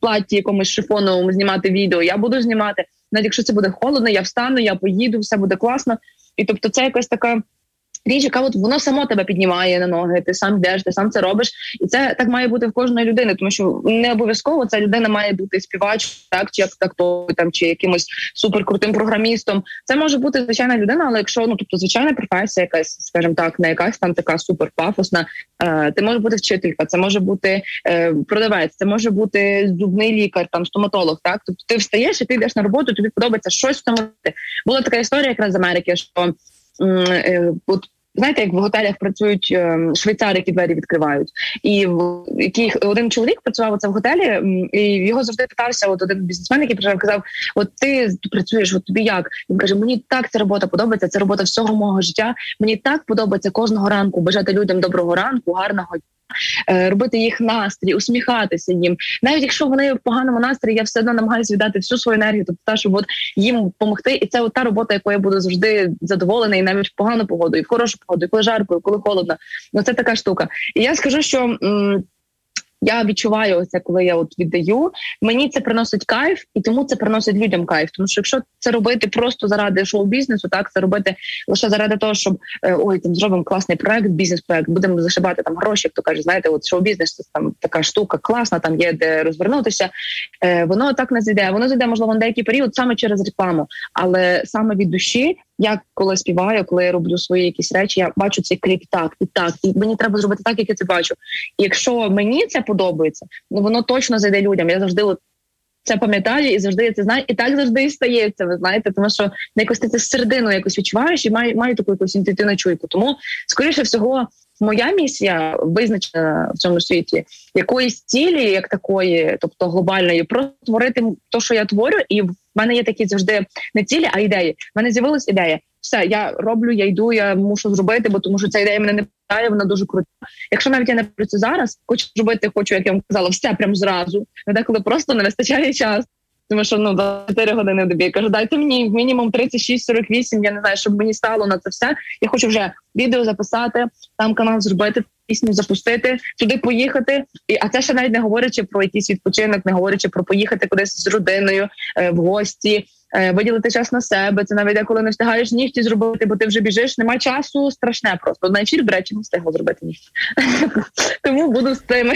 платі 0.02 0.36
якомусь 0.36 0.68
шифоновому 0.68 1.32
знімати 1.32 1.70
відео. 1.70 2.02
Я 2.02 2.18
буду 2.18 2.42
знімати. 2.42 2.86
Навіть 3.12 3.26
якщо 3.26 3.44
це 3.44 3.54
буде 3.54 3.70
холодно, 3.82 4.10
я 4.10 4.22
встану, 4.22 4.60
я 4.60 4.76
поїду, 4.76 5.20
все 5.20 5.38
буде 5.38 5.56
класно. 5.56 5.98
І 6.38 6.46
тобто, 6.46 6.70
це 6.70 6.84
якась 6.84 7.08
така 7.08 7.42
річ, 8.06 8.24
яка 8.24 8.42
от 8.42 8.56
воно 8.56 8.80
само 8.80 9.06
тебе 9.06 9.24
піднімає 9.24 9.80
на 9.80 9.88
ноги. 9.88 10.22
Ти 10.22 10.34
сам 10.34 10.58
йдеш, 10.58 10.84
ти 10.84 10.92
сам 10.92 11.12
це 11.12 11.22
робиш, 11.22 11.52
і 11.82 11.88
це 11.88 12.16
так 12.18 12.28
має 12.28 12.48
бути 12.48 12.68
в 12.68 12.72
кожної 12.72 13.06
людини, 13.06 13.36
тому 13.36 13.52
що 13.52 13.82
не 13.86 14.12
обов'язково 14.12 14.66
ця 14.66 14.80
людина 14.80 15.10
має 15.10 15.34
бути 15.34 15.62
співач, 15.62 16.28
так 16.32 16.52
чи 16.52 16.62
як 16.62 16.72
так 16.80 16.94
там, 17.36 17.52
чи 17.52 17.66
якимось 17.66 18.08
суперкрутим 18.36 18.94
програмістом. 18.94 19.64
Це 19.86 19.96
може 19.96 20.18
бути 20.18 20.44
звичайна 20.44 20.78
людина, 20.78 21.06
але 21.08 21.18
якщо 21.18 21.48
ну 21.48 21.56
тобто 21.56 21.78
звичайна 21.78 22.14
професія, 22.14 22.64
якась, 22.64 22.98
скажімо 23.00 23.34
так, 23.34 23.60
не 23.60 23.70
якась 23.70 23.98
там 23.98 24.14
така 24.14 24.38
суперпафосна, 24.38 25.26
е, 25.64 25.92
ти 25.92 26.02
може 26.02 26.20
бути 26.20 26.36
вчителька, 26.36 26.86
це 26.86 26.98
може 26.98 27.20
бути 27.20 27.62
е, 27.88 28.14
продавець, 28.28 28.76
це 28.76 28.86
може 28.86 29.10
бути 29.10 29.74
зубний 29.80 30.12
лікар, 30.12 30.48
там 30.52 30.66
стоматолог. 30.66 31.20
Так, 31.24 31.42
тобто 31.46 31.64
ти 31.68 31.78
встаєш 31.78 32.22
і 32.22 32.26
ти 32.26 32.34
йдеш 32.34 32.56
на 32.56 32.64
роботу, 32.64 32.94
тобі 32.94 33.10
подобається 33.10 33.50
щось 33.50 33.82
тому. 33.82 33.98
Була 34.66 34.82
така 34.82 34.98
історія, 34.98 35.30
якраз 35.30 35.54
з 35.54 35.56
Америки, 35.56 35.96
що 35.96 36.34
е, 36.82 37.54
от 37.68 37.86
Знаєте, 38.18 38.42
як 38.42 38.54
в 38.54 38.56
готелях 38.56 38.98
працюють 38.98 39.50
е, 39.52 39.80
швейцари, 39.96 40.36
які 40.36 40.52
двері 40.52 40.74
відкривають, 40.74 41.32
і 41.64 41.88
в 41.88 42.24
яких 42.38 42.78
один 42.82 43.12
чоловік 43.12 43.42
працював 43.42 43.78
це 43.78 43.88
в 43.88 43.92
готелі, 43.92 44.42
і 44.74 44.82
його 44.82 45.24
завжди 45.24 45.46
питався. 45.50 45.88
От 45.88 46.02
один 46.02 46.24
бізнесмен, 46.24 46.62
який 46.62 46.76
прийшов, 46.76 47.00
казав: 47.00 47.24
От 47.56 47.76
ти 47.76 48.10
працюєш, 48.32 48.74
от 48.74 48.86
тобі 48.86 49.04
як? 49.04 49.30
Він 49.50 49.58
каже: 49.58 49.76
Мені 49.76 50.06
так 50.08 50.32
ця 50.32 50.40
робота 50.40 50.68
подобається. 50.68 51.08
Це 51.08 51.20
робота 51.20 51.44
всього 51.44 51.76
мого 51.76 52.02
життя. 52.02 52.36
Мені 52.60 52.76
так 52.76 53.04
подобається 53.06 53.52
кожного 53.52 53.90
ранку 53.90 54.22
бажати 54.22 54.54
людям 54.54 54.80
доброго 54.80 55.16
ранку, 55.16 55.52
гарного 55.52 55.96
робити 56.68 57.18
їх 57.18 57.42
настрій, 57.42 57.94
усміхатися 57.94 58.74
їм, 58.74 58.98
навіть 59.24 59.42
якщо 59.42 59.68
вони 59.68 59.94
в 59.94 60.00
поганому 60.00 60.40
настрої, 60.40 60.78
я 60.78 60.84
все 60.84 61.00
одно 61.00 61.14
намагаюся 61.14 61.54
віддати 61.54 61.80
всю 61.80 61.98
свою 61.98 62.16
енергію, 62.16 62.44
тобто 62.48 62.62
та, 62.66 62.78
щоб 62.78 62.96
от 62.96 63.06
їм 63.36 63.64
допомогти, 63.64 64.16
і 64.16 64.28
це 64.28 64.42
от 64.42 64.54
та 64.54 64.64
робота, 64.64 64.94
якою 64.94 65.14
я 65.16 65.20
буду 65.20 65.40
завжди 65.40 65.92
задоволений, 66.02 66.62
навіть 66.62 66.90
в 66.90 66.96
погану 66.96 67.28
погоду, 67.28 67.58
і 67.58 67.62
в 67.62 67.68
хорошу 67.68 67.98
погоду, 68.08 68.26
і 68.26 68.30
коли 68.30 68.44
жарко, 68.44 68.78
і 68.78 68.82
коли 68.82 69.00
холодно. 69.00 69.36
Ну 69.74 69.84
це 69.84 69.94
така 69.94 70.16
штука. 70.16 70.48
І 70.76 70.82
я 70.82 70.96
скажу, 70.96 71.22
що. 71.22 71.58
М- 71.64 72.04
я 72.86 73.04
відчуваю 73.04 73.60
оце, 73.60 73.80
коли 73.80 74.06
я 74.06 74.16
от 74.16 74.40
віддаю. 74.40 74.92
Мені 75.22 75.50
це 75.50 75.60
приносить 75.60 76.06
кайф, 76.06 76.44
і 76.54 76.62
тому 76.62 76.84
це 76.84 76.96
приносить 76.96 77.36
людям 77.36 77.66
кайф. 77.66 77.90
Тому 77.94 78.08
що 78.08 78.20
якщо 78.20 78.40
це 78.60 78.72
робити 78.72 79.08
просто 79.08 79.48
заради 79.48 79.86
шоу-бізнесу, 79.86 80.48
так 80.50 80.72
це 80.72 80.80
робити 80.80 81.16
лише 81.48 81.70
заради 81.70 81.98
того, 81.98 82.14
щоб 82.14 82.40
е, 82.64 82.78
ой, 82.80 83.00
там 83.00 83.16
зробимо 83.16 83.44
класний 83.44 83.78
проект, 83.78 84.08
бізнес-проект, 84.08 84.70
будемо 84.70 85.02
зашибати 85.02 85.44
там 85.44 85.56
гроші. 85.56 85.90
Хто 85.90 86.02
каже, 86.02 86.22
знаєте, 86.22 86.50
от 86.50 86.66
шоу-бізнес 86.66 87.16
це 87.16 87.24
там 87.34 87.54
така 87.60 87.84
штука 87.84 88.18
класна, 88.18 88.60
там 88.60 88.80
є 88.80 88.94
де 88.94 89.24
розвернутися. 89.24 89.90
Е, 90.44 90.66
Воно 90.66 90.94
так 90.94 91.12
не 91.12 91.22
зайде. 91.22 91.50
Воно 91.52 91.68
зайде, 91.68 91.88
можливо, 91.88 92.14
на 92.14 92.20
деякий 92.20 92.44
період 92.44 92.76
саме 92.76 92.96
через 92.96 93.26
рекламу, 93.26 93.68
але 93.94 94.42
саме 94.46 94.76
від 94.76 94.90
душі. 94.90 95.38
Я 95.60 95.82
коли 95.94 96.18
співаю, 96.18 96.66
коли 96.66 96.86
я 96.86 96.92
роблю 96.92 97.18
свої 97.18 97.46
якісь 97.46 97.72
речі, 97.72 98.00
я 98.00 98.12
бачу 98.16 98.42
цей 98.42 98.58
кліп 98.58 98.84
так 98.90 99.16
і 99.22 99.26
так, 99.26 99.54
і 99.64 99.74
мені 99.80 99.96
треба 99.96 100.20
зробити 100.20 100.44
так, 100.44 100.60
як 100.60 100.70
я 100.70 100.76
це 100.76 100.86
бачу. 100.86 101.16
І 101.58 101.64
якщо 101.64 102.10
мені 102.10 102.46
це 102.48 102.62
подобається, 102.62 103.26
ну 103.52 103.62
воно 103.62 103.82
точно 103.82 104.20
зайде 104.20 104.42
людям. 104.42 104.70
Я 104.70 104.80
завжди 104.80 105.04
от 105.04 105.20
це 105.84 105.98
пам'ятаю 105.98 106.54
і 106.54 106.60
завжди 106.60 106.84
я 106.86 106.94
це 106.94 107.04
знаю, 107.04 107.24
і 107.28 107.34
так 107.34 107.56
завжди 107.56 107.84
і 107.84 107.90
стається. 107.90 108.46
Ви 108.46 108.58
знаєте, 108.58 108.92
тому 108.92 109.10
що 109.10 109.32
якось 109.56 109.80
ти 109.80 109.88
це 109.88 110.00
середину 110.00 110.52
якось 110.52 110.78
відчуваєш 110.78 111.26
і 111.26 111.30
маю, 111.30 111.56
маю 111.56 111.76
таку 111.76 111.92
якусь 111.92 112.16
інтуїтивну 112.16 112.56
чуйку. 112.56 112.88
Тому 112.88 113.16
скоріше 113.48 113.82
всього. 113.82 114.28
Моя 114.60 114.92
місія 114.92 115.58
визначена 115.60 116.52
в 116.56 116.58
цьому 116.58 116.82
світі 116.82 117.26
якоїсь 117.56 118.02
цілі, 118.02 118.52
як 118.52 118.68
такої, 118.68 119.38
тобто 119.42 119.70
глобальної, 119.70 120.24
просто 120.24 120.52
творити 120.66 121.04
те, 121.30 121.40
що 121.40 121.54
я 121.54 121.66
творю, 121.66 121.98
і 122.10 122.24
в 122.56 122.60
мене 122.60 122.76
є 122.76 122.84
такі 122.84 123.06
завжди 123.06 123.46
не 123.74 123.84
цілі, 123.84 124.10
а 124.14 124.20
ідеї. 124.20 124.52
В 124.52 124.56
мене 124.76 124.92
з'явилась 124.92 125.28
ідея. 125.28 125.60
Все, 125.82 126.06
я 126.06 126.32
роблю, 126.32 126.72
я 126.72 126.86
йду, 126.86 127.14
я 127.14 127.36
мушу 127.36 127.76
зробити, 127.76 128.10
бо 128.10 128.20
тому 128.20 128.40
що 128.40 128.48
ця 128.48 128.60
ідея 128.60 128.80
мене 128.80 128.94
не 128.94 129.06
питає, 129.28 129.50
вона 129.50 129.66
дуже 129.66 129.86
крута. 129.86 130.08
Якщо 130.52 130.70
навіть 130.70 130.90
я 130.90 130.96
не 130.96 131.04
працюю 131.04 131.40
зараз, 131.40 131.80
хочу 131.86 132.08
зробити, 132.16 132.52
хочу, 132.56 132.76
як 132.76 132.86
я 132.86 132.92
вам 132.92 133.02
казала, 133.10 133.30
все 133.30 133.54
прямо 133.54 133.76
зразу. 133.76 134.28
Деколи 134.48 134.80
просто 134.80 135.14
не 135.14 135.24
вистачає 135.24 135.74
часу. 135.74 136.08
Тому 136.50 136.64
що 136.64 136.78
ну 136.78 136.94
24 136.94 137.54
години 137.54 137.86
в 137.86 137.88
добі. 137.88 138.10
Кажу, 138.10 138.30
дайте 138.30 138.58
мені 138.58 138.90
мінімум 138.90 139.32
36-48, 139.32 140.44
Я 140.44 140.52
не 140.52 140.60
знаю, 140.60 140.78
щоб 140.78 140.96
мені 140.96 141.14
стало 141.14 141.48
на 141.48 141.58
це 141.58 141.70
все. 141.70 141.96
Я 142.22 142.30
хочу 142.30 142.48
вже 142.48 142.72
відео 142.96 143.26
записати, 143.26 143.86
там 144.18 144.34
канал 144.34 144.62
зробити, 144.62 145.04
пісню 145.28 145.54
запустити, 145.54 146.18
туди 146.40 146.58
поїхати. 146.58 147.24
І 147.48 147.58
а 147.62 147.70
це 147.70 147.82
ще 147.82 147.94
навіть 147.94 148.12
не 148.12 148.20
говорячи 148.20 148.64
про 148.64 148.84
якийсь 148.84 149.10
відпочинок, 149.10 149.66
не 149.66 149.72
говорячи 149.72 150.10
про 150.10 150.24
поїхати 150.24 150.68
кудись 150.68 151.04
з 151.04 151.08
родиною 151.08 151.68
е, 151.98 152.12
в 152.12 152.16
гості. 152.16 152.86
е, 153.16 153.32
Виділити 153.32 153.72
час 153.72 153.92
на 153.92 154.02
себе, 154.02 154.44
це 154.44 154.56
навіть 154.56 154.84
коли 154.84 155.02
не 155.02 155.10
встигаєш 155.10 155.52
нігті 155.52 155.84
зробити, 155.84 156.26
бо 156.26 156.36
ти 156.36 156.48
вже 156.48 156.60
біжиш, 156.60 156.98
немає 156.98 157.20
часу, 157.20 157.72
страшне 157.72 158.20
просто. 158.22 158.50
На 158.50 158.62
ефір, 158.62 158.84
до 158.84 158.94
речі, 158.94 159.16
не 159.16 159.22
встигла 159.22 159.52
зробити 159.52 159.86
нігті. 159.86 160.10
Тому 161.24 161.52
буду 161.52 161.76
з 161.76 161.80
тими. 161.80 162.14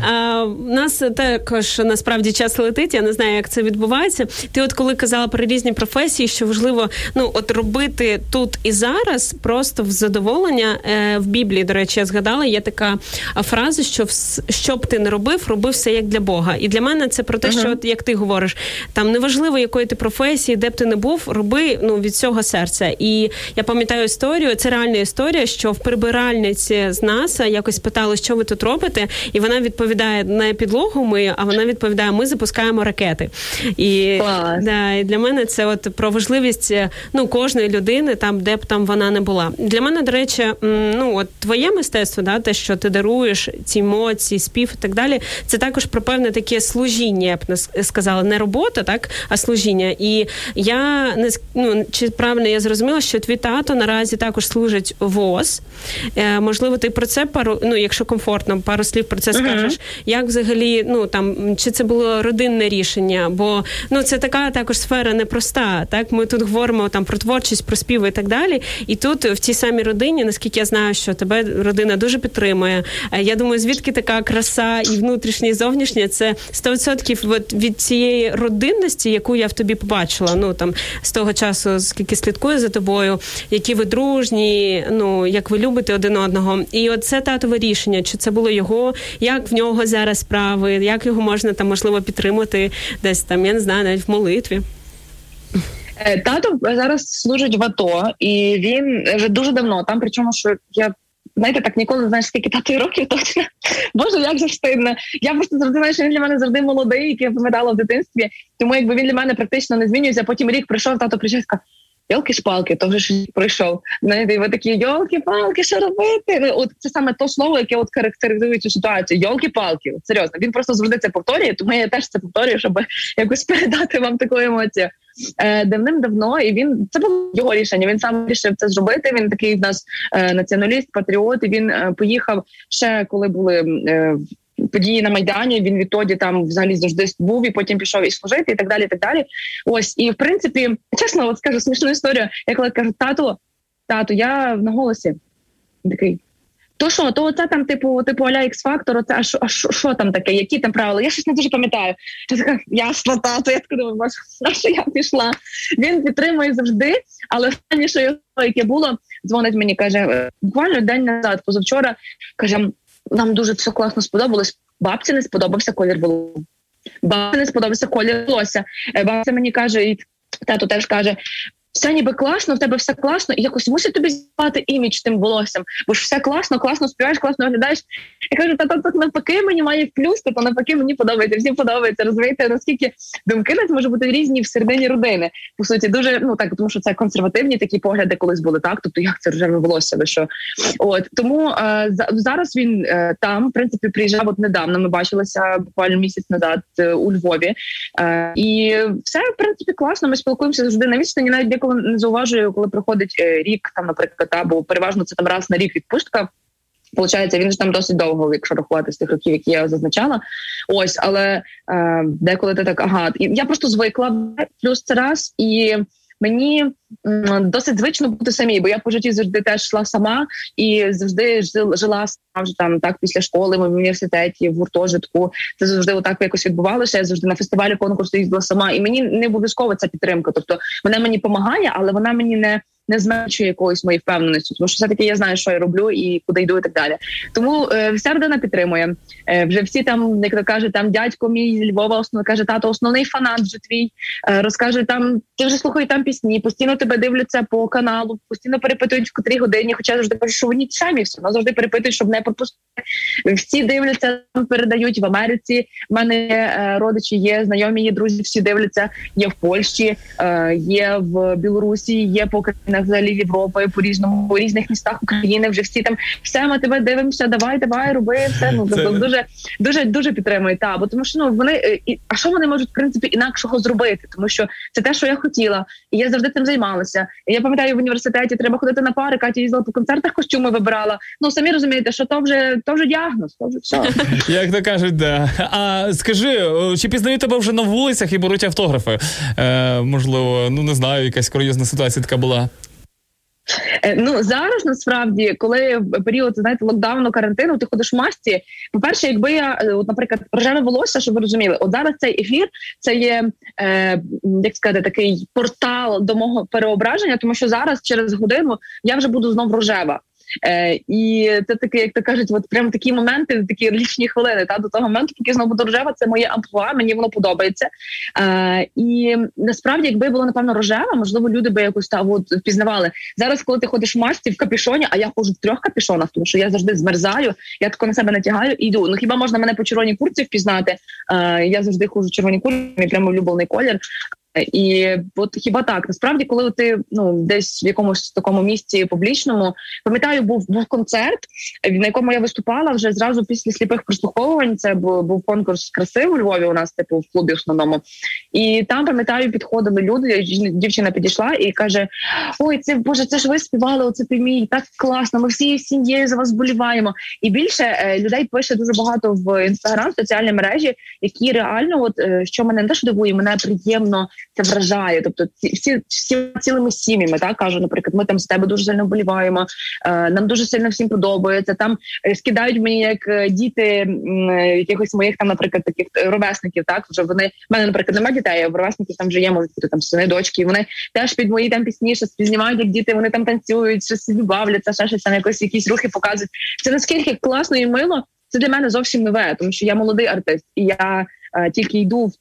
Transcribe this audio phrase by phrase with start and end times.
[0.00, 2.94] А, у нас також насправді час летить.
[2.94, 4.26] Я не знаю, як це відбувається.
[4.52, 9.34] Ти, от коли казала про різні професії, що важливо ну от робити тут і зараз,
[9.42, 11.64] просто в задоволення е, в Біблії.
[11.64, 12.98] До речі, я згадала, є така
[13.42, 14.06] фраза, що
[14.48, 16.56] що б ти не робив, роби все як для Бога.
[16.58, 18.56] І для мене це про те, що от як ти говориш,
[18.92, 22.94] там неважливо, якої ти професії, де б ти не був, роби ну від цього серця.
[22.98, 24.54] І я пам'ятаю історію.
[24.54, 29.40] Це реальна історія, що в прибиральниці з НАСА якось питали, що ви тут робите, і
[29.40, 33.30] вона відповідає не підлогу ми, а вона відповідає: ми запускаємо ракети.
[33.76, 34.64] І, Клас.
[34.64, 38.66] да, і для мене це от про важливість е, ну кожної людини, там де б
[38.66, 39.52] там вона не була.
[39.58, 44.38] Для мене, до речі, ну от твоє мистецтво, да, те, що ти даруєш, ці емоції,
[44.38, 45.20] спів і так далі.
[45.46, 49.94] Це також про певне таке служіння, я б не сказала, не робота, так, а служіння.
[49.98, 55.60] І я не ну, чи правильно я зрозуміла, що твій тато наразі також служить ВОЗ.
[56.16, 59.80] Е, можливо, ти про це пару, ну якщо комфортно, пару слів про це скажеш.
[60.06, 63.30] Як взагалі, ну там чи це було родинне рішення?
[63.30, 65.86] Бо ну це така також сфера непроста.
[65.90, 68.62] Так, ми тут говоримо там про творчість, про співи і так далі.
[68.86, 72.84] І тут в цій самій родині, наскільки я знаю, що тебе родина дуже підтримує.
[73.12, 78.30] Е, Я думаю, звідки така краса і внутрішня, і зовнішня, це 100% от від цієї
[78.30, 80.34] родинності, яку я в тобі побачила.
[80.34, 85.58] Ну там з того часу, скільки слідкую за тобою, які ви дружні, ну як ви
[85.58, 86.60] любите один одного.
[86.72, 88.94] І от це татове рішення, чи це було його,
[89.34, 92.70] як в нього зараз справи, як його можна там можливо підтримати
[93.02, 94.60] десь там, я не знаю, навіть в молитві.
[95.96, 100.00] Е, Тато зараз служить в АТО, і він вже дуже давно там.
[100.00, 100.94] Причому, що я
[101.36, 103.42] знаєте, так ніколи не знаєш, скільки тато років точно.
[103.94, 104.94] Боже, як же встидно.
[105.22, 108.28] Я просто завжди знаю, що він для мене завжди молодий, який я пам'ятала в дитинстві.
[108.58, 110.24] Тому якби він для мене практично не змінюється.
[110.24, 111.64] Потім рік прийшов, тато прийшов і сказав,
[112.08, 113.80] Йолки-шпалки, то вже ж пройшов.
[114.02, 116.40] Знаєте, і ви такі йолки-палки, що робити?
[116.40, 119.20] Ну, от це саме то слово, яке от характеризує цю ситуацію.
[119.20, 120.38] Йолки-палки, серйозно.
[120.40, 122.80] Він просто завжди це повторює, тому я теж це повторюю, щоб
[123.18, 124.88] якось передати вам таку емоцію.
[125.38, 127.86] Е, давним-давно, і він це було його рішення.
[127.86, 129.12] Він сам вирішив це зробити.
[129.14, 131.38] Він такий в нас е, націоналіст, патріот.
[131.42, 133.54] І він е, поїхав ще коли були.
[133.88, 134.16] Е,
[134.74, 138.54] Події на майдані він відтоді там взагалі завжди був і потім пішов і служити, і
[138.54, 138.84] так далі.
[138.84, 139.24] і так далі.
[139.66, 142.28] Ось і в принципі, чесно, от скажу смішну історію.
[142.48, 143.36] Я коли кажу, тату,
[143.86, 145.14] тату, я на голосі
[145.90, 146.20] такий.
[146.76, 149.70] То що, то це там, типу, типу Аля X Factor, оце, а що, а що,
[149.70, 150.32] що там таке?
[150.32, 151.02] Які там правила?
[151.02, 151.94] Я щось не дуже пам'ятаю.
[152.30, 155.32] Я така, ясно, тато, я така думаю, боже, на що я пішла?
[155.78, 156.94] Він підтримує завжди,
[157.30, 161.96] але останнє, що його, яке було, дзвонить мені, каже, «Е, буквально день назад, позавчора,
[162.36, 162.68] каже,
[163.10, 164.58] нам дуже все класно сподобалось.
[164.80, 166.44] Бабці не сподобався колір волосся.
[167.02, 168.64] Бабці не сподобався колір волосся.
[169.04, 169.98] Бабця мені каже, і
[170.46, 171.16] тато теж каже.
[171.74, 175.64] Все ніби класно, в тебе все класно, і якось мусить тобі збивати імідж тим волоссям,
[175.88, 177.78] бо ж все класно, класно співаєш, класно виглядаєш.
[178.30, 182.04] Я кажу, та так навпаки мені має плюс, то навпаки мені подобається, всім подобається.
[182.04, 182.92] Розумієте, наскільки
[183.26, 185.30] думки нас можуть бути різні всередині родини.
[185.58, 188.80] По суті, дуже ну так, тому що це консервативні такі погляди колись були так.
[188.82, 190.28] Тобто, як це рожеве волосся, ви що?
[190.78, 194.78] От тому е, зараз він е, там, в принципі, приїжджав от недавно.
[194.78, 197.54] Ми бачилися буквально місяць назад е, у Львові.
[198.00, 200.08] Е, і все в принципі класно.
[200.08, 201.30] Ми спілкуємося завжди на відстані.
[201.30, 205.50] Навіть деколи не зауважую, коли приходить е, рік, там, наприклад, або переважно це там раз
[205.50, 206.28] на рік відпустка.
[206.96, 210.20] Получається, він ж там досить довго, якщо рахувати з тих років, які я зазначала.
[210.68, 211.42] Ось, але
[211.72, 215.76] е, деколи ти так, ага, я просто звикла плюс це раз і.
[216.24, 216.64] Мені
[217.40, 220.26] досить звично бути самій, бо я по житті завжди теж йшла сама
[220.56, 225.32] і завжди жила сама вже там так після школи, в університеті, в гуртожитку.
[225.58, 226.98] Це завжди отак якось відбувалося.
[226.98, 230.32] Я завжди на фестивалі конкурсу їздила сама, і мені не обов'язково ця підтримка.
[230.34, 232.60] Тобто вона мені допомагає, але вона мені не.
[232.88, 236.22] Не зменшує якоїсь моєї впевненості, тому що все таки я знаю, що я роблю і
[236.26, 236.96] куди йду, і так далі.
[237.32, 238.96] Тому е, вся родина підтримує.
[239.26, 242.68] Е, вже всі там, як то каже, там дядько мій зі Львова основ каже, тато,
[242.68, 243.92] основний фанат вже твій.
[244.28, 249.08] Е, розкаже там, ти вже слухай там пісні, постійно тебе дивляться по каналу, постійно перепитують
[249.08, 249.74] в котрій годині.
[249.74, 252.62] Хоча завжди кажу, що вони самі все одно завжди перепитують, щоб не пропустити.
[253.34, 255.68] Всі дивляться, там передають в Америці.
[255.90, 258.90] В мене е, родичі є, знайомі є, друзі, всі дивляться.
[259.16, 262.44] Є в Польщі, е, є в Білорусі, є по
[262.74, 265.48] країнах взагалі Європи, по різному по різних містах України.
[265.48, 267.26] Вже всі там все ми тебе дивимося.
[267.26, 268.52] Давай, давай, роби все.
[268.52, 269.24] Ну тобто Це- дуже
[269.60, 270.58] дуже дуже підтримують.
[270.58, 273.58] Та бо тому, що ну вони е, і а що вони можуть в принципі інакшого
[273.58, 274.08] зробити?
[274.14, 277.06] Тому що це те, що я хотіла, і я завжди цим займалася.
[277.26, 279.18] І я пам'ятаю в університеті треба ходити на пари.
[279.18, 280.98] Катя їздила по концертах, костюми вибирала.
[281.20, 283.82] Ну самі розумієте, що то вже то вже діагноз, то вже все.
[284.32, 285.30] Як то кажуть, да.
[285.50, 288.98] А скажи, чи пізнають тебе вже на вулицях і беруть автографи?
[289.38, 292.48] Е, можливо, ну не знаю, якась курйозна ситуація така була.
[293.82, 298.40] Е, Ну зараз насправді, коли в період знаєте локдауну карантину, ти ходиш в масці.
[298.72, 302.20] По перше, якби я е, от, наприклад, рожеве волосся, щоб ви розуміли, от зараз цей
[302.20, 302.48] ефір
[302.80, 303.30] це є
[303.60, 304.02] е,
[304.44, 309.32] як сказати, такий портал до мого переображення, тому що зараз через годину я вже буду
[309.32, 310.00] знов рожева.
[310.46, 314.46] Е, і це таке, як то кажуть, от прям такі моменти, такі лічні хвилини.
[314.46, 317.68] Та до того моменту, поки знову рожева, це моє амплуа, мені воно подобається.
[318.20, 322.90] Е, і насправді, якби було напевно рожева, можливо, люди би якось та от впізнавали.
[323.16, 326.26] Зараз, коли ти ходиш в масці в капішоні, а я ходжу в трьох капішонах, тому
[326.26, 328.88] що я завжди змерзаю, я тако на себе натягаю і йду.
[328.88, 330.76] Ну хіба можна мене по червоній курці впізнати?
[331.12, 333.78] Е, я завжди ходжу в червоній курці, мій прямо улюблений колір.
[334.52, 339.54] І от хіба так насправді, коли ти ну десь в якомусь такому місці публічному,
[339.84, 341.18] пам'ятаю, був був концерт,
[341.70, 344.58] на якому я виступала вже зразу після сліпих прослуховувань.
[344.58, 346.44] Це був, був конкурс краси у Львові.
[346.44, 347.80] У нас типу в клубі основному,
[348.32, 350.24] і там пам'ятаю, підходили люди.
[350.52, 351.88] Дівчина підійшла і каже:
[352.38, 353.84] Ой, це боже, це ж ви співали.
[353.84, 355.20] Оце ти мій так класно.
[355.20, 356.94] Ми всією сім'єю за вас боліваємо.
[357.22, 362.22] І більше е, людей пише дуже багато в інстаграм, соціальні мережі, які реально, от е,
[362.26, 365.02] що мене не те, дивує, мене приємно це вражає.
[365.02, 368.84] Тобто, ці всі, всі цілими сім'ями, так кажу, наприклад, ми там з тебе дуже сильно
[368.84, 369.46] вболіваємо.
[369.86, 371.54] Е, нам дуже сильно всім подобається.
[371.54, 376.64] Там е, скидають мені як е, діти е, якихось моїх там, наприклад, таких е, ровесників.
[376.66, 379.68] Так вже вони в мене, наприклад, немає дітей, а в ровесників там вже є бути
[379.70, 380.42] там сини, дочки.
[380.42, 382.94] І вони теж під мої там пісні щось знімають, як діти.
[382.94, 386.30] Вони там танцюють, щось собі бавляться, ще щось там якось якісь рухи показують.
[386.64, 388.04] Це наскільки класно і мило.
[388.28, 391.06] Це для мене зовсім нове, тому що я молодий артист, і я
[391.52, 392.12] тільки йду в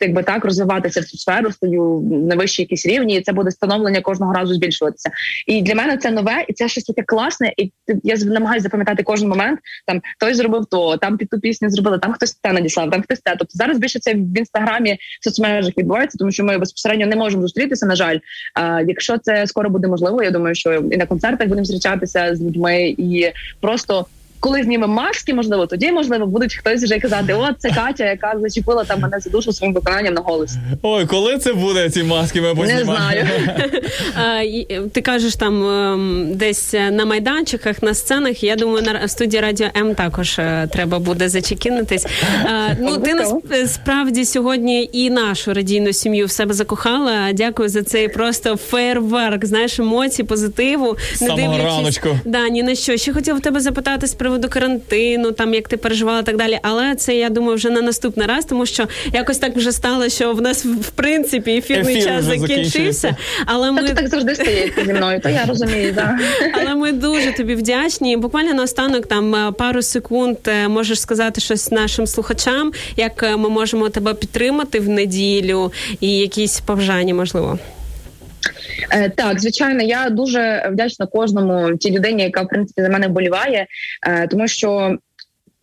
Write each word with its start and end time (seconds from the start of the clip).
якби 0.00 0.22
так 0.22 0.44
розвиватися 0.44 1.00
в 1.00 1.04
цю 1.04 1.18
сферу, 1.18 1.52
стою 1.52 2.00
на 2.10 2.36
вищі 2.36 2.62
якісь 2.62 2.86
рівні, 2.86 3.16
і 3.16 3.20
це 3.20 3.32
буде 3.32 3.50
становлення 3.50 4.00
кожного 4.00 4.32
разу 4.32 4.54
збільшуватися. 4.54 5.10
І 5.46 5.62
для 5.62 5.74
мене 5.74 5.96
це 5.96 6.10
нове, 6.10 6.44
і 6.48 6.52
це 6.52 6.68
щось 6.68 6.84
таке 6.84 7.02
класне. 7.02 7.52
І 7.56 7.72
я 8.02 8.16
намагаюся 8.16 8.62
запам'ятати 8.62 9.02
кожен 9.02 9.28
момент. 9.28 9.60
Там 9.86 10.00
хтось 10.18 10.36
зробив 10.36 10.66
то, 10.70 10.96
там 10.96 11.16
під 11.16 11.28
ту 11.28 11.40
пісню 11.40 11.70
зробили, 11.70 11.98
там 11.98 12.12
хтось 12.12 12.34
те 12.34 12.52
надіслав, 12.52 12.90
там 12.90 13.02
хтось 13.02 13.20
те. 13.20 13.36
Тобто 13.38 13.52
зараз 13.54 13.78
більше 13.78 13.98
це 13.98 14.14
в 14.14 14.38
інстаграмі 14.38 14.98
в 15.20 15.24
соцмережах 15.24 15.78
відбувається, 15.78 16.18
тому 16.18 16.30
що 16.30 16.44
ми 16.44 16.58
безпосередньо 16.58 17.06
не 17.06 17.16
можемо 17.16 17.42
зустрітися. 17.42 17.86
На 17.86 17.96
жаль, 17.96 18.18
а, 18.54 18.80
якщо 18.80 19.18
це 19.18 19.46
скоро 19.46 19.70
буде 19.70 19.88
можливо, 19.88 20.22
я 20.22 20.30
думаю, 20.30 20.54
що 20.54 20.72
і 20.72 20.96
на 20.96 21.06
концертах 21.06 21.48
будемо 21.48 21.64
зустрічатися 21.64 22.36
з 22.36 22.42
людьми 22.42 22.94
і 22.98 23.32
просто. 23.60 24.06
Коли 24.42 24.62
знімемо 24.62 24.94
маски, 24.94 25.34
можливо, 25.34 25.66
тоді 25.66 25.92
можливо 25.92 26.26
будуть 26.26 26.54
хтось 26.54 26.82
вже 26.82 26.98
казати: 26.98 27.34
о, 27.34 27.48
це 27.58 27.70
Катя, 27.70 28.04
яка 28.04 28.34
зачепила 28.40 28.84
там 28.84 29.00
мене 29.00 29.20
за 29.20 29.30
душу 29.30 29.52
своїм 29.52 29.74
виконанням 29.74 30.14
на 30.14 30.20
голос. 30.20 30.50
Ой, 30.82 31.06
коли 31.06 31.38
це 31.38 31.52
буде 31.52 31.90
ці 31.90 32.02
маски? 32.02 32.40
Ми 32.40 32.66
Не 32.66 32.84
знаю. 32.84 33.26
А, 34.14 34.40
і, 34.40 34.66
е, 34.70 34.82
ти 34.92 35.00
кажеш 35.00 35.36
там 35.36 35.68
ем, 35.68 36.28
десь 36.34 36.74
е, 36.74 36.90
на 36.90 37.04
майданчиках, 37.04 37.82
на 37.82 37.94
сценах. 37.94 38.42
Я 38.44 38.56
думаю, 38.56 38.82
на 38.82 39.08
студії 39.08 39.42
Радіо 39.42 39.66
М 39.76 39.94
також 39.94 40.38
е, 40.38 40.68
треба 40.72 40.98
буде 40.98 41.28
зачекінитись. 41.28 42.06
Ну 42.78 42.96
ти 42.96 43.14
насправді 43.50 44.24
сьогодні 44.24 44.90
і 44.92 45.10
нашу 45.10 45.54
радійну 45.54 45.92
сім'ю 45.92 46.26
в 46.26 46.30
себе 46.30 46.54
закохала. 46.54 47.32
Дякую 47.32 47.68
за 47.68 47.82
цей 47.82 48.08
просто 48.08 48.56
фейерверк, 48.56 49.44
знаєш, 49.44 49.78
емоцій, 49.78 50.24
позитиву. 50.24 50.96
самого 51.14 51.58
раночку. 51.58 52.08
Да, 52.24 52.48
ні 52.48 52.62
на 52.62 52.74
що. 52.74 52.96
Ще 52.96 53.12
хотіла 53.12 53.38
в 53.38 53.40
тебе 53.40 53.60
запитати 53.60 54.06
з 54.06 54.14
приводу 54.14 54.31
карантину, 54.38 55.32
там 55.32 55.54
як 55.54 55.68
ти 55.68 55.76
переживала 55.76 56.20
і 56.20 56.22
так 56.22 56.36
далі. 56.36 56.58
Але 56.62 56.94
це 56.94 57.16
я 57.16 57.30
думаю 57.30 57.56
вже 57.56 57.70
на 57.70 57.82
наступний 57.82 58.26
раз, 58.26 58.44
тому 58.44 58.66
що 58.66 58.88
якось 59.12 59.38
так 59.38 59.56
вже 59.56 59.72
стало, 59.72 60.08
що 60.08 60.32
в 60.32 60.40
нас 60.40 60.64
в 60.64 60.90
принципі 60.90 61.56
ефірний 61.56 61.96
Ефір 61.96 62.04
час 62.04 62.24
вже 62.24 62.38
закінчився. 62.38 63.16
Але 63.46 63.70
ми 63.70 63.88
так 63.88 64.08
завжди 64.08 64.34
стається 64.34 64.84
зі 64.84 64.92
мною, 64.92 65.20
то 65.20 65.28
я 65.28 65.44
розумію, 65.44 65.94
так. 65.94 66.20
але 66.60 66.74
ми 66.74 66.92
дуже 66.92 67.32
тобі 67.32 67.54
вдячні. 67.54 68.16
Буквально 68.16 68.54
наостанок 68.54 69.06
там 69.06 69.34
е, 69.34 69.52
пару 69.52 69.82
секунд 69.82 70.36
е, 70.46 70.68
можеш 70.68 71.00
сказати 71.00 71.40
щось 71.40 71.70
нашим 71.70 72.06
слухачам, 72.06 72.72
як 72.96 73.22
е, 73.22 73.36
ми 73.36 73.48
можемо 73.48 73.88
тебе 73.88 74.14
підтримати 74.14 74.80
в 74.80 74.88
неділю, 74.88 75.72
і 76.00 76.18
якісь 76.18 76.60
побажання, 76.60 77.14
можливо. 77.14 77.58
Е, 78.90 79.10
Так, 79.10 79.40
звичайно, 79.40 79.82
я 79.82 80.10
дуже 80.10 80.68
вдячна 80.72 81.06
кожному 81.06 81.76
тій 81.76 81.90
людині, 81.90 82.22
яка 82.22 82.42
в 82.42 82.48
принципі 82.48 82.82
за 82.82 82.88
мене 82.88 83.08
вболіває, 83.08 83.66
е, 84.06 84.26
тому 84.26 84.48
що. 84.48 84.96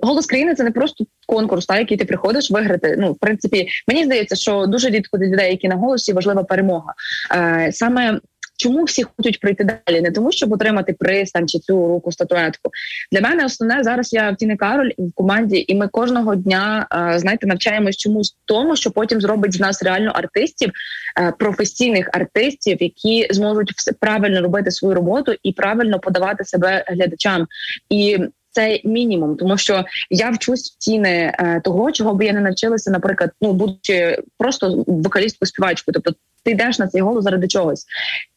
Голос 0.01 0.25
країни 0.25 0.55
це 0.55 0.63
не 0.63 0.71
просто 0.71 1.05
конкурс, 1.27 1.65
та 1.65 1.79
який 1.79 1.97
ти 1.97 2.05
приходиш 2.05 2.51
виграти. 2.51 2.95
Ну, 2.99 3.11
в 3.11 3.19
принципі, 3.19 3.67
мені 3.87 4.05
здається, 4.05 4.35
що 4.35 4.65
дуже 4.65 4.89
рідко 4.89 5.17
для 5.17 5.27
людей, 5.27 5.51
які 5.51 5.67
на 5.67 5.75
голосі 5.75 6.13
важлива 6.13 6.43
перемога. 6.43 6.93
Е, 7.35 7.71
саме 7.71 8.19
чому 8.59 8.83
всі 8.83 9.03
хочуть 9.03 9.39
прийти 9.39 9.63
далі? 9.63 10.01
Не 10.01 10.11
тому, 10.11 10.31
щоб 10.31 10.51
отримати 10.51 10.93
приз 10.93 11.31
там 11.31 11.47
чи 11.47 11.59
цю 11.59 11.87
руку 11.87 12.11
статуетку. 12.11 12.71
Для 13.11 13.21
мене 13.21 13.45
основне 13.45 13.83
зараз 13.83 14.13
я 14.13 14.31
в 14.31 14.35
Тіни 14.35 14.55
Кароль 14.55 14.91
в 14.97 15.11
команді, 15.13 15.65
і 15.67 15.75
ми 15.75 15.87
кожного 15.87 16.35
дня 16.35 16.87
е, 16.91 17.19
знаєте 17.19 17.47
навчаємось 17.47 17.97
чомусь 17.97 18.35
тому, 18.45 18.75
що 18.75 18.91
потім 18.91 19.21
зробить 19.21 19.53
з 19.53 19.59
нас 19.59 19.83
реально 19.83 20.11
артистів, 20.11 20.71
е, 21.19 21.33
професійних 21.39 22.09
артистів, 22.13 22.77
які 22.79 23.27
зможуть 23.29 23.71
все 23.71 23.91
правильно 23.99 24.41
робити 24.41 24.71
свою 24.71 24.95
роботу 24.95 25.33
і 25.43 25.53
правильно 25.53 25.99
подавати 25.99 26.43
себе 26.43 26.83
глядачам. 26.87 27.47
І 27.89 28.17
це 28.51 28.79
мінімум, 28.83 29.35
тому 29.35 29.57
що 29.57 29.85
я 30.09 30.29
вчусь 30.29 30.71
в 30.71 30.77
ціни 30.77 31.33
е, 31.39 31.61
того, 31.63 31.91
чого 31.91 32.13
би 32.13 32.25
я 32.25 32.33
не 32.33 32.41
навчилася, 32.41 32.91
наприклад, 32.91 33.31
ну 33.41 33.53
будучи 33.53 34.17
просто 34.37 34.83
вокалісткою 34.87 35.47
співачкою. 35.47 35.93
Тобто 35.93 36.13
ти 36.43 36.51
йдеш 36.51 36.79
на 36.79 36.87
цей 36.87 37.01
голос 37.01 37.23
заради 37.23 37.47
чогось. 37.47 37.85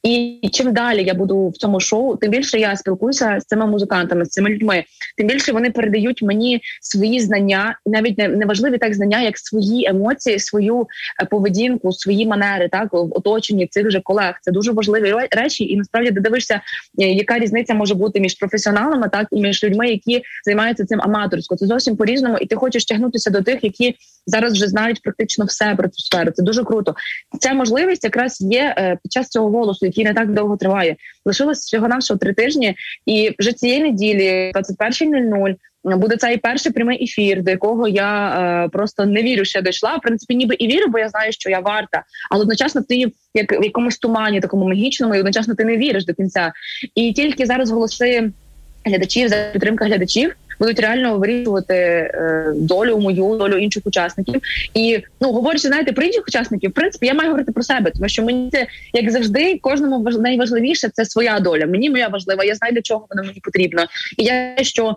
І 0.03 0.49
чим 0.53 0.73
далі 0.73 1.05
я 1.05 1.15
буду 1.15 1.49
в 1.49 1.57
цьому 1.57 1.81
шоу, 1.81 2.17
тим 2.17 2.31
більше 2.31 2.59
я 2.59 2.77
спілкуюся 2.77 3.39
з 3.41 3.45
цими 3.45 3.67
музикантами, 3.67 4.25
з 4.25 4.29
цими 4.29 4.51
людьми. 4.51 4.85
Тим 5.17 5.27
більше 5.27 5.53
вони 5.53 5.71
передають 5.71 6.23
мені 6.23 6.61
свої 6.81 7.21
знання, 7.21 7.79
навіть 7.87 8.19
не 8.19 8.29
неважливі 8.29 8.79
так 8.79 8.95
знання, 8.95 9.21
як 9.21 9.39
свої 9.39 9.87
емоції, 9.87 10.39
свою 10.39 10.87
е, 11.23 11.27
поведінку, 11.27 11.93
свої 11.93 12.27
манери, 12.27 12.69
так 12.69 12.93
в 12.93 12.97
оточенні 12.97 13.67
цих 13.67 13.91
же 13.91 14.01
колег. 14.01 14.39
Це 14.41 14.53
дуже 14.53 14.73
важливі 14.73 15.15
речі, 15.31 15.65
і 15.65 15.77
насправді 15.77 16.11
ти 16.11 16.21
дивишся, 16.21 16.61
е, 17.01 17.05
яка 17.05 17.39
різниця 17.39 17.75
може 17.75 17.95
бути 17.95 18.21
між 18.21 18.35
професіоналами, 18.35 19.09
так 19.09 19.27
і 19.31 19.41
між 19.41 19.65
людьми, 19.65 19.89
які 19.89 20.23
займаються 20.45 20.85
цим 20.85 21.03
аматорсько. 21.03 21.57
Це 21.57 21.67
зовсім 21.67 21.97
по 21.97 22.05
різному, 22.05 22.39
і 22.39 22.47
ти 22.47 22.57
хочеш 22.57 22.85
тягнутися 22.85 23.31
до 23.31 23.43
тих, 23.43 23.65
які 23.65 23.95
зараз 24.27 24.53
вже 24.53 24.69
знають 24.69 25.03
практично 25.03 25.45
все 25.45 25.75
про 25.75 25.89
цю 25.89 26.03
сферу. 26.03 26.31
Це 26.31 26.43
дуже 26.43 26.65
круто. 26.65 26.95
Ця 27.41 27.55
можливість 27.55 27.92
якраз 28.03 28.41
є 28.41 28.75
е, 28.79 28.99
під 29.03 29.13
час 29.13 29.29
цього 29.29 29.51
голосу, 29.51 29.87
який 29.87 30.05
не 30.05 30.15
так 30.15 30.33
довго 30.33 30.57
триває. 30.57 30.97
Лишилось 31.25 31.59
всього 31.59 31.89
навшого 31.89 32.19
три 32.19 32.35
тижні, 32.35 32.77
і 33.07 33.35
вже 33.39 33.53
цієї 33.53 33.81
неділі, 33.81 34.53
21.00, 34.55 35.55
буде 35.97 36.17
цей 36.17 36.37
перший 36.37 36.73
прямий 36.73 37.05
ефір, 37.05 37.43
до 37.43 37.51
якого 37.51 37.89
я 37.89 38.29
е, 38.65 38.69
просто 38.69 39.07
не 39.07 39.23
вірю, 39.23 39.45
що 39.45 39.59
я 39.59 39.63
дійшла. 39.63 39.97
В 39.97 40.01
принципі, 40.01 40.35
ніби 40.35 40.55
і 40.55 40.69
вірю, 40.69 40.87
бо 40.89 40.99
я 40.99 41.09
знаю, 41.09 41.33
що 41.33 41.51
я 41.51 41.61
варта, 41.61 42.03
але 42.31 42.43
одночасно 42.43 42.83
ти 42.83 43.13
як 43.35 43.53
в 43.53 43.65
якомусь 43.65 43.99
тумані, 43.99 44.41
такому 44.41 44.69
магічному, 44.69 45.15
і 45.15 45.19
одночасно 45.19 45.55
ти 45.55 45.65
не 45.65 45.77
віриш 45.77 46.05
до 46.05 46.15
кінця. 46.15 46.53
І 46.95 47.13
тільки 47.13 47.47
зараз 47.47 47.71
голоси 47.71 48.31
глядачів 48.85 49.29
за 49.29 49.37
підтримка 49.53 49.85
глядачів. 49.85 50.37
Будуть 50.63 50.81
реально 50.81 51.19
вирішувати 51.19 51.75
е, 51.75 52.53
долю 52.57 52.99
мою, 52.99 53.37
долю 53.37 53.57
інших 53.57 53.87
учасників. 53.87 54.41
І 54.75 54.99
ну 55.21 55.33
говорячи, 55.33 55.69
знаєте, 55.69 55.93
про 55.93 56.05
інших 56.05 56.25
учасників, 56.29 56.71
в 56.71 56.75
принципі, 56.75 57.07
я 57.07 57.15
маю 57.15 57.29
говорити 57.29 57.53
про 57.53 57.63
себе, 57.63 57.91
тому 57.91 58.09
що 58.09 58.23
мені 58.23 58.51
це 58.51 58.67
як 58.93 59.11
завжди, 59.11 59.59
кожному 59.63 60.03
важ... 60.03 60.17
найважливіше 60.17 60.89
це 60.93 61.05
своя 61.05 61.41
доля. 61.41 61.67
Мені 61.67 61.91
моя 61.91 62.09
важлива. 62.09 62.45
Я 62.45 62.55
знаю, 62.55 62.75
для 62.75 62.83
чого 62.83 63.07
вона 63.11 63.23
мені 63.23 63.41
потрібна. 63.41 63.87
І 64.19 64.25
я 64.25 64.57
що 64.61 64.97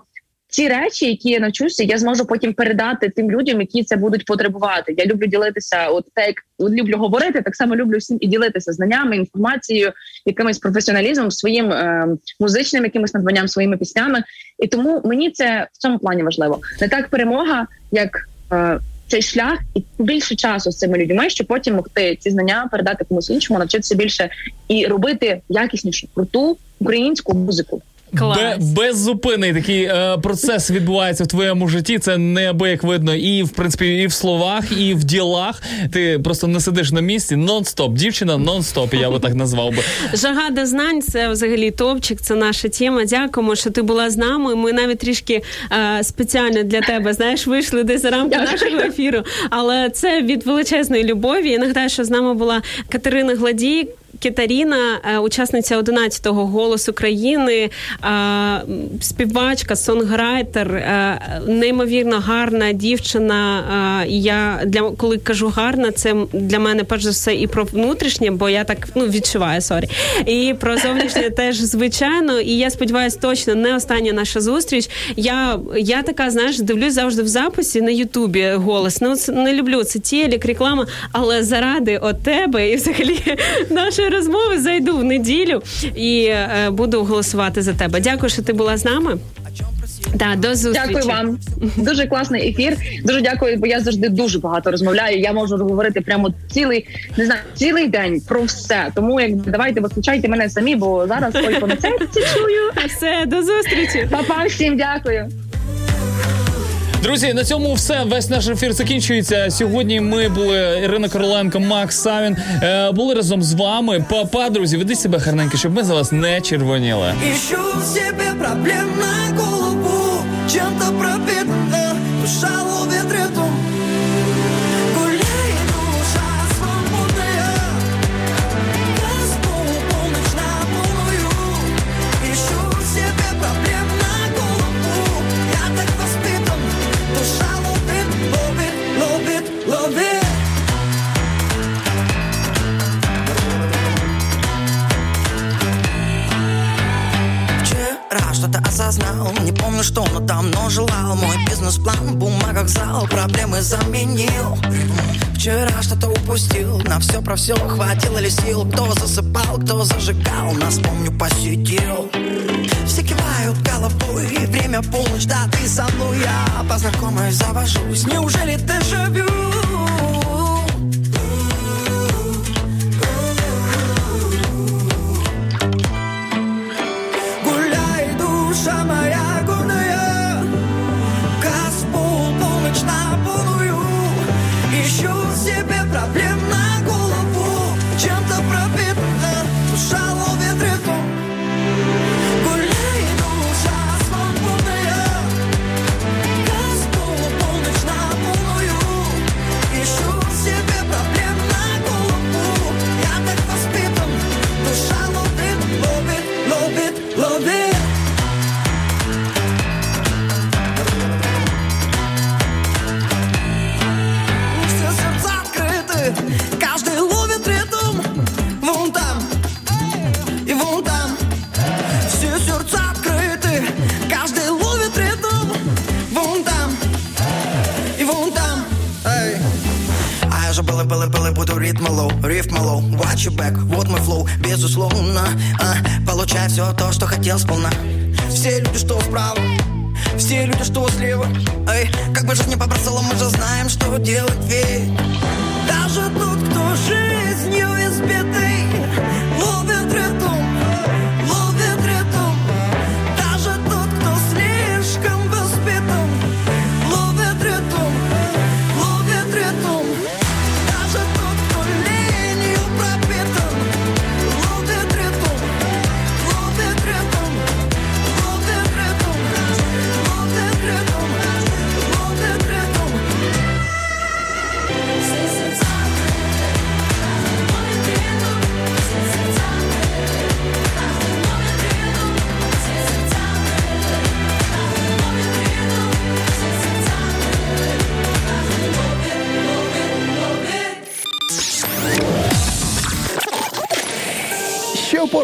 ці 0.56 0.68
речі, 0.68 1.06
які 1.06 1.30
я 1.30 1.40
навчуся, 1.40 1.84
я 1.84 1.98
зможу 1.98 2.26
потім 2.26 2.54
передати 2.54 3.10
тим 3.10 3.32
людям, 3.32 3.62
які 3.62 3.84
це 3.84 3.96
будуть 3.96 4.26
потребувати. 4.26 4.96
Я 4.98 5.06
люблю 5.06 5.28
ділитися, 5.28 5.88
от 5.88 6.06
так 6.14 6.28
як 6.28 6.36
от 6.58 6.72
люблю 6.72 6.98
говорити, 6.98 7.42
так 7.42 7.56
само 7.56 7.76
люблю 7.76 7.98
всім 7.98 8.18
і 8.22 8.28
ділитися 8.28 8.74
знаннями, 8.74 9.16
інформацією, 9.16 9.92
якимось 10.26 10.60
професіоналізмом, 10.60 11.32
своїм 11.32 11.72
е, 11.72 12.08
музичним 12.40 12.84
якимось 12.84 13.14
надбанням, 13.14 13.48
своїми 13.48 13.78
піснями. 13.78 14.24
І 14.60 14.68
тому 14.68 15.02
мені 15.06 15.32
це 15.32 15.68
в 15.74 15.78
цьому 15.78 16.00
плані 16.00 16.24
важливо. 16.24 16.60
Не 16.82 16.88
так 16.88 17.10
перемога, 17.10 17.68
як 17.92 18.30
е, 18.52 18.80
цей 19.08 19.22
шлях, 19.22 19.60
і 19.76 19.84
більше 20.00 20.36
часу 20.36 20.72
з 20.72 20.78
цими 20.78 20.98
людьми, 20.98 21.30
щоб 21.30 21.48
потім 21.48 21.76
могти 21.76 22.16
ці 22.16 22.30
знання 22.30 22.68
передати 22.72 23.06
комусь 23.06 23.30
іншому, 23.30 23.60
навчитися 23.60 23.96
більше 23.96 24.30
і 24.68 24.86
робити 24.88 25.42
якіснішу 25.50 26.08
круту 26.14 26.58
українську 26.80 27.34
музику. 27.34 27.82
Клас. 28.18 28.38
Бе- 28.38 28.58
беззупинний 28.60 29.54
такий 29.54 29.84
е, 29.84 30.18
процес 30.24 30.72
відбувається 30.72 31.24
в 31.24 31.28
твоєму 31.28 31.68
житті. 31.68 32.00
Це 32.00 32.18
неабияк 32.18 32.84
видно 32.84 33.16
і 33.16 33.44
в 33.44 33.50
принципі, 33.50 33.88
і 33.88 34.08
в 34.08 34.14
словах, 34.14 34.64
і 34.82 34.94
в 34.94 35.04
ділах. 35.04 35.62
Ти 35.94 36.20
просто 36.20 36.48
не 36.48 36.60
сидиш 36.60 36.92
на 36.92 37.02
місці. 37.02 37.36
Нон-стоп. 37.36 37.94
Дівчина 37.94 38.38
нон-стоп, 38.38 38.96
я 39.02 39.10
би 39.12 39.20
так 39.20 39.36
назвав 39.36 39.70
би. 39.72 39.78
Жага 40.14 40.50
до 40.50 40.66
знань 40.66 41.02
це 41.02 41.30
взагалі 41.30 41.72
топчик, 41.72 42.22
це 42.22 42.36
наша 42.36 42.70
тема. 42.70 43.06
Дякуємо, 43.06 43.56
що 43.56 43.70
ти 43.70 43.82
була 43.82 44.10
з 44.10 44.18
нами. 44.18 44.56
Ми 44.56 44.74
навіть 44.74 45.00
трішки 45.00 45.42
е, 46.00 46.04
спеціально 46.04 46.64
для 46.64 46.82
тебе 46.82 47.14
знаєш, 47.14 47.48
вийшли 47.48 47.84
десь 47.84 48.02
за 48.02 48.10
рамки 48.10 48.38
нашого 48.38 48.80
ефіру. 48.82 49.24
Але 49.50 49.90
це 49.90 50.22
від 50.22 50.46
величезної 50.46 51.04
любові. 51.04 51.50
Я 51.50 51.58
нагадаю, 51.58 51.90
що 51.90 52.04
з 52.04 52.10
нами 52.10 52.34
була 52.34 52.62
Катерина 52.90 53.36
Гладій. 53.36 53.88
Кітаріна, 54.20 55.00
е, 55.04 55.20
учасниця 55.20 55.80
11-го 55.80 56.46
голосу 56.46 56.94
країни, 56.94 57.70
е, 58.04 58.10
співачка, 59.02 59.76
сонграйтер, 59.76 60.76
е, 60.76 61.20
неймовірно 61.48 62.20
гарна 62.20 62.72
дівчина. 62.72 63.64
Я 64.08 64.62
для 64.66 64.82
коли 64.82 65.18
кажу 65.18 65.48
гарна, 65.56 65.92
це 65.92 66.16
для 66.34 66.60
мене 66.60 66.84
перш 66.84 67.04
за 67.04 67.10
все 67.10 67.36
і 67.36 67.48
про 67.48 67.64
внутрішнє, 67.64 68.32
бо 68.32 68.50
я 68.50 68.64
так 68.64 68.88
ну 68.96 69.06
відчуваю 69.06 69.62
sorry. 69.62 69.90
І 70.26 70.56
про 70.60 70.78
зовнішнє 70.78 71.30
теж 71.38 71.58
звичайно. 71.58 72.40
І 72.40 72.52
я 72.52 72.70
сподіваюся, 72.70 73.20
точно 73.22 73.56
не 73.56 73.76
остання 73.76 74.14
наша 74.14 74.42
зустріч. 74.42 74.90
Я, 75.16 75.60
я 75.78 76.02
така, 76.02 76.30
знаєш, 76.30 76.60
дивлюсь 76.60 76.94
завжди 76.94 77.24
в 77.24 77.28
записі 77.28 77.82
на 77.82 77.92
Ютубі 77.92 78.52
голос. 78.52 79.02
Ну 79.02 79.16
не 79.28 79.54
люблю 79.54 79.84
це 79.84 80.00
телек, 80.00 80.46
реклама, 80.46 80.88
але 81.12 81.44
заради 81.44 81.98
от 81.98 82.24
тебе 82.24 82.70
і 82.70 82.76
взагалі 82.76 83.20
нашої 84.06 84.22
розмови 84.22 84.60
зайду 84.60 84.98
в 84.98 85.04
неділю 85.04 85.62
і 85.96 86.26
е, 86.26 86.70
буду 86.70 87.04
голосувати 87.04 87.62
за 87.62 87.74
тебе. 87.74 88.00
Дякую, 88.00 88.30
що 88.30 88.42
ти 88.42 88.54
була 88.54 88.78
з 88.78 88.86
нами. 88.86 89.18
Да, 90.16 90.36
до 90.36 90.56
зустрічі. 90.56 90.88
Дякую 90.94 91.06
вам. 91.06 91.40
Дуже 91.78 92.08
класний 92.08 92.50
ефір. 92.50 92.78
Дуже 93.04 93.22
дякую, 93.22 93.58
бо 93.58 93.68
я 93.68 93.80
завжди 93.80 94.10
дуже 94.10 94.40
багато 94.40 94.72
розмовляю. 94.72 95.20
Я 95.20 95.34
можу 95.34 95.58
говорити 95.58 96.02
прямо 96.02 96.34
цілий, 96.52 96.88
не 97.18 97.26
знаю, 97.26 97.42
цілий 97.54 97.88
день 97.88 98.22
про 98.28 98.42
все. 98.42 98.88
Тому 98.96 99.22
як 99.22 99.36
давайте 99.36 99.82
виключайте 99.82 100.28
мене 100.28 100.50
самі, 100.50 100.76
бо 100.76 101.08
зараз 101.08 101.36
ой, 101.36 101.60
по 101.60 101.68
це 101.68 101.90
чую. 102.36 102.88
Все, 102.88 103.26
до 103.26 103.44
зустрічі. 103.44 104.08
Па-па, 104.12 104.46
всім 104.46 104.78
дякую. 104.78 105.30
Друзі, 107.06 107.34
на 107.34 107.44
цьому 107.44 107.74
все. 107.74 108.04
Весь 108.04 108.30
наш 108.30 108.48
ефір 108.48 108.74
закінчується. 108.74 109.52
Сьогодні 109.52 110.02
ми 110.02 110.30
були 110.30 110.82
Ірина 110.84 111.10
Короленко, 111.10 111.60
Макс 111.60 111.98
Савін. 112.02 112.38
Е, 112.64 112.92
були 112.92 113.14
разом 113.14 113.44
з 113.44 113.54
вами. 113.54 114.06
Па-па, 114.10 114.50
друзі, 114.50 114.78
ведіть 114.78 115.00
себе 115.00 115.18
гарненько, 115.18 115.58
щоб 115.58 115.74
ми 115.74 115.84
за 115.84 115.94
вас 115.94 116.12
не 116.12 116.42
червоніли. 116.42 117.14
Що 117.48 117.58
в 117.82 117.84
себе 117.84 118.34
проблем 118.40 118.90
на 119.00 119.44
голову 119.44 120.24
Чем-то 120.54 120.86
пропитана 120.86 121.96
душа 122.22 122.64
ловит 122.64 123.25
осознал. 148.86 149.32
Не 149.42 149.52
помню 149.52 149.84
что, 149.84 150.06
но 150.14 150.20
давно 150.20 150.70
желал. 150.70 151.16
Мой 151.16 151.36
бизнес-план 151.48 151.98
в 151.98 152.16
бумагах 152.16 152.68
зал. 152.68 153.08
Проблемы 153.08 153.62
заменил. 153.62 154.58
Вчера 155.36 155.82
что-то 155.82 156.10
упустил. 156.10 156.80
На 156.80 157.00
все 157.00 157.22
про 157.22 157.36
все 157.36 157.56
хватило 157.56 158.18
ли 158.18 158.30
сил? 158.30 158.66
Кто 158.66 158.94
засыпал, 158.94 159.58
кто 159.58 159.84
зажигал? 159.84 160.54
Нас, 160.54 160.80
помню, 160.80 161.12
посетил. 161.18 162.10
Все 162.86 163.04
кивают 163.04 163.58
головой. 163.62 164.28
Время 164.48 164.82
полночь, 164.82 165.26
да 165.26 165.48
ты 165.52 165.68
со 165.68 165.86
мной. 165.96 166.20
Я 166.20 166.64
познакомаюсь, 166.70 167.36
завожусь. 167.36 168.06
Неужели 168.06 168.56
дежавю? 168.56 169.65
Ритм 231.76 231.88
лоу, 231.90 232.12
рифм 232.24 232.58
лоу 232.58 232.82
Watch 232.82 233.28
your 233.28 233.36
back, 233.36 233.54
вот 233.66 233.88
мой 233.88 234.00
флоу, 234.02 234.28
безусловно 234.40 235.28
а, 235.62 235.76
Получай 236.08 236.48
все 236.48 236.72
то, 236.74 236.92
что 236.92 237.06
хотел 237.06 237.38
сполна. 237.38 237.70
Все 238.30 238.60
люди, 238.60 238.78
что 238.78 239.00
справа 239.02 239.40
все 240.18 240.46
люди, 240.46 240.64
что 240.64 240.88
слева. 240.90 241.28
Эй, 241.68 241.90
как 242.14 242.26
бы 242.26 242.36
жизнь 242.36 242.50
не 242.50 242.56
побросала, 242.56 243.02
мы 243.02 243.18
же 243.18 243.26
знаем, 243.26 243.68
что 243.68 243.98
делать 243.98 244.32
ведь 244.46 244.90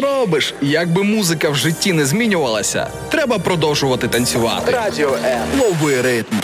поробиш? 0.00 0.54
Якби 0.62 1.02
музика 1.02 1.50
в 1.50 1.54
житті 1.54 1.92
не 1.92 2.06
змінювалася, 2.06 2.86
треба 3.10 3.38
продовжувати 3.38 4.08
танцювати. 4.08 4.72
Радіо 4.72 5.14
М. 5.24 5.40
Лови 5.60 6.00
ритм. 6.02 6.36